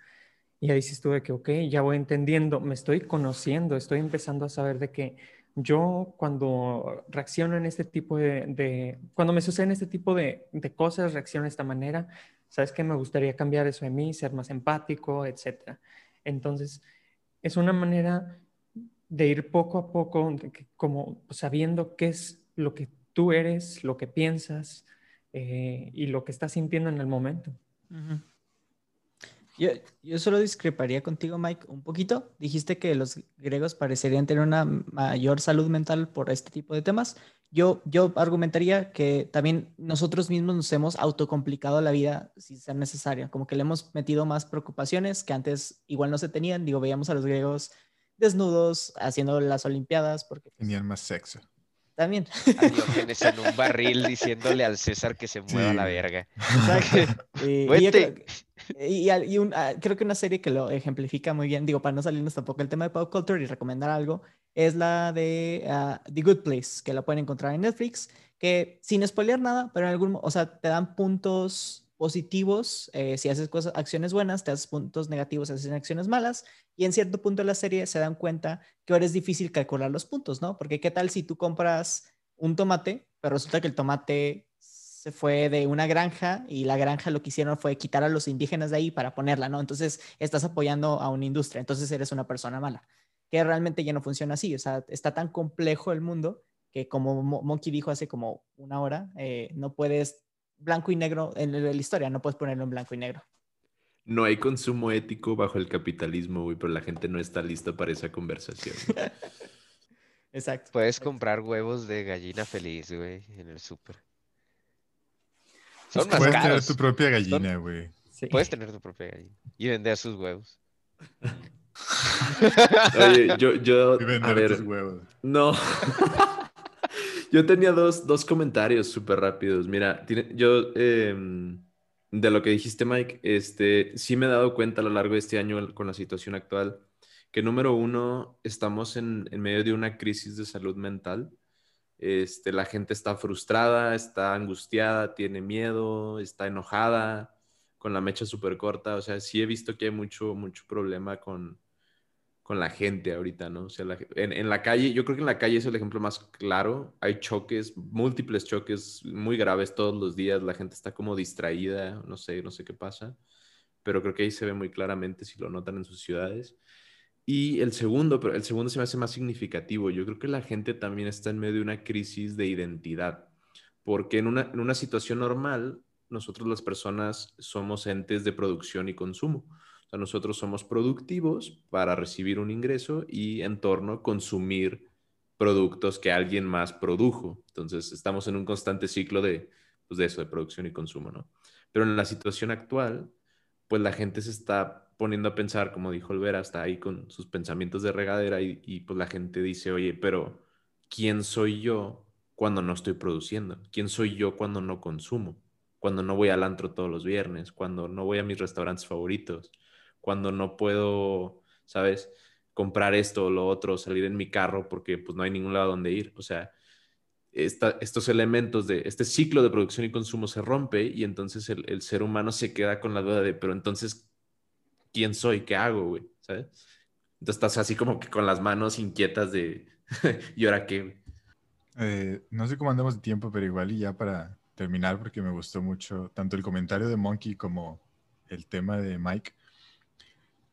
Y 0.60 0.72
ahí 0.72 0.78
dices 0.78 1.02
tú 1.02 1.12
de 1.12 1.24
que, 1.24 1.34
ok, 1.34 1.50
ya 1.70 1.82
voy 1.82 1.98
entendiendo, 1.98 2.62
me 2.62 2.74
estoy 2.76 3.02
conociendo, 3.02 3.78
estoy 3.78 4.00
empezando 4.00 4.46
a 4.46 4.50
saber 4.50 4.80
de 4.80 4.92
que 4.92 5.18
yo 5.56 6.16
cuando 6.18 7.06
reacciono 7.10 7.58
en 7.58 7.66
este 7.68 7.86
tipo 7.86 8.18
de, 8.18 8.46
de- 8.48 9.00
cuando 9.16 9.34
me 9.34 9.42
suceden 9.42 9.72
este 9.72 9.88
tipo 9.88 10.16
de, 10.16 10.48
de 10.54 10.74
cosas, 10.76 11.14
reacciono 11.14 11.44
de 11.44 11.50
esta 11.50 11.64
manera, 11.64 12.08
sabes 12.50 12.72
que 12.72 12.84
me 12.84 12.96
gustaría 12.96 13.36
cambiar 13.36 13.68
eso 13.68 13.86
de 13.86 13.92
mí, 13.92 14.14
ser 14.14 14.34
más 14.34 14.50
empático, 14.50 15.26
etcétera. 15.26 15.80
Entonces, 16.24 16.82
es 17.42 17.58
una 17.58 17.74
manera 17.74 18.40
de 19.08 19.28
ir 19.28 19.52
poco 19.52 19.78
a 19.78 19.92
poco, 19.92 20.36
como 20.76 21.22
sabiendo 21.30 21.96
qué 21.96 22.08
es 22.08 22.42
lo 22.56 22.76
que 22.76 22.90
tú 23.14 23.32
eres, 23.32 23.84
lo 23.84 23.98
que 23.98 24.08
piensas 24.08 24.86
eh, 25.34 25.92
y 25.94 26.08
lo 26.08 26.24
que 26.24 26.32
estás 26.32 26.54
sintiendo 26.54 26.90
en 26.90 27.00
el 27.00 27.08
momento. 27.08 27.52
Yo, 29.58 29.70
yo 30.04 30.20
solo 30.20 30.40
discreparía 30.40 31.02
contigo, 31.02 31.38
Mike, 31.38 31.66
un 31.68 31.82
poquito. 31.82 32.32
Dijiste 32.40 32.78
que 32.78 32.96
los 32.96 33.20
griegos 33.38 33.76
parecerían 33.76 34.26
tener 34.26 34.44
una 34.44 34.64
mayor 34.66 35.42
salud 35.42 35.68
mental 35.68 36.08
por 36.08 36.30
este 36.30 36.52
tipo 36.52 36.74
de 36.74 36.82
temas. 36.82 37.18
Yo, 37.52 37.82
yo 37.86 38.14
argumentaría 38.16 38.92
que 38.92 39.28
también 39.32 39.74
nosotros 39.78 40.30
mismos 40.30 40.56
nos 40.56 40.72
hemos 40.72 40.96
autocomplicado 40.98 41.82
la 41.82 41.90
vida 41.92 42.32
sin 42.38 42.60
ser 42.60 42.76
necesaria, 42.76 43.30
como 43.30 43.48
que 43.48 43.56
le 43.56 43.62
hemos 43.62 43.90
metido 43.96 44.26
más 44.28 44.46
preocupaciones 44.46 45.24
que 45.24 45.34
antes 45.34 45.82
igual 45.88 46.12
no 46.12 46.18
se 46.20 46.30
tenían. 46.30 46.64
Digo, 46.66 46.80
veíamos 46.80 47.10
a 47.10 47.16
los 47.16 47.26
griegos 47.26 47.72
desnudos 48.18 48.94
haciendo 49.00 49.40
las 49.40 49.66
olimpiadas, 49.66 50.26
porque 50.26 50.50
pues, 50.52 50.58
Tenían 50.58 50.86
más 50.86 51.00
sexo. 51.00 51.40
también. 51.96 52.28
Diógenes 52.46 53.22
en 53.24 53.40
un 53.40 53.56
barril 53.56 54.04
diciéndole 54.06 54.64
al 54.64 54.78
César 54.78 55.16
que 55.18 55.28
se 55.28 55.42
mueva 55.42 55.72
Sí, 55.72 55.76
la 55.76 55.86
verga. 55.86 56.28
Exacto. 56.36 57.24
Y, 57.46 57.68
creo, 57.90 58.14
y, 58.80 59.10
al- 59.10 59.24
y 59.32 59.38
un- 59.38 59.54
ah, 59.56 59.72
creo 59.80 59.96
que 59.96 60.04
una 60.04 60.16
serie 60.16 60.42
que 60.42 60.52
lo 60.52 60.70
ejemplifica 60.70 61.34
muy 61.34 61.48
bien, 61.48 61.66
digo, 61.66 61.82
para 61.82 61.96
no 61.96 62.04
salirnos 62.04 62.34
tampoco 62.34 62.62
el 62.62 62.68
tema 62.70 62.84
de 62.86 62.90
pop 62.92 63.10
culture 63.12 63.42
y 63.42 63.46
recomendar 63.48 63.90
algo, 63.90 64.22
es 64.56 64.76
la 64.76 65.14
de 65.14 65.66
ah, 65.70 66.02
The 66.14 66.22
Good 66.22 66.44
Place, 66.44 66.82
que 66.84 66.94
la 66.94 67.04
pueden 67.04 67.20
encontrar 67.20 67.54
en 67.54 67.62
Netflix, 67.62 68.10
que 68.38 68.80
sin 68.82 69.06
spoilear 69.08 69.40
nada, 69.40 69.72
pero 69.74 69.88
en 69.88 69.92
algún, 69.92 70.18
o 70.22 70.32
sea, 70.32 70.60
te 70.60 70.68
dan 70.70 70.96
puntos 70.96 71.90
positivos 72.00 72.90
eh, 72.94 73.18
si 73.18 73.28
haces 73.28 73.50
cosas, 73.50 73.74
acciones 73.76 74.14
buenas, 74.14 74.46
te 74.46 74.52
das 74.52 74.68
puntos 74.68 75.10
negativos 75.10 75.50
si 75.50 75.56
haces 75.56 75.72
acciones 75.72 76.08
malas, 76.08 76.46
y 76.78 76.86
en 76.86 76.94
cierto 76.94 77.22
punto 77.22 77.42
de 77.42 77.46
la 77.48 77.56
serie 77.56 77.86
se 77.88 78.00
dan 78.00 78.16
cuenta 78.16 78.62
que 78.86 78.94
ahora 78.94 79.06
es 79.06 79.12
difícil 79.12 79.52
calcular 79.52 79.92
los 79.92 80.06
puntos, 80.06 80.42
¿no? 80.42 80.58
Porque 80.58 80.80
qué 80.80 80.92
tal 80.92 81.10
si 81.10 81.24
tú 81.24 81.36
compras 81.36 82.06
un 82.38 82.56
tomate, 82.56 83.06
pero 83.20 83.34
resulta 83.34 83.60
que 83.60 83.68
el 83.68 83.76
tomate 83.76 84.48
se 84.58 85.12
fue 85.12 85.50
de 85.50 85.68
una 85.68 85.88
granja 85.88 86.46
y 86.48 86.64
la 86.64 86.78
granja 86.78 87.12
lo 87.12 87.22
que 87.22 87.30
hicieron 87.30 87.58
fue 87.58 87.78
quitar 87.78 88.04
a 88.04 88.10
los 88.10 88.28
indígenas 88.30 88.70
de 88.72 88.78
ahí 88.78 88.92
para 88.92 89.14
ponerla, 89.14 89.50
¿no? 89.50 89.60
Entonces 89.60 90.00
estás 90.20 90.46
apoyando 90.46 91.02
a 91.02 91.10
una 91.10 91.26
industria, 91.26 91.60
entonces 91.60 91.92
eres 91.92 92.14
una 92.14 92.28
persona 92.28 92.62
mala, 92.62 92.82
que 93.30 93.44
realmente 93.44 93.84
ya 93.84 93.94
no 93.94 94.02
funciona 94.02 94.34
así, 94.34 94.56
o 94.56 94.60
sea, 94.60 94.84
está 94.88 95.14
tan 95.14 95.28
complejo 95.30 95.92
el 95.92 96.02
mundo 96.02 96.44
que 96.72 96.88
como 96.88 97.22
Mo- 97.24 97.42
Monkey 97.42 97.72
dijo 97.72 97.92
hace 97.92 98.08
como 98.08 98.44
una 98.56 98.80
hora, 98.82 99.10
eh, 99.18 99.50
no 99.56 99.74
puedes 99.74 100.24
blanco 100.58 100.92
y 100.92 100.96
negro 100.96 101.32
en 101.36 101.52
la 101.52 101.72
historia, 101.72 102.10
no 102.10 102.22
puedes 102.22 102.36
ponerlo 102.36 102.64
en 102.64 102.70
blanco 102.70 102.94
y 102.94 102.98
negro. 102.98 103.24
No 104.06 104.24
hay 104.24 104.38
consumo 104.38 104.92
ético 104.92 105.36
bajo 105.36 105.58
el 105.58 105.70
capitalismo, 105.70 106.44
güey, 106.44 106.58
pero 106.58 106.70
la 106.74 106.82
gente 106.82 107.08
no 107.08 107.20
está 107.20 107.42
lista 107.42 107.76
para 107.76 107.92
esa 107.92 108.12
conversación. 108.12 108.76
Exacto. 110.34 110.72
Puedes 110.72 111.00
comprar 111.00 111.42
huevos 111.42 111.88
de 111.88 112.04
gallina 112.04 112.46
feliz, 112.46 112.92
güey, 112.92 113.26
en 113.30 113.50
el 113.50 113.60
súper. 113.60 113.98
Son 115.90 116.08
más 116.08 116.18
Puedes 116.18 116.42
tener 116.42 116.66
tu 116.66 116.76
propia 116.76 117.10
gallina, 117.10 117.56
güey. 117.58 117.92
Sí. 118.12 118.28
Puedes 118.28 118.50
tener 118.50 118.72
tu 118.72 118.80
propia 118.80 119.08
gallina 119.10 119.36
y 119.58 119.68
vender 119.70 119.98
sus 119.98 120.16
huevos. 120.16 120.60
Oye, 122.98 123.36
yo, 123.38 123.56
yo, 123.56 123.98
a 124.22 124.34
ver, 124.34 124.64
no. 125.22 125.54
Yo 127.32 127.46
tenía 127.46 127.72
dos, 127.72 128.08
dos 128.08 128.26
comentarios 128.26 128.88
súper 128.88 129.20
rápidos. 129.20 129.68
Mira, 129.68 130.04
tiene- 130.08 130.32
yo, 130.34 130.72
em, 130.74 131.64
de 132.10 132.32
lo 132.32 132.42
que 132.42 132.50
dijiste, 132.50 132.86
Mike, 132.86 133.20
este, 133.22 133.96
sí 133.98 134.16
me 134.16 134.26
he 134.26 134.30
dado 134.30 134.56
cuenta 134.56 134.82
a 134.82 134.84
lo 134.84 134.90
largo 134.90 135.14
de 135.14 135.20
este 135.20 135.38
año 135.38 135.76
con 135.76 135.86
la 135.86 135.94
situación 135.94 136.34
actual 136.34 136.80
que 137.32 137.44
número 137.44 137.74
uno, 137.74 138.40
estamos 138.44 138.98
en, 138.98 139.30
en 139.32 139.42
medio 139.42 139.64
de 139.64 139.74
una 139.74 139.98
crisis 139.98 140.36
de 140.38 140.46
salud 140.46 140.76
mental. 140.76 141.32
Este, 142.00 142.52
la 142.52 142.66
gente 142.66 142.94
está 142.94 143.16
frustrada, 143.18 143.94
está 143.94 144.34
angustiada, 144.34 145.14
tiene 145.14 145.42
miedo, 145.42 146.20
está 146.20 146.48
enojada, 146.48 147.36
con 147.78 147.94
la 147.94 148.02
mecha 148.02 148.26
súper 148.26 148.58
corta. 148.58 148.96
O 148.96 149.02
sea, 149.02 149.20
sí 149.20 149.42
he 149.42 149.46
visto 149.46 149.78
que 149.78 149.86
hay 149.86 149.92
mucho, 149.92 150.34
mucho 150.34 150.64
problema 150.68 151.20
con, 151.20 151.60
con 152.50 152.60
la 152.60 152.72
gente 152.72 153.14
ahorita, 153.14 153.48
¿no? 153.48 153.66
O 153.66 153.70
sea, 153.70 153.86
en, 154.16 154.34
en 154.34 154.50
la 154.50 154.64
calle, 154.64 154.92
yo 154.92 155.06
creo 155.06 155.16
que 155.16 155.22
en 155.22 155.28
la 155.28 155.38
calle 155.38 155.58
es 155.58 155.68
el 155.68 155.76
ejemplo 155.76 156.00
más 156.00 156.18
claro. 156.18 156.98
Hay 157.00 157.20
choques, 157.20 157.78
múltiples 157.78 158.44
choques 158.44 159.06
muy 159.06 159.38
graves 159.38 159.76
todos 159.76 159.94
los 159.96 160.16
días. 160.16 160.42
La 160.42 160.56
gente 160.56 160.74
está 160.74 160.92
como 160.92 161.16
distraída, 161.16 162.02
no 162.08 162.18
sé, 162.18 162.42
no 162.42 162.50
sé 162.50 162.66
qué 162.66 162.74
pasa. 162.74 163.16
Pero 163.84 164.02
creo 164.02 164.16
que 164.16 164.24
ahí 164.24 164.32
se 164.32 164.48
ve 164.48 164.54
muy 164.56 164.72
claramente 164.72 165.26
si 165.26 165.40
lo 165.40 165.52
notan 165.52 165.78
en 165.78 165.86
sus 165.86 166.02
ciudades. 166.02 166.58
Y 167.24 167.60
el 167.60 167.72
segundo, 167.72 168.20
pero 168.20 168.34
el 168.34 168.44
segundo 168.44 168.72
se 168.72 168.80
me 168.80 168.84
hace 168.84 168.98
más 168.98 169.12
significativo. 169.12 169.92
Yo 169.92 170.04
creo 170.04 170.18
que 170.18 170.28
la 170.28 170.42
gente 170.42 170.74
también 170.74 171.08
está 171.08 171.30
en 171.30 171.38
medio 171.38 171.58
de 171.58 171.62
una 171.62 171.84
crisis 171.84 172.36
de 172.36 172.48
identidad, 172.48 173.30
porque 173.84 174.18
en 174.18 174.26
una, 174.26 174.50
en 174.52 174.60
una 174.60 174.74
situación 174.74 175.20
normal, 175.20 175.84
nosotros 176.10 176.48
las 176.48 176.64
personas 176.64 177.36
somos 177.38 177.86
entes 177.86 178.24
de 178.24 178.34
producción 178.34 178.90
y 178.90 178.96
consumo. 178.96 179.46
O 179.90 179.92
sea, 179.92 180.00
nosotros 180.00 180.38
somos 180.38 180.64
productivos 180.64 181.64
para 181.72 181.96
recibir 181.96 182.38
un 182.38 182.52
ingreso 182.52 183.06
y 183.08 183.42
en 183.42 183.60
torno 183.60 184.04
consumir 184.04 184.88
productos 185.36 185.98
que 185.98 186.12
alguien 186.12 186.46
más 186.46 186.74
produjo. 186.74 187.42
Entonces, 187.48 187.92
estamos 187.92 188.28
en 188.28 188.36
un 188.36 188.46
constante 188.46 188.88
ciclo 188.88 189.20
de, 189.24 189.50
pues, 189.88 189.98
de 189.98 190.06
eso, 190.06 190.22
de 190.22 190.28
producción 190.28 190.68
y 190.68 190.72
consumo, 190.72 191.10
¿no? 191.12 191.28
Pero 191.72 191.86
en 191.86 191.96
la 191.96 192.06
situación 192.06 192.52
actual, 192.52 193.12
pues 193.68 193.82
la 193.82 193.92
gente 193.92 194.22
se 194.22 194.30
está 194.30 194.92
poniendo 194.98 195.30
a 195.30 195.34
pensar, 195.36 195.72
como 195.72 195.90
dijo 195.92 196.14
Olvera, 196.14 196.40
está 196.40 196.62
ahí 196.62 196.78
con 196.78 197.10
sus 197.10 197.26
pensamientos 197.26 197.82
de 197.82 197.92
regadera 197.92 198.42
y, 198.42 198.62
y 198.66 198.82
pues 198.82 198.96
la 198.96 199.08
gente 199.08 199.42
dice, 199.42 199.72
oye, 199.72 199.96
pero 199.96 200.44
¿quién 200.88 201.24
soy 201.24 201.62
yo 201.62 202.06
cuando 202.36 202.62
no 202.62 202.74
estoy 202.74 202.94
produciendo? 202.94 203.60
¿Quién 203.72 203.90
soy 203.90 204.16
yo 204.16 204.38
cuando 204.38 204.62
no 204.62 204.82
consumo? 204.82 205.42
Cuando 205.80 206.04
no 206.04 206.16
voy 206.16 206.30
al 206.30 206.44
antro 206.44 206.74
todos 206.76 206.92
los 206.92 207.04
viernes, 207.06 207.52
cuando 207.52 207.88
no 207.88 208.06
voy 208.06 208.20
a 208.20 208.24
mis 208.24 208.38
restaurantes 208.38 208.86
favoritos, 208.86 209.52
cuando 210.02 210.32
no 210.32 210.58
puedo, 210.58 211.44
¿sabes? 211.66 212.10
Comprar 212.54 212.94
esto 212.94 213.26
o 213.26 213.30
lo 213.30 213.48
otro, 213.48 213.78
salir 213.78 214.06
en 214.06 214.18
mi 214.18 214.30
carro 214.30 214.70
porque 214.70 214.98
pues 214.98 215.16
no 215.16 215.24
hay 215.24 215.32
ningún 215.32 215.54
lado 215.54 215.70
donde 215.70 215.92
ir. 215.92 216.14
O 216.18 216.22
sea, 216.22 216.52
estos 217.32 218.10
elementos 218.10 218.68
de 218.68 218.84
este 218.86 219.06
ciclo 219.06 219.44
de 219.44 219.50
producción 219.50 219.86
y 219.86 219.92
consumo 219.92 220.28
se 220.28 220.42
rompe 220.42 220.84
y 220.84 221.04
entonces 221.04 221.50
el, 221.50 221.64
el, 221.68 221.82
ser 221.82 222.04
humano 222.04 222.32
se 222.32 222.54
queda 222.54 222.80
con 222.80 222.94
la 222.94 223.02
duda 223.02 223.22
de, 223.22 223.34
pero 223.34 223.54
entonces, 223.54 224.10
¿quién 224.92 225.14
soy? 225.14 225.42
¿Qué 225.42 225.56
hago, 225.56 225.86
güey? 225.90 226.10
¿Sabes? 226.22 226.48
Entonces 227.20 227.36
estás 227.36 227.58
así 227.58 227.76
como 227.76 228.00
que 228.00 228.10
con 228.10 228.26
las 228.26 228.42
manos 228.42 228.80
inquietas 228.80 229.32
de, 229.32 229.68
¿y 230.36 230.46
ahora 230.46 230.66
qué? 230.66 231.02
Eh, 231.78 232.26
no 232.32 232.48
sé 232.48 232.58
cómo 232.58 232.72
andamos 232.72 232.96
de 232.96 233.02
tiempo, 233.02 233.32
pero 233.32 233.46
igual 233.46 233.72
y 233.72 233.80
ya 233.80 233.96
para 233.96 234.38
terminar, 234.56 235.00
porque 235.00 235.22
me 235.22 235.32
gustó 235.32 235.62
mucho 235.62 236.12
tanto 236.14 236.36
el 236.36 236.44
comentario 236.44 236.88
de 236.88 236.98
Monkey 236.98 237.36
como 237.36 237.82
el 238.28 238.46
tema 238.48 238.78
de 238.78 238.98
Mike. 238.98 239.34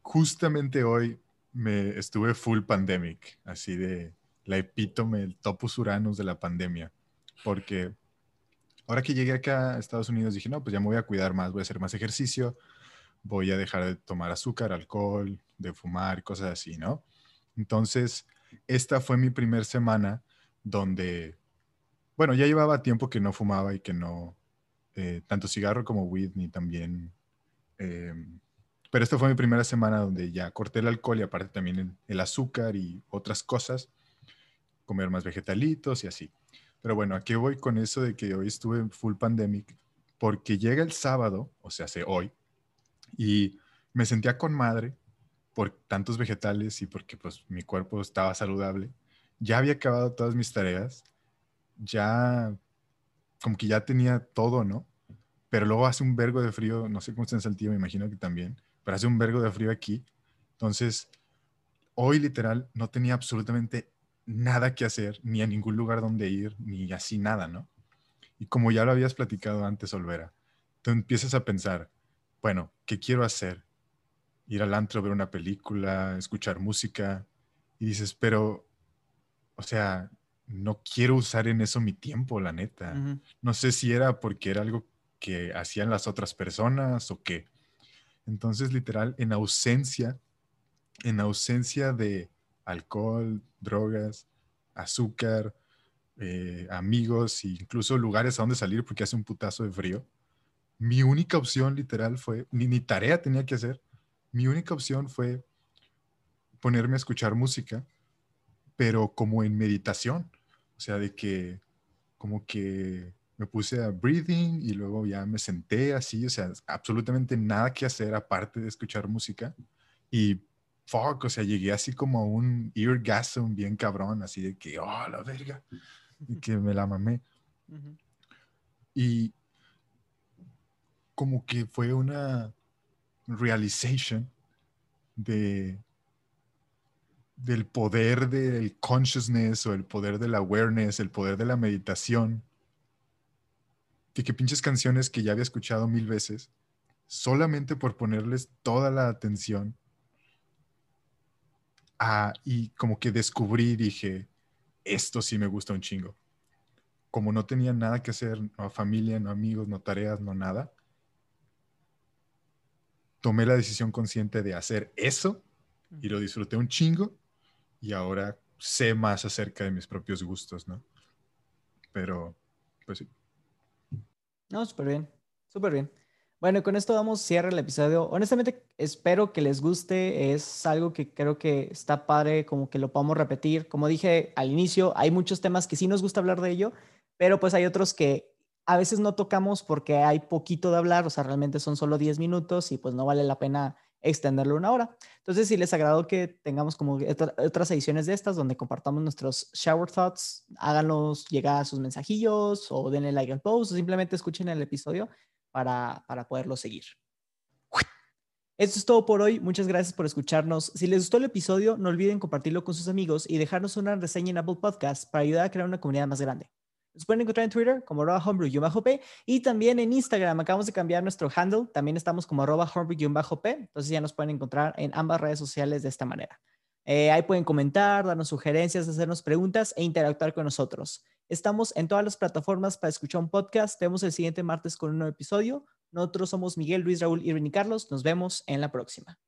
Justamente 0.09 0.85
hoy 0.85 1.19
me 1.53 1.99
estuve 1.99 2.33
full 2.35 2.61
pandemic, 2.61 3.41
así 3.45 3.77
de 3.77 4.15
la 4.45 4.57
epítome, 4.57 5.24
el 5.24 5.37
topus 5.37 5.78
uranus 5.78 6.16
de 6.16 6.23
la 6.23 6.39
pandemia, 6.39 6.93
porque 7.43 7.93
ahora 8.87 9.03
que 9.03 9.15
llegué 9.15 9.33
acá 9.33 9.74
a 9.74 9.78
Estados 9.81 10.09
Unidos 10.09 10.35
dije, 10.35 10.49
no, 10.49 10.62
pues 10.62 10.73
ya 10.73 10.78
me 10.78 10.87
voy 10.87 10.97
a 10.97 11.03
cuidar 11.03 11.35
más, 11.35 11.51
voy 11.51 11.61
a 11.61 11.62
hacer 11.62 11.81
más 11.81 11.93
ejercicio, 11.93 12.57
voy 13.24 13.51
a 13.51 13.57
dejar 13.57 13.85
de 13.85 13.97
tomar 13.97 14.31
azúcar, 14.31 14.73
alcohol, 14.73 15.43
de 15.59 15.73
fumar, 15.73 16.23
cosas 16.23 16.53
así, 16.53 16.77
¿no? 16.77 17.03
Entonces, 17.57 18.28
esta 18.69 19.01
fue 19.01 19.16
mi 19.16 19.31
primera 19.31 19.65
semana 19.65 20.23
donde, 20.62 21.37
bueno, 22.16 22.33
ya 22.35 22.47
llevaba 22.47 22.81
tiempo 22.81 23.11
que 23.11 23.19
no 23.19 23.33
fumaba 23.33 23.74
y 23.74 23.81
que 23.81 23.93
no, 23.93 24.37
eh, 24.95 25.20
tanto 25.27 25.49
cigarro 25.49 25.85
como 25.85 26.05
weed, 26.05 26.31
ni 26.37 26.47
también, 26.47 27.12
eh, 27.78 28.15
pero 28.91 29.05
esta 29.05 29.19
fue 29.19 29.29
mi 29.29 29.35
primera 29.35 29.65
semana 29.65 29.99
donde 29.99 30.33
ya 30.33 30.51
corté 30.51 30.79
el 30.79 30.89
alcohol 30.89 31.19
y 31.19 31.23
aparte 31.23 31.49
también 31.49 31.99
el, 32.07 32.21
azúcar 32.21 32.77
y 32.77 33.03
otras 33.09 33.43
cosas 33.43 33.89
comer 34.85 35.11
más 35.11 35.25
vegetalitos 35.25 36.05
y 36.05 36.07
así. 36.07 36.31
Pero 36.81 36.95
bueno, 36.95 37.17
aquí 37.17 37.35
voy 37.35 37.57
con 37.57 37.79
eso 37.79 38.01
de 38.03 38.15
que 38.15 38.35
hoy 38.35 38.47
estuve 38.47 38.89
full 38.91 39.17
pandemic 39.17 39.77
porque 40.19 40.59
llega 40.59 40.83
el 40.83 40.93
sábado, 40.93 41.51
o 41.61 41.71
sea, 41.71 41.87
hace 41.87 42.05
hoy, 42.07 42.33
y 43.17 43.59
me 43.93 44.07
sentía 44.07 44.39
con 44.39 44.53
madre 44.53 44.95
por 45.53 45.71
tantos 45.89 46.19
vegetales 46.19 46.81
y 46.83 46.87
porque 46.87 47.17
pues 47.17 47.45
mi 47.49 47.63
cuerpo 47.63 48.01
estaba 48.01 48.35
saludable. 48.35 48.93
Ya 49.39 49.59
había 49.59 49.73
acabado 49.73 50.13
todas 50.13 50.35
mis 50.35 50.53
tareas, 50.53 51.05
ya 51.77 52.55
como 53.43 53.57
que 53.57 53.67
ya 53.67 53.85
tenía 53.85 54.21
todo, 54.21 54.65
¿no? 54.65 54.87
Pero 55.49 55.67
luego 55.67 55.87
hace 55.87 56.03
un 56.03 56.17
vergo 56.17 56.43
de 56.43 56.53
frío, 56.53 56.89
no 56.89 57.01
sé 57.01 57.13
cómo 57.13 57.25
está 57.25 57.37
en 57.37 57.43
Saltillo, 57.43 57.71
me 57.71 57.77
imagino 57.77 58.09
que 58.11 58.17
también, 58.17 58.61
pero 58.87 58.95
hace 58.95 59.09
un 59.09 59.19
vergo 59.19 59.43
de 59.43 59.51
frío 59.51 59.73
aquí. 59.73 60.05
Entonces, 60.53 61.09
hoy 61.97 62.21
literal 62.21 62.71
no 62.73 62.89
tenía 62.89 63.15
absolutamente 63.15 63.91
nada 64.27 64.77
que 64.77 64.85
hacer, 64.85 65.19
ni 65.25 65.43
a 65.43 65.47
ningún 65.49 65.75
lugar 65.75 66.01
donde 66.01 66.31
ir, 66.31 66.55
ni 66.61 66.93
así 66.93 67.19
nada, 67.19 67.49
¿no? 67.49 67.69
Y 68.39 68.47
como 68.47 68.71
ya 68.71 68.85
lo 68.85 68.93
habías 68.93 69.13
platicado 69.13 69.67
antes, 69.67 69.93
Olvera, 69.93 70.33
tú 70.83 70.93
empiezas 70.93 71.35
a 71.35 71.45
pensar, 71.45 71.91
bueno, 72.41 72.73
¿qué 72.85 73.01
quiero 73.01 73.25
hacer? 73.25 73.65
Ir 74.47 74.63
al 74.63 74.73
antro, 74.73 75.03
ver 75.03 75.11
una 75.11 75.33
película, 75.33 76.17
escuchar 76.17 76.61
música, 76.61 77.27
y 77.81 77.87
dices, 77.87 78.15
pero, 78.15 78.69
o 79.57 79.65
sea, 79.65 80.13
no 80.47 80.81
quiero 80.95 81.17
usar 81.17 81.49
en 81.49 81.61
eso 81.61 81.81
mi 81.81 81.93
tiempo, 81.93 82.39
la 82.39 82.53
neta. 82.53 82.93
Uh 82.93 82.99
-huh. 82.99 83.21
No 83.43 83.53
sé 83.53 83.73
si 83.73 83.93
era 83.93 84.21
porque 84.21 84.51
era 84.51 84.63
algo 84.63 84.87
que 85.19 85.53
hacían 85.55 85.91
las 85.91 86.07
otras 86.07 86.35
personas 86.35 87.11
o 87.11 87.21
qué. 87.25 87.49
Entonces, 88.27 88.73
literal, 88.73 89.15
en 89.19 89.32
ausencia, 89.32 90.19
en 91.05 91.20
ausencia 91.20 91.93
de 91.93 92.31
alcohol, 92.65 93.43
drogas, 93.61 94.27
azúcar, 94.74 95.55
eh, 96.19 96.66
amigos 96.70 97.44
e 97.44 97.48
incluso 97.48 97.97
lugares 97.98 98.39
a 98.39 98.43
donde 98.43 98.57
salir 98.57 98.85
porque 98.85 99.05
hace 99.05 99.16
un 99.16 99.24
putazo 99.24 99.65
de 99.65 99.70
frío. 99.70 100.07
Mi 100.78 101.03
única 101.03 101.39
opción 101.39 101.74
literal 101.74 102.19
fue, 102.19 102.47
ni, 102.51 102.66
ni 102.66 102.81
tarea 102.81 103.23
tenía 103.23 103.47
que 103.47 103.55
hacer, 103.55 103.81
mi 104.32 104.47
única 104.48 104.74
opción 104.74 105.09
fue 105.09 105.47
ponerme 106.61 106.94
a 106.94 106.97
escuchar 106.97 107.35
música, 107.35 107.86
pero 108.77 109.15
como 109.15 109.44
en 109.44 109.57
meditación, 109.57 110.31
o 110.77 110.81
sea, 110.81 110.98
de 110.98 111.15
que 111.15 111.61
como 112.19 112.44
que 112.47 113.15
me 113.37 113.47
puse 113.47 113.83
a 113.83 113.91
breathing 113.91 114.63
y 114.63 114.73
luego 114.73 115.07
ya 115.07 115.27
me 115.27 115.39
senté 115.39 115.95
así, 115.95 116.25
o 116.27 116.31
sea, 116.31 116.53
absolutamente 116.67 117.37
nada 117.37 117.73
que 117.73 117.87
hacer 117.87 118.15
aparte 118.15 118.61
de 118.61 118.69
escuchar 118.69 119.09
música 119.09 119.55
y 120.11 120.41
fuck, 120.87 121.25
o 121.25 121.29
sea, 121.29 121.45
llegué 121.45 121.73
así 121.73 121.93
como 121.93 122.21
a 122.21 122.25
un 122.25 122.73
eargasm 122.75 123.55
bien 123.55 123.77
cabrón, 123.77 124.23
así 124.23 124.41
de 124.41 124.57
que, 124.57 124.79
oh, 124.79 125.09
la 125.09 125.23
verga, 125.23 125.63
y 126.27 126.37
que 126.37 126.57
me 126.57 126.73
la 126.73 126.87
mamé. 126.87 127.21
Uh 127.69 127.75
-huh. 127.75 127.99
Y 128.95 129.35
como 131.15 131.45
que 131.45 131.67
fue 131.67 131.93
una 131.93 132.55
realization 133.27 134.31
de 135.17 135.79
del 137.37 137.67
poder 137.67 138.31
del 138.31 138.79
consciousness 138.81 139.67
o 139.67 139.75
el 139.75 139.85
poder 139.85 140.19
del 140.19 140.35
awareness, 140.35 141.01
el 141.01 141.11
poder 141.11 141.37
de 141.37 141.45
la 141.45 141.57
meditación, 141.57 142.43
de 144.16 144.24
que 144.24 144.34
pinches 144.34 144.60
canciones 144.60 145.10
que 145.10 145.22
ya 145.22 145.30
había 145.30 145.43
escuchado 145.43 145.86
mil 145.86 146.09
veces, 146.09 146.51
solamente 147.06 147.76
por 147.76 147.97
ponerles 147.97 148.51
toda 148.64 148.90
la 148.90 149.09
atención, 149.09 149.76
Ah, 151.98 152.32
y 152.44 152.68
como 152.70 152.98
que 152.98 153.10
descubrí, 153.10 153.74
dije, 153.76 154.28
esto 154.84 155.22
sí 155.22 155.38
me 155.38 155.47
gusta 155.47 155.72
un 155.72 155.80
chingo. 155.80 156.14
Como 157.10 157.32
no 157.32 157.47
tenía 157.47 157.72
nada 157.72 158.02
que 158.02 158.10
hacer, 158.10 158.38
no 158.59 158.70
familia, 158.70 159.18
no 159.18 159.30
amigos, 159.30 159.66
no 159.66 159.80
tareas, 159.80 160.20
no 160.20 160.34
nada, 160.34 160.70
tomé 163.20 163.47
la 163.47 163.56
decisión 163.56 163.90
consciente 163.90 164.43
de 164.43 164.55
hacer 164.55 164.93
eso 164.97 165.43
y 166.02 166.09
lo 166.09 166.20
disfruté 166.20 166.56
un 166.56 166.68
chingo 166.68 167.16
y 167.80 167.93
ahora 167.93 168.38
sé 168.59 168.94
más 168.94 169.24
acerca 169.24 169.64
de 169.64 169.70
mis 169.70 169.86
propios 169.86 170.22
gustos, 170.22 170.68
¿no? 170.68 170.82
Pero, 171.93 172.36
pues 172.84 172.98
sí. 172.98 173.09
No, 174.51 174.64
súper 174.64 174.86
bien, 174.86 175.09
súper 175.48 175.73
bien. 175.73 175.90
Bueno, 176.40 176.62
con 176.62 176.77
esto 176.77 176.93
damos 176.93 177.20
cierre 177.23 177.48
el 177.48 177.59
episodio. 177.59 178.05
Honestamente, 178.05 178.62
espero 178.78 179.32
que 179.32 179.40
les 179.40 179.60
guste. 179.60 180.32
Es 180.32 180.66
algo 180.66 180.93
que 180.93 181.12
creo 181.12 181.39
que 181.39 181.68
está 181.70 182.06
padre, 182.06 182.44
como 182.44 182.68
que 182.68 182.78
lo 182.78 182.93
podamos 182.93 183.16
repetir. 183.16 183.68
Como 183.68 183.89
dije 183.89 184.32
al 184.36 184.51
inicio, 184.51 184.93
hay 184.97 185.10
muchos 185.10 185.40
temas 185.40 185.66
que 185.66 185.77
sí 185.77 185.89
nos 185.89 186.02
gusta 186.02 186.20
hablar 186.20 186.40
de 186.40 186.51
ello, 186.51 186.73
pero 187.16 187.40
pues 187.40 187.55
hay 187.55 187.64
otros 187.64 187.94
que 187.94 188.32
a 188.66 188.77
veces 188.77 189.01
no 189.01 189.14
tocamos 189.14 189.62
porque 189.62 189.97
hay 189.97 190.20
poquito 190.20 190.70
de 190.70 190.77
hablar, 190.78 191.06
o 191.06 191.10
sea, 191.10 191.24
realmente 191.24 191.60
son 191.60 191.77
solo 191.77 191.98
10 191.98 192.18
minutos 192.18 192.70
y 192.73 192.78
pues 192.78 192.94
no 192.94 193.06
vale 193.06 193.24
la 193.24 193.39
pena 193.39 193.77
extenderlo 194.09 194.57
una 194.57 194.73
hora. 194.73 194.97
Entonces, 195.19 195.49
si 195.49 195.57
les 195.57 195.73
agradó 195.73 196.07
que 196.07 196.28
tengamos 196.43 196.77
como 196.77 196.99
otras 197.39 197.70
ediciones 197.70 198.07
de 198.07 198.15
estas 198.15 198.37
donde 198.37 198.57
compartamos 198.57 199.03
nuestros 199.03 199.51
shower 199.53 199.91
thoughts, 199.91 200.47
háganos 200.57 201.27
llegar 201.28 201.66
sus 201.66 201.78
mensajillos 201.78 202.69
o 202.70 202.91
denle 202.91 203.12
like 203.12 203.33
al 203.33 203.41
post 203.41 203.73
o 203.73 203.74
simplemente 203.74 204.16
escuchen 204.16 204.49
el 204.49 204.62
episodio 204.62 205.09
para, 205.51 206.05
para 206.07 206.27
poderlo 206.27 206.57
seguir. 206.57 206.85
Esto 208.59 208.78
es 208.78 208.87
todo 208.87 209.05
por 209.05 209.20
hoy. 209.20 209.39
Muchas 209.39 209.66
gracias 209.66 209.93
por 209.93 210.07
escucharnos. 210.07 210.73
Si 210.74 210.87
les 210.87 211.01
gustó 211.01 211.19
el 211.19 211.24
episodio, 211.24 211.77
no 211.77 211.91
olviden 211.91 212.19
compartirlo 212.19 212.65
con 212.65 212.74
sus 212.74 212.89
amigos 212.89 213.28
y 213.28 213.37
dejarnos 213.37 213.77
una 213.77 213.97
reseña 213.97 214.31
en 214.31 214.39
Apple 214.39 214.57
Podcast 214.62 215.11
para 215.11 215.23
ayudar 215.24 215.45
a 215.45 215.51
crear 215.51 215.69
una 215.69 215.78
comunidad 215.78 216.07
más 216.07 216.23
grande. 216.23 216.49
Nos 216.97 217.05
pueden 217.05 217.20
encontrar 217.20 217.44
en 217.44 217.51
Twitter 217.51 217.85
como 217.85 218.02
arroba 218.02 218.23
homebrew-p 218.24 219.02
y 219.27 219.40
también 219.40 219.78
en 219.78 219.93
Instagram. 219.93 220.40
Acabamos 220.40 220.64
de 220.64 220.73
cambiar 220.73 221.02
nuestro 221.02 221.31
handle. 221.36 221.66
También 221.74 221.94
estamos 221.94 222.27
como 222.27 222.43
arroba 222.43 222.64
homebrew-p. 222.74 223.51
Entonces 223.51 223.90
ya 223.90 224.01
nos 224.01 224.14
pueden 224.14 224.31
encontrar 224.31 224.73
en 224.78 224.93
ambas 224.94 225.20
redes 225.20 225.39
sociales 225.39 225.82
de 225.82 225.90
esta 225.90 226.06
manera. 226.06 226.40
Eh, 226.86 227.10
ahí 227.10 227.20
pueden 227.23 227.44
comentar, 227.44 228.06
darnos 228.06 228.28
sugerencias, 228.28 228.89
hacernos 228.89 229.23
preguntas 229.23 229.74
e 229.77 229.85
interactuar 229.85 230.32
con 230.32 230.44
nosotros. 230.44 231.05
Estamos 231.28 231.77
en 231.77 231.86
todas 231.86 232.02
las 232.02 232.16
plataformas 232.16 232.78
para 232.78 232.89
escuchar 232.89 233.20
un 233.20 233.28
podcast. 233.28 233.78
Vemos 233.78 234.02
el 234.02 234.12
siguiente 234.12 234.43
martes 234.43 234.74
con 234.74 234.89
un 234.89 234.98
nuevo 234.98 235.12
episodio. 235.12 235.66
Nosotros 235.93 236.31
somos 236.31 236.56
Miguel, 236.56 236.81
Luis, 236.81 237.01
Raúl, 237.01 237.23
Irving 237.23 237.44
y 237.44 237.51
Carlos. 237.51 237.90
Nos 237.90 238.02
vemos 238.02 238.43
en 238.47 238.62
la 238.62 238.73
próxima. 238.73 239.18